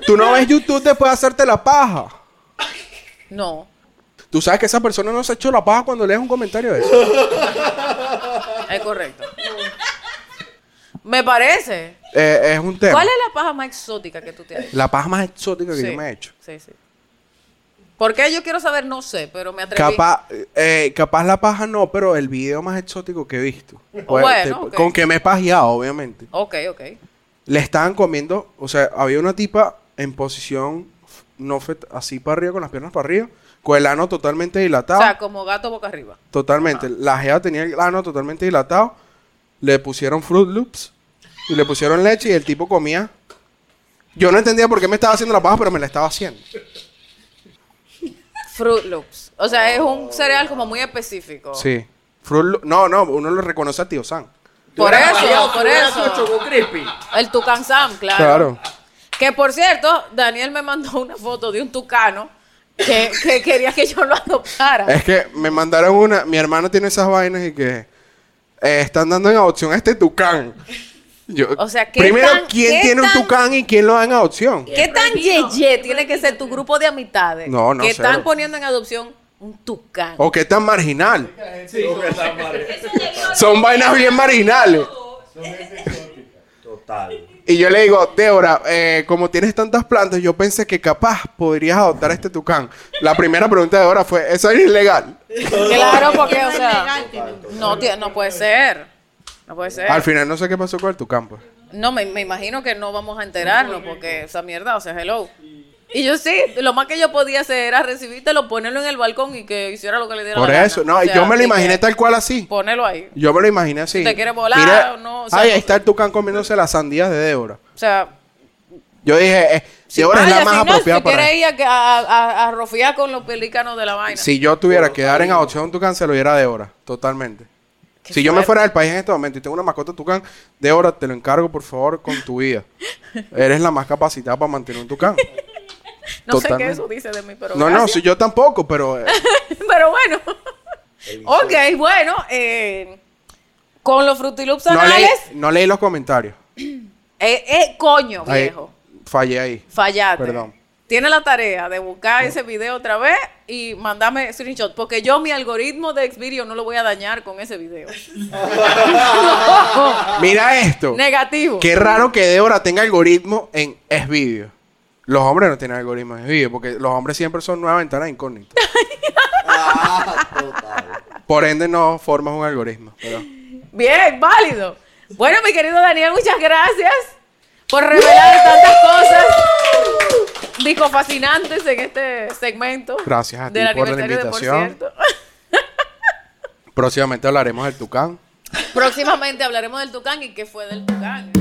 Tú 0.06 0.16
no 0.16 0.32
ves 0.32 0.46
YouTube 0.46 0.82
después 0.82 1.10
de 1.10 1.14
hacerte 1.14 1.44
la 1.44 1.62
paja. 1.62 2.06
No, 3.28 3.68
Tú 4.30 4.40
sabes 4.40 4.58
que 4.60 4.66
esa 4.66 4.80
persona 4.80 5.12
no 5.12 5.22
se 5.22 5.32
ha 5.32 5.34
hecho 5.34 5.50
la 5.52 5.62
paja 5.64 5.84
cuando 5.84 6.06
lees 6.06 6.18
un 6.18 6.28
comentario 6.28 6.72
de 6.72 6.80
eso. 6.80 7.02
es 8.70 8.80
correcto. 8.80 9.24
Me 11.06 11.22
parece. 11.22 11.94
Eh, 12.14 12.52
es 12.54 12.58
un 12.58 12.76
tema. 12.78 12.92
¿Cuál 12.92 13.06
es 13.06 13.14
la 13.28 13.32
paja 13.32 13.52
más 13.52 13.66
exótica 13.68 14.20
que 14.20 14.32
tú 14.32 14.42
te 14.44 14.56
has 14.56 14.64
hecho? 14.64 14.76
La 14.76 14.88
paja 14.88 15.08
más 15.08 15.24
exótica 15.24 15.72
que 15.72 15.80
Sí, 15.80 15.86
yo 15.92 15.96
me 15.96 16.08
he 16.08 16.12
hecho. 16.12 16.32
Sí, 16.40 16.58
sí. 16.58 16.72
¿Por 17.96 18.12
qué 18.12 18.30
yo 18.32 18.42
quiero 18.42 18.60
saber? 18.60 18.84
No 18.84 19.00
sé, 19.00 19.30
pero 19.32 19.52
me 19.52 19.62
atreví. 19.62 19.78
Capaz, 19.78 20.26
eh, 20.54 20.92
capaz 20.94 21.24
la 21.24 21.40
paja 21.40 21.66
no, 21.66 21.90
pero 21.90 22.14
el 22.16 22.28
video 22.28 22.60
más 22.60 22.78
exótico 22.78 23.26
que 23.26 23.36
he 23.36 23.40
visto. 23.40 23.80
Pues, 23.92 24.04
Bueno, 24.22 24.60
te- 24.60 24.66
ok. 24.66 24.74
Con 24.74 24.92
que 24.92 25.06
me 25.06 25.14
he 25.14 25.20
pajeado, 25.20 25.68
obviamente. 25.68 26.26
Ok, 26.30 26.56
ok. 26.70 26.80
Le 27.46 27.60
estaban 27.60 27.94
comiendo, 27.94 28.52
o 28.58 28.66
sea, 28.68 28.90
había 28.96 29.20
una 29.20 29.34
tipa 29.34 29.78
en 29.96 30.12
posición 30.12 30.88
no 31.38 31.60
así 31.92 32.18
para 32.18 32.38
arriba, 32.38 32.52
con 32.52 32.62
las 32.62 32.70
piernas 32.70 32.92
para 32.92 33.06
arriba, 33.06 33.28
con 33.62 33.78
el 33.78 33.86
ano 33.86 34.08
totalmente 34.08 34.58
dilatado. 34.58 35.00
O 35.00 35.02
sea, 35.02 35.16
como 35.16 35.44
gato 35.44 35.70
boca 35.70 35.86
arriba. 35.86 36.18
totalmente. 36.30 36.88
La 36.90 37.16
jeva 37.18 37.40
tenía 37.40 37.62
el 37.62 37.78
ano 37.78 38.02
totalmente 38.02 38.44
dilatado. 38.44 38.94
Le 39.60 39.78
pusieron 39.78 40.22
Fruit 40.22 40.48
Loops 40.48 40.92
y 41.48 41.55
le 41.55 41.64
pusieron 41.64 42.02
leche 42.02 42.28
y 42.28 42.32
el 42.32 42.44
tipo 42.44 42.68
comía. 42.68 43.09
Yo 44.14 44.32
no 44.32 44.39
entendía 44.39 44.66
por 44.68 44.81
qué 44.81 44.89
me 44.89 44.97
estaba 44.97 45.14
haciendo 45.14 45.32
la 45.32 45.43
paja, 45.43 45.56
pero 45.59 45.70
me 45.70 45.78
la 45.78 45.86
estaba 45.86 46.06
haciendo. 46.06 46.40
Fruit 48.55 48.85
Loops. 48.86 49.32
O 49.36 49.48
sea, 49.48 49.73
es 49.74 49.81
un 49.81 50.12
cereal 50.12 50.48
como 50.48 50.64
muy 50.64 50.81
específico. 50.81 51.55
Sí. 51.55 51.86
Fruit 52.23 52.44
Loo- 52.47 52.60
no, 52.64 52.89
no, 52.89 53.02
uno 53.05 53.31
lo 53.31 53.43
reconoce 53.43 53.82
a 53.82 53.89
Tío 53.89 54.02
San. 54.02 54.27
Por 54.74 54.93
eso, 54.93 55.52
por 55.55 55.66
eso. 55.66 56.40
El 57.16 57.31
Tucán 57.31 57.64
Sam, 57.64 57.97
claro. 57.98 58.16
Claro. 58.16 58.59
Que 59.18 59.32
por 59.32 59.52
cierto, 59.52 60.05
Daniel 60.12 60.51
me 60.51 60.60
mandó 60.62 61.01
una 61.01 61.16
foto 61.16 61.51
de 61.51 61.62
un 61.62 61.70
tucano 61.73 62.28
que, 62.77 63.10
que 63.23 63.40
quería 63.43 63.73
que 63.73 63.86
yo 63.86 64.05
lo 64.05 64.14
adoptara. 64.14 64.86
Es 64.93 65.05
que 65.05 65.27
me 65.35 65.51
mandaron 65.51 65.94
una. 65.97 66.24
Mi 66.27 66.36
hermano 66.36 66.70
tiene 66.70 66.89
esas 66.89 67.09
vainas 67.09 67.43
y 67.43 67.52
que 67.55 67.86
eh, 68.60 68.81
están 68.81 69.09
dando 69.09 69.31
en 69.31 69.36
adopción 69.36 69.73
a 69.73 69.77
este 69.77 69.94
tucán. 69.94 70.52
Yo, 71.28 71.48
O 71.58 71.68
sea, 71.68 71.90
¿qué 71.90 71.98
primero, 72.00 72.28
tan- 72.28 72.46
¿quién 72.46 72.70
qué 72.72 72.80
tiene 72.82 73.02
un 73.02 73.10
tucán 73.12 73.52
y 73.52 73.64
quién 73.64 73.84
lo 73.86 73.94
da 73.94 74.04
en 74.04 74.12
adopción? 74.12 74.64
¿Qué 74.64 74.88
tan 74.88 75.12
yeye 75.14 75.78
tiene 75.78 76.06
que 76.06 76.18
ser 76.18 76.38
tu 76.38 76.48
grupo 76.48 76.78
de 76.78 76.86
amistades 76.86 77.48
No, 77.48 77.74
no, 77.74 77.82
que 77.82 77.92
cero. 77.92 78.08
están 78.08 78.22
poniendo 78.22 78.56
en 78.56 78.62
adopción 78.64 79.12
un 79.40 79.56
tucán? 79.58 80.14
¿O 80.18 80.30
qué 80.30 80.44
tan 80.44 80.62
marginal? 80.62 81.28
Sí. 81.66 81.84
Son 83.34 83.60
vainas 83.60 83.94
bien 83.96 84.14
marginales. 84.14 84.86
Total. 86.62 87.26
Y 87.48 87.56
yo 87.58 87.70
le 87.70 87.82
digo, 87.82 88.12
Débora, 88.16 88.62
eh, 88.66 89.04
como 89.06 89.30
tienes 89.30 89.54
tantas 89.54 89.84
plantas, 89.84 90.20
yo 90.20 90.32
pensé 90.32 90.66
que 90.66 90.80
capaz 90.80 91.22
podrías 91.36 91.76
adoptar 91.78 92.10
a 92.10 92.14
este 92.14 92.28
tucán. 92.30 92.68
La 93.00 93.14
primera 93.14 93.48
pregunta 93.48 93.76
de 93.76 93.82
Débora 93.82 94.04
fue, 94.04 94.32
¿eso 94.32 94.50
es 94.50 94.60
ilegal? 94.60 95.16
Claro, 95.68 96.12
porque, 96.16 96.44
o 96.44 96.50
sea, 96.50 97.04
no, 97.52 97.76
no 97.98 98.12
puede 98.12 98.30
ser. 98.32 98.95
No 99.47 99.55
puede 99.55 99.70
ser. 99.70 99.90
Al 99.90 100.02
final 100.02 100.27
no 100.28 100.36
sé 100.36 100.48
qué 100.48 100.59
pasó 100.59 100.78
con 100.78 100.90
el 100.90 100.97
tucán, 100.97 101.28
pues. 101.28 101.40
No, 101.73 101.93
me, 101.93 102.05
me 102.06 102.20
imagino 102.20 102.62
que 102.62 102.74
no 102.74 102.93
vamos 102.93 103.18
a 103.18 103.23
enterarnos 103.23 103.82
porque 103.82 104.23
esa 104.23 104.43
mierda, 104.43 104.77
o 104.77 104.81
sea, 104.81 104.98
hello. 105.01 105.28
Y 105.94 106.05
yo 106.05 106.18
sí, 106.18 106.35
lo 106.60 106.73
más 106.73 106.86
que 106.89 106.98
yo 106.98 107.12
podía 107.12 107.40
hacer 107.43 107.59
era 107.68 107.82
recibírtelo, 107.82 108.48
ponerlo 108.48 108.81
en 108.82 108.89
el 108.89 108.97
balcón 108.97 109.36
y 109.36 109.44
que 109.47 109.70
hiciera 109.70 109.98
lo 110.01 110.09
que 110.09 110.16
le 110.16 110.24
diera 110.24 110.39
Por 110.40 110.48
la 110.48 110.64
eso, 110.64 110.81
gana. 110.81 110.93
no, 110.94 110.98
O 110.98 111.02
sea, 111.05 111.14
yo 111.14 111.27
me 111.27 111.36
lo 111.36 111.44
imaginé 111.44 111.78
tal 111.78 111.94
cual 111.94 112.14
así. 112.16 112.43
Ponelo 112.43 112.85
ahí. 112.85 113.09
Yo 113.14 113.32
me 113.32 113.40
lo 113.40 113.47
imaginé 113.47 113.82
así. 113.82 113.98
Si 113.98 114.05
te 114.05 114.14
quiere 114.16 114.32
volar 114.32 114.59
Mira, 114.59 114.94
o 114.94 114.97
no, 114.97 115.23
o 115.24 115.31
sea, 115.31 115.39
ay, 115.40 115.48
no 115.48 115.55
ahí 115.55 115.59
está 115.60 115.77
el 115.77 115.82
tucán 115.82 116.10
comiéndose 116.10 116.56
las 116.56 116.73
sandías 116.73 117.09
de 117.09 117.16
Débora. 117.16 117.55
O 117.55 117.78
sea, 117.78 118.09
Yo 119.05 119.16
dije, 119.16 119.56
eh, 119.56 119.62
Débora 119.94 120.24
es 120.24 120.31
la 120.31 120.44
más 120.44 120.55
si 120.59 120.64
no, 120.64 120.73
apropiada 120.73 120.98
si 120.98 121.05
para 121.05 121.32
ir 121.32 121.44
a, 121.44 121.48
a, 121.68 121.98
a- 122.01 122.48
a 122.48 122.51
rofiar 122.51 122.94
con 122.97 123.12
los 123.12 123.23
pelícanos 123.23 123.77
de 123.78 123.86
la 123.86 123.94
vaina. 123.94 124.16
Si 124.20 124.40
yo 124.40 124.56
tuviera 124.59 124.93
que 124.93 125.02
dar 125.02 125.23
en 125.23 125.31
adopción 125.31 125.64
un 125.64 125.70
tucán, 125.73 125.94
se 125.94 126.05
lo 126.06 126.12
diera 126.14 126.35
a 126.35 126.36
Débora. 126.36 126.68
Totalmente. 126.85 127.44
Qué 128.06 128.14
si 128.14 128.22
yo 128.22 128.32
me 128.32 128.42
fuera 128.42 128.62
del 128.62 128.72
país 128.72 128.92
en 128.92 128.98
este 128.98 129.10
momento 129.10 129.38
y 129.38 129.42
tengo 129.42 129.54
una 129.54 129.62
mascota 129.62 129.92
tucán, 129.92 130.22
Débora, 130.60 130.92
te 130.92 131.06
lo 131.06 131.14
encargo, 131.14 131.50
por 131.50 131.62
favor, 131.62 132.00
con 132.00 132.20
tu 132.22 132.38
vida. 132.38 132.62
Eres 133.36 133.60
la 133.60 133.70
más 133.70 133.86
capacitada 133.86 134.36
para 134.36 134.50
mantener 134.50 134.82
un 134.82 134.88
tucán. 134.88 135.16
no 136.24 136.40
sé 136.40 136.48
qué 136.56 136.70
eso 136.70 136.86
dice 136.86 137.10
de 137.10 137.22
mí, 137.22 137.34
pero 137.38 137.56
no, 137.56 137.68
no, 137.68 137.88
si 137.88 138.00
yo 138.00 138.16
tampoco, 138.16 138.66
pero... 138.66 139.00
eh, 139.00 139.06
pero 139.68 139.90
bueno. 139.90 140.20
ok, 141.24 141.52
bueno. 141.76 142.14
eh, 142.30 143.00
con 143.82 144.04
los 144.04 144.18
frutiloops 144.18 144.66
no, 144.66 144.72
leí, 144.74 144.80
anales, 144.82 145.20
no 145.32 145.50
leí 145.50 145.66
los 145.66 145.78
comentarios. 145.78 146.34
eh, 146.56 146.84
eh, 147.18 147.74
coño, 147.78 148.24
Ahí, 148.26 148.42
viejo. 148.44 148.70
fallé 149.04 149.40
ahí. 149.40 149.64
Fallaste. 149.68 150.24
Perdón. 150.24 150.54
Tiene 150.86 151.10
la 151.10 151.22
tarea 151.22 151.68
de 151.68 151.80
buscar 151.80 152.24
ese 152.24 152.44
video 152.44 152.76
otra 152.76 152.96
vez 152.96 153.16
y 153.48 153.74
mandarme 153.74 154.32
screenshot. 154.32 154.72
Porque 154.76 155.02
yo 155.02 155.18
mi 155.18 155.32
algoritmo 155.32 155.92
de 155.92 156.08
Xvideo 156.10 156.44
no 156.44 156.54
lo 156.54 156.62
voy 156.62 156.76
a 156.76 156.84
dañar 156.84 157.24
con 157.24 157.40
ese 157.40 157.56
video. 157.58 157.88
Mira 160.20 160.60
esto. 160.60 160.94
Negativo. 160.96 161.58
Qué 161.58 161.74
raro 161.74 162.12
que 162.12 162.24
Débora 162.26 162.62
tenga 162.62 162.82
algoritmo 162.82 163.50
en 163.52 163.76
S-Video. 163.88 164.50
Los 165.06 165.22
hombres 165.22 165.48
no 165.50 165.58
tienen 165.58 165.76
algoritmo 165.76 166.16
en 166.16 166.22
S-Video 166.24 166.50
porque 166.52 166.72
los 166.72 166.92
hombres 166.92 167.16
siempre 167.16 167.40
son 167.40 167.60
nueva 167.60 167.78
ventana 167.78 168.08
incógnita. 168.08 168.54
Ah, 169.48 170.26
total. 170.38 170.84
Por 171.26 171.44
ende 171.44 171.66
no 171.68 171.98
formas 171.98 172.34
un 172.34 172.44
algoritmo. 172.44 172.92
pero- 173.00 173.20
Bien, 173.72 174.18
válido. 174.20 174.76
Bueno, 175.10 175.38
mi 175.44 175.52
querido 175.52 175.74
Daniel, 175.74 176.12
muchas 176.12 176.38
gracias 176.40 176.92
por 177.68 177.82
revelar 177.84 178.44
tantas 178.44 178.76
cosas 178.82 179.24
dijo 180.64 180.88
fascinantes 180.88 181.66
en 181.66 181.80
este 181.80 182.34
segmento. 182.34 182.96
Gracias 183.04 183.40
a 183.40 183.48
ti 183.48 183.54
del 183.54 183.74
por 183.74 183.88
la 183.88 183.94
Por 183.94 184.10
invitación. 184.10 184.78
Próximamente 186.74 187.26
hablaremos 187.26 187.64
del 187.64 187.76
tucán. 187.76 188.18
Próximamente 188.74 189.42
hablaremos 189.44 189.80
del 189.80 189.90
Tucán 189.90 190.22
y 190.22 190.34
qué 190.34 190.46
fue 190.46 190.66
del 190.66 190.84
Tucán. 190.84 191.32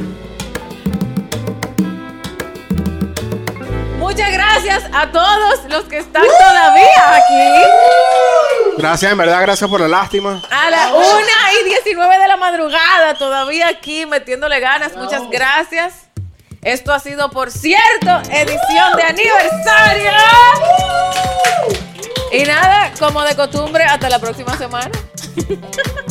Muchas 3.97 4.31
gracias 4.31 4.83
a 4.93 5.11
todos 5.11 5.65
los 5.69 5.83
que 5.85 5.97
están 5.97 6.23
todavía 6.23 7.15
aquí. 7.15 8.77
Gracias, 8.77 9.11
en 9.11 9.17
verdad, 9.17 9.41
gracias 9.41 9.69
por 9.69 9.81
la 9.81 9.87
lástima. 9.87 10.41
A 10.49 10.69
la 10.69 10.93
1 10.93 11.05
y 11.61 11.69
19 11.69 12.19
de 12.19 12.27
la 12.27 12.37
madrugada 12.37 13.15
todavía 13.15 13.67
aquí 13.67 14.05
metiéndole 14.05 14.59
ganas. 14.59 14.95
Muchas 14.95 15.29
gracias. 15.29 16.09
Esto 16.65 16.91
ha 16.91 16.99
sido, 16.99 17.29
por 17.29 17.51
cierto, 17.51 18.09
edición 18.31 18.95
de 18.97 19.03
aniversario. 19.03 20.11
Y 22.31 22.43
nada, 22.43 22.91
como 22.97 23.21
de 23.21 23.35
costumbre, 23.35 23.83
hasta 23.83 24.09
la 24.09 24.17
próxima 24.17 24.57
semana. 24.57 24.89